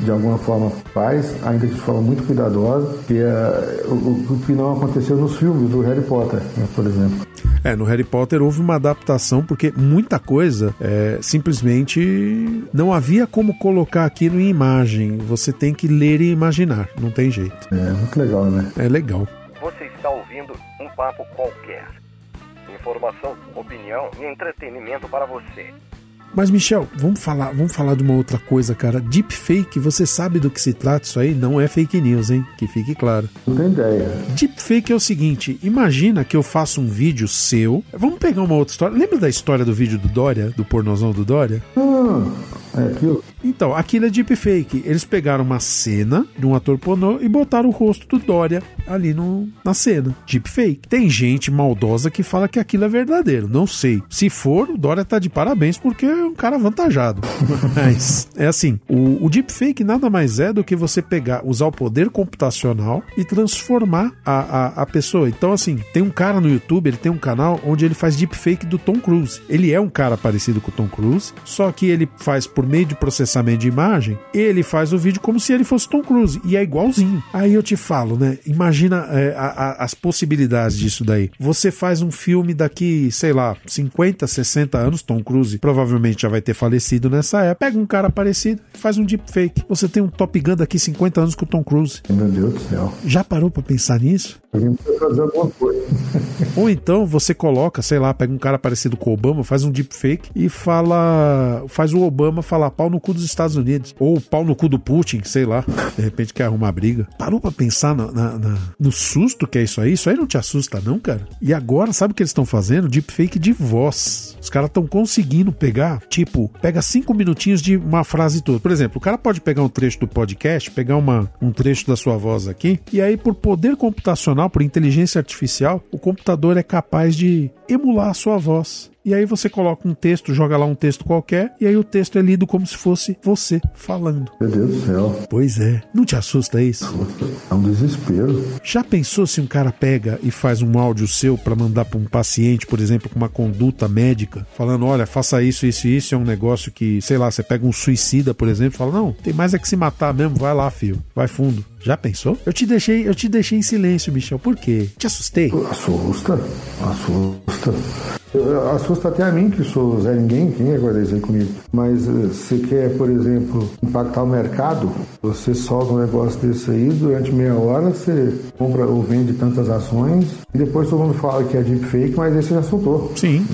de 0.00 0.10
alguma 0.10 0.36
forma 0.36 0.70
faz, 0.92 1.34
ainda 1.42 1.66
que 1.66 1.72
de 1.74 1.80
forma 1.80 2.02
muito 2.02 2.22
cuidadosa, 2.24 2.98
que 3.06 3.16
é 3.16 3.82
o, 3.86 3.94
o- 3.94 4.40
que 4.44 4.52
não 4.52 4.72
aconteceu 4.76 5.16
nos 5.16 5.36
filmes 5.38 5.70
do 5.70 5.80
Harry 5.80 6.02
Potter, 6.02 6.38
né, 6.54 6.66
por 6.74 6.84
exemplo. 6.86 7.26
É, 7.64 7.74
no 7.74 7.84
Harry 7.84 8.04
Potter 8.04 8.42
houve 8.42 8.60
uma 8.60 8.74
adaptação 8.76 9.42
porque 9.42 9.72
muita 9.74 10.18
coisa 10.18 10.74
é, 10.78 11.18
simplesmente 11.22 12.62
não 12.72 12.92
havia 12.92 13.26
como 13.26 13.58
colocar 13.58 14.04
aquilo 14.04 14.38
em 14.38 14.48
imagem. 14.50 15.16
Você 15.26 15.52
tem 15.52 15.72
que 15.72 15.88
ler 15.88 16.20
e 16.20 16.30
imaginar, 16.30 16.88
não 17.00 17.10
tem 17.10 17.30
jeito. 17.30 17.56
É 17.72 17.90
muito 17.92 18.18
legal, 18.20 18.44
né? 18.46 18.70
É 18.78 18.88
legal. 18.88 19.26
Você 19.62 19.84
está 19.96 20.10
ouvindo 20.10 20.52
papo 20.96 21.24
qualquer. 21.36 21.86
Informação, 22.74 23.36
opinião 23.54 24.10
e 24.18 24.24
entretenimento 24.24 25.08
para 25.08 25.26
você. 25.26 25.72
Mas 26.34 26.50
Michel, 26.50 26.86
vamos 26.94 27.22
falar, 27.22 27.52
vamos 27.52 27.74
falar 27.74 27.94
de 27.94 28.02
uma 28.02 28.14
outra 28.14 28.38
coisa, 28.38 28.74
cara. 28.74 29.00
Deepfake, 29.00 29.78
você 29.78 30.04
sabe 30.04 30.38
do 30.38 30.50
que 30.50 30.60
se 30.60 30.74
trata 30.74 31.06
isso 31.06 31.18
aí? 31.18 31.34
Não 31.34 31.60
é 31.60 31.68
fake 31.68 32.00
news, 32.00 32.30
hein? 32.30 32.44
Que 32.58 32.66
fique 32.66 32.94
claro. 32.94 33.28
Não 33.46 33.56
tem 33.56 33.68
ideia. 33.68 34.08
Deepfake 34.38 34.92
é 34.92 34.94
o 34.94 35.00
seguinte: 35.00 35.58
imagina 35.62 36.24
que 36.24 36.36
eu 36.36 36.42
faço 36.42 36.80
um 36.80 36.88
vídeo 36.88 37.26
seu. 37.28 37.82
Vamos 37.92 38.18
pegar 38.18 38.42
uma 38.42 38.54
outra 38.54 38.72
história. 38.72 38.98
Lembra 38.98 39.18
da 39.18 39.28
história 39.28 39.64
do 39.64 39.72
vídeo 39.72 39.98
do 39.98 40.08
Dória, 40.08 40.50
do 40.50 40.64
pornozão 40.64 41.12
do 41.12 41.24
Dória? 41.24 41.62
Ah, 41.76 42.30
é 42.76 42.92
aquilo. 42.92 43.24
Então, 43.42 43.74
aquilo 43.74 44.06
é 44.06 44.10
deepfake. 44.10 44.82
Eles 44.84 45.04
pegaram 45.04 45.44
uma 45.44 45.60
cena 45.60 46.26
de 46.38 46.46
um 46.46 46.54
ator 46.54 46.78
pornô 46.78 47.18
e 47.20 47.28
botaram 47.28 47.68
o 47.68 47.72
rosto 47.72 48.06
do 48.06 48.24
Dória 48.24 48.62
ali 48.86 49.14
no, 49.14 49.48
na 49.64 49.74
cena. 49.74 50.14
Deepfake. 50.26 50.88
Tem 50.88 51.08
gente 51.08 51.50
maldosa 51.50 52.10
que 52.10 52.22
fala 52.22 52.48
que 52.48 52.58
aquilo 52.58 52.84
é 52.84 52.88
verdadeiro. 52.88 53.48
Não 53.48 53.66
sei. 53.66 54.02
Se 54.08 54.28
for, 54.28 54.70
o 54.70 54.78
Dória 54.78 55.04
tá 55.04 55.18
de 55.18 55.28
parabéns 55.28 55.78
porque 55.78 56.06
é 56.06 56.24
um 56.24 56.34
cara 56.34 56.56
avantajado. 56.56 57.22
Mas 57.74 58.28
é 58.36 58.46
assim: 58.46 58.78
o, 58.88 59.24
o 59.24 59.30
deepfake 59.30 59.84
nada 59.84 60.10
mais 60.10 60.40
é 60.40 60.52
do 60.52 60.64
que 60.64 60.76
você 60.76 61.00
pegar, 61.00 61.42
usar 61.44 61.66
o 61.66 61.72
poder 61.72 62.10
computacional 62.10 63.02
e 63.16 63.24
transformar 63.24 64.12
a, 64.24 64.40
a, 64.40 64.66
a 64.82 64.86
pessoa. 64.86 65.28
Então, 65.28 65.52
assim, 65.52 65.78
tem 65.92 66.02
um 66.02 66.10
cara 66.10 66.40
no 66.40 66.48
YouTube, 66.48 66.88
ele 66.88 66.96
tem 66.96 67.12
um 67.12 67.18
canal 67.18 67.60
onde 67.64 67.84
ele 67.84 67.94
faz 67.94 68.16
deepfake 68.16 68.66
do 68.66 68.78
Tom 68.78 68.98
Cruise. 68.98 69.40
Ele 69.48 69.72
é 69.72 69.80
um 69.80 69.88
cara 69.88 70.16
parecido 70.16 70.60
com 70.60 70.70
o 70.70 70.74
Tom 70.74 70.88
Cruise, 70.88 71.32
só 71.44 71.70
que 71.72 71.86
ele 71.86 72.08
faz 72.16 72.46
por 72.46 72.65
meio 72.66 72.84
de 72.86 72.94
processamento 72.94 73.58
de 73.58 73.68
imagem, 73.68 74.18
ele 74.34 74.62
faz 74.62 74.92
o 74.92 74.98
vídeo 74.98 75.20
como 75.20 75.40
se 75.40 75.52
ele 75.52 75.64
fosse 75.64 75.88
Tom 75.88 76.02
Cruise 76.02 76.40
e 76.44 76.56
é 76.56 76.62
igualzinho. 76.62 77.22
Aí 77.32 77.54
eu 77.54 77.62
te 77.62 77.76
falo, 77.76 78.16
né? 78.18 78.38
Imagina 78.46 78.66
imagina 78.66 79.06
é, 79.12 79.34
a- 79.36 79.46
a- 79.46 79.84
as 79.84 79.94
possibilidades 79.94 80.76
disso 80.76 81.04
daí. 81.04 81.30
Você 81.38 81.70
faz 81.70 82.02
um 82.02 82.10
filme 82.10 82.52
daqui, 82.52 83.10
sei 83.12 83.32
lá, 83.32 83.56
50, 83.66 84.26
60 84.26 84.76
anos, 84.78 85.02
Tom 85.02 85.22
Cruise 85.22 85.56
provavelmente 85.58 86.22
já 86.22 86.28
vai 86.28 86.40
ter 86.40 86.52
falecido 86.54 87.08
nessa 87.08 87.42
época. 87.42 87.66
Pega 87.66 87.78
um 87.78 87.86
cara 87.86 88.10
parecido 88.10 88.60
e 88.74 88.78
faz 88.78 88.98
um 88.98 89.04
deepfake. 89.04 89.62
Você 89.68 89.88
tem 89.88 90.02
um 90.02 90.08
Top 90.08 90.38
Gun 90.40 90.56
daqui 90.56 90.78
50 90.78 91.20
anos 91.20 91.34
com 91.34 91.44
o 91.44 91.48
Tom 91.48 91.62
Cruise. 91.62 92.00
Meu 92.10 92.28
Deus 92.28 92.54
do 92.54 92.60
céu. 92.60 92.92
Já 93.04 93.22
parou 93.22 93.50
pra 93.50 93.62
pensar 93.62 94.00
nisso? 94.00 94.40
Alguém 94.52 94.74
precisa 94.74 94.98
fazer 94.98 95.20
alguma 95.20 95.50
coisa. 95.50 95.82
Ou 96.56 96.68
então 96.70 97.06
você 97.06 97.34
coloca, 97.34 97.82
sei 97.82 97.98
lá, 97.98 98.12
pega 98.14 98.32
um 98.32 98.38
cara 98.38 98.58
parecido 98.58 98.96
com 98.96 99.10
o 99.10 99.14
Obama, 99.14 99.44
faz 99.44 99.62
um 99.64 99.70
deepfake 99.70 100.30
e 100.34 100.48
fala. 100.48 101.64
faz 101.68 101.92
o 101.92 102.00
Obama 102.02 102.42
falar 102.42 102.55
pau 102.70 102.88
no 102.90 102.98
cu 103.00 103.12
dos 103.14 103.24
Estados 103.24 103.56
Unidos. 103.56 103.94
Ou 103.98 104.20
pau 104.20 104.44
no 104.44 104.56
cu 104.56 104.68
do 104.68 104.78
Putin, 104.78 105.20
sei 105.24 105.44
lá. 105.44 105.64
De 105.96 106.02
repente 106.02 106.32
quer 106.34 106.44
arrumar 106.44 106.72
briga. 106.72 107.06
Parou 107.18 107.40
pra 107.40 107.50
pensar 107.50 107.94
na- 107.94 108.10
na- 108.10 108.38
na- 108.38 108.58
no 108.78 108.90
susto 108.92 109.46
que 109.46 109.58
é 109.58 109.62
isso 109.62 109.80
aí? 109.80 109.92
Isso 109.92 110.08
aí 110.10 110.16
não 110.16 110.26
te 110.26 110.36
assusta, 110.38 110.80
não, 110.84 110.98
cara? 110.98 111.26
E 111.40 111.52
agora, 111.52 111.92
sabe 111.92 112.12
o 112.12 112.14
que 112.14 112.22
eles 112.22 112.30
estão 112.30 112.44
fazendo? 112.46 112.88
Deepfake 112.88 113.38
de 113.38 113.52
voz. 113.52 114.36
Os 114.40 114.48
caras 114.50 114.68
estão 114.68 114.86
conseguindo 114.86 115.52
pegar, 115.52 116.00
tipo, 116.08 116.50
pega 116.60 116.80
cinco 116.82 117.12
minutinhos 117.14 117.60
de 117.60 117.76
uma 117.76 118.04
frase 118.04 118.42
toda. 118.42 118.58
Por 118.60 118.70
exemplo, 118.70 118.98
o 118.98 119.00
cara 119.00 119.18
pode 119.18 119.40
pegar 119.40 119.62
um 119.62 119.68
trecho 119.68 120.00
do 120.00 120.06
podcast, 120.08 120.70
pegar 120.70 120.96
uma, 120.96 121.30
um 121.40 121.50
trecho 121.52 121.86
da 121.86 121.96
sua 121.96 122.16
voz 122.16 122.46
aqui, 122.48 122.78
e 122.92 123.00
aí, 123.00 123.16
por 123.16 123.34
poder 123.34 123.76
computacional, 123.76 124.48
por 124.48 124.62
inteligência 124.62 125.18
artificial, 125.18 125.82
o 125.90 125.98
computador 125.98 126.56
é 126.56 126.62
capaz 126.62 127.16
de 127.16 127.50
emular 127.68 128.08
a 128.10 128.14
sua 128.14 128.36
voz. 128.38 128.90
E 129.06 129.14
aí 129.14 129.24
você 129.24 129.48
coloca 129.48 129.88
um 129.88 129.94
texto, 129.94 130.34
joga 130.34 130.56
lá 130.56 130.66
um 130.66 130.74
texto 130.74 131.04
qualquer, 131.04 131.54
e 131.60 131.66
aí 131.68 131.76
o 131.76 131.84
texto 131.84 132.18
é 132.18 132.22
lido 132.22 132.44
como 132.44 132.66
se 132.66 132.76
fosse 132.76 133.16
você 133.22 133.60
falando. 133.72 134.32
Meu 134.40 134.50
Deus 134.50 134.68
do 134.68 134.84
céu. 134.84 135.22
Pois 135.30 135.60
é. 135.60 135.80
Não 135.94 136.04
te 136.04 136.16
assusta 136.16 136.60
isso? 136.60 136.92
É 137.48 137.54
um 137.54 137.62
desespero. 137.62 138.44
Já 138.64 138.82
pensou 138.82 139.24
se 139.24 139.40
um 139.40 139.46
cara 139.46 139.70
pega 139.70 140.18
e 140.24 140.32
faz 140.32 140.60
um 140.60 140.76
áudio 140.76 141.06
seu 141.06 141.38
pra 141.38 141.54
mandar 141.54 141.84
pra 141.84 142.00
um 142.00 142.04
paciente, 142.04 142.66
por 142.66 142.80
exemplo, 142.80 143.08
com 143.08 143.14
uma 143.14 143.28
conduta 143.28 143.86
médica, 143.86 144.44
falando: 144.56 144.84
olha, 144.84 145.06
faça 145.06 145.40
isso, 145.40 145.66
isso 145.66 145.86
e 145.86 145.96
isso, 145.96 146.12
é 146.12 146.18
um 146.18 146.24
negócio 146.24 146.72
que, 146.72 147.00
sei 147.00 147.16
lá, 147.16 147.30
você 147.30 147.44
pega 147.44 147.64
um 147.64 147.72
suicida, 147.72 148.34
por 148.34 148.48
exemplo, 148.48 148.74
e 148.74 148.78
fala: 148.78 148.90
não, 148.90 149.12
tem 149.12 149.32
mais 149.32 149.54
é 149.54 149.58
que 149.60 149.68
se 149.68 149.76
matar 149.76 150.12
mesmo, 150.12 150.34
vai 150.34 150.52
lá, 150.52 150.68
filho, 150.68 151.00
vai 151.14 151.28
fundo. 151.28 151.64
Já 151.86 151.96
pensou? 151.96 152.36
Eu 152.44 152.52
te 152.52 152.66
deixei, 152.66 153.06
eu 153.08 153.14
te 153.14 153.28
deixei 153.28 153.58
em 153.58 153.62
silêncio, 153.62 154.12
Michel. 154.12 154.40
Por 154.40 154.56
quê? 154.56 154.88
Te 154.98 155.06
assustei? 155.06 155.52
Assusta, 155.70 156.34
assusta. 156.82 157.72
Eu- 158.34 158.70
Assusta 158.72 159.08
até 159.08 159.22
a 159.22 159.30
mim, 159.30 159.48
que 159.50 159.62
sou 159.62 160.00
Zé 160.02 160.12
Ninguém, 160.14 160.50
quem 160.50 160.66
ia 160.66 160.78
guardar 160.78 161.02
isso 161.04 161.14
aí 161.14 161.20
comigo. 161.20 161.48
Mas 161.72 162.06
eh, 162.08 162.28
se 162.34 162.58
quer, 162.58 162.90
por 162.98 163.08
exemplo, 163.08 163.70
impactar 163.80 164.24
o 164.24 164.26
mercado, 164.26 164.90
você 165.22 165.54
solta 165.54 165.92
um 165.92 165.98
negócio 166.00 166.40
desse 166.40 166.70
aí, 166.72 166.88
durante 166.88 167.32
meia 167.32 167.54
hora 167.54 167.90
você 167.90 168.34
compra 168.58 168.84
ou 168.84 169.00
vende 169.02 169.32
tantas 169.34 169.70
ações, 169.70 170.26
e 170.52 170.58
depois 170.58 170.90
todo 170.90 171.04
mundo 171.04 171.14
fala 171.14 171.44
que 171.44 171.56
é 171.56 171.62
deepfake, 171.62 172.14
mas 172.16 172.34
você 172.34 172.52
já 172.54 172.62
soltou. 172.64 173.12
Sim. 173.14 173.46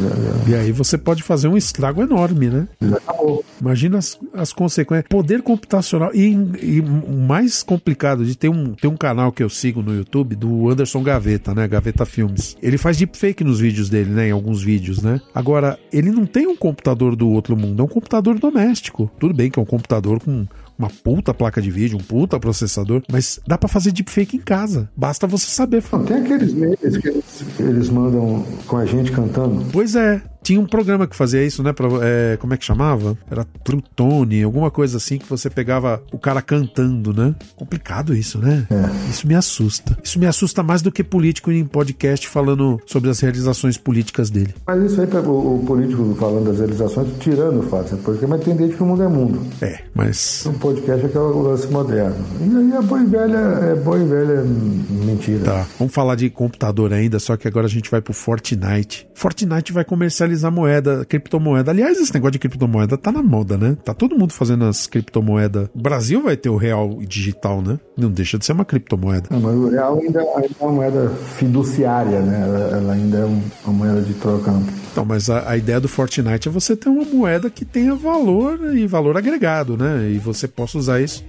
Já, 0.47 0.51
E 0.51 0.55
aí 0.59 0.73
você 0.73 0.97
pode 0.97 1.23
fazer 1.23 1.49
um 1.49 1.57
estrago 1.57 2.03
enorme, 2.03 2.49
né? 2.49 2.67
já 2.81 2.97
acabou. 2.97 3.45
Imagina 3.63 3.99
as, 3.99 4.19
as 4.35 4.53
consequências. 4.53 5.07
Poder 5.09 5.41
computacional. 5.41 6.11
E, 6.13 6.35
o 6.81 7.13
mais 7.13 7.63
complicado 7.63 8.25
de 8.25 8.37
ter 8.37 8.49
um, 8.49 8.75
ter 8.75 8.89
um 8.89 8.97
canal 8.97 9.31
que 9.31 9.43
eu 9.43 9.49
sigo 9.49 9.81
no 9.81 9.95
YouTube 9.95 10.35
do 10.35 10.69
Anderson 10.69 11.01
Gaveta, 11.03 11.55
né? 11.55 11.69
Gaveta 11.69 12.05
Filmes. 12.05 12.57
Ele 12.61 12.77
faz 12.77 12.97
deepfake 12.97 13.45
nos 13.45 13.61
vídeos 13.61 13.89
dele, 13.89 14.11
né? 14.11 14.29
Em 14.29 14.33
alguns 14.33 14.63
vídeos, 14.63 15.01
né? 15.01 15.21
Agora, 15.33 15.79
ele 15.93 16.11
não 16.11 16.27
tem 16.27 16.49
um 16.49 16.57
computador 16.57 17.15
do 17.15 17.29
outro 17.29 17.57
mundo, 17.57 17.81
é 17.81 17.85
um 17.85 17.89
computador 17.89 18.37
doméstico. 18.39 19.09
Tudo 19.21 19.33
bem 19.33 19.49
que 19.49 19.59
é 19.59 19.63
um 19.63 19.67
computador 19.67 20.21
com 20.21 20.45
uma 20.77 20.91
puta 20.91 21.33
placa 21.33 21.63
de 21.63 21.71
vídeo, 21.71 21.97
um 21.97 22.03
puta 22.03 22.41
processador, 22.41 23.03
mas 23.11 23.39
dá 23.47 23.57
pra 23.57 23.69
fazer 23.69 23.93
deepfake 23.93 24.37
em 24.37 24.41
casa. 24.41 24.91
Basta 24.97 25.27
você 25.27 25.47
saber. 25.47 25.85
Não, 25.93 26.05
tem 26.05 26.17
aqueles 26.17 26.53
memes 26.53 26.97
que 26.97 27.09
eles, 27.09 27.61
eles 27.61 27.89
mandam 27.89 28.45
com 28.67 28.77
a 28.77 28.85
gente 28.85 29.13
cantando. 29.13 29.65
Pois 29.73 29.95
é, 29.95 30.21
tinha 30.43 30.61
um 30.61 30.67
programa 30.67 31.07
que 31.07 31.15
fazia 31.15 31.45
isso, 31.45 31.63
né? 31.63 31.73
Pra, 31.73 31.87
é, 32.03 32.37
como 32.37 32.53
é 32.55 32.57
que 32.57 32.65
chamava? 32.65 33.17
Era 33.31 33.45
Trutone, 33.65 34.43
alguma 34.43 34.71
coisa 34.71 34.97
assim, 34.97 35.19
que 35.19 35.29
você 35.29 35.49
pegava 35.49 36.03
o 36.13 36.19
cara 36.19 36.43
cantando, 36.43 37.13
né? 37.13 37.35
Complicado 37.57 38.15
isso, 38.15 38.39
né? 38.39 38.67
Isso 39.09 39.27
me 39.27 39.35
assusta. 39.35 39.97
Isso 40.03 40.19
me 40.19 40.27
assusta 40.27 40.63
mais 40.63 40.83
do 40.83 40.91
que 40.91 41.05
político 41.05 41.51
em 41.51 41.65
podcast 41.65 42.29
falando 42.29 42.81
sobre 42.87 43.11
as 43.11 43.21
realizações 43.21 43.79
políticas 43.79 44.31
dele. 44.31 44.55
Mas 44.67 44.91
isso 44.91 45.01
aí, 45.01 45.07
o, 45.07 45.57
o 45.57 45.65
político 45.65 46.15
falando 46.19 46.47
das 46.47 46.59
realizações, 46.59 47.09
tirando 47.21 47.61
o 47.61 47.63
fato, 47.63 47.97
porque 47.99 48.27
mas 48.27 48.43
tem 48.43 48.57
desde 48.57 48.77
que 48.77 48.83
o 48.83 48.87
mundo 48.87 49.03
é 49.03 49.09
mundo. 49.09 49.47
É, 49.61 49.81
mas. 49.95 50.45
Um 50.47 50.55
podcast 50.55 51.07
é 51.07 51.09
que 51.09 51.17
é 51.17 51.21
o 51.21 51.43
lance 51.43 51.69
moderno. 51.69 52.17
E 52.41 52.57
aí 52.57 52.77
a 52.77 52.83
boa 52.83 53.01
e 53.01 53.07
velha 53.07 53.37
é 53.37 53.75
boa 53.77 53.99
e 53.99 54.05
velha 54.05 54.43
mentira. 54.43 55.45
Tá, 55.45 55.67
vamos 55.79 55.95
falar 55.95 56.17
de 56.17 56.29
computador 56.31 56.93
ainda, 56.93 57.19
só 57.19 57.37
que 57.37 57.47
agora 57.47 57.67
a 57.67 57.71
gente 57.71 57.91
vai 57.91 58.01
pro 58.01 58.13
Fortnite. 58.13 59.07
Fortnite 59.15 59.73
vai 59.73 59.85
comercializar 59.85 60.32
moeda, 60.51 61.05
criptomoeda. 61.05 61.71
Aliás, 61.71 61.99
esse 62.01 62.13
negócio 62.15 62.33
de 62.33 62.39
criptomoeda 62.39 62.97
tá 62.97 63.11
na 63.13 63.23
moda, 63.23 63.57
né? 63.57 63.77
Tá 63.85 63.93
todo 63.95 64.17
mundo 64.19 64.33
fazendo 64.33 64.65
as 64.65 64.87
criptomoedas. 64.87 65.69
O 65.75 65.81
Brasil 65.81 66.23
vai 66.23 66.37
ter 66.37 66.49
o 66.49 66.57
real 66.57 66.99
digital, 67.07 67.61
né? 67.63 67.79
Não 67.97 68.11
deixa 68.11 68.39
de 68.39 68.45
ser 68.45 68.53
uma 68.53 68.65
criptomoeda. 68.65 69.29
Não, 69.31 69.41
mas 69.41 69.55
o 69.55 69.69
real 69.69 69.99
ainda, 70.01 70.21
ainda 70.21 70.49
é 70.61 70.65
uma 70.65 70.73
moeda 70.73 71.09
fiduciária, 71.39 72.21
né? 72.21 72.43
Ela, 72.43 72.59
ela 72.77 72.93
ainda 72.95 73.19
é 73.19 73.25
um- 73.25 73.43
uma 73.65 73.73
moeda 73.73 74.01
de 74.03 74.15
troca. 74.15 74.53
Então, 74.93 75.05
mas 75.05 75.29
a, 75.31 75.51
a 75.51 75.57
ideia 75.57 75.81
do 75.81 75.89
Fortnite 75.89 76.49
é 76.49 76.51
você 76.51 76.77
ter 76.77 76.89
uma 76.89 77.05
moeda 77.05 77.49
que 77.51 77.65
tenha 77.65 77.95
valor 77.95 78.75
e 78.77 78.87
valor 78.87 79.17
agregado, 79.17 79.77
né? 79.77 80.11
E 80.11 80.19
você 80.19 80.47
possa 80.47 80.79
usar 80.79 81.01
isso. 81.01 81.25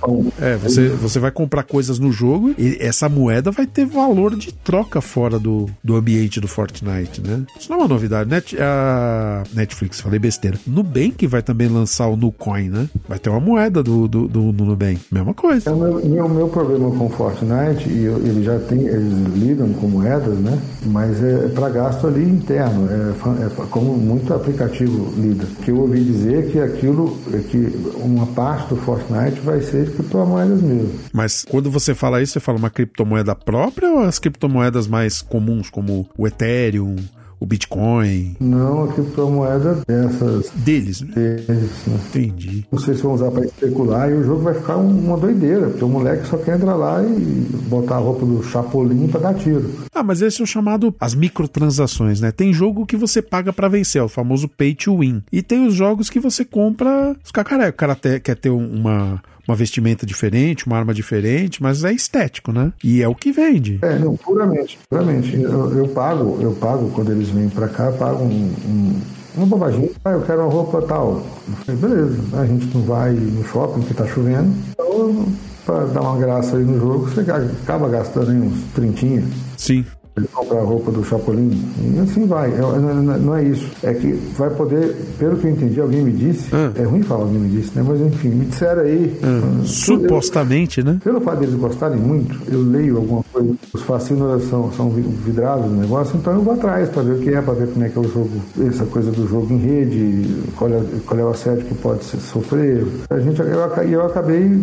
Pão. 0.00 0.32
É, 0.40 0.56
você, 0.56 0.88
você 0.88 1.18
vai 1.18 1.30
comprar 1.30 1.62
coisas 1.64 1.98
no 1.98 2.12
jogo 2.12 2.54
e 2.58 2.76
essa 2.80 3.08
moeda 3.08 3.50
vai 3.50 3.66
ter 3.66 3.84
valor 3.84 4.36
de 4.36 4.52
troca 4.52 5.00
fora 5.00 5.38
do, 5.38 5.68
do 5.82 5.96
ambiente 5.96 6.40
do 6.40 6.46
Fortnite, 6.48 7.20
né? 7.20 7.42
Isso 7.58 7.68
não 7.70 7.78
é 7.78 7.80
uma 7.82 7.88
novidade. 7.88 8.28
Net, 8.32 8.56
a 8.58 9.42
Netflix, 9.52 10.00
falei 10.00 10.18
besteira. 10.18 10.56
Nubank 10.66 11.26
vai 11.26 11.42
também 11.42 11.68
lançar 11.68 12.06
o 12.08 12.16
Nucoin, 12.16 12.70
né? 12.70 12.88
Vai 13.06 13.18
ter 13.18 13.28
uma 13.28 13.40
moeda 13.40 13.82
do, 13.82 14.08
do, 14.08 14.26
do, 14.26 14.52
do 14.52 14.64
Nubank. 14.64 15.00
Mesma 15.12 15.34
coisa. 15.34 15.68
É 15.68 15.72
o 15.72 15.76
meu, 15.76 16.02
meu, 16.06 16.28
meu 16.30 16.48
problema 16.48 16.90
com 16.92 17.06
o 17.06 17.10
Fortnite, 17.10 17.90
e 17.90 18.04
eu- 18.04 18.16
ele 18.26 18.42
já 18.42 18.58
tem, 18.60 18.80
eles 18.86 19.12
lidam 19.34 19.74
com 19.74 19.86
moedas, 19.86 20.38
né? 20.38 20.58
Mas 20.86 21.22
é 21.22 21.48
para 21.48 21.68
gasto 21.68 22.06
ali 22.06 22.22
interno, 22.22 22.88
é, 22.90 23.44
é 23.46 23.66
como 23.66 23.98
muito 23.98 24.32
aplicativo 24.32 25.12
lida. 25.20 25.44
Que 25.62 25.70
eu 25.70 25.80
ouvi 25.80 26.02
dizer 26.02 26.50
que 26.50 26.58
aquilo, 26.58 27.18
é 27.34 27.38
que 27.38 27.58
uma 27.96 28.26
parte 28.28 28.70
do 28.70 28.76
Fortnite 28.76 29.40
vai 29.44 29.60
ser 29.60 29.90
criptomoedas 29.92 30.62
mesmo. 30.62 30.90
Mas 31.12 31.44
quando 31.48 31.70
você 31.70 31.94
fala 31.94 32.22
isso, 32.22 32.32
você 32.32 32.40
fala 32.40 32.56
uma 32.56 32.70
criptomoeda 32.70 33.34
própria 33.34 33.90
ou 33.90 33.98
as 34.00 34.18
criptomoedas 34.18 34.86
mais 34.86 35.20
comuns, 35.20 35.68
como 35.68 36.08
o 36.16 36.26
Ethereum, 36.26 36.96
o 37.42 37.46
Bitcoin? 37.46 38.36
Não 38.40 38.84
a 38.84 38.88
criptomoeda 38.88 39.78
dessas 39.86 40.50
Deles, 40.50 41.00
né? 41.02 41.12
deles, 41.14 41.70
né? 41.86 41.98
Entendi. 42.08 42.66
Não 42.70 42.78
sei 42.78 42.94
se 42.94 43.02
vão 43.02 43.14
usar 43.14 43.30
para 43.30 43.44
especular 43.44 44.10
e 44.10 44.14
o 44.14 44.24
jogo 44.24 44.42
vai 44.42 44.54
ficar 44.54 44.76
um- 44.76 44.98
uma 45.06 45.16
doideira, 45.16 45.68
porque 45.68 45.84
o 45.84 45.88
moleque 45.88 46.26
só 46.26 46.36
quer 46.36 46.56
entrar 46.56 46.76
lá 46.76 47.02
e 47.02 47.46
botar 47.68 47.96
a 47.96 47.98
roupa 47.98 48.24
do 48.24 48.42
Chapolin 48.42 49.08
para 49.08 49.20
dar 49.20 49.34
tiro. 49.34 49.70
Ah, 49.94 50.02
mas 50.02 50.22
esse 50.22 50.40
é 50.40 50.44
o 50.44 50.46
chamado 50.46 50.94
as 51.00 51.14
microtransações, 51.14 52.20
né? 52.20 52.30
Tem 52.30 52.52
jogo 52.52 52.86
que 52.86 52.96
você 52.96 53.20
paga 53.20 53.52
pra 53.52 53.68
vencer, 53.68 54.00
é 54.00 54.04
o 54.04 54.08
famoso 54.08 54.48
pay 54.48 54.74
to 54.74 54.98
win. 54.98 55.22
E 55.32 55.42
tem 55.42 55.66
os 55.66 55.74
jogos 55.74 56.08
que 56.08 56.20
você 56.20 56.44
compra 56.44 57.14
os 57.24 57.30
cacaré. 57.30 57.68
O 57.68 57.72
cara 57.72 57.94
quer 57.96 58.36
ter 58.36 58.50
um- 58.50 58.72
uma, 58.72 59.22
uma 59.46 59.56
vestimenta 59.56 60.06
diferente, 60.06 60.66
uma 60.66 60.76
arma 60.76 60.94
diferente, 60.94 61.62
mas 61.62 61.84
é 61.84 61.92
estético, 61.92 62.52
né? 62.52 62.72
E 62.82 63.02
é 63.02 63.08
o 63.08 63.14
que 63.14 63.32
vende. 63.32 63.78
É, 63.82 63.98
não, 63.98 64.16
puramente, 64.16 64.78
puramente. 64.88 65.34
Eu, 65.40 65.78
eu 65.78 65.88
pago, 65.88 66.38
eu 66.40 66.52
pago 66.52 66.90
quando 66.90 67.12
eles 67.12 67.28
vêm 67.28 67.48
pra 67.48 67.68
cá, 67.68 67.86
eu 67.86 67.92
pago 67.94 68.24
um, 68.24 68.54
um, 68.66 69.00
uma 69.36 69.46
bobaginha. 69.46 69.90
Ah, 70.04 70.10
eu 70.10 70.22
quero 70.22 70.42
uma 70.42 70.50
roupa 70.50 70.82
tal. 70.82 71.24
Eu 71.48 71.54
falei, 71.64 71.80
beleza, 71.80 72.18
a 72.38 72.46
gente 72.46 72.66
não 72.74 72.82
vai 72.82 73.12
no 73.12 73.44
shopping 73.44 73.80
porque 73.80 73.94
tá 73.94 74.06
chovendo. 74.06 74.52
Então, 74.70 75.26
pra 75.64 75.84
dar 75.86 76.02
uma 76.02 76.18
graça 76.18 76.56
aí 76.56 76.64
no 76.64 76.78
jogo, 76.78 77.08
você 77.08 77.20
acaba 77.30 77.88
gastando 77.88 78.30
aí 78.30 78.38
uns 78.38 78.62
trintinha. 78.74 79.24
Sim. 79.56 79.84
Ele 80.14 80.28
compra 80.28 80.58
a 80.58 80.62
roupa 80.62 80.90
do 80.90 81.02
Chapolin 81.02 81.50
e 81.94 81.98
assim 82.00 82.26
vai. 82.26 82.52
É- 82.52 82.58
não, 82.58 83.02
não- 83.18 83.34
é 83.34 83.44
isso. 83.44 83.66
É 83.82 83.94
que 83.94 84.12
vai 84.36 84.50
poder, 84.50 84.94
pelo 85.18 85.36
que 85.38 85.46
eu 85.46 85.50
entendi, 85.52 85.80
alguém 85.80 86.02
me 86.02 86.12
disse. 86.12 86.50
É 86.74 86.82
ruim 86.82 87.02
falar 87.02 87.22
alguém 87.22 87.38
me 87.40 87.48
disse, 87.48 87.74
né? 87.74 87.82
Mas 87.86 87.98
enfim, 88.00 88.28
me 88.28 88.44
disseram 88.44 88.82
aí. 88.82 89.18
ah, 89.22 89.62
Supostamente, 89.64 90.82
né? 90.82 90.98
pelo 91.02 91.20
fato 91.20 91.40
deles 91.40 91.54
gostarem 91.54 91.96
muito, 91.98 92.38
eu 92.50 92.60
leio 92.62 92.98
alguma 92.98 93.24
coisa. 93.32 93.54
Os 93.72 93.82
fascínoras 93.82 94.42
são, 94.50 94.70
são 94.72 94.90
vi- 94.90 95.00
vidrados 95.02 95.70
no 95.70 95.78
negócio, 95.80 96.16
então 96.16 96.34
eu 96.34 96.42
vou 96.42 96.54
atrás 96.54 96.88
para 96.90 97.02
ver 97.02 97.12
o 97.12 97.18
que 97.20 97.30
é, 97.30 97.40
para 97.40 97.54
ver 97.54 97.68
como 97.68 97.84
é 97.84 97.88
que 97.88 97.96
é 97.96 98.00
o 98.00 98.08
jogo, 98.08 98.30
essa 98.68 98.84
coisa 98.84 99.10
do 99.10 99.26
jogo 99.26 99.52
em 99.54 99.58
rede, 99.58 100.36
qual 100.56 100.70
é, 100.70 100.82
qual 101.06 101.20
é 101.20 101.24
o 101.24 101.28
assédio 101.30 101.64
que 101.64 101.74
pode 101.74 102.04
sofrer. 102.04 102.84
A 103.08 103.18
gente, 103.18 103.40
eu, 103.40 103.46
eu 103.46 104.04
acabei 104.04 104.60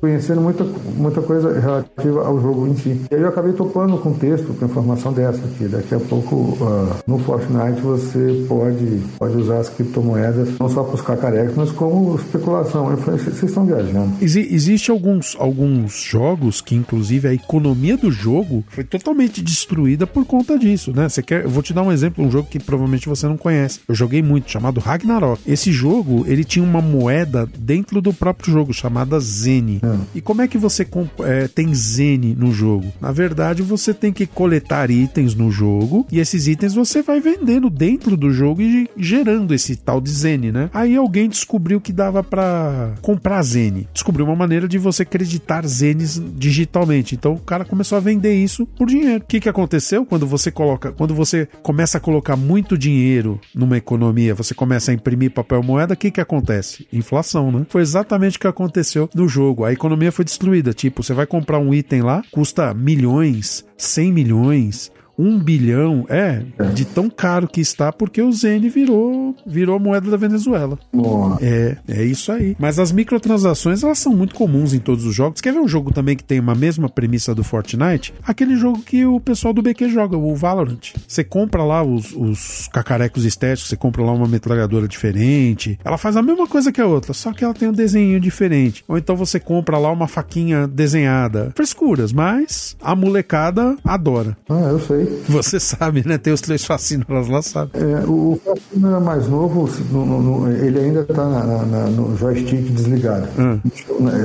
conhecendo 0.00 0.40
muita, 0.40 0.64
muita 0.96 1.20
coisa 1.22 1.58
relativa 1.58 2.26
ao 2.26 2.40
jogo 2.40 2.66
em 2.66 2.76
si. 2.76 3.00
E 3.10 3.14
aí 3.14 3.20
eu 3.20 3.28
acabei 3.28 3.52
topando 3.52 3.98
com 3.98 4.12
texto, 4.12 4.54
com 4.54 4.64
informação 4.64 5.12
dessa 5.12 5.44
aqui. 5.44 5.64
Daqui 5.66 5.94
a 5.94 6.00
pouco, 6.00 6.36
uh, 6.36 6.96
no 7.06 7.18
Fortnite, 7.18 7.80
você 7.80 8.44
pode, 8.48 9.02
pode 9.18 9.36
usar 9.36 9.58
as 9.58 9.68
criptomoedas 9.68 10.58
não 10.58 10.68
só 10.68 10.82
para 10.82 10.94
os 10.94 11.02
cacarecos, 11.02 11.54
mas 11.56 11.70
como 11.70 12.16
especulação. 12.16 12.90
Eu 12.90 12.96
falei, 12.98 13.20
vocês 13.20 13.42
estão 13.42 13.66
viajando. 13.66 14.12
Exi 14.20 14.40
existe 14.50 14.90
alguns, 14.90 15.36
alguns 15.38 16.00
jogos 16.02 16.60
que, 16.60 16.74
inclusive, 16.74 17.28
a 17.28 17.34
economia 17.34 17.96
do 17.96 18.10
jogo 18.10 18.64
foi 18.68 18.84
totalmente 18.84 19.42
destruída 19.42 20.06
por 20.06 20.24
conta 20.24 20.58
disso, 20.58 20.92
né? 20.94 21.08
Você 21.08 21.22
quer, 21.22 21.44
eu 21.44 21.50
vou 21.50 21.62
te 21.62 21.72
dar 21.72 21.82
um 21.82 21.92
exemplo, 21.92 22.24
um 22.24 22.30
jogo 22.30 22.48
que 22.48 22.58
provavelmente 22.58 23.08
você 23.08 23.26
não 23.26 23.36
conhece. 23.36 23.80
Eu 23.88 23.94
joguei 23.94 24.22
muito, 24.22 24.50
chamado 24.50 24.80
Ragnarok. 24.80 25.40
Esse 25.46 25.72
jogo, 25.72 26.24
ele 26.26 26.44
tinha 26.44 26.64
uma 26.64 26.80
moeda 26.80 27.48
dentro 27.58 28.00
do 28.00 28.12
próprio 28.12 28.52
jogo, 28.52 28.72
chamada 28.72 29.18
Zene. 29.20 29.80
E 30.14 30.20
como 30.20 30.42
é 30.42 30.48
que 30.48 30.58
você 30.58 30.86
é, 31.24 31.48
tem 31.48 31.74
Zene 31.74 32.34
no 32.34 32.52
jogo? 32.52 32.92
Na 33.00 33.12
verdade, 33.12 33.62
você 33.62 33.92
tem 33.92 34.12
que 34.12 34.26
coletar 34.26 34.90
itens 34.90 35.34
no 35.34 35.50
jogo 35.50 36.06
e 36.10 36.18
esses 36.18 36.46
itens 36.46 36.74
você 36.74 37.02
vai 37.02 37.20
vendendo 37.20 37.70
dentro 37.70 38.16
do 38.16 38.30
jogo 38.30 38.62
e 38.62 38.88
gerando 38.96 39.54
esse 39.54 39.76
tal 39.76 40.00
de 40.00 40.10
Zene, 40.10 40.50
né? 40.52 40.70
Aí 40.72 40.96
alguém 40.96 41.28
descobriu 41.28 41.80
que 41.80 41.92
dava 41.92 42.22
para 42.22 42.94
comprar 43.02 43.42
Zene. 43.42 43.88
Descobriu 43.92 44.26
uma 44.26 44.36
maneira 44.36 44.66
de 44.66 44.78
você 44.78 45.02
acreditar 45.02 45.66
Zenes 45.66 46.20
digitalmente. 46.34 47.14
Então 47.14 47.34
o 47.34 47.40
cara 47.40 47.64
começou 47.64 47.96
a 47.96 48.00
vender 48.00 48.34
isso 48.34 48.66
por 48.66 48.88
dinheiro. 48.88 49.22
O 49.22 49.26
que 49.26 49.40
que 49.40 49.48
aconteceu 49.48 50.04
quando 50.04 50.26
você 50.26 50.50
coloca, 50.50 50.92
quando 50.92 51.14
você 51.14 51.48
começa 51.62 51.98
a 51.98 52.00
colocar 52.00 52.36
muito 52.36 52.76
dinheiro 52.76 53.40
numa 53.54 53.76
economia, 53.76 54.34
você 54.34 54.54
começa 54.54 54.90
a 54.90 54.94
imprimir 54.94 55.30
papel 55.30 55.62
moeda, 55.62 55.94
o 55.94 55.96
que 55.96 56.10
que 56.10 56.20
acontece? 56.20 56.86
Inflação, 56.92 57.50
né? 57.50 57.66
Foi 57.68 57.82
exatamente 57.82 58.36
o 58.36 58.40
que 58.40 58.46
aconteceu 58.46 59.08
no 59.14 59.28
jogo. 59.28 59.64
A 59.64 59.72
economia 59.76 60.10
foi 60.10 60.24
destruída. 60.24 60.72
Tipo, 60.72 61.02
você 61.02 61.14
vai 61.14 61.26
comprar 61.26 61.58
um 61.58 61.72
item 61.72 62.02
lá, 62.02 62.22
custa 62.30 62.74
milhões, 62.74 63.64
100 63.76 64.12
milhões, 64.12 64.90
um 65.18 65.38
bilhão, 65.38 66.04
é, 66.08 66.42
de 66.74 66.84
tão 66.84 67.08
caro 67.08 67.48
que 67.48 67.60
está, 67.60 67.92
porque 67.92 68.20
o 68.20 68.32
Zene 68.32 68.68
virou, 68.68 69.34
virou 69.46 69.78
moeda 69.78 70.10
da 70.10 70.16
Venezuela. 70.16 70.78
Boa. 70.92 71.38
É, 71.40 71.76
é 71.88 72.04
isso 72.04 72.30
aí. 72.30 72.56
Mas 72.58 72.78
as 72.78 72.92
microtransações, 72.92 73.82
elas 73.82 73.98
são 73.98 74.14
muito 74.14 74.34
comuns 74.34 74.74
em 74.74 74.78
todos 74.78 75.04
os 75.04 75.14
jogos. 75.14 75.40
Quer 75.40 75.52
ver 75.52 75.60
um 75.60 75.68
jogo 75.68 75.92
também 75.92 76.16
que 76.16 76.24
tem 76.24 76.40
uma 76.40 76.54
mesma 76.54 76.88
premissa 76.88 77.34
do 77.34 77.42
Fortnite? 77.42 78.12
Aquele 78.22 78.56
jogo 78.56 78.82
que 78.82 79.04
o 79.06 79.18
pessoal 79.20 79.54
do 79.54 79.62
BQ 79.62 79.88
joga, 79.88 80.16
o 80.16 80.34
Valorant. 80.34 80.92
Você 81.06 81.24
compra 81.24 81.62
lá 81.62 81.82
os, 81.82 82.12
os 82.12 82.68
cacarecos 82.68 83.24
estéticos, 83.24 83.68
você 83.68 83.76
compra 83.76 84.02
lá 84.02 84.12
uma 84.12 84.28
metralhadora 84.28 84.86
diferente. 84.86 85.78
Ela 85.84 85.98
faz 85.98 86.16
a 86.16 86.22
mesma 86.22 86.46
coisa 86.46 86.70
que 86.70 86.80
a 86.80 86.86
outra, 86.86 87.12
só 87.12 87.32
que 87.32 87.44
ela 87.44 87.54
tem 87.54 87.68
um 87.68 87.72
desenho 87.72 88.20
diferente. 88.20 88.84
Ou 88.86 88.98
então 88.98 89.16
você 89.16 89.40
compra 89.40 89.78
lá 89.78 89.90
uma 89.90 90.08
faquinha 90.08 90.66
desenhada. 90.66 91.52
Frescuras, 91.54 92.12
mas 92.12 92.76
a 92.80 92.94
molecada 92.94 93.76
adora. 93.84 94.36
Ah, 94.48 94.68
eu 94.70 94.80
sei. 94.80 95.05
Você 95.28 95.58
sabe, 95.60 96.02
né? 96.06 96.18
Tem 96.18 96.32
os 96.32 96.40
três 96.40 96.64
fascínoras 96.64 97.28
lá, 97.28 97.42
sabe? 97.42 97.72
É, 97.74 98.04
o 98.06 98.38
Fascino 98.44 98.94
é 98.96 99.00
mais 99.00 99.28
novo, 99.28 99.68
no- 99.90 100.22
no- 100.22 100.52
ele 100.52 100.78
ainda 100.78 101.00
está 101.00 101.24
no 101.24 102.16
joystick 102.16 102.62
desligado. 102.72 103.28
Hum. 103.38 103.60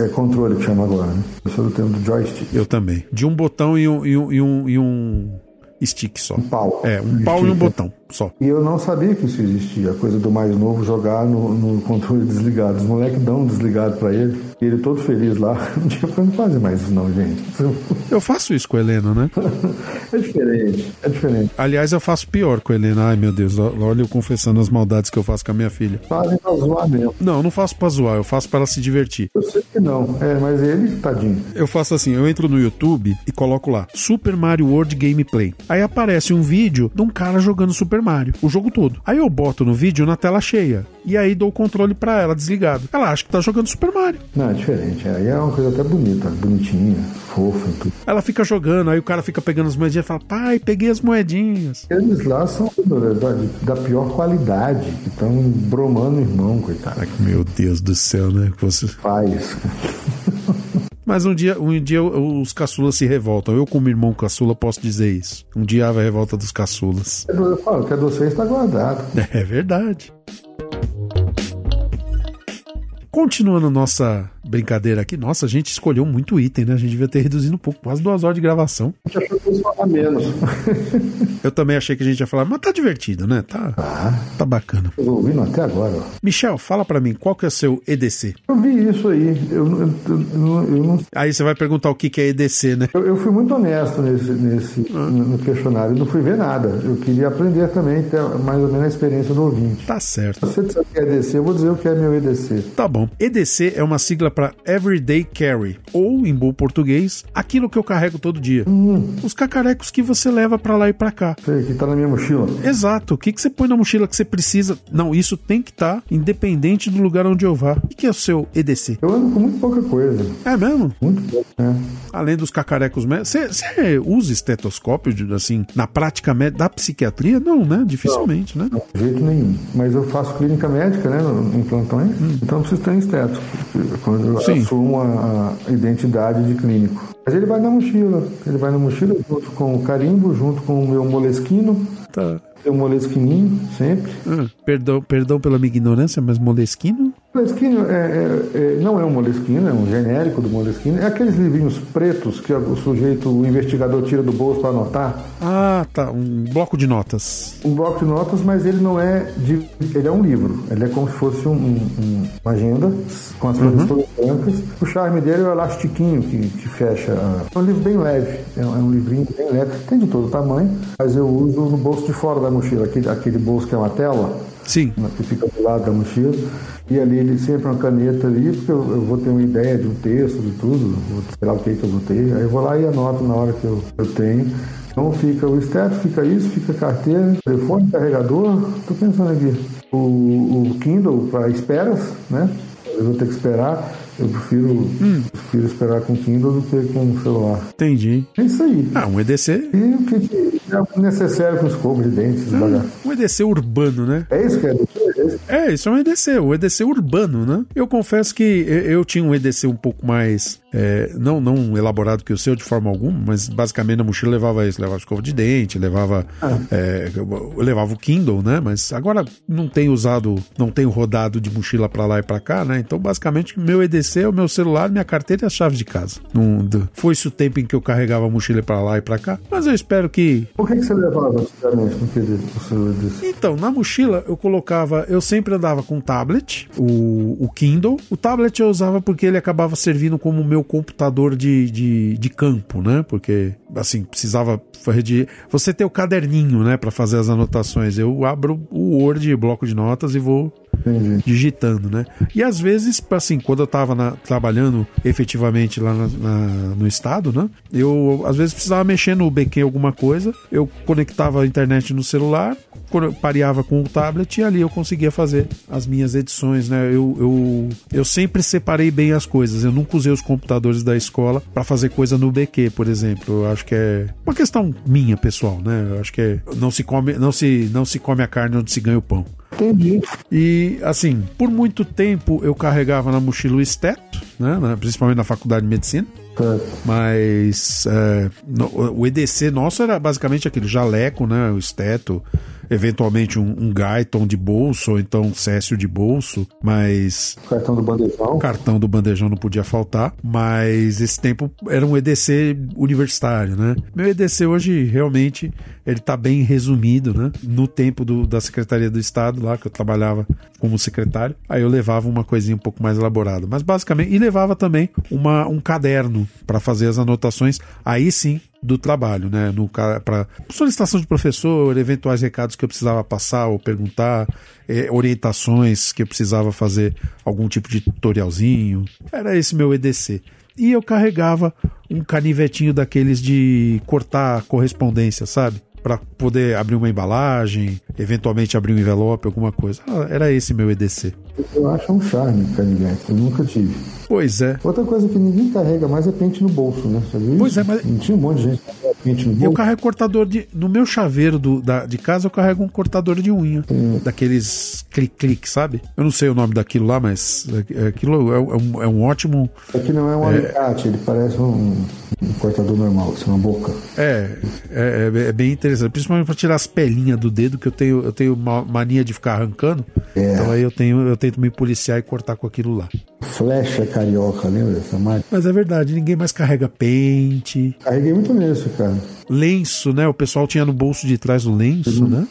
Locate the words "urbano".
203.43-204.06, 206.84-207.45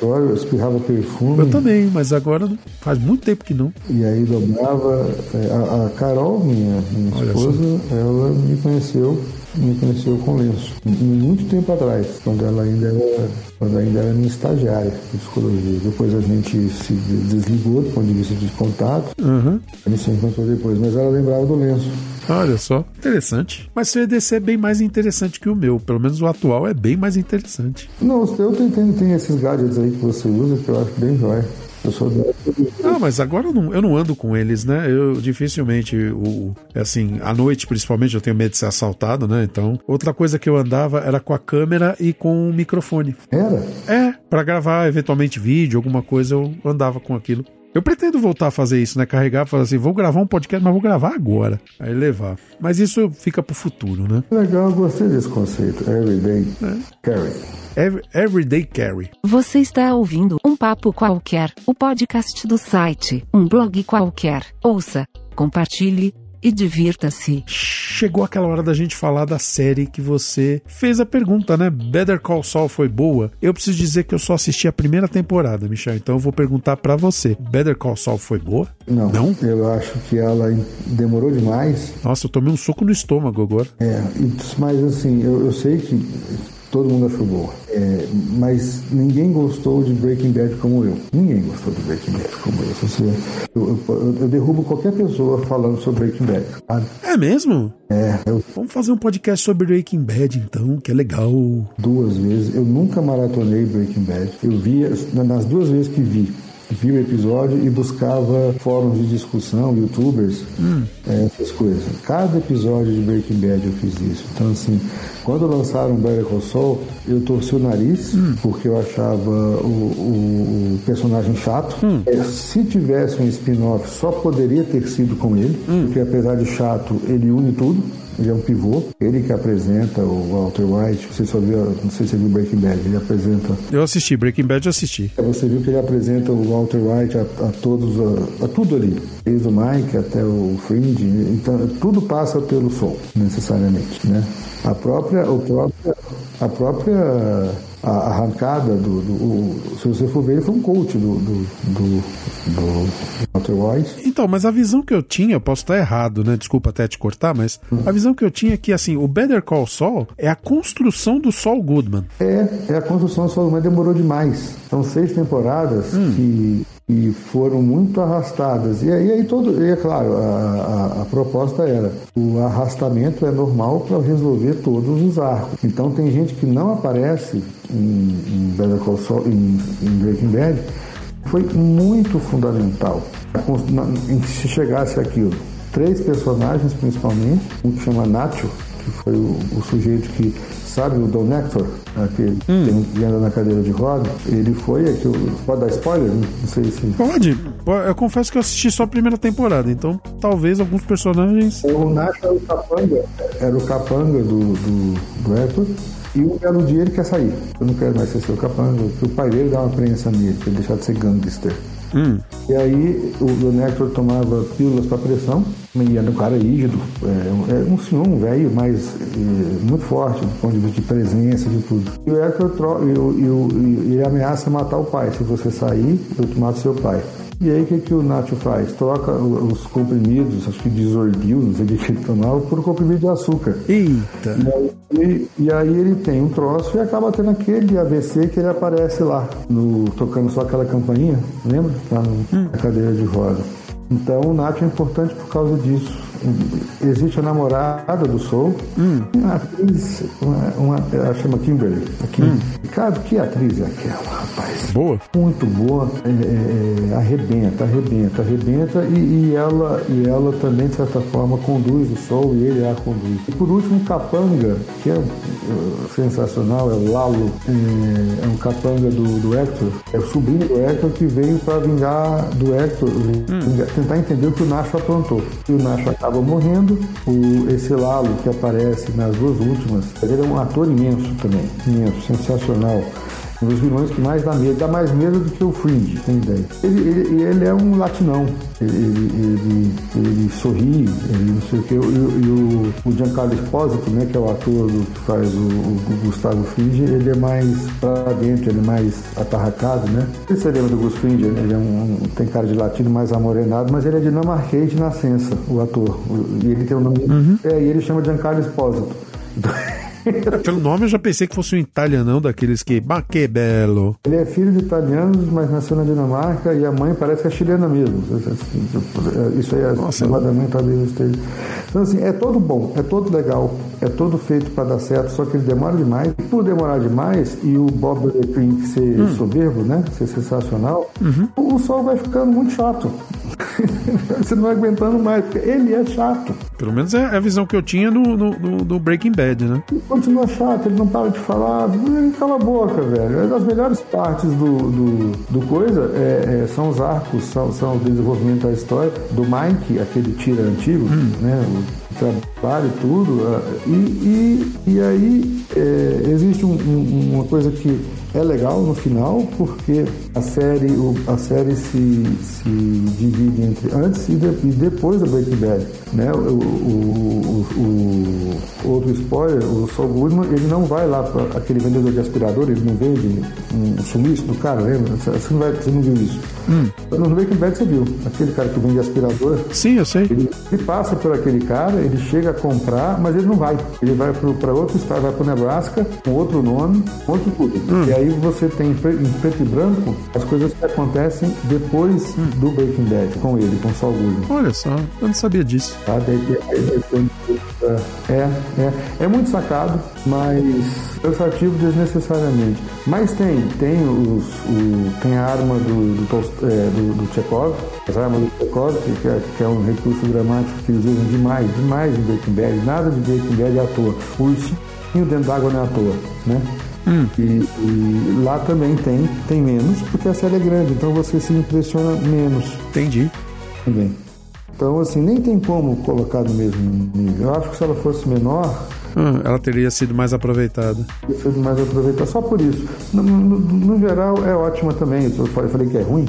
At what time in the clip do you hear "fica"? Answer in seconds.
53.10-53.42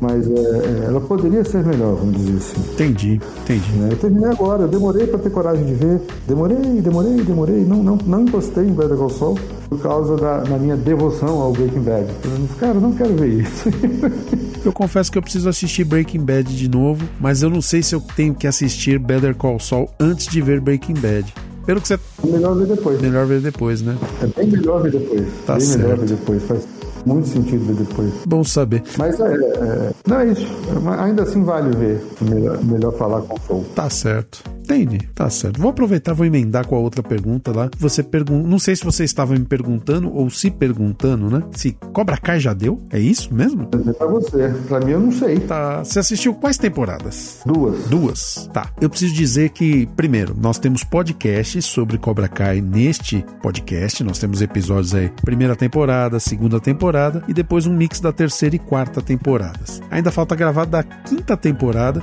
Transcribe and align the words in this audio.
mas 0.00 0.26
é, 0.26 0.30
é, 0.30 0.84
ela 0.86 1.00
poderia 1.00 1.44
ser 1.44 1.64
melhor, 1.64 1.94
vamos 1.96 2.16
dizer 2.16 2.36
assim. 2.36 2.60
Entendi, 2.72 3.20
entendi. 3.42 3.72
né? 3.72 3.88
Eu 3.92 3.96
terminei 3.96 4.28
agora, 4.30 4.62
eu 4.62 4.68
demorei 4.68 5.06
para 5.06 5.18
ter 5.18 5.30
coragem 5.30 5.64
de 5.64 5.74
ver. 5.74 6.00
Demorei, 6.26 6.56
demorei, 6.80 7.22
demorei. 7.22 7.64
Não, 7.64 7.82
não, 7.82 7.96
não 8.06 8.22
encostei 8.22 8.64
em 8.64 8.72
Better 8.72 8.96
Call 8.96 9.10
Saul 9.10 9.38
por 9.68 9.80
causa 9.80 10.16
da, 10.16 10.38
da 10.40 10.58
minha 10.58 10.76
devoção 10.76 11.40
ao 11.40 11.52
Breaking 11.52 11.82
Bad. 11.82 12.06
Eu, 12.24 12.48
Cara, 12.58 12.74
eu 12.74 12.80
não 12.80 12.92
quero 12.92 13.14
ver 13.16 13.40
isso. 13.42 13.68
Eu 14.64 14.72
confesso 14.72 15.10
que 15.10 15.18
eu 15.18 15.22
preciso 15.22 15.48
assistir 15.48 15.82
Breaking 15.82 16.20
Bad 16.20 16.56
de 16.56 16.68
novo, 16.68 17.04
mas 17.20 17.42
eu 17.42 17.50
não 17.50 17.60
sei 17.60 17.82
se 17.82 17.96
eu 17.96 18.00
tenho 18.14 18.32
que 18.32 18.46
assistir 18.46 18.96
Better 18.96 19.34
Call 19.34 19.58
Saul 19.58 19.90
antes 19.98 20.28
de 20.28 20.40
ver 20.40 20.60
Breaking 20.60 20.94
Bad. 20.94 21.34
Pelo 21.64 21.80
que 21.80 21.88
você. 21.88 21.98
Melhor 22.24 22.54
ver 22.56 22.66
depois. 22.66 23.00
Melhor 23.00 23.26
ver 23.26 23.40
depois, 23.40 23.82
né? 23.82 23.96
É 24.22 24.26
bem 24.26 24.50
melhor 24.50 24.82
ver 24.82 24.92
depois. 24.92 25.26
Tá 25.46 25.56
bem 25.56 25.68
melhor 25.68 25.88
certo. 25.88 26.00
ver 26.00 26.08
depois. 26.08 26.42
Faz 26.42 26.68
muito 27.06 27.28
sentido 27.28 27.64
ver 27.66 27.84
depois. 27.84 28.12
Bom 28.26 28.44
saber. 28.44 28.82
Mas 28.96 29.18
é, 29.20 29.24
é, 29.34 29.92
não 30.06 30.20
é 30.20 30.26
isso. 30.26 30.46
Ainda 31.00 31.22
assim 31.22 31.42
vale 31.44 31.76
ver. 31.76 32.04
Melhor, 32.20 32.64
melhor 32.64 32.92
falar 32.96 33.22
com 33.22 33.34
o 33.34 33.40
Soul. 33.46 33.64
Tá 33.74 33.88
certo. 33.88 34.42
Entendi, 34.74 35.08
tá 35.14 35.28
certo. 35.28 35.60
Vou 35.60 35.70
aproveitar, 35.70 36.12
vou 36.12 36.26
emendar 36.26 36.66
com 36.66 36.74
a 36.74 36.78
outra 36.78 37.02
pergunta 37.02 37.52
lá. 37.54 37.70
Você 37.78 38.02
pergunta, 38.02 38.48
não 38.48 38.58
sei 38.58 38.76
se 38.76 38.84
você 38.84 39.04
estava 39.04 39.34
me 39.34 39.44
perguntando 39.44 40.14
ou 40.14 40.30
se 40.30 40.50
perguntando, 40.50 41.30
né? 41.30 41.42
Se 41.52 41.72
Cobra 41.92 42.16
Kai 42.16 42.40
já 42.40 42.52
deu? 42.52 42.82
É 42.90 42.98
isso 42.98 43.34
mesmo? 43.34 43.68
É 43.86 43.92
pra 43.92 44.06
você. 44.06 44.48
Pra 44.68 44.80
mim 44.80 44.92
eu 44.92 45.00
não 45.00 45.12
sei. 45.12 45.40
Tá. 45.40 45.84
Você 45.84 45.98
assistiu 45.98 46.34
quais 46.34 46.56
temporadas? 46.56 47.40
Duas. 47.44 47.84
Duas. 47.86 48.50
Tá. 48.52 48.70
Eu 48.80 48.88
preciso 48.88 49.14
dizer 49.14 49.50
que, 49.50 49.86
primeiro, 49.96 50.34
nós 50.38 50.58
temos 50.58 50.84
podcasts 50.84 51.64
sobre 51.64 51.98
Cobra 51.98 52.28
Kai 52.28 52.60
neste 52.60 53.24
podcast. 53.42 54.02
Nós 54.02 54.18
temos 54.18 54.40
episódios 54.40 54.94
aí, 54.94 55.10
primeira 55.22 55.56
temporada, 55.56 56.18
segunda 56.18 56.60
temporada 56.60 57.22
e 57.28 57.34
depois 57.34 57.66
um 57.66 57.74
mix 57.74 58.00
da 58.00 58.12
terceira 58.12 58.56
e 58.56 58.58
quarta 58.58 59.00
temporadas. 59.00 59.80
Ainda 59.90 60.10
falta 60.10 60.34
gravar 60.34 60.64
da 60.64 60.82
quinta 60.82 61.36
temporada. 61.36 62.02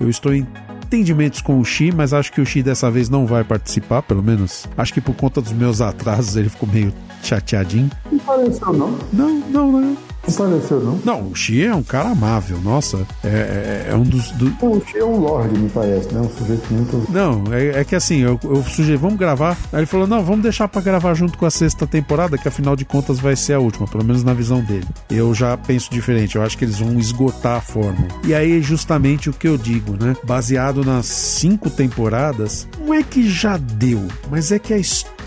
Eu 0.00 0.08
estou 0.08 0.32
em 0.32 0.46
entendimentos 0.88 1.42
com 1.42 1.60
o 1.60 1.64
Xi, 1.64 1.92
mas 1.92 2.14
acho 2.14 2.32
que 2.32 2.40
o 2.40 2.46
Xi 2.46 2.62
dessa 2.62 2.90
vez 2.90 3.10
não 3.10 3.26
vai 3.26 3.44
participar, 3.44 4.02
pelo 4.02 4.22
menos. 4.22 4.66
Acho 4.76 4.94
que 4.94 5.00
por 5.00 5.14
conta 5.14 5.40
dos 5.40 5.52
meus 5.52 5.80
atrasos 5.82 6.34
ele 6.34 6.48
ficou 6.48 6.68
meio 6.68 6.92
chateadinho. 7.22 7.90
Não 8.10 8.18
pareceu, 8.18 8.72
não. 8.72 8.98
Não, 9.12 9.40
não, 9.50 9.72
não. 9.72 9.96
Não 10.28 10.34
pareceu, 10.50 10.80
não. 10.80 10.98
Não, 11.04 11.28
o 11.28 11.34
Xi 11.34 11.64
é 11.64 11.74
um 11.74 11.82
cara 11.82 12.10
amável, 12.10 12.58
nossa. 12.60 12.98
É, 13.24 13.28
é, 13.28 13.86
é 13.90 13.94
um 13.94 14.02
dos, 14.02 14.30
do- 14.32 14.54
O 14.60 14.80
Xi 14.86 14.98
é 14.98 15.04
um 15.04 15.18
lorde, 15.18 15.58
me 15.58 15.68
parece, 15.68 16.12
né? 16.12 16.20
Um 16.20 16.30
sujeito 16.30 16.72
muito. 16.72 17.06
Não, 17.12 17.42
é, 17.52 17.80
é 17.80 17.84
que 17.84 17.94
assim, 17.94 18.18
eu, 18.20 18.38
eu 18.44 18.62
sugeri, 18.64 18.96
vamos 18.96 19.18
gravar. 19.18 19.56
Aí 19.72 19.80
ele 19.80 19.86
falou, 19.86 20.06
não, 20.06 20.22
vamos 20.24 20.42
deixar 20.42 20.68
pra 20.68 20.80
gravar 20.80 21.14
junto 21.14 21.36
com 21.38 21.46
a 21.46 21.50
sexta 21.50 21.86
temporada, 21.86 22.36
que 22.38 22.46
afinal 22.48 22.76
de 22.76 22.84
contas 22.84 23.18
vai 23.18 23.34
ser 23.36 23.54
a 23.54 23.58
última, 23.60 23.86
pelo 23.86 24.04
menos 24.04 24.22
na 24.22 24.34
visão 24.34 24.60
dele. 24.60 24.86
Eu 25.10 25.34
já 25.34 25.56
penso 25.56 25.90
diferente, 25.90 26.36
eu 26.36 26.42
acho 26.42 26.56
que 26.58 26.64
eles 26.64 26.78
vão 26.78 26.98
esgotar 26.98 27.56
a 27.56 27.60
fórmula. 27.60 28.08
E 28.24 28.34
aí, 28.34 28.60
justamente 28.62 29.30
o 29.30 29.32
que 29.32 29.48
eu 29.48 29.56
digo, 29.56 29.92
né? 30.02 30.14
Baseado 30.24 30.84
nas 30.84 31.06
cinco 31.06 31.70
temporadas, 31.70 32.68
não 32.80 32.92
é 32.94 33.02
que 33.02 33.28
já 33.28 33.56
deu, 33.56 34.06
mas 34.30 34.52
é 34.52 34.58
que 34.58 34.72
a 34.74 34.78
história, 34.78 35.17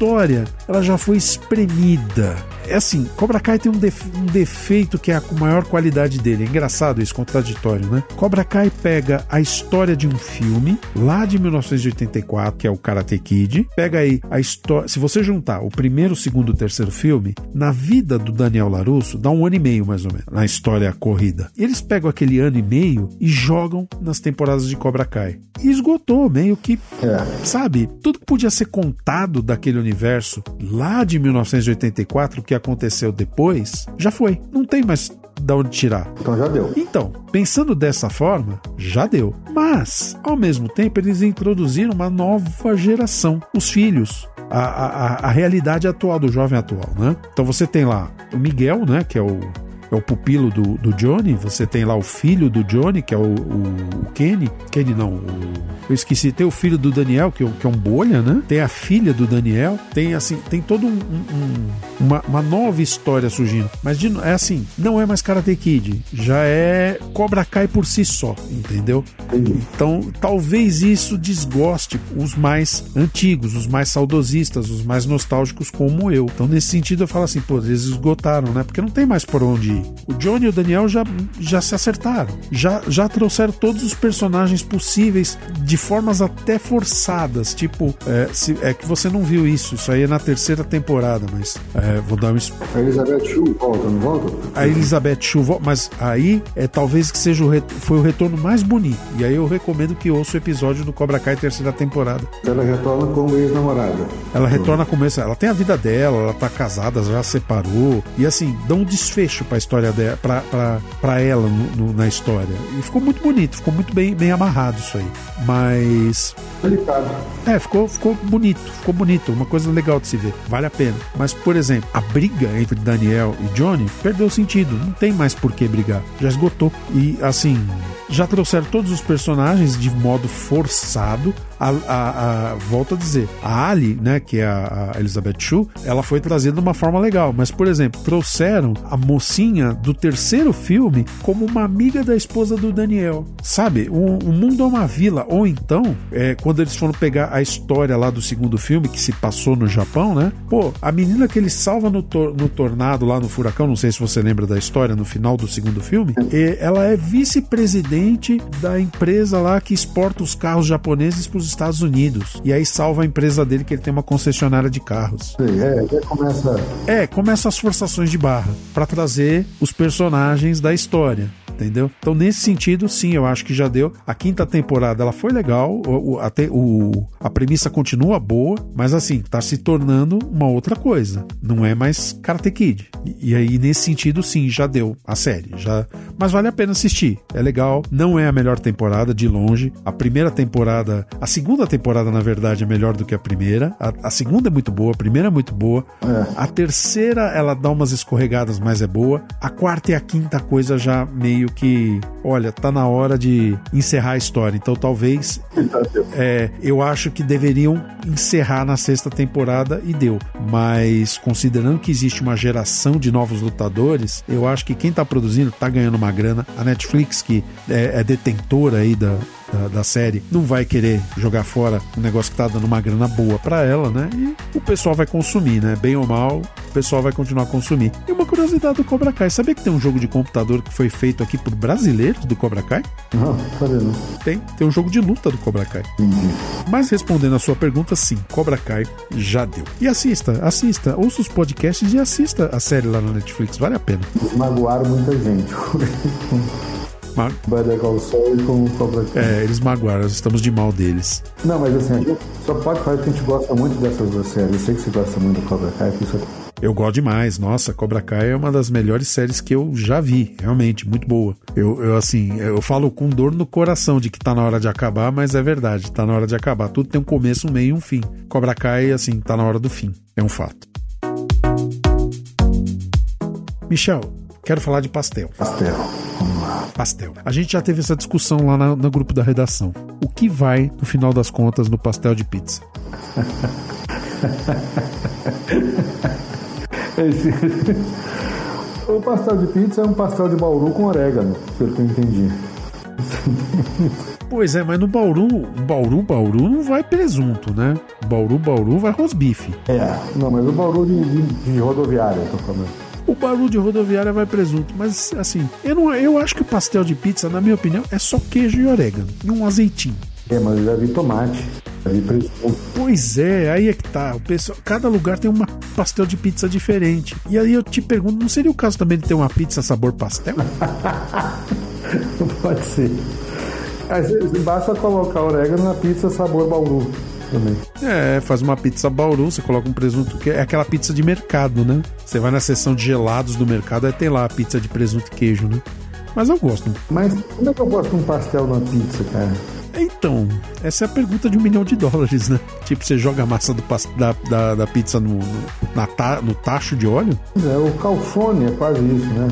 ela 0.68 0.82
já 0.82 0.98
foi 0.98 1.18
espremida. 1.18 2.36
É 2.68 2.76
assim, 2.76 3.06
Cobra 3.18 3.40
Kai 3.40 3.60
tem 3.60 3.72
um, 3.72 3.76
def- 3.78 4.06
um 4.16 4.26
defeito 4.26 4.98
que 4.98 5.12
é 5.12 5.16
a 5.16 5.24
maior 5.40 5.64
qualidade 5.66 6.20
dele. 6.20 6.44
É 6.44 6.48
engraçado 6.48 7.02
isso, 7.02 7.14
contraditório, 7.14 7.86
né? 7.88 8.04
Cobra 8.16 8.44
Kai 8.44 8.72
pega 8.82 9.26
a 9.30 9.42
história 9.42 9.96
de 9.96 10.08
um 10.08 10.16
filme 10.18 10.78
lá 10.96 11.26
de 11.26 11.38
1984, 11.40 12.58
que 12.58 12.68
é 12.68 12.72
o 12.72 12.78
Karate 12.78 13.18
Kid. 13.20 13.68
Pega 13.76 14.00
aí 14.00 14.22
a 14.30 14.40
história. 14.40 14.88
Se 14.88 15.00
você 15.00 15.22
juntar 15.24 15.62
o 15.62 15.70
primeiro, 15.70 16.14
o 16.14 16.18
segundo 16.18 16.50
e 16.52 16.56
o 16.56 16.58
terceiro 16.58 16.92
filme, 16.92 17.34
na 17.54 17.72
vida 17.72 18.18
do 18.18 18.32
Daniel 18.32 18.70
Larusso, 18.70 19.18
dá 19.18 19.30
um 19.30 19.46
ano 19.46 19.56
e 19.56 19.60
meio 19.60 19.86
mais 19.86 20.06
ou 20.06 20.12
menos, 20.12 20.28
na 20.32 20.46
história 20.46 20.94
corrida. 20.94 21.50
Eles 21.58 21.82
pegam 21.82 22.10
aquele 22.10 22.40
ano 22.40 22.58
e 22.58 22.62
meio 22.64 23.10
e 23.20 23.28
jogam 23.28 23.88
nas 24.00 24.20
temporadas 24.20 24.68
de 24.68 24.76
Cobra 24.78 25.04
Kai. 25.06 25.40
E 25.62 25.70
esgotou, 25.70 26.30
meio 26.30 26.56
que 26.58 26.80
É. 27.04 27.46
sabe, 27.46 27.88
tudo 28.02 28.20
que 28.20 28.26
podia 28.26 28.50
ser 28.50 28.66
contado 28.66 29.42
daquele 29.42 29.78
universo 29.78 29.91
lá 30.72 31.04
de 31.04 31.20
1984, 31.20 32.40
o 32.42 32.44
que 32.44 32.54
aconteceu 32.56 33.12
depois, 33.12 33.86
já 33.98 34.12
foi. 34.12 34.40
Não 34.52 34.66
tem 34.66 34.84
mais 34.84 35.12
da 35.42 35.56
onde 35.56 35.70
tirar. 35.70 36.12
Então 36.20 36.38
já 36.38 36.48
deu. 36.48 36.72
Então, 36.78 37.12
pensando 37.32 37.74
dessa 37.74 38.10
forma, 38.10 38.62
já 38.78 39.08
deu. 39.08 39.34
Mas, 39.54 40.18
ao 40.24 40.36
mesmo 40.36 40.68
tempo, 40.70 41.00
eles 41.00 41.22
introduziram 41.22 41.94
uma 41.94 42.10
nova 42.10 42.76
geração, 42.76 43.42
os 43.56 43.70
filhos. 43.70 44.28
A, 44.50 44.60
a, 44.60 44.86
a- 44.86 45.16
a 45.28 45.32
realidade 45.32 45.88
atual 45.88 46.20
do 46.20 46.28
jovem 46.30 46.60
atual, 46.60 46.90
né? 47.00 47.16
Então 47.32 47.46
você 47.46 47.66
tem 47.66 47.86
lá 47.86 48.12
o 48.34 48.38
Miguel, 48.38 48.86
né? 48.86 49.02
Que 49.04 49.18
é 49.18 49.22
o, 49.22 49.40
é 49.92 49.96
o 49.96 50.02
pupilo 50.02 50.50
do, 50.50 50.78
do 50.78 50.94
Johnny. 50.94 51.34
Você 51.36 51.66
tem 51.68 51.84
lá 51.86 51.96
o 51.96 52.02
filho 52.02 52.50
do 52.50 52.64
Johnny, 52.64 53.02
que 53.02 53.14
é 53.14 53.18
o, 53.18 53.22
o, 53.22 54.06
o 54.08 54.12
Kenny. 54.14 54.50
Kenny 54.72 54.94
não, 54.94 55.16
o, 55.16 55.24
eu 55.90 55.94
esqueci. 55.96 56.32
Tem 56.32 56.46
o 56.48 56.52
filho 56.52 56.78
do 56.78 56.90
Daniel, 56.92 57.32
que, 57.32 57.44
é 57.44 57.50
que 57.60 57.66
é 57.66 57.70
um 57.70 57.74
bolha, 57.74 58.22
né? 58.22 58.42
Tem 58.48 58.62
a 58.62 58.68
filha 58.68 59.14
do 59.14 59.28
Daniel. 59.28 59.78
Tem 59.94 60.14
assim, 60.14 60.38
tem 60.50 60.62
todo 60.62 60.88
um, 60.88 60.92
um- 60.92 60.96
um- 61.36 61.72
uma, 62.00 62.22
uma 62.28 62.42
nova 62.42 62.82
história 62.82 63.30
surgindo. 63.30 63.70
Mas 63.84 64.00
de 64.00 64.08
é 64.22 64.32
assim, 64.32 64.66
não 64.78 65.00
é 65.00 65.06
mais 65.06 65.22
Karate 65.22 65.56
Kid. 65.56 66.02
Já 66.14 66.38
é 66.44 66.98
Cobra 67.14 67.44
Kai 67.46 67.68
por 67.68 67.86
si 67.86 68.04
só, 68.06 68.36
entendeu? 68.50 69.04
Entendi. 69.34 69.54
Então, 69.76 70.02
talvez 70.20 70.82
isso 70.82 71.18
desgoste 71.18 72.00
os 72.16 72.36
mais 72.36 72.86
antigos, 72.96 73.56
os 73.56 73.68
mais 73.68 73.90
saudosistas, 73.90 74.70
os 74.70 74.84
mais 74.84 75.06
nostálgicos 75.06 75.70
como 75.70 76.12
eu. 76.12 76.26
Então, 76.34 76.48
nesse 76.48 76.68
sentido, 76.68 77.04
eu 77.04 77.08
falo 77.08 77.26
assim, 77.26 77.42
pô, 77.42 77.58
eles 77.58 77.82
esgotaram, 77.84 78.52
né? 78.54 78.64
Porque 78.64 78.82
não 78.82 78.90
tem 78.90 79.06
mais 79.06 79.26
por 79.26 79.44
onde 79.44 79.72
ir. 79.72 79.81
O 80.08 80.14
Johnny 80.14 80.46
e 80.46 80.50
o 80.50 80.52
Daniel 80.52 80.88
já, 80.88 81.04
já 81.40 81.62
se 81.62 81.74
acertaram. 81.76 82.30
Já, 82.52 82.82
já 82.88 83.08
trouxeram 83.08 83.54
todos 83.54 83.84
os 83.84 83.94
personagens 83.94 84.62
possíveis 84.64 85.38
de 85.60 85.78
formas 85.78 86.22
até 86.22 86.58
forçadas. 86.60 87.54
Tipo, 87.54 87.94
é, 88.06 88.28
se, 88.34 88.58
é 88.62 88.74
que 88.74 88.86
você 88.86 89.10
não 89.10 89.24
viu 89.24 89.48
isso. 89.48 89.76
Isso 89.76 89.92
aí 89.92 90.04
é 90.04 90.08
na 90.08 90.20
terceira 90.20 90.64
temporada, 90.64 91.26
mas 91.32 91.58
é, 91.76 92.02
vou 92.08 92.18
dar 92.18 92.34
um. 92.34 92.38
A 92.76 92.80
Elizabeth 92.80 93.26
Shue 93.26 93.54
volta, 93.60 93.88
não 93.90 94.00
volta? 94.00 94.34
A 94.56 94.68
Elizabeth 94.68 95.18
Chuva, 95.22 95.60
mas 95.64 95.90
aí 96.00 96.42
é 96.56 96.68
talvez 96.68 97.12
que 97.12 97.18
seja 97.18 97.44
o 97.44 97.50
re- 97.50 97.64
foi 97.68 97.98
o 97.98 98.02
retorno 98.02 98.38
mais 98.38 98.64
bonito. 98.64 98.98
E 99.18 99.24
aí 99.24 99.36
eu 99.36 99.48
recomendo 99.48 99.96
que 99.96 100.10
ouça 100.12 100.34
o 100.34 100.38
episódio 100.38 100.84
do 100.84 100.92
Cobra 100.92 101.20
Kai 101.20 101.36
terceira 101.36 101.72
temporada. 101.72 102.24
Ela 102.46 102.64
retorna 102.64 103.08
como 103.14 103.36
ex-namorada. 103.38 103.96
Ela 104.34 104.48
retorna 104.48 104.84
a 104.84 104.86
começo, 104.86 105.22
ela 105.22 105.36
tem 105.36 105.50
a 105.50 105.54
vida 105.54 105.78
dela, 105.78 106.18
ela 106.18 106.34
tá 106.34 106.50
casada, 106.50 107.04
já 107.04 107.22
separou 107.24 108.04
e 108.18 108.26
assim 108.26 108.56
dá 108.68 108.76
um 108.76 108.84
desfecho 108.84 109.44
para 109.46 109.58
história 109.58 109.71
dela, 109.80 110.18
pra, 110.22 110.42
pra, 110.42 110.80
pra 111.00 111.22
ela 111.22 111.48
no- 111.48 111.76
no- 111.88 111.94
na 111.94 112.08
história. 112.08 112.54
E 112.78 112.82
ficou 112.82 113.02
muito 113.02 113.22
bonito, 113.24 113.56
ficou 113.58 113.74
muito 113.74 113.94
bem, 113.94 114.14
bem 114.16 114.32
amarrado 114.32 114.80
isso 114.80 114.98
aí. 114.98 115.08
Mas 115.46 116.36
Delicado. 116.62 117.10
é, 117.46 117.58
ficou, 117.60 117.88
ficou 117.88 118.16
bonito, 118.24 118.60
ficou 118.60 118.94
bonito, 118.94 119.32
uma 119.32 119.46
coisa 119.46 119.70
legal 119.72 120.00
de 120.00 120.08
se 120.08 120.18
ver, 120.18 120.34
vale 120.48 120.66
a 120.66 120.70
pena. 120.70 120.96
Mas, 121.16 121.34
por 121.34 121.56
exemplo, 121.56 121.90
a 121.94 122.02
briga 122.02 122.48
entre 122.60 122.76
Daniel 122.76 123.36
e 123.40 123.46
Johnny 123.58 123.88
perdeu 124.04 124.30
sentido, 124.30 124.76
não 124.78 124.92
tem 124.92 125.14
mais 125.14 125.34
por 125.34 125.52
que 125.54 125.68
brigar, 125.68 126.02
já 126.20 126.28
esgotou. 126.28 126.72
E, 126.94 127.18
assim, 127.22 127.58
já 128.10 128.26
trouxeram 128.28 128.66
todos 128.66 128.92
os 128.92 129.02
personagens 129.02 129.78
de 129.80 129.90
modo 129.90 130.28
forçado, 130.28 131.34
A, 131.62 131.70
a, 131.70 132.52
a, 132.52 132.56
volto 132.56 132.96
a 132.96 132.98
dizer, 132.98 133.30
a 133.44 133.70
Ali, 133.70 133.94
né, 134.02 134.20
que 134.20 134.40
é 134.40 134.46
a, 134.46 134.94
a 134.96 135.00
Elizabeth 135.00 135.36
Shue, 135.38 135.68
ela 135.86 136.02
foi 136.02 136.20
trazida 136.20 136.56
de 136.56 136.60
uma 136.60 136.74
forma 136.74 137.00
legal. 137.00 137.32
Mas, 137.38 137.52
por 137.52 137.68
exemplo, 137.68 138.02
trouxeram 138.02 138.74
a 138.90 138.98
mocinha 138.98 139.72
do 139.72 139.94
terceiro 139.94 140.52
filme 140.52 141.06
como 141.22 141.46
uma 141.46 141.64
amiga 141.64 142.04
da 142.04 142.16
esposa 142.16 142.58
do 142.58 142.74
Daniel. 142.74 143.28
Sabe? 143.44 143.88
O, 143.90 144.18
o 144.18 144.34
mundo 144.34 144.64
é 144.64 144.66
uma 144.66 144.88
vila. 144.88 145.26
Ou 145.30 145.46
então, 145.46 145.96
é, 146.12 146.34
quando 146.34 146.62
eles 146.62 146.76
foram 146.76 146.94
pegar 146.94 147.30
a 147.32 147.42
história 147.42 147.96
lá 147.96 148.10
do 148.10 148.22
segundo 148.22 148.58
filme, 148.58 148.88
que 148.88 149.00
se 149.00 149.12
passou 149.12 149.56
no 149.56 149.68
Japão, 149.68 150.16
né? 150.16 150.34
Pô, 150.50 150.74
a 150.82 150.92
menina 150.92 151.28
que 151.28 151.38
ele 151.38 151.50
salva 151.50 151.90
no, 151.90 152.02
tor 152.02 152.36
no 152.36 152.50
tornado 152.50 153.06
lá 153.06 153.20
no 153.20 153.30
furacão, 153.30 153.68
não 153.68 153.76
sei 153.76 153.92
se 153.92 154.00
você 154.00 154.22
lembra 154.22 154.48
da 154.48 154.58
história 154.58 154.96
no 154.96 155.06
final 155.06 155.38
do 155.38 155.48
segundo 155.48 155.82
filme, 155.82 156.16
ela 156.60 156.86
é 156.86 156.96
vice-presidente 156.96 158.42
da 158.60 158.80
empresa 158.80 159.40
lá 159.40 159.62
que 159.62 159.74
exporta 159.74 160.24
os 160.24 160.34
carros 160.34 160.66
japoneses 160.66 161.28
para 161.28 161.38
os 161.38 161.51
Estados 161.52 161.82
Unidos. 161.82 162.42
E 162.44 162.52
aí 162.52 162.66
salva 162.66 163.04
a 163.04 163.06
empresa 163.06 163.46
dele 163.46 163.64
que 163.64 163.74
ele 163.74 163.82
tem 163.82 163.92
uma 163.94 164.04
concessionária 164.04 164.70
de 164.70 164.80
carros. 164.80 165.36
É, 165.40 165.86
já 165.88 166.02
começa. 166.02 166.56
É, 166.88 167.08
começa 167.08 167.50
as 167.50 167.58
forçações 167.58 168.10
de 168.10 168.18
barra 168.18 168.54
para 168.74 168.86
trazer 168.86 169.46
os 169.60 169.72
personagens 169.72 170.60
da 170.60 170.74
história 170.74 171.30
entendeu? 171.66 171.92
Então, 172.00 172.14
nesse 172.14 172.40
sentido, 172.40 172.88
sim, 172.88 173.14
eu 173.14 173.26
acho 173.26 173.46
que 173.46 173.54
já 173.54 173.68
deu. 173.68 173.94
A 174.06 174.14
quinta 174.14 174.46
temporada 174.46 175.04
ela 175.04 175.12
foi 175.12 175.32
legal, 175.32 175.82
o, 175.86 176.14
o, 176.14 176.20
até 176.20 176.48
o, 176.50 177.08
a 177.20 177.30
premissa 177.30 177.70
continua 177.70 178.20
boa, 178.20 178.56
mas 178.76 178.94
assim, 178.94 179.22
tá 179.22 179.42
se 179.42 179.58
tornando 179.58 180.20
uma 180.32 180.48
outra 180.48 180.76
coisa. 180.76 181.26
Não 181.42 181.66
é 181.66 181.74
mais 181.76 182.14
Karate 182.22 182.52
Kid. 182.52 182.90
E, 183.06 183.32
e 183.32 183.36
aí, 183.36 183.58
nesse 183.58 183.82
sentido, 183.82 184.22
sim, 184.22 184.50
já 184.50 184.68
deu 184.68 184.96
a 185.06 185.16
série. 185.16 185.52
já 185.56 185.86
Mas 186.18 186.32
vale 186.32 186.48
a 186.48 186.52
pena 186.52 186.72
assistir. 186.72 187.18
É 187.34 187.42
legal. 187.42 187.84
Não 187.92 188.18
é 188.18 188.28
a 188.28 188.32
melhor 188.32 188.60
temporada, 188.60 189.14
de 189.14 189.28
longe. 189.28 189.74
A 189.84 189.92
primeira 189.92 190.32
temporada, 190.32 191.08
a 191.20 191.28
segunda 191.28 191.68
temporada, 191.68 192.12
na 192.12 192.20
verdade, 192.20 192.64
é 192.64 192.68
melhor 192.68 192.96
do 192.96 193.06
que 193.06 193.16
a 193.16 193.20
primeira. 193.20 193.76
A, 193.80 193.94
a 194.04 194.10
segunda 194.10 194.50
é 194.50 194.52
muito 194.52 194.72
boa, 194.72 194.94
a 194.94 194.98
primeira 194.98 195.28
é 195.28 195.32
muito 195.32 195.54
boa. 195.54 195.86
É. 196.02 196.34
A 196.36 196.48
terceira, 196.48 197.24
ela 197.30 197.54
dá 197.54 197.70
umas 197.70 197.92
escorregadas, 197.92 198.60
mas 198.60 198.82
é 198.82 198.88
boa. 198.88 199.24
A 199.40 199.50
quarta 199.50 199.92
e 199.92 199.96
a 199.96 200.00
quinta 200.00 200.40
coisa 200.40 200.78
já 200.78 201.06
meio 201.06 201.51
que, 201.52 202.00
olha, 202.24 202.52
tá 202.52 202.72
na 202.72 202.88
hora 202.88 203.18
de 203.18 203.58
encerrar 203.74 204.12
a 204.12 204.18
história. 204.18 204.56
Então 204.58 204.76
talvez 204.76 205.42
é, 206.14 206.50
eu 206.62 206.82
acho 206.82 207.12
que 207.12 207.24
deveriam 207.24 207.84
encerrar 208.08 208.66
na 208.66 208.78
sexta 208.78 209.10
temporada 209.10 209.82
e 209.86 209.94
deu. 209.94 210.18
Mas 210.50 211.18
considerando 211.18 211.80
que 211.80 211.92
existe 211.92 212.22
uma 212.22 212.36
geração 212.36 212.94
de 212.94 213.12
novos 213.12 213.42
lutadores, 213.42 214.24
eu 214.28 214.48
acho 214.48 214.66
que 214.66 214.74
quem 214.74 214.92
tá 214.92 215.06
produzindo 215.06 215.52
tá 215.52 215.70
ganhando 215.70 215.96
uma 215.96 216.12
grana. 216.12 216.46
A 216.58 216.64
Netflix, 216.64 217.22
que 217.22 217.44
é, 217.70 218.00
é 218.00 218.04
detentora 218.04 218.78
aí 218.78 218.96
da, 218.96 219.18
da, 219.52 219.68
da, 219.68 219.84
série 219.84 220.24
não 220.32 220.42
vai 220.42 220.66
querer 220.66 221.02
jogar 221.18 221.44
fora 221.44 221.82
um 221.98 222.02
negócio 222.02 222.32
que 222.32 222.38
tá 222.38 222.48
dando 222.48 222.66
uma 222.66 222.80
grana 222.80 223.08
boa 223.08 223.38
para 223.38 223.64
ela, 223.64 223.90
né? 223.90 224.10
E 224.54 224.58
o 224.58 224.62
pessoal 224.62 224.96
vai 224.96 225.06
consumir, 225.06 225.62
né? 225.62 225.76
Bem 225.76 225.96
ou 225.96 226.06
mal, 226.08 226.42
o 226.70 226.72
pessoal 226.72 227.02
vai 227.02 227.12
continuar 227.12 227.44
a 227.44 227.46
consumir. 227.46 227.92
E 228.08 228.12
uma 228.12 228.26
curiosidade 228.26 228.78
do 228.78 228.84
Cobra 228.84 229.12
Kai: 229.12 229.30
sabia 229.30 229.54
que 229.54 229.64
tem 229.64 229.72
um 229.72 229.80
jogo 229.80 230.00
de 230.00 230.08
computador 230.08 230.62
que 230.62 230.74
foi 230.74 230.90
feito 230.90 231.22
aqui 231.22 231.38
por 231.38 231.54
brasileiros 231.54 232.26
do 232.26 232.36
Cobra 232.36 232.62
Kai? 232.62 232.84
Não, 233.14 233.38
sabia 233.60 233.78
não. 233.78 233.94
Tem, 234.24 234.40
tem 234.58 234.68
um 234.68 234.72
jogo 234.72 234.90
de 234.90 235.00
luta 235.00 235.30
do 235.30 235.38
Cobra 235.38 235.66
Kai. 235.66 235.84
Entendi. 236.00 236.34
Mas 236.70 236.90
respondendo 236.90 237.36
a 237.36 237.40
sua 237.40 237.56
pergunta, 237.56 237.96
sim, 237.96 238.18
Cobra 238.32 238.58
Kai 238.58 238.86
já 239.16 239.46
deu. 239.46 239.64
E 239.80 239.88
assista, 239.88 240.40
assista, 240.44 240.96
ouça 240.98 241.22
os 241.22 241.28
podcasts 241.28 241.94
e 241.94 242.00
assista 242.00 242.50
a 242.54 242.60
série 242.60 242.88
lá 242.88 243.02
na 243.02 243.12
Netflix, 243.12 243.58
vale 243.58 243.76
a 243.76 243.80
pena. 243.80 244.02
Magoaram 244.36 244.86
muita 244.90 245.12
gente. 245.18 245.52
Mar... 247.16 247.32
Better 247.48 247.78
Call 247.80 248.00
Saul 248.00 248.40
e 248.40 248.44
com 248.44 248.70
Cobra 248.78 249.04
Kai. 249.06 249.24
É, 249.24 249.44
eles 249.44 249.60
magoaram, 249.60 250.04
nós 250.04 250.12
estamos 250.12 250.42
de 250.42 250.52
mal 250.52 250.72
deles. 250.72 251.24
Não, 251.44 251.60
mas 251.60 251.76
assim, 251.76 251.94
a 251.94 252.00
gente 252.00 252.20
só 252.46 252.54
pode 252.56 252.80
falar 252.82 252.98
que 252.98 253.10
a 253.10 253.14
gente 253.14 253.24
gosta 253.24 253.54
muito 253.56 253.80
dessas 253.82 254.10
duas 254.10 254.28
séries. 254.28 254.54
Eu 254.54 254.60
sei 254.60 254.76
que 254.76 254.82
você 254.82 254.90
gosta 254.92 255.20
muito 255.20 255.42
do 255.42 255.48
Cobra 255.48 255.72
Kai, 255.78 255.94
isso 256.02 256.18
é 256.18 256.42
eu 256.62 256.76
gosto 256.76 256.94
demais. 256.94 257.40
Nossa, 257.40 257.74
Cobra 257.74 258.02
Kai 258.02 258.30
é 258.30 258.36
uma 258.36 258.52
das 258.52 258.70
melhores 258.70 259.08
séries 259.08 259.42
que 259.42 259.56
eu 259.56 259.72
já 259.74 260.00
vi. 260.00 260.36
Realmente, 260.40 260.88
muito 260.88 261.08
boa. 261.08 261.36
Eu, 261.56 261.84
eu, 261.84 261.98
assim, 261.98 262.40
eu 262.40 262.62
falo 262.62 262.92
com 262.92 263.10
dor 263.10 263.34
no 263.34 263.48
coração 263.48 264.00
de 264.00 264.12
que 264.12 264.20
tá 264.20 264.36
na 264.36 264.44
hora 264.44 264.60
de 264.60 264.68
acabar, 264.68 265.12
mas 265.12 265.34
é 265.34 265.42
verdade, 265.42 265.92
tá 265.92 266.06
na 266.06 266.14
hora 266.14 266.28
de 266.28 266.36
acabar. 266.36 266.70
Tudo 266.70 266.90
tem 266.90 267.02
um 267.02 267.04
começo, 267.04 267.48
um 267.48 267.52
meio 267.52 267.70
e 267.70 267.74
um 267.74 267.82
fim. 267.82 268.02
Cobra 268.30 268.54
Kai, 268.54 268.92
assim, 268.92 269.20
tá 269.20 269.36
na 269.36 269.44
hora 269.44 269.58
do 269.58 269.70
fim. 269.70 269.92
É 270.16 270.22
um 270.22 270.30
fato. 270.30 270.68
Michel, 273.68 274.02
quero 274.44 274.62
falar 274.62 274.82
de 274.82 274.90
pastel. 274.90 275.32
Pastel. 275.36 275.76
Pastel. 276.72 277.14
A 277.24 277.32
gente 277.32 277.54
já 277.54 277.62
teve 277.62 277.80
essa 277.80 277.96
discussão 277.96 278.48
lá 278.48 278.58
na, 278.58 278.76
no 278.76 278.92
grupo 278.92 279.14
da 279.14 279.24
redação. 279.24 279.74
O 280.04 280.08
que 280.08 280.28
vai, 280.28 280.72
no 280.80 280.86
final 280.86 281.14
das 281.14 281.30
contas, 281.30 281.70
no 281.70 281.78
pastel 281.78 282.16
de 282.16 282.24
pizza? 282.24 282.62
O 288.88 289.02
pastel 289.02 289.38
de 289.38 289.48
pizza 289.48 289.82
é 289.82 289.86
um 289.86 289.94
pastel 289.94 290.30
de 290.30 290.36
bauru 290.36 290.72
com 290.72 290.86
orégano, 290.86 291.36
pelo 291.58 291.74
que 291.74 291.80
eu 291.80 291.86
entendi. 291.86 292.32
Pois 294.30 294.56
é, 294.56 294.64
mas 294.64 294.80
no 294.80 294.88
Bauru, 294.88 295.28
Bauru, 295.68 296.02
Bauru 296.02 296.50
não 296.50 296.62
vai 296.62 296.84
presunto, 296.84 297.54
né? 297.54 297.76
Bauru, 298.08 298.38
Bauru 298.38 298.80
vai 298.80 298.92
rosbife. 298.92 299.54
É, 299.68 299.98
não, 300.16 300.32
mas 300.32 300.48
o 300.48 300.52
Bauru 300.52 300.86
de, 300.86 301.04
de, 301.04 301.22
de 301.22 301.60
rodoviária, 301.60 302.20
eu 302.20 302.32
tô 302.32 302.38
falando. 302.38 302.68
O 303.12 303.16
Bauru 303.16 303.50
de 303.50 303.58
rodoviária 303.58 304.14
vai 304.14 304.26
presunto, 304.26 304.74
mas 304.78 305.12
assim, 305.18 305.46
eu, 305.66 305.76
não, 305.76 305.94
eu 305.94 306.18
acho 306.18 306.34
que 306.34 306.44
o 306.44 306.46
pastel 306.46 306.82
de 306.82 306.96
pizza, 306.96 307.28
na 307.28 307.42
minha 307.42 307.56
opinião, 307.56 307.84
é 307.92 308.00
só 308.00 308.18
queijo 308.18 308.58
e 308.62 308.66
orégano 308.66 309.10
e 309.22 309.30
um 309.30 309.46
azeitinho. 309.46 309.98
É, 310.30 310.40
mas 310.40 310.58
eu 310.58 310.64
já 310.64 310.76
vi 310.76 310.88
tomate. 310.88 311.46
Pois 312.74 313.18
é, 313.18 313.52
aí 313.52 313.68
é 313.68 313.74
que 313.74 313.84
tá. 313.84 314.16
O 314.16 314.22
pessoal, 314.22 314.58
cada 314.64 314.88
lugar 314.88 315.20
tem 315.20 315.30
uma 315.30 315.46
pastel 315.76 316.06
de 316.06 316.16
pizza 316.16 316.48
diferente. 316.48 317.14
E 317.30 317.38
aí 317.38 317.52
eu 317.52 317.62
te 317.62 317.82
pergunto, 317.82 318.18
não 318.18 318.30
seria 318.30 318.50
o 318.50 318.54
caso 318.54 318.78
também 318.78 318.98
de 318.98 319.04
ter 319.04 319.14
uma 319.14 319.28
pizza 319.28 319.62
sabor 319.62 319.92
pastel? 319.92 320.36
Pode 322.42 322.64
ser. 322.64 322.90
Basta 324.46 324.74
colocar 324.74 325.22
orégano 325.22 325.66
na 325.66 325.74
pizza 325.74 326.10
sabor 326.10 326.48
bauru 326.48 326.90
também. 327.32 327.56
É, 327.82 328.20
faz 328.22 328.42
uma 328.42 328.56
pizza 328.58 328.90
bauru, 328.90 329.32
você 329.32 329.42
coloca 329.42 329.68
um 329.68 329.74
presunto, 329.74 330.18
que 330.18 330.30
é 330.30 330.42
aquela 330.42 330.66
pizza 330.66 330.94
de 330.94 331.02
mercado, 331.02 331.64
né? 331.66 331.82
Você 332.06 332.20
vai 332.20 332.32
na 332.32 332.40
seção 332.40 332.76
de 332.76 332.86
gelados 332.86 333.36
do 333.36 333.46
mercado, 333.46 333.88
aí 333.88 333.94
tem 333.94 334.10
lá 334.10 334.26
a 334.26 334.30
pizza 334.30 334.60
de 334.60 334.68
presunto 334.68 335.08
e 335.12 335.16
queijo, 335.16 335.48
né? 335.48 335.62
Mas 336.16 336.30
eu 336.30 336.38
gosto. 336.38 336.72
Mas 336.90 337.14
como 337.36 337.50
é 337.50 337.54
que 337.54 337.62
eu 337.62 337.66
gosto 337.66 337.90
de 337.90 337.96
um 337.96 338.04
pastel 338.04 338.46
na 338.48 338.60
pizza, 338.60 339.04
cara? 339.12 339.32
Então, 339.76 340.28
essa 340.64 340.86
é 340.86 340.88
a 340.88 340.90
pergunta 340.90 341.30
de 341.30 341.38
um 341.38 341.42
milhão 341.42 341.64
de 341.64 341.76
dólares, 341.76 342.30
né? 342.30 342.40
Tipo, 342.66 342.86
você 342.86 342.98
joga 342.98 343.24
a 343.24 343.26
massa 343.26 343.54
do, 343.54 343.64
da, 343.98 344.16
da, 344.30 344.56
da, 344.56 344.68
pizza 344.68 345.00
no, 345.00 345.16
no, 345.16 345.44
na 345.76 345.88
ta, 345.88 346.22
no 346.22 346.34
tacho 346.34 346.76
de 346.76 346.88
óleo? 346.88 347.18
É, 347.44 347.58
o 347.58 347.72
calçone 347.78 348.46
é 348.46 348.52
quase 348.52 348.80
isso, 348.80 349.08
né? 349.08 349.28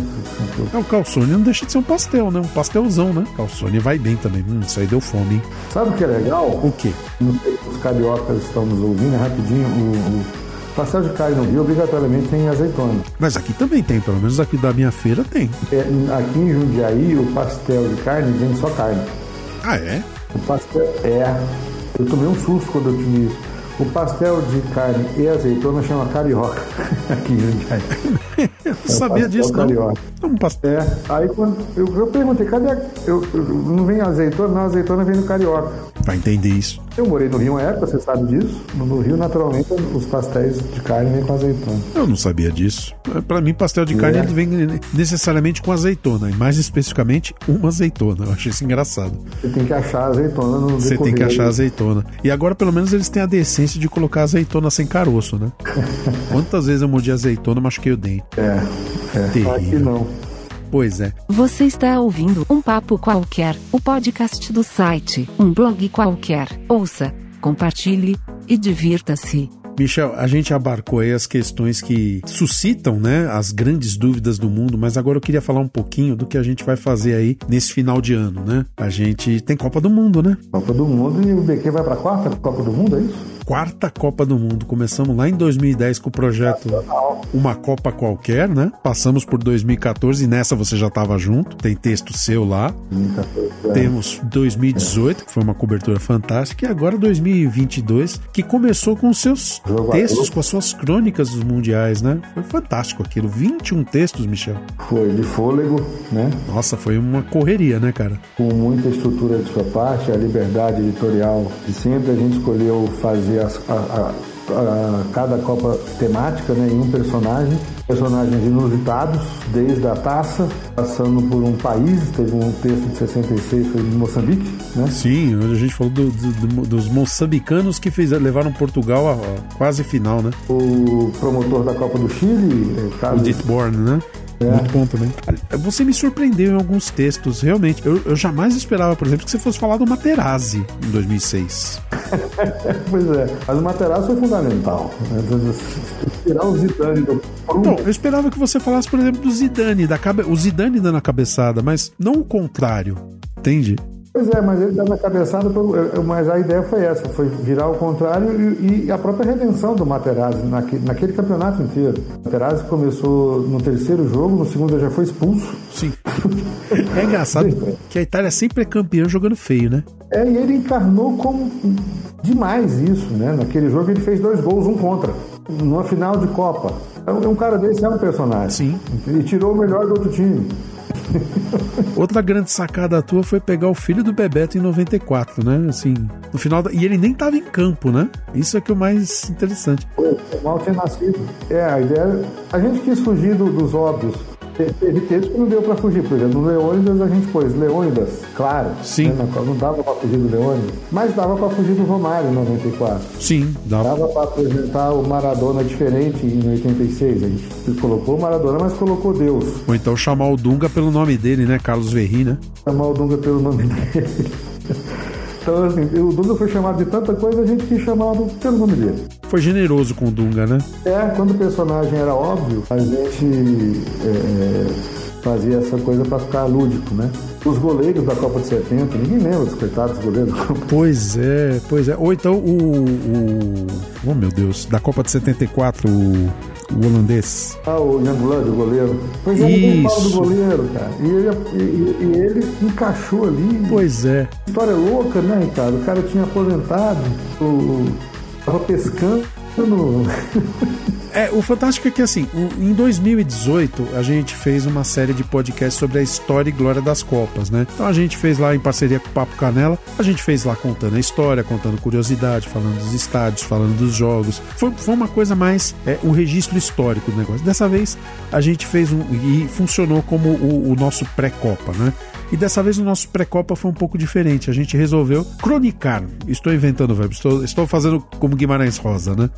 É, 0.73 0.77
o 0.77 0.83
calçone 0.83 1.31
não 1.31 1.41
deixa 1.41 1.65
de 1.65 1.71
ser 1.71 1.77
um 1.77 1.83
pastel, 1.83 2.31
né? 2.31 2.39
Um 2.39 2.47
pastelzão, 2.47 3.13
né? 3.13 3.25
Calçone 3.35 3.79
vai 3.79 3.97
bem 3.97 4.15
também. 4.15 4.43
Hum, 4.47 4.61
isso 4.61 4.79
aí 4.79 4.87
deu 4.87 5.01
fome, 5.01 5.35
hein? 5.35 5.41
Sabe 5.71 5.89
o 5.89 5.93
que 5.93 6.03
é 6.03 6.07
legal? 6.07 6.47
O 6.47 6.71
quê? 6.77 6.91
Não 7.19 7.37
sei 7.39 7.57
se 7.57 7.69
os 7.69 7.77
cariocas 7.81 8.43
estão 8.43 8.65
nos 8.65 8.79
ouvindo, 8.79 9.15
é 9.15 9.17
rapidinho. 9.17 9.67
O, 9.67 10.19
o 10.19 10.75
pastel 10.75 11.01
de 11.01 11.09
carne 11.09 11.35
no 11.35 11.43
Rio 11.43 11.61
obrigatoriamente 11.61 12.27
tem 12.29 12.47
azeitona. 12.47 13.01
Mas 13.19 13.35
aqui 13.35 13.53
também 13.53 13.83
tem, 13.83 13.99
pelo 13.99 14.17
menos 14.17 14.39
aqui 14.39 14.57
da 14.57 14.71
minha 14.71 14.91
feira 14.91 15.23
tem. 15.23 15.49
É, 15.71 15.79
aqui 16.17 16.39
em 16.39 16.53
Jundiaí, 16.53 17.17
o 17.17 17.25
pastel 17.33 17.87
de 17.89 18.01
carne 18.01 18.31
vem 18.37 18.55
só 18.55 18.69
carne. 18.69 19.01
Ah, 19.63 19.75
é? 19.75 20.01
O 20.33 20.39
pastel 20.39 20.83
é. 21.03 21.25
Eu 21.97 22.05
tomei 22.05 22.27
um 22.27 22.35
susto 22.35 22.71
quando 22.71 22.89
eu 22.89 22.97
tive 22.97 23.25
isso. 23.25 23.37
O 23.79 23.85
pastel 23.85 24.41
de 24.41 24.61
carne 24.73 25.05
e 25.17 25.27
azeitona 25.27 25.81
chama 25.81 26.05
carioca 26.07 26.61
aqui 27.09 27.33
em 27.33 27.39
Jundiaí. 27.39 28.49
Eu 28.65 28.73
não 28.73 28.79
é 28.85 28.89
sabia 28.89 29.29
disso, 29.29 29.53
carioca. 29.53 30.01
não. 30.21 30.29
Um 30.29 30.37
pastel. 30.37 30.79
É, 30.79 30.87
aí 31.09 31.29
quando 31.29 31.57
eu, 31.77 31.87
eu 31.95 32.07
perguntei, 32.07 32.45
cadê? 32.45 32.71
A, 32.71 32.81
eu, 33.07 33.23
eu, 33.33 33.43
não 33.43 33.85
vem 33.85 34.01
azeitona? 34.01 34.53
Não, 34.53 34.61
azeitona 34.61 35.03
vem 35.03 35.15
no 35.15 35.23
carioca. 35.23 35.71
Vai 36.05 36.17
entender 36.17 36.49
isso. 36.49 36.81
Eu 36.97 37.07
morei 37.07 37.29
no 37.29 37.37
Rio 37.37 37.53
uma 37.53 37.61
época, 37.61 37.87
você 37.87 37.99
sabe 37.99 38.27
disso. 38.27 38.61
No 38.75 38.99
Rio, 38.99 39.15
naturalmente, 39.15 39.71
os 39.71 40.05
pastéis 40.05 40.57
de 40.57 40.81
carne 40.81 41.11
vêm 41.11 41.23
com 41.23 41.33
azeitona. 41.33 41.79
Eu 41.95 42.05
não 42.05 42.15
sabia 42.17 42.51
disso. 42.51 42.93
Para 43.25 43.39
mim, 43.39 43.53
pastel 43.53 43.85
de 43.85 43.95
carne 43.95 44.17
é. 44.17 44.21
ele 44.21 44.33
vem 44.33 44.47
necessariamente 44.93 45.61
com 45.61 45.71
azeitona, 45.71 46.29
e 46.29 46.33
mais 46.33 46.57
especificamente, 46.57 47.33
uma 47.47 47.69
azeitona. 47.69 48.25
Eu 48.25 48.33
achei 48.33 48.51
isso 48.51 48.65
engraçado. 48.65 49.17
Você 49.39 49.47
tem 49.49 49.65
que 49.65 49.73
achar 49.73 50.07
azeitona 50.07 50.59
no 50.59 50.69
Você 50.71 50.97
tem 50.97 51.13
que 51.13 51.23
achar 51.23 51.45
azeitona. 51.45 52.05
E 52.21 52.29
agora, 52.29 52.53
pelo 52.53 52.73
menos, 52.73 52.91
eles 52.91 53.07
têm 53.07 53.21
a 53.21 53.25
decência 53.25 53.79
de 53.79 53.87
colocar 53.87 54.23
azeitona 54.23 54.69
sem 54.69 54.85
caroço, 54.85 55.37
né? 55.37 55.51
Quantas 56.29 56.65
vezes 56.65 56.81
eu 56.81 56.89
mordi 56.89 57.11
azeitona, 57.11 57.61
machuquei 57.61 57.93
o 57.93 57.97
dente. 57.97 58.23
É, 58.35 58.48
é. 58.49 59.29
Terrível. 59.31 59.55
Aqui 59.55 59.75
não. 59.75 60.07
Pois 60.71 61.01
é. 61.01 61.13
Você 61.27 61.65
está 61.65 61.99
ouvindo 61.99 62.45
um 62.49 62.61
papo 62.61 62.97
qualquer, 62.97 63.55
o 63.71 63.81
podcast 63.81 64.53
do 64.53 64.63
site, 64.63 65.27
um 65.39 65.51
blog 65.51 65.87
qualquer. 65.89 66.47
Ouça, 66.67 67.13
compartilhe 67.41 68.17
e 68.47 68.57
divirta-se. 68.57 69.58
Michel, 69.79 70.13
a 70.17 70.27
gente 70.27 70.53
abarcou 70.53 70.99
aí 70.99 71.13
as 71.13 71.25
questões 71.25 71.81
que 71.81 72.21
suscitam, 72.25 72.99
né, 72.99 73.29
as 73.31 73.53
grandes 73.53 73.95
dúvidas 73.95 74.37
do 74.37 74.49
mundo, 74.49 74.77
mas 74.77 74.97
agora 74.97 75.17
eu 75.17 75.21
queria 75.21 75.41
falar 75.41 75.61
um 75.61 75.69
pouquinho 75.69 76.17
do 76.17 76.25
que 76.25 76.37
a 76.37 76.43
gente 76.43 76.65
vai 76.65 76.75
fazer 76.75 77.13
aí 77.13 77.37
nesse 77.47 77.71
final 77.71 78.01
de 78.01 78.13
ano, 78.13 78.43
né? 78.45 78.65
A 78.75 78.89
gente 78.89 79.39
tem 79.39 79.55
Copa 79.55 79.79
do 79.79 79.89
Mundo, 79.89 80.21
né? 80.21 80.37
Copa 80.51 80.73
do 80.73 80.85
Mundo 80.85 81.25
e 81.25 81.31
o 81.31 81.41
BQ 81.41 81.71
vai 81.71 81.83
pra 81.83 81.95
quarta 81.95 82.29
Copa 82.29 82.61
do 82.61 82.73
Mundo, 82.73 82.97
é 82.97 83.01
isso? 83.01 83.39
quarta 83.49 83.89
Copa 83.89 84.27
do 84.27 84.37
Mundo. 84.37 84.63
Começamos 84.63 85.17
lá 85.17 85.27
em 85.27 85.33
2010 85.33 85.97
com 85.97 86.09
o 86.09 86.11
projeto 86.11 86.69
Uma 87.33 87.55
Copa 87.55 87.91
Qualquer, 87.91 88.47
né? 88.47 88.71
Passamos 88.83 89.25
por 89.25 89.39
2014 89.39 90.23
e 90.23 90.27
nessa 90.27 90.55
você 90.55 90.77
já 90.77 90.85
estava 90.85 91.17
junto. 91.17 91.57
Tem 91.57 91.75
texto 91.75 92.15
seu 92.15 92.45
lá. 92.45 92.71
2014, 92.91 93.49
é. 93.65 93.71
Temos 93.71 94.21
2018, 94.25 95.25
que 95.25 95.31
foi 95.31 95.41
uma 95.41 95.55
cobertura 95.55 95.99
fantástica, 95.99 96.67
e 96.67 96.69
agora 96.69 96.95
2022, 96.95 98.21
que 98.31 98.43
começou 98.43 98.95
com 98.95 99.09
os 99.09 99.17
seus 99.17 99.59
textos, 99.91 100.29
com 100.29 100.39
as 100.39 100.45
suas 100.45 100.73
crônicas 100.73 101.29
dos 101.29 101.43
mundiais, 101.43 102.01
né? 102.01 102.19
Foi 102.33 102.43
fantástico 102.43 103.03
aquilo. 103.03 103.27
21 103.27 103.83
textos, 103.83 104.25
Michel. 104.25 104.55
Foi 104.87 105.09
de 105.09 105.23
fôlego, 105.23 105.79
né? 106.11 106.29
Nossa, 106.47 106.75
foi 106.77 106.97
uma 106.97 107.21
correria, 107.23 107.79
né, 107.79 107.91
cara? 107.91 108.19
Com 108.37 108.53
muita 108.53 108.89
estrutura 108.89 109.37
de 109.37 109.51
sua 109.51 109.63
parte, 109.65 110.11
a 110.11 110.15
liberdade 110.15 110.81
editorial 110.81 111.51
de 111.67 111.73
sempre. 111.73 112.11
A 112.11 112.15
gente 112.15 112.37
escolheu 112.37 112.87
fazer 113.01 113.39
as- 113.39 113.59
a- 113.69 113.73
a- 113.73 114.13
cada 115.13 115.37
Copa 115.39 115.77
temática 115.97 116.53
né, 116.53 116.69
em 116.71 116.79
um 116.79 116.89
personagem. 116.89 117.57
Personagens 117.87 118.43
inusitados, 118.45 119.19
desde 119.51 119.87
a 119.87 119.95
taça, 119.95 120.47
passando 120.75 121.21
por 121.23 121.41
um 121.43 121.53
país. 121.53 121.99
Teve 122.15 122.35
um 122.35 122.51
texto 122.61 122.87
de 122.87 122.97
66, 122.97 123.67
foi 123.67 123.81
de 123.81 123.95
Moçambique, 123.95 124.51
né? 124.75 124.87
Sim, 124.91 125.39
a 125.51 125.55
gente 125.55 125.73
falou 125.73 125.91
do- 125.91 126.09
do- 126.11 126.31
do- 126.47 126.67
dos 126.67 126.87
moçambicanos 126.87 127.79
que 127.79 127.89
fizeram, 127.89 128.23
levaram 128.23 128.51
Portugal 128.53 129.09
à, 129.09 129.55
quase 129.57 129.83
final, 129.83 130.21
né? 130.21 130.29
O 130.47 131.11
promotor 131.19 131.63
da 131.63 131.73
Copa 131.73 131.97
do 131.97 132.07
Chile, 132.09 132.75
O 132.87 132.97
Carlos 132.99 133.23
Ditborn, 133.23 133.75
né? 133.75 133.99
Muito 134.45 134.71
bom 134.71 134.85
também. 134.85 135.11
Você 135.59 135.83
me 135.83 135.93
surpreendeu 135.93 136.51
em 136.51 136.55
alguns 136.55 136.89
textos, 136.89 137.41
realmente. 137.41 137.85
Eu, 137.85 138.01
eu 138.05 138.15
jamais 138.15 138.55
esperava, 138.55 138.95
por 138.95 139.07
exemplo, 139.07 139.25
que 139.25 139.31
você 139.31 139.39
fosse 139.39 139.59
falar 139.59 139.77
do 139.77 139.85
Materazzi 139.85 140.65
em 140.85 140.91
2006. 140.91 141.81
Pois 142.89 143.05
é, 143.11 143.27
mas 143.47 143.57
o 143.57 143.61
Materazzi 143.61 144.07
foi 144.07 144.15
fundamental. 144.15 144.91
Né? 145.11 145.53
Tirar 146.23 146.45
o 146.45 146.57
Zidane 146.57 147.01
do 147.01 147.21
Bom, 147.45 147.75
eu 147.79 147.89
esperava 147.89 148.31
que 148.31 148.39
você 148.39 148.59
falasse, 148.59 148.89
por 148.89 148.99
exemplo, 148.99 149.21
do 149.21 149.31
Zidane, 149.31 149.85
da 149.85 149.97
cabe... 149.97 150.23
o 150.23 150.35
Zidane 150.35 150.79
dando 150.79 150.97
a 150.97 151.01
cabeçada, 151.01 151.61
mas 151.61 151.91
não 151.99 152.13
o 152.13 152.23
contrário. 152.23 152.97
Entende? 153.37 153.75
Pois 154.11 154.27
é, 154.29 154.41
mas 154.41 154.59
ele 154.61 154.71
dá 154.71 154.83
na 154.83 154.97
cabeçada, 154.97 155.49
pro- 155.49 155.71
mas 156.03 156.27
a 156.27 156.39
ideia 156.39 156.63
foi 156.63 156.83
essa, 156.83 157.07
foi 157.09 157.27
virar 157.27 157.65
ao 157.65 157.75
contrário 157.75 158.31
e, 158.59 158.85
e 158.85 158.91
a 158.91 158.97
própria 158.97 159.31
redenção 159.31 159.75
do 159.75 159.85
Materazzi 159.85 160.43
naquele, 160.45 160.83
naquele 160.85 161.13
campeonato 161.13 161.61
inteiro. 161.61 162.01
O 162.19 162.25
Materazzi 162.25 162.63
começou 162.63 163.41
no 163.41 163.61
terceiro 163.61 164.09
jogo, 164.09 164.35
no 164.35 164.45
segundo 164.45 164.79
já 164.79 164.89
foi 164.89 165.03
expulso. 165.03 165.47
Sim. 165.71 165.93
É 166.99 167.03
engraçado 167.03 167.47
que 167.89 167.99
a 167.99 168.01
Itália 168.01 168.31
sempre 168.31 168.63
é 168.63 168.65
campeã 168.65 169.07
jogando 169.07 169.35
feio, 169.35 169.69
né? 169.69 169.83
É, 170.11 170.27
e 170.27 170.37
ele 170.37 170.55
encarnou 170.55 171.15
como 171.17 171.51
demais 172.23 172.79
isso, 172.79 173.07
né? 173.13 173.35
Naquele 173.37 173.69
jogo 173.69 173.91
ele 173.91 173.99
fez 174.01 174.19
dois 174.19 174.41
gols, 174.41 174.65
um 174.65 174.73
contra, 174.75 175.13
numa 175.47 175.83
final 175.83 176.17
de 176.17 176.27
Copa. 176.29 176.73
É 177.05 177.11
um 177.11 177.29
um 177.29 177.35
cara 177.35 177.57
desse 177.57 177.83
é 177.85 177.89
um 177.89 177.97
personagem. 177.97 178.49
Sim. 178.49 178.79
E 179.07 179.23
tirou 179.23 179.53
o 179.53 179.55
melhor 179.57 179.85
do 179.85 179.91
outro 179.91 180.09
time. 180.09 180.47
Outra 181.95 182.21
grande 182.21 182.49
sacada 182.51 183.01
tua 183.01 183.23
foi 183.23 183.39
pegar 183.39 183.67
o 183.69 183.73
filho 183.73 184.03
do 184.03 184.13
Bebeto 184.13 184.57
em 184.57 184.61
94, 184.61 185.43
né? 185.45 185.67
Assim, 185.69 185.93
no 186.31 186.39
final. 186.39 186.61
Da... 186.63 186.71
E 186.71 186.85
ele 186.85 186.97
nem 186.97 187.13
tava 187.13 187.35
em 187.35 187.43
campo, 187.43 187.91
né? 187.91 188.09
Isso 188.33 188.57
é 188.57 188.61
que 188.61 188.71
é 188.71 188.73
o 188.73 188.77
mais 188.77 189.29
interessante. 189.29 189.87
Mal 190.43 190.59
tinha 190.59 190.75
nascido. 190.75 191.19
É, 191.49 191.63
a 191.63 191.81
ideia. 191.81 192.23
A 192.51 192.59
gente 192.59 192.79
quis 192.81 192.99
fugir 192.99 193.35
do- 193.35 193.51
dos 193.51 193.73
óbvios. 193.73 194.15
Te- 194.59 194.73
Teve 194.73 194.99
texto 195.01 195.31
que 195.31 195.37
não 195.37 195.45
deu 195.47 195.61
pra 195.61 195.75
fugir. 195.75 196.03
Por 196.03 196.17
exemplo, 196.17 196.41
no 196.41 196.47
Leônidas 196.49 197.01
a 197.01 197.07
gente 197.07 197.27
pôs 197.27 197.55
Leônidas, 197.55 198.09
claro. 198.35 198.71
Sim. 198.83 199.07
né, 199.09 199.25
Não 199.45 199.55
dava 199.55 199.81
pra 199.81 199.93
fugir 199.93 200.17
do 200.17 200.29
Leônidas. 200.29 200.71
Mas 200.91 201.15
dava 201.15 201.37
pra 201.37 201.49
fugir 201.49 201.75
do 201.75 201.83
Romário 201.83 202.29
em 202.29 202.33
94. 202.33 202.99
Sim, 203.21 203.55
dá. 203.65 203.81
Dava 203.83 204.07
pra 204.09 204.23
apresentar 204.23 204.91
o 204.91 205.07
Maradona 205.07 205.63
diferente 205.63 206.25
em 206.25 206.49
86. 206.49 207.23
A 207.23 207.27
gente 207.27 207.79
colocou 207.79 208.17
o 208.17 208.21
Maradona, 208.21 208.57
mas 208.59 208.73
colocou 208.73 209.13
Deus. 209.13 209.45
Ou 209.65 209.73
então 209.75 209.95
chamar 209.95 210.29
o 210.29 210.35
Dunga 210.35 210.69
pelo 210.69 210.91
nome 210.91 211.17
dele, 211.17 211.45
né? 211.45 211.57
Carlos 211.63 211.93
Verri, 211.93 212.25
né? 212.25 212.37
Chamar 212.65 212.87
o 212.87 212.93
Dunga 212.93 213.17
pelo 213.17 213.39
nome 213.39 213.63
dele. 213.63 214.07
Então, 215.49 215.63
assim, 215.63 215.99
o 215.99 216.13
Dunga 216.13 216.35
foi 216.35 216.47
chamado 216.47 216.83
de 216.83 216.89
tanta 216.89 217.13
coisa, 217.15 217.41
a 217.41 217.45
gente 217.45 217.65
quis 217.65 217.81
chamá-lo 217.81 218.27
pelo 218.39 218.57
nome 218.59 218.73
dele. 218.73 219.07
Foi 219.23 219.41
generoso 219.41 219.95
com 219.95 220.05
o 220.05 220.11
Dunga, 220.11 220.45
né? 220.45 220.59
É, 220.85 221.11
quando 221.15 221.31
o 221.31 221.33
personagem 221.33 221.97
era 221.97 222.13
óbvio, 222.13 222.63
a 222.69 222.77
gente 222.77 223.81
é, 224.05 224.67
fazia 225.23 225.57
essa 225.57 225.77
coisa 225.79 226.05
pra 226.05 226.19
ficar 226.19 226.45
lúdico, 226.45 226.93
né? 226.93 227.09
Os 227.43 227.57
goleiros 227.57 228.05
da 228.05 228.15
Copa 228.15 228.39
de 228.41 228.47
70, 228.47 228.97
ninguém 228.97 229.17
lembra 229.17 229.45
dos 229.45 229.55
coitados 229.55 229.97
goleiros. 230.03 230.33
Pois 230.69 231.17
é, 231.17 231.59
pois 231.67 231.89
é. 231.89 231.97
Ou 231.97 232.13
então 232.13 232.35
o. 232.35 232.85
o 232.85 233.67
oh 234.05 234.13
meu 234.13 234.29
Deus, 234.29 234.65
da 234.65 234.79
Copa 234.79 235.01
de 235.01 235.09
74, 235.09 235.89
o, 235.89 236.29
o 236.71 236.85
holandês. 236.85 237.57
Ah, 237.65 237.79
o 237.79 237.99
Youngblood, 238.05 238.49
o 238.49 238.53
goleiro. 238.53 238.99
Pois 239.23 239.39
é, 239.41 239.45
ninguém 239.45 239.83
fala 239.83 239.99
do 240.01 240.07
Isso. 240.07 240.17
goleiro, 240.19 240.69
cara. 240.73 240.91
E 241.01 241.07
ele, 241.07 241.29
e- 241.53 241.97
e 242.03 242.17
ele 242.19 242.47
encaixou 242.61 243.27
ali. 243.27 243.65
Pois 243.69 244.05
é. 244.05 244.27
História 244.47 244.73
louca, 244.75 245.21
né, 245.21 245.43
Ricardo? 245.45 245.77
O 245.77 245.83
cara 245.85 246.01
tinha 246.03 246.23
aposentado, 246.23 246.99
o, 247.41 247.85
tava 248.45 248.59
pescando. 248.59 249.23
É, 251.13 251.29
o 251.31 251.41
fantástico 251.41 251.87
é 251.87 251.91
que 251.91 252.01
assim, 252.01 252.27
em 252.57 252.71
2018 252.73 253.89
a 253.95 254.01
gente 254.03 254.35
fez 254.35 254.65
uma 254.65 254.83
série 254.83 255.13
de 255.13 255.23
podcasts 255.23 255.79
sobre 255.79 255.99
a 255.99 256.01
história 256.01 256.49
e 256.49 256.53
glória 256.53 256.81
das 256.81 257.01
Copas, 257.01 257.49
né? 257.49 257.65
Então 257.73 257.85
a 257.85 257.93
gente 257.93 258.15
fez 258.15 258.37
lá 258.37 258.55
em 258.55 258.59
parceria 258.59 258.99
com 258.99 259.07
o 259.07 259.11
Papo 259.11 259.35
Canela, 259.35 259.77
a 259.97 260.03
gente 260.03 260.21
fez 260.21 260.43
lá 260.43 260.55
contando 260.55 260.95
a 260.95 260.99
história, 260.99 261.43
contando 261.43 261.81
curiosidade, 261.81 262.47
falando 262.47 262.77
dos 262.77 262.93
estádios, 262.93 263.43
falando 263.43 263.75
dos 263.77 263.95
jogos. 263.95 264.41
Foi, 264.55 264.71
foi 264.71 264.93
uma 264.93 265.07
coisa 265.07 265.35
mais 265.35 265.75
é, 265.85 265.97
o 266.03 266.11
registro 266.11 266.57
histórico 266.57 267.11
do 267.11 267.17
negócio. 267.17 267.43
Dessa 267.43 267.67
vez 267.67 267.97
a 268.31 268.39
gente 268.39 268.65
fez 268.65 268.91
um. 268.91 269.01
e 269.11 269.47
funcionou 269.47 270.03
como 270.03 270.29
o, 270.29 270.71
o 270.71 270.75
nosso 270.75 271.05
pré-Copa, 271.15 271.73
né? 271.73 271.91
E 272.31 272.37
dessa 272.37 272.61
vez 272.61 272.77
o 272.77 272.83
nosso 272.83 273.09
pré-copa 273.09 273.55
foi 273.55 273.71
um 273.71 273.73
pouco 273.73 273.97
diferente. 273.97 274.49
A 274.51 274.53
gente 274.53 274.77
resolveu 274.77 275.25
cronicar. 275.41 276.03
Estou 276.27 276.53
inventando 276.53 276.91
o 276.91 276.95
verbo, 276.95 277.11
estou, 277.13 277.43
estou 277.43 277.65
fazendo 277.65 277.99
como 278.19 278.35
Guimarães 278.35 278.77
Rosa, 278.77 279.15
né? 279.15 279.29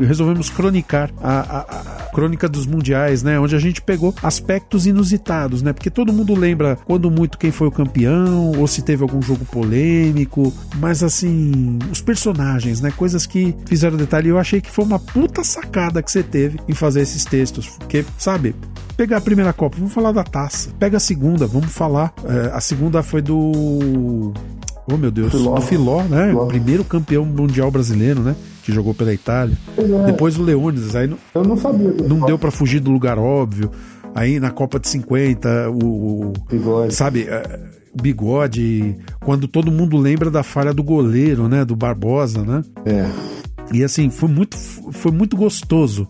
Resolvemos 0.00 0.50
cronicar 0.50 1.10
a, 1.22 1.38
a- 1.38 1.60
a 1.60 2.04
crônica 2.14 2.48
dos 2.48 2.66
mundiais, 2.66 3.22
né? 3.22 3.38
Onde 3.38 3.54
a 3.54 3.58
gente 3.60 3.80
pegou 3.80 4.12
aspectos 4.22 4.84
inusitados, 4.84 5.62
né? 5.62 5.72
Porque 5.72 5.90
todo 5.90 6.12
mundo 6.12 6.34
lembra 6.34 6.76
quando 6.84 7.08
muito 7.10 7.38
quem 7.38 7.52
foi 7.52 7.68
o 7.68 7.72
campeão, 7.72 8.52
ou 8.58 8.66
se 8.66 8.82
teve 8.82 9.02
algum 9.02 9.22
jogo 9.22 9.44
polêmico, 9.44 10.52
mas 10.78 11.02
assim, 11.04 11.78
os 11.92 12.00
personagens, 12.00 12.80
né? 12.80 12.90
Coisas 12.96 13.26
que 13.26 13.54
fizeram 13.66 13.96
detalhe. 13.96 14.28
Eu 14.28 14.38
achei 14.38 14.60
que 14.60 14.70
foi 14.70 14.84
uma 14.84 14.98
puta 14.98 15.44
sacada 15.44 16.02
que 16.02 16.10
você 16.10 16.22
teve 16.22 16.58
em 16.68 16.74
fazer 16.74 17.00
esses 17.02 17.24
textos. 17.24 17.68
Porque, 17.78 18.04
sabe, 18.18 18.54
Pegar 18.96 19.16
a 19.16 19.20
primeira 19.20 19.52
Copa, 19.52 19.76
vamos 19.76 19.92
falar 19.92 20.12
da 20.12 20.22
taça. 20.22 20.70
Pega 20.78 20.98
a 20.98 21.00
segunda, 21.00 21.46
vamos 21.46 21.72
falar. 21.72 22.12
é, 22.24 22.50
a 22.54 22.60
segunda 22.60 23.02
foi 23.02 23.20
do. 23.20 24.32
Oh 24.90 24.96
meu 24.96 25.10
Deus, 25.10 25.32
Filó. 25.32 25.54
do 25.54 25.62
Filó, 25.62 26.02
né? 26.02 26.28
Filó. 26.28 26.44
O 26.44 26.46
primeiro 26.46 26.84
campeão 26.84 27.24
mundial 27.24 27.70
brasileiro, 27.70 28.20
né? 28.20 28.36
Que 28.62 28.70
jogou 28.72 28.94
pela 28.94 29.12
Itália. 29.12 29.56
É. 29.76 30.06
Depois 30.06 30.38
o 30.38 30.42
Leônidas, 30.42 30.94
aí 30.94 31.06
não, 31.08 31.16
Eu 31.34 31.42
não 31.42 31.56
sabia. 31.56 31.90
não 32.06 32.20
deu 32.26 32.38
pra 32.38 32.50
fugir 32.50 32.80
do 32.80 32.90
lugar 32.90 33.18
óbvio. 33.18 33.70
Aí 34.14 34.38
na 34.38 34.50
Copa 34.50 34.78
de 34.78 34.88
50, 34.88 35.70
o. 35.70 36.28
o- 36.28 36.32
Bigode. 36.48 36.94
sabe, 36.94 37.22
é, 37.28 37.60
o 37.98 38.00
bigode. 38.00 38.96
Quando 39.24 39.48
todo 39.48 39.72
mundo 39.72 39.96
lembra 39.96 40.30
da 40.30 40.42
falha 40.44 40.72
do 40.72 40.84
goleiro, 40.84 41.48
né? 41.48 41.64
Do 41.64 41.74
Barbosa, 41.74 42.42
né? 42.44 42.62
É. 42.84 43.06
E 43.72 43.82
assim, 43.82 44.08
foi 44.10 44.28
muito, 44.28 44.56
foi 44.56 45.10
muito 45.10 45.36
gostoso 45.36 46.06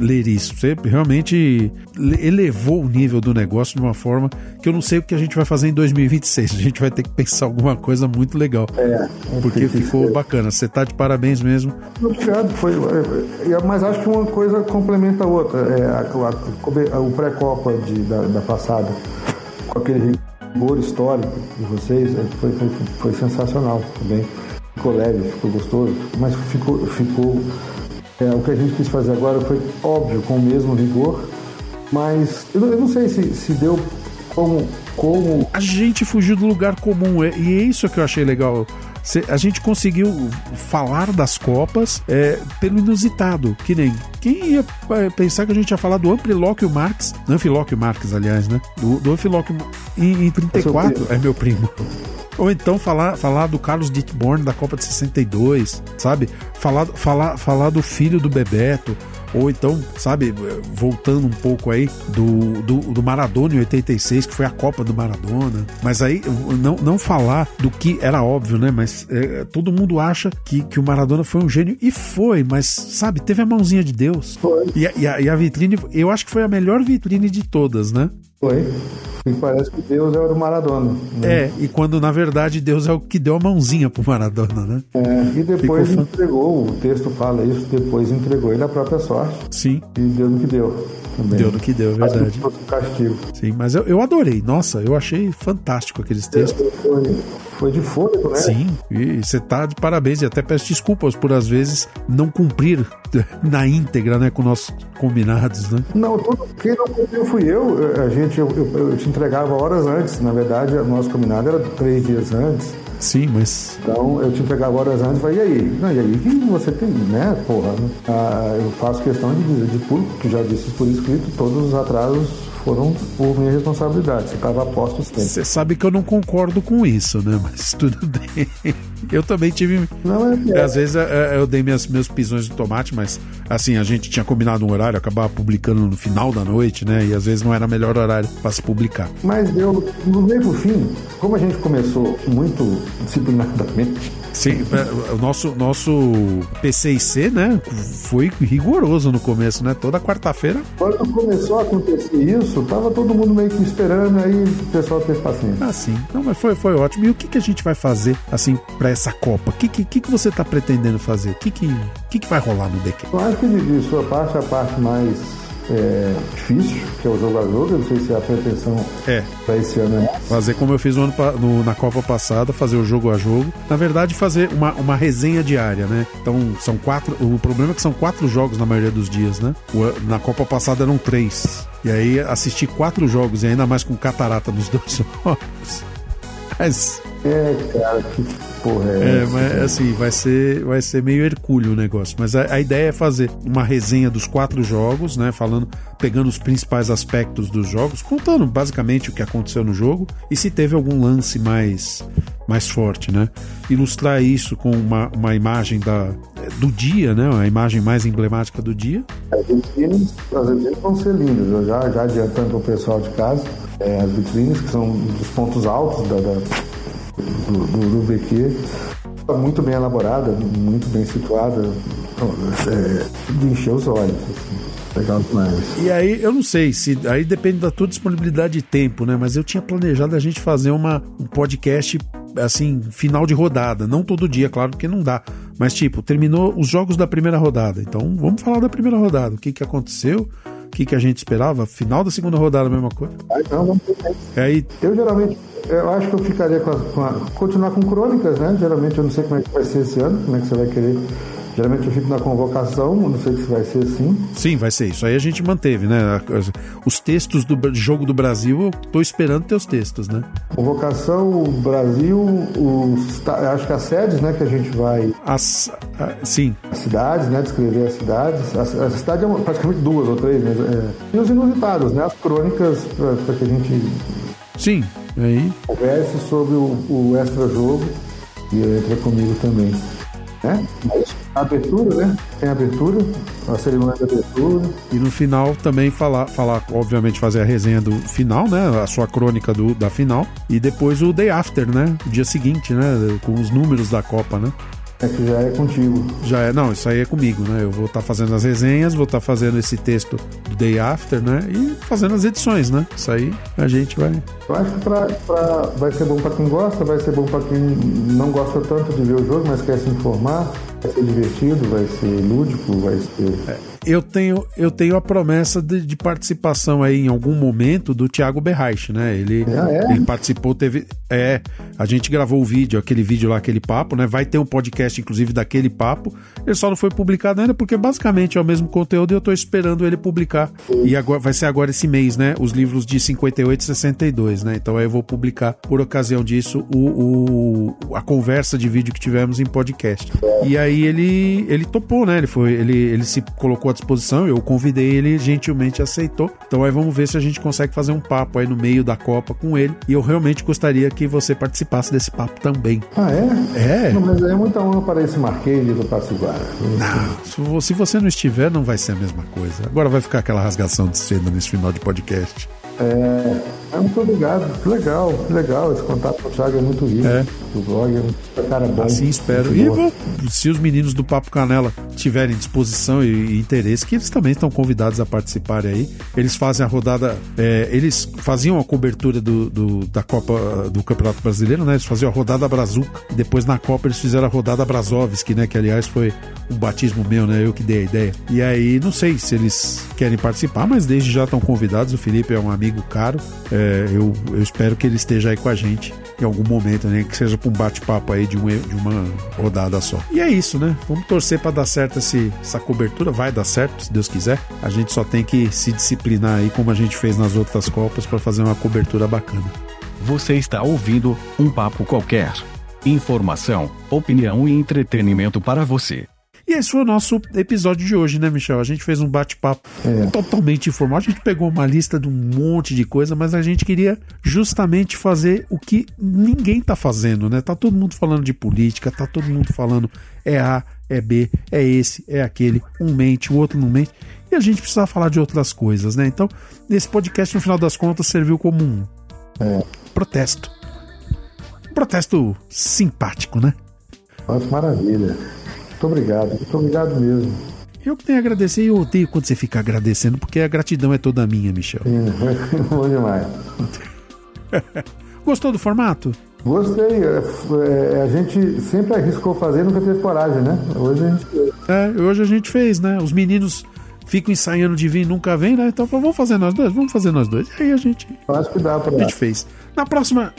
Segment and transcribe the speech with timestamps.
[0.00, 0.56] ler isso.
[0.56, 4.28] Você realmente le- elevou o nível do negócio de uma forma
[4.62, 6.52] que eu não sei o que a gente vai fazer em 2026.
[6.52, 8.66] A gente vai ter que pensar alguma coisa muito legal.
[8.76, 9.08] É.
[9.40, 10.12] Porque Tem que ficou ser.
[10.12, 10.50] bacana.
[10.50, 11.72] Você tá de parabéns mesmo.
[12.02, 12.48] Obrigado.
[12.54, 15.60] Foi, é, é, mas acho que uma coisa complementa a outra.
[15.60, 17.72] É, a- a- o pré-copa
[18.08, 18.88] da, da passada,
[19.68, 20.18] com aquele
[20.54, 22.68] rigor histórico de vocês, é, foi, foi,
[22.98, 24.26] foi sensacional também.
[24.74, 26.78] Ficou leve, ficou gostoso, mas ficou.
[26.86, 27.40] ficou
[28.20, 31.28] é, o que a gente quis fazer agora foi óbvio, com o mesmo rigor,
[31.92, 33.78] mas eu não, eu não sei se, se deu
[34.34, 34.66] como,
[34.96, 37.22] como A gente fugiu do lugar comum.
[37.24, 38.66] é- E é isso que eu achei legal.
[39.28, 40.30] A gente conseguiu
[40.68, 43.94] falar das Copas é, pelo inusitado, que nem.
[44.20, 48.48] Quem ia é, pensar que a gente ia falar do Amprilóquio Marx, Anfilóquio Marx, aliás,
[48.48, 48.60] né?
[48.76, 49.56] Do, do Anfilóquio
[49.96, 51.68] em, em 34, é meu primo.
[52.38, 56.28] Ou então falar, falar do Carlos Dittborn da Copa de 62, sabe?
[56.54, 58.96] Falar, falar, falar do filho do Bebeto.
[59.32, 60.34] Ou então, sabe,
[60.74, 64.92] voltando um pouco aí do, do, do Maradona em 86, que foi a Copa do
[64.92, 65.66] Maradona.
[65.82, 66.20] Mas aí,
[66.60, 68.70] não, não falar do que era óbvio, né?
[68.70, 71.76] Mas é, todo mundo acha que, que o Maradona foi um gênio.
[71.80, 74.36] E foi, mas, sabe, teve a mãozinha de Deus.
[74.36, 74.66] Foi.
[74.74, 77.92] E e a, e a vitrine, eu acho que foi a melhor vitrine de todas,
[77.92, 78.10] né?
[78.40, 78.72] Foi.
[79.26, 80.92] E parece que Deus era o Maradona.
[80.92, 80.98] né?
[81.24, 84.82] É, e quando na verdade Deus é o que deu a mãozinha pro Maradona, né?
[84.94, 89.34] É, e depois Ficou entregou, o texto fala isso, depois entregou ele à própria sorte.
[89.50, 90.88] Sim, E deu no que deu.
[91.16, 91.36] Também.
[91.38, 92.40] deu no que deu, é verdade.
[92.68, 93.16] castigo.
[93.34, 94.40] Sim, mas eu, eu adorei.
[94.40, 96.64] Nossa, eu achei fantástico aqueles textos.
[96.80, 97.02] Foi,
[97.58, 98.36] foi de fôlego, né?
[98.36, 102.86] Sim, e você tá de parabéns e até peço desculpas por às vezes não cumprir
[103.42, 105.82] na íntegra, né, com nossos combinados, né?
[105.94, 107.76] Não, tudo, quem não cumpriu fui eu.
[108.00, 110.20] A gente, eu, eu, eu te entregava horas antes.
[110.20, 112.72] Na verdade, o nosso combinado era três dias antes.
[113.00, 115.78] Sim, mas Então eu te entregava horas antes e falei, e aí?
[115.80, 117.36] Não, e aí, que você tem, né?
[117.46, 117.88] Porra, né?
[118.08, 121.74] Ah, eu faço questão de dizer, de público, que já disse por escrito, todos os
[121.74, 124.28] atrasos foram por minha responsabilidade.
[124.28, 125.22] Você estava a postos sempre.
[125.22, 127.40] você sabe que eu não concordo com isso, né?
[127.42, 128.46] Mas tudo bem.
[129.12, 132.94] Eu também tive Não, é, Às vezes é, eu dei minhas, meus pisões de tomate,
[132.94, 137.06] mas assim, a gente tinha combinado um horário, acabava publicando no final da noite, né?
[137.06, 139.08] E às vezes não era o melhor horário para se publicar.
[139.22, 145.18] Mas deu, no meio pro fim, como a gente começou muito disciplinadamente, Sim, é, o
[145.18, 146.12] nosso, nosso
[146.62, 147.60] PCIC, né?
[148.04, 149.74] Foi rigoroso no começo, né?
[149.74, 150.60] Toda quarta-feira.
[150.78, 155.20] quando começou a acontecer isso, tava todo mundo meio que esperando, aí o pessoal teve
[155.20, 155.66] paciência.
[155.66, 155.96] Assim.
[156.12, 157.06] Não, mas foi, foi ótimo.
[157.06, 159.50] E o que, que a gente vai fazer, assim, para essa Copa?
[159.50, 161.30] O que, que, que, que você tá pretendendo fazer?
[161.30, 161.68] O que, que,
[162.10, 163.06] que, que vai rolar no DQ?
[163.12, 167.18] Eu acho que de, de sua parte, a parte mais é, difícil, que é o
[167.18, 170.18] jogo a jogo, eu não sei se a pretensão É, para esse ano é.
[170.20, 173.52] Fazer como eu fiz no ano, no- na Copa passada, fazer o jogo a jogo.
[173.68, 176.06] Na verdade, fazer uma, uma resenha diária, né?
[176.22, 177.16] Então, são quatro.
[177.20, 179.54] O problema é que são quatro jogos na maioria dos dias, né?
[180.06, 181.66] Na Copa passada eram três.
[181.84, 185.82] E aí, assistir quatro jogos, e ainda mais com catarata nos dois jogos.
[186.58, 188.22] Mas, É, cara, que
[188.62, 189.32] porra é, é, essa?
[189.32, 192.16] mas assim, vai ser, vai ser meio hercúleo o negócio.
[192.18, 195.32] Mas a, a ideia é fazer uma resenha dos quatro jogos, né?
[195.32, 195.68] Falando,
[195.98, 200.48] pegando os principais aspectos dos jogos, contando basicamente o que aconteceu no jogo e se
[200.50, 202.04] teve algum lance mais,
[202.46, 203.28] mais forte, né?
[203.68, 206.10] Ilustrar isso com uma, uma imagem da,
[206.58, 207.28] do dia, né?
[207.34, 209.04] A imagem mais emblemática do dia.
[209.32, 213.10] As vitrines, as vitrines vão ser lindas, eu já, já adiantando para o pessoal de
[213.10, 213.42] casa,
[213.80, 216.68] é, as vitrines que são dos pontos altos da, da-
[217.18, 218.56] do, do, do BQ,
[219.26, 221.62] tá muito bem elaborada, muito bem situada,
[222.66, 224.14] é, de encher os olhos.
[224.14, 224.68] Assim,
[224.98, 225.22] legal.
[225.82, 226.98] E aí, eu não sei se.
[227.06, 229.16] Aí depende da tua disponibilidade de tempo, né?
[229.16, 231.98] Mas eu tinha planejado a gente fazer uma, um podcast,
[232.36, 233.86] assim, final de rodada.
[233.86, 235.22] Não todo dia, claro, porque não dá.
[235.58, 237.80] Mas, tipo, terminou os jogos da primeira rodada.
[237.80, 239.34] Então, vamos falar da primeira rodada.
[239.34, 240.28] O que, que aconteceu?
[240.78, 241.66] O que, que a gente esperava?
[241.66, 243.12] Final da segunda rodada, a mesma coisa.
[243.32, 243.82] Ah, então, vamos.
[244.36, 245.36] E aí, Eu geralmente,
[245.68, 248.56] eu acho que eu ficaria com a, com a- continuar com crônicas, né?
[248.60, 250.54] Geralmente eu não sei como é que vai ser esse ano, como é que você
[250.54, 250.96] vai querer.
[251.58, 254.16] Geralmente eu fico na convocação, não sei se vai ser assim.
[254.32, 255.04] sim, vai ser isso.
[255.04, 256.20] Aí a gente manteve, né?
[256.86, 260.22] Os textos do jogo do Brasil, eu tô esperando ter os textos, né?
[260.54, 262.20] Convocação, o Brasil,
[262.56, 265.68] os, acho que as sedes, né, que a gente vai, As,
[265.98, 268.56] ah, sim, as cidades, né, descrever as cidades.
[268.56, 270.54] A, a cidade é uma- praticamente duas ou três, né?
[271.12, 272.84] É, e os inusitados, né, as crônicas,
[273.26, 273.82] para que a gente
[274.56, 274.84] sim.
[275.16, 277.82] Aí, converse sobre o, o extra-jogo
[278.52, 279.74] e entra comigo também.
[280.44, 280.64] Né?
[281.38, 282.16] A abertura, né?
[282.40, 282.98] Tem a abertura,
[283.48, 284.68] a cerimônia de abertura.
[284.92, 288.80] E no final também falar, falar, obviamente, fazer a resenha do final, né?
[288.82, 290.26] A sua crônica do, da final.
[290.50, 291.96] E depois o day after, né?
[292.06, 292.82] O dia seguinte, né?
[293.24, 294.52] Com os números da Copa, né?
[295.00, 296.04] É que já é contigo.
[296.24, 297.62] Já é, não, isso aí é comigo, né?
[297.62, 300.16] Eu vou estar fazendo as resenhas, vou estar fazendo esse texto
[300.50, 301.38] do day after, né?
[301.48, 302.84] E fazendo as edições, né?
[302.96, 304.10] Isso aí a gente vai.
[304.48, 307.38] Eu acho que pra, pra- vai ser bom para quem gosta, vai ser bom para
[307.42, 310.50] quem não gosta tanto de ver o jogo, mas quer se informar.
[310.80, 313.67] Vai ser divertido, vai ser lúdico, vai ser.
[313.86, 318.40] Eu tenho, eu tenho a promessa de, de participação aí em algum momento do Thiago
[318.40, 319.16] Berraich, né?
[319.16, 319.92] Ele, Ah, é?
[319.92, 320.86] ele participou, teve.
[321.10, 321.40] É,
[321.78, 324.06] a gente gravou o vídeo, aquele vídeo lá, aquele papo, né?
[324.06, 326.14] Vai ter um podcast, inclusive, daquele papo.
[326.46, 329.32] Ele só não foi publicado ainda porque basicamente é o mesmo conteúdo e eu tô
[329.32, 330.50] esperando ele publicar.
[330.84, 332.34] E agora vai ser agora esse mês, né?
[332.38, 334.56] Os livros de 58 e 62, né?
[334.56, 339.00] Então aí eu vou publicar, por ocasião disso, o, o- a conversa de vídeo que
[339.00, 340.12] tivemos em podcast.
[340.44, 342.18] E aí ele, ele topou, né?
[342.18, 346.30] Ele foi, ele, ele se colocou à disposição, eu convidei ele, gentilmente aceitou.
[346.46, 348.96] Então aí vamos ver se a gente consegue fazer um papo aí no meio da
[348.96, 349.74] Copa com ele.
[349.88, 352.82] E eu realmente gostaria que você participasse desse papo também.
[352.96, 353.88] Ah, é?
[353.88, 353.92] É.
[353.92, 355.88] Não, mas é muita honra para esse Marquês do.
[357.24, 359.64] Se vo- se você não estiver, não vai ser a mesma coisa.
[359.66, 362.48] Agora vai ficar aquela rasgação de seda nesse final de podcast.
[362.80, 363.40] É,
[363.76, 364.62] muito obrigado.
[364.62, 365.72] Que legal, que legal.
[365.72, 367.06] Esse contato com o Thiago é muito rico.
[367.06, 367.24] É.
[367.54, 368.82] O blog é um cara bom.
[368.82, 369.54] Assim espero.
[369.54, 369.90] E bom,
[370.30, 374.50] se os meninos do Papo Canela tiverem disposição e, e interesse, que eles também estão
[374.50, 375.90] convidados a participarem aí.
[376.16, 377.16] Eles fazem a rodada.
[377.36, 381.72] é, eles faziam a cobertura do, do- da Copa do Campeonato Brasileiro, né?
[381.72, 383.00] Eles faziam a rodada Brazuca.
[383.10, 385.46] E depois na Copa eles fizeram a rodada Brazovski, né?
[385.46, 386.12] Que aliás foi
[386.50, 387.44] um batismo meu, né?
[387.44, 388.12] Eu que dei a ideia.
[388.30, 391.92] E aí, não sei se eles querem participar, mas desde já estão convidados.
[391.92, 393.18] O Felipe é um amigo caro.
[393.50, 393.57] É,
[393.92, 397.04] eu, eu espero que ele esteja aí com a gente em algum momento, né?
[397.04, 399.04] Que seja para um bate-papo aí de, um, de uma
[399.36, 399.98] rodada só.
[400.10, 400.76] E é isso, né?
[400.88, 403.10] Vamos torcer para dar certo esse, essa cobertura.
[403.10, 404.38] Vai dar certo, se Deus quiser.
[404.62, 408.06] A gente só tem que se disciplinar aí, como a gente fez nas outras Copas,
[408.06, 409.44] para fazer uma cobertura bacana.
[410.02, 412.32] Você está ouvindo um papo qualquer.
[412.84, 416.06] Informação, opinião e entretenimento para você.
[416.48, 418.58] E esse foi o nosso episódio de hoje, né, Michel?
[418.58, 420.06] A gente fez um bate-papo É.
[420.06, 420.96] totalmente informal.
[420.96, 424.96] A gente pegou uma lista de um monte de coisa, mas a gente queria justamente
[424.96, 427.42] fazer o que ninguém tá fazendo, né?
[427.42, 429.90] Tá todo mundo falando de política, tá todo mundo falando
[430.24, 433.90] é A, é B, é esse, é aquele, um mente, o outro não mente.
[434.32, 436.06] E a gente precisava falar de outras coisas, né?
[436.06, 436.30] Então,
[436.70, 438.86] esse podcast, no final das contas, serviu como um
[439.92, 440.50] protesto.
[441.70, 443.52] Um protesto simpático, né?
[444.26, 445.14] Nossa, maravilha.
[445.80, 446.28] Muito obrigado.
[446.30, 447.32] Muito obrigado mesmo.
[447.86, 450.92] Eu que tenho a agradecer e eu odeio quando você fica agradecendo, porque a gratidão
[450.92, 451.80] é toda minha, Michel.
[451.84, 452.12] Sim,
[452.68, 453.26] Bom demais.
[455.24, 456.12] Gostou do formato?
[456.44, 457.04] Gostei.
[457.04, 460.58] É, é, a gente sempre arriscou fazer e nunca teve coragem, né?
[460.74, 461.26] Hoje a gente.
[461.68, 462.98] É, hoje a gente fez, né?
[463.00, 463.64] Os meninos
[464.06, 465.68] ficam ensaiando de vir e nunca vem, né?
[465.68, 466.72] Então falou, vamos fazer nós dois?
[466.72, 467.48] Vamos fazer nós dois.
[467.58, 468.94] E aí a gente, Eu acho que dá pra.
[468.94, 469.46] a gente fez.
[469.76, 470.32] Na próxima.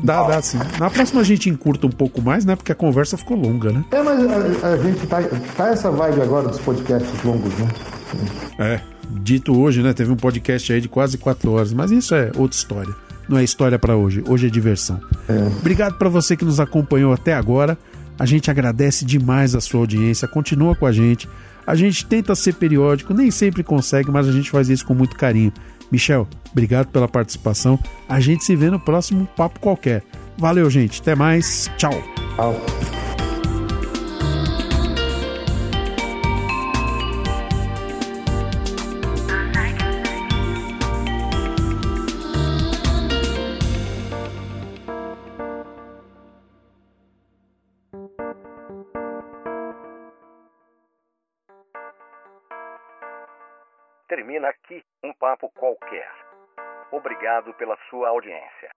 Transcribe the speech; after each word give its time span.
Dá, 0.00 0.22
dá 0.28 0.40
sim. 0.40 0.58
Na 0.78 0.88
próxima 0.88 1.20
a 1.20 1.24
gente 1.24 1.50
encurta 1.50 1.86
um 1.86 1.90
pouco 1.90 2.22
mais, 2.22 2.44
né? 2.44 2.54
Porque 2.54 2.70
a 2.70 2.74
conversa 2.74 3.16
ficou 3.16 3.36
longa, 3.36 3.72
né? 3.72 3.84
É, 3.90 4.02
mas 4.02 4.62
a, 4.62 4.68
a 4.68 4.76
gente 4.76 5.06
tá, 5.06 5.22
tá 5.56 5.68
essa 5.68 5.90
vibe 5.90 6.22
agora 6.22 6.48
dos 6.48 6.58
podcasts 6.60 7.22
longos, 7.24 7.52
né? 7.58 7.68
É. 8.58 8.80
Dito 9.10 9.58
hoje, 9.58 9.82
né? 9.82 9.92
Teve 9.92 10.12
um 10.12 10.16
podcast 10.16 10.72
aí 10.72 10.80
de 10.80 10.88
quase 10.88 11.18
quatro 11.18 11.52
horas, 11.52 11.72
mas 11.72 11.90
isso 11.90 12.14
é 12.14 12.30
outra 12.36 12.56
história. 12.56 12.94
Não 13.28 13.38
é 13.38 13.44
história 13.44 13.78
pra 13.78 13.96
hoje. 13.96 14.22
Hoje 14.26 14.46
é 14.46 14.50
diversão. 14.50 15.00
Obrigado 15.58 15.98
pra 15.98 16.08
você 16.08 16.36
que 16.36 16.44
nos 16.44 16.60
acompanhou 16.60 17.12
até 17.12 17.34
agora. 17.34 17.76
A 18.18 18.24
gente 18.24 18.50
agradece 18.50 19.04
demais 19.04 19.54
a 19.54 19.60
sua 19.60 19.80
audiência. 19.80 20.26
Continua 20.26 20.74
com 20.74 20.86
a 20.86 20.92
gente. 20.92 21.28
A 21.66 21.74
gente 21.74 22.06
tenta 22.06 22.34
ser 22.34 22.54
periódico, 22.54 23.12
nem 23.12 23.30
sempre 23.30 23.62
consegue, 23.62 24.10
mas 24.10 24.26
a 24.26 24.32
gente 24.32 24.50
faz 24.50 24.70
isso 24.70 24.86
com 24.86 24.94
muito 24.94 25.16
carinho. 25.16 25.52
Michel, 25.90 26.26
obrigado 26.50 26.88
pela 26.88 27.08
participação. 27.08 27.78
A 28.08 28.20
gente 28.20 28.44
se 28.44 28.54
vê 28.54 28.70
no 28.70 28.80
próximo 28.80 29.26
Papo 29.36 29.60
Qualquer. 29.60 30.02
Valeu, 30.36 30.70
gente. 30.70 31.00
Até 31.00 31.14
mais. 31.14 31.70
Tchau. 31.76 31.92
Tchau. 32.36 32.87
Termina 54.28 54.48
aqui 54.50 54.82
um 55.02 55.10
papo 55.18 55.50
qualquer. 55.58 56.06
Obrigado 56.92 57.54
pela 57.54 57.74
sua 57.88 58.10
audiência. 58.10 58.68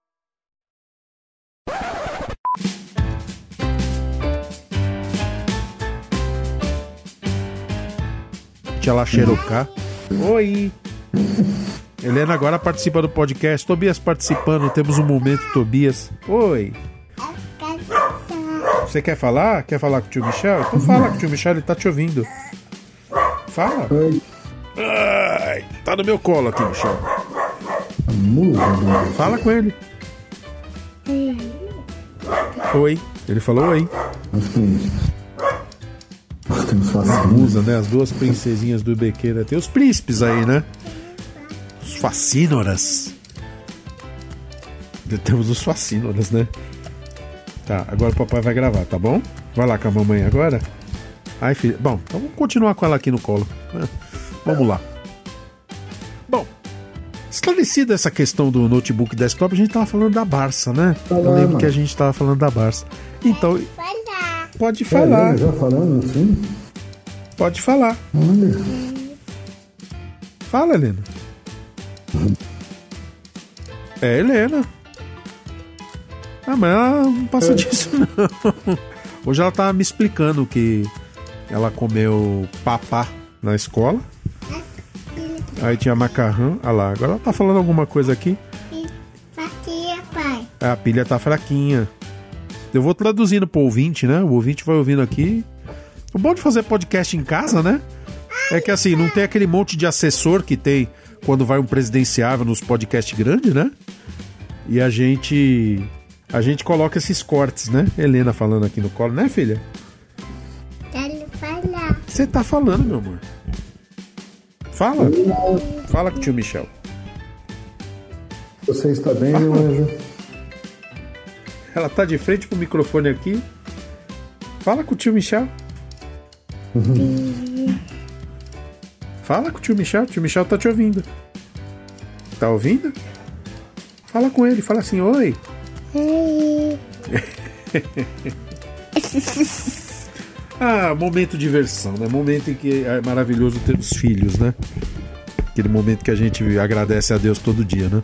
Tia 8.80 8.94
lá 8.94 9.06
Xerocá. 9.06 9.68
Oi. 10.32 10.72
Helena 12.02 12.34
agora 12.34 12.58
participa 12.58 13.02
do 13.02 13.10
podcast. 13.10 13.68
Tobias 13.68 14.00
participando. 14.00 14.72
Temos 14.72 15.00
um 15.00 15.06
momento, 15.06 15.44
Tobias. 15.52 16.14
Oi. 16.30 16.72
Você 18.84 19.02
quer 19.02 19.18
falar? 19.18 19.64
Quer 19.64 19.80
falar 19.80 20.00
com 20.00 20.08
o 20.08 20.12
tio 20.12 20.26
Michel? 20.26 20.62
Então 20.62 20.80
fala 20.80 21.10
com 21.10 21.16
o 21.16 21.20
tio 21.20 21.30
Michel, 21.30 21.52
ele 21.52 21.62
tá 21.62 21.76
te 21.76 21.90
ouvindo. 21.90 22.26
Fala. 23.50 23.94
Oi. 23.94 24.41
Ai, 24.78 25.66
tá 25.84 25.96
no 25.96 26.04
meu 26.04 26.18
colo 26.18 26.50
aqui, 26.50 26.64
né? 26.64 26.72
Fala 29.16 29.38
com 29.38 29.52
ele. 29.52 29.74
Oi. 32.74 33.00
Ele 33.28 33.40
falou 33.40 33.66
oi. 33.66 33.90
Musa, 37.28 37.62
né? 37.62 37.78
As 37.78 37.88
duas 37.88 38.12
princesinhas 38.12 38.82
do 38.82 38.96
Bequeira. 38.96 39.44
Tem 39.44 39.58
os 39.58 39.68
príncipes 39.68 40.22
aí, 40.22 40.46
né? 40.46 40.64
Os 41.82 41.96
facínoras. 41.96 43.14
Temos 45.24 45.50
os 45.50 45.62
facínoras, 45.62 46.32
né? 46.32 46.48
Tá, 47.66 47.86
agora 47.88 48.12
o 48.12 48.16
papai 48.16 48.42
vai 48.42 48.54
gravar, 48.54 48.86
tá 48.86 48.98
bom? 48.98 49.22
Vai 49.56 49.68
lá 49.68 49.78
com 49.78 49.90
a 49.90 49.92
mamãe 49.92 50.24
agora. 50.24 50.62
Ai, 51.42 51.54
filha. 51.54 51.78
Bom, 51.80 52.00
então 52.04 52.20
vamos 52.20 52.36
continuar 52.36 52.76
com 52.76 52.86
ela 52.86 52.96
aqui 52.96 53.12
no 53.12 53.20
colo. 53.20 53.46
Vamos 54.46 54.68
lá. 54.68 54.80
Bom, 56.28 56.46
esclarecida 57.30 57.94
essa 57.94 58.10
questão 58.10 58.50
do 58.50 58.68
notebook 58.68 59.16
desktop, 59.16 59.54
a 59.54 59.58
gente 59.58 59.72
tava 59.72 59.86
falando 59.86 60.14
da 60.14 60.26
Barça, 60.26 60.74
né? 60.74 60.96
Eu 61.10 61.34
lembro 61.34 61.58
que 61.58 61.66
a 61.66 61.70
gente 61.72 61.96
tava 61.96 62.14
falando 62.14 62.40
da 62.40 62.50
Barça. 62.50 62.86
Então, 63.24 63.60
Falar. 63.76 64.50
pode 64.58 64.84
É, 64.84 64.86
falar, 64.86 65.38
já 65.38 65.52
falando 65.54 66.04
assim? 66.04 66.42
pode 67.38 67.62
falar. 67.62 67.98
Olha. 68.16 68.52
Fala, 70.50 70.74
Helena. 70.74 71.00
É, 74.02 74.20
Helena. 74.20 74.64
Ah, 76.48 76.56
mas 76.58 76.72
ela 76.74 77.04
não 77.04 77.28
passa 77.28 77.54
disso, 77.56 77.90
não. 77.98 78.78
Hoje 79.26 79.42
ela 79.42 79.52
tava 79.52 79.72
me 79.72 79.82
explicando 79.84 80.46
que 80.46 80.84
ela 81.50 81.70
comeu 81.70 82.48
papá 82.64 83.08
na 83.42 83.56
escola. 83.56 84.00
Aí 85.62 85.78
tinha 85.78 85.96
macarrão. 85.96 86.60
Ah 86.64 86.72
lá, 86.72 86.92
agora 86.92 87.14
ela 87.14 87.20
tá 87.20 87.32
falando 87.32 87.58
alguma 87.58 87.86
coisa 87.86 88.12
aqui. 88.12 88.38
Aqui 89.38 89.88
é 89.92 90.02
pai. 90.14 90.48
A 90.60 90.76
pilha 90.76 91.06
tá 91.06 91.20
fraquinha. 91.20 91.88
Eu 92.74 92.82
vou 92.82 92.96
traduzindo 92.96 93.46
pro 93.46 93.62
ouvinte, 93.62 94.08
né? 94.08 94.22
O 94.22 94.32
ouvinte 94.32 94.64
vai 94.66 94.76
ouvindo 94.76 95.02
aqui. 95.02 95.46
O 96.14 96.20
bom 96.20 96.34
de 96.34 96.42
fazer 96.42 96.64
podcast 96.64 97.16
em 97.16 97.24
casa, 97.24 97.62
né? 97.62 97.82
É 98.52 98.60
que 98.60 98.72
assim, 98.72 98.96
não 98.96 99.10
tem 99.10 99.24
aquele 99.24 99.48
monte 99.48 99.78
de 99.78 99.86
assessor 99.86 100.44
que 100.44 100.58
tem 100.58 100.90
quando 101.26 101.46
vai 101.46 101.60
um 101.60 101.66
presidenciável 101.66 102.46
nos 102.46 102.60
podcasts 102.60 103.18
grandes, 103.18 103.54
né? 103.54 103.72
E 104.68 104.82
a 104.82 104.90
gente. 104.90 105.84
A 106.34 106.42
gente 106.42 106.64
coloca 106.64 106.98
esses 106.98 107.22
cortes, 107.22 107.70
né? 107.70 107.86
Helena 107.98 108.32
falando 108.32 108.66
aqui 108.66 108.80
no 108.80 108.90
colo, 108.90 109.14
né, 109.14 109.28
filha? 109.28 109.62
Quero 110.92 111.28
falar. 111.32 112.00
Você 112.08 112.26
tá 112.26 112.44
falando, 112.44 112.86
meu 112.86 112.98
amor. 112.98 113.20
Fala. 114.82 115.12
Fala 115.90 116.10
com 116.10 116.18
o 116.18 116.20
tio 116.20 116.34
Michel. 116.34 116.68
Você 118.64 118.90
está 118.90 119.14
bem, 119.14 119.32
meu 119.32 119.54
anjo? 119.54 119.88
Ela 121.76 121.88
tá 121.88 122.04
de 122.04 122.18
frente 122.18 122.48
pro 122.48 122.58
microfone 122.58 123.10
aqui. 123.10 123.40
Fala 124.62 124.84
com 124.84 124.96
o 124.96 124.98
tio 124.98 125.14
Michel. 125.14 125.48
Fala 129.22 129.52
com 129.52 129.60
o 129.60 129.62
tio 129.62 129.78
Michel. 129.78 130.02
O 130.02 130.08
tio 130.08 130.20
Michel 130.20 130.46
tá 130.46 130.58
te 130.58 130.68
ouvindo. 130.68 131.04
Tá 132.40 132.50
ouvindo? 132.50 132.92
Fala 134.08 134.32
com 134.32 134.48
ele. 134.48 134.64
Fala 134.64 134.80
assim: 134.80 135.00
Oi. 135.00 135.36
Ei. 135.94 136.80
Ah, 140.64 140.94
momento 140.94 141.32
de 141.32 141.40
diversão, 141.40 141.94
né? 141.94 142.08
Momento 142.08 142.52
em 142.52 142.54
que 142.54 142.84
é 142.86 143.02
maravilhoso 143.04 143.60
ter 143.66 143.76
os 143.76 143.90
filhos, 143.90 144.38
né? 144.38 144.54
Aquele 145.48 145.68
momento 145.68 146.04
que 146.04 146.12
a 146.12 146.16
gente 146.16 146.44
agradece 146.60 147.12
a 147.16 147.18
Deus 147.18 147.40
todo 147.40 147.66
dia, 147.66 147.90
né? 147.90 148.04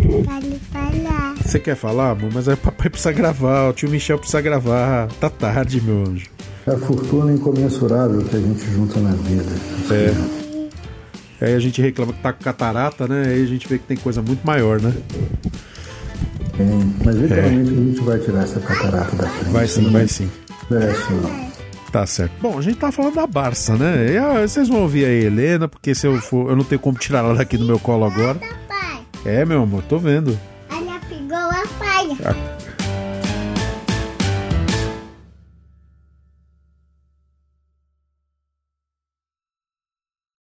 Quero 0.00 0.60
falar. 0.72 1.34
Você 1.44 1.58
quer 1.58 1.74
falar, 1.74 2.10
amor? 2.12 2.30
Mas 2.32 2.46
aí 2.46 2.54
o 2.54 2.56
papai 2.56 2.88
precisa 2.88 3.10
gravar, 3.10 3.68
o 3.68 3.72
tio 3.72 3.90
Michel 3.90 4.16
precisa 4.16 4.40
gravar. 4.40 5.08
Tá 5.20 5.28
tarde, 5.28 5.80
meu 5.80 6.04
anjo. 6.08 6.26
É 6.68 6.70
a 6.70 6.78
fortuna 6.78 7.32
incomensurável 7.32 8.24
que 8.24 8.36
a 8.36 8.40
gente 8.40 8.64
junta 8.70 9.00
na 9.00 9.10
vida. 9.10 9.52
É. 9.90 11.44
Aí 11.46 11.54
a 11.54 11.58
gente 11.58 11.82
reclama 11.82 12.12
que 12.12 12.22
tá 12.22 12.32
com 12.32 12.44
catarata, 12.44 13.08
né? 13.08 13.24
Aí 13.26 13.42
a 13.42 13.46
gente 13.46 13.66
vê 13.66 13.78
que 13.78 13.86
tem 13.86 13.96
coisa 13.96 14.22
muito 14.22 14.46
maior, 14.46 14.80
né? 14.80 14.94
Tem. 16.56 16.94
Mas 17.04 17.16
literalmente 17.16 17.70
a 17.70 17.74
gente 17.74 18.00
vai 18.02 18.18
tirar 18.20 18.44
essa 18.44 18.60
catarata 18.60 19.16
da 19.16 19.28
frente. 19.28 19.50
Vai 19.50 19.66
sim, 19.66 19.82
Não 19.82 19.90
vai 19.90 20.06
sim. 20.06 20.30
Merece, 20.70 21.12
não. 21.12 21.44
Tá 21.92 22.04
certo. 22.06 22.32
Bom, 22.40 22.58
a 22.58 22.62
gente 22.62 22.76
tá 22.78 22.90
falando 22.90 23.14
da 23.14 23.26
Barça, 23.26 23.76
né? 23.76 24.12
E, 24.12 24.18
ah, 24.18 24.46
vocês 24.46 24.68
vão 24.68 24.82
ouvir 24.82 25.04
a 25.04 25.08
Helena, 25.10 25.68
porque 25.68 25.94
se 25.94 26.06
eu 26.06 26.16
for. 26.20 26.50
Eu 26.50 26.56
não 26.56 26.64
tenho 26.64 26.80
como 26.80 26.98
tirar 26.98 27.20
ela 27.20 27.34
daqui 27.36 27.56
do 27.56 27.64
meu 27.64 27.78
colo 27.78 28.04
agora. 28.04 28.38
É, 29.24 29.44
meu 29.44 29.62
amor, 29.62 29.82
tô 29.84 29.96
vendo. 29.98 30.38
Ela 30.70 30.98
pegou 31.08 31.36
a 31.36 31.62
palha. 31.78 32.16
A- 32.24 32.63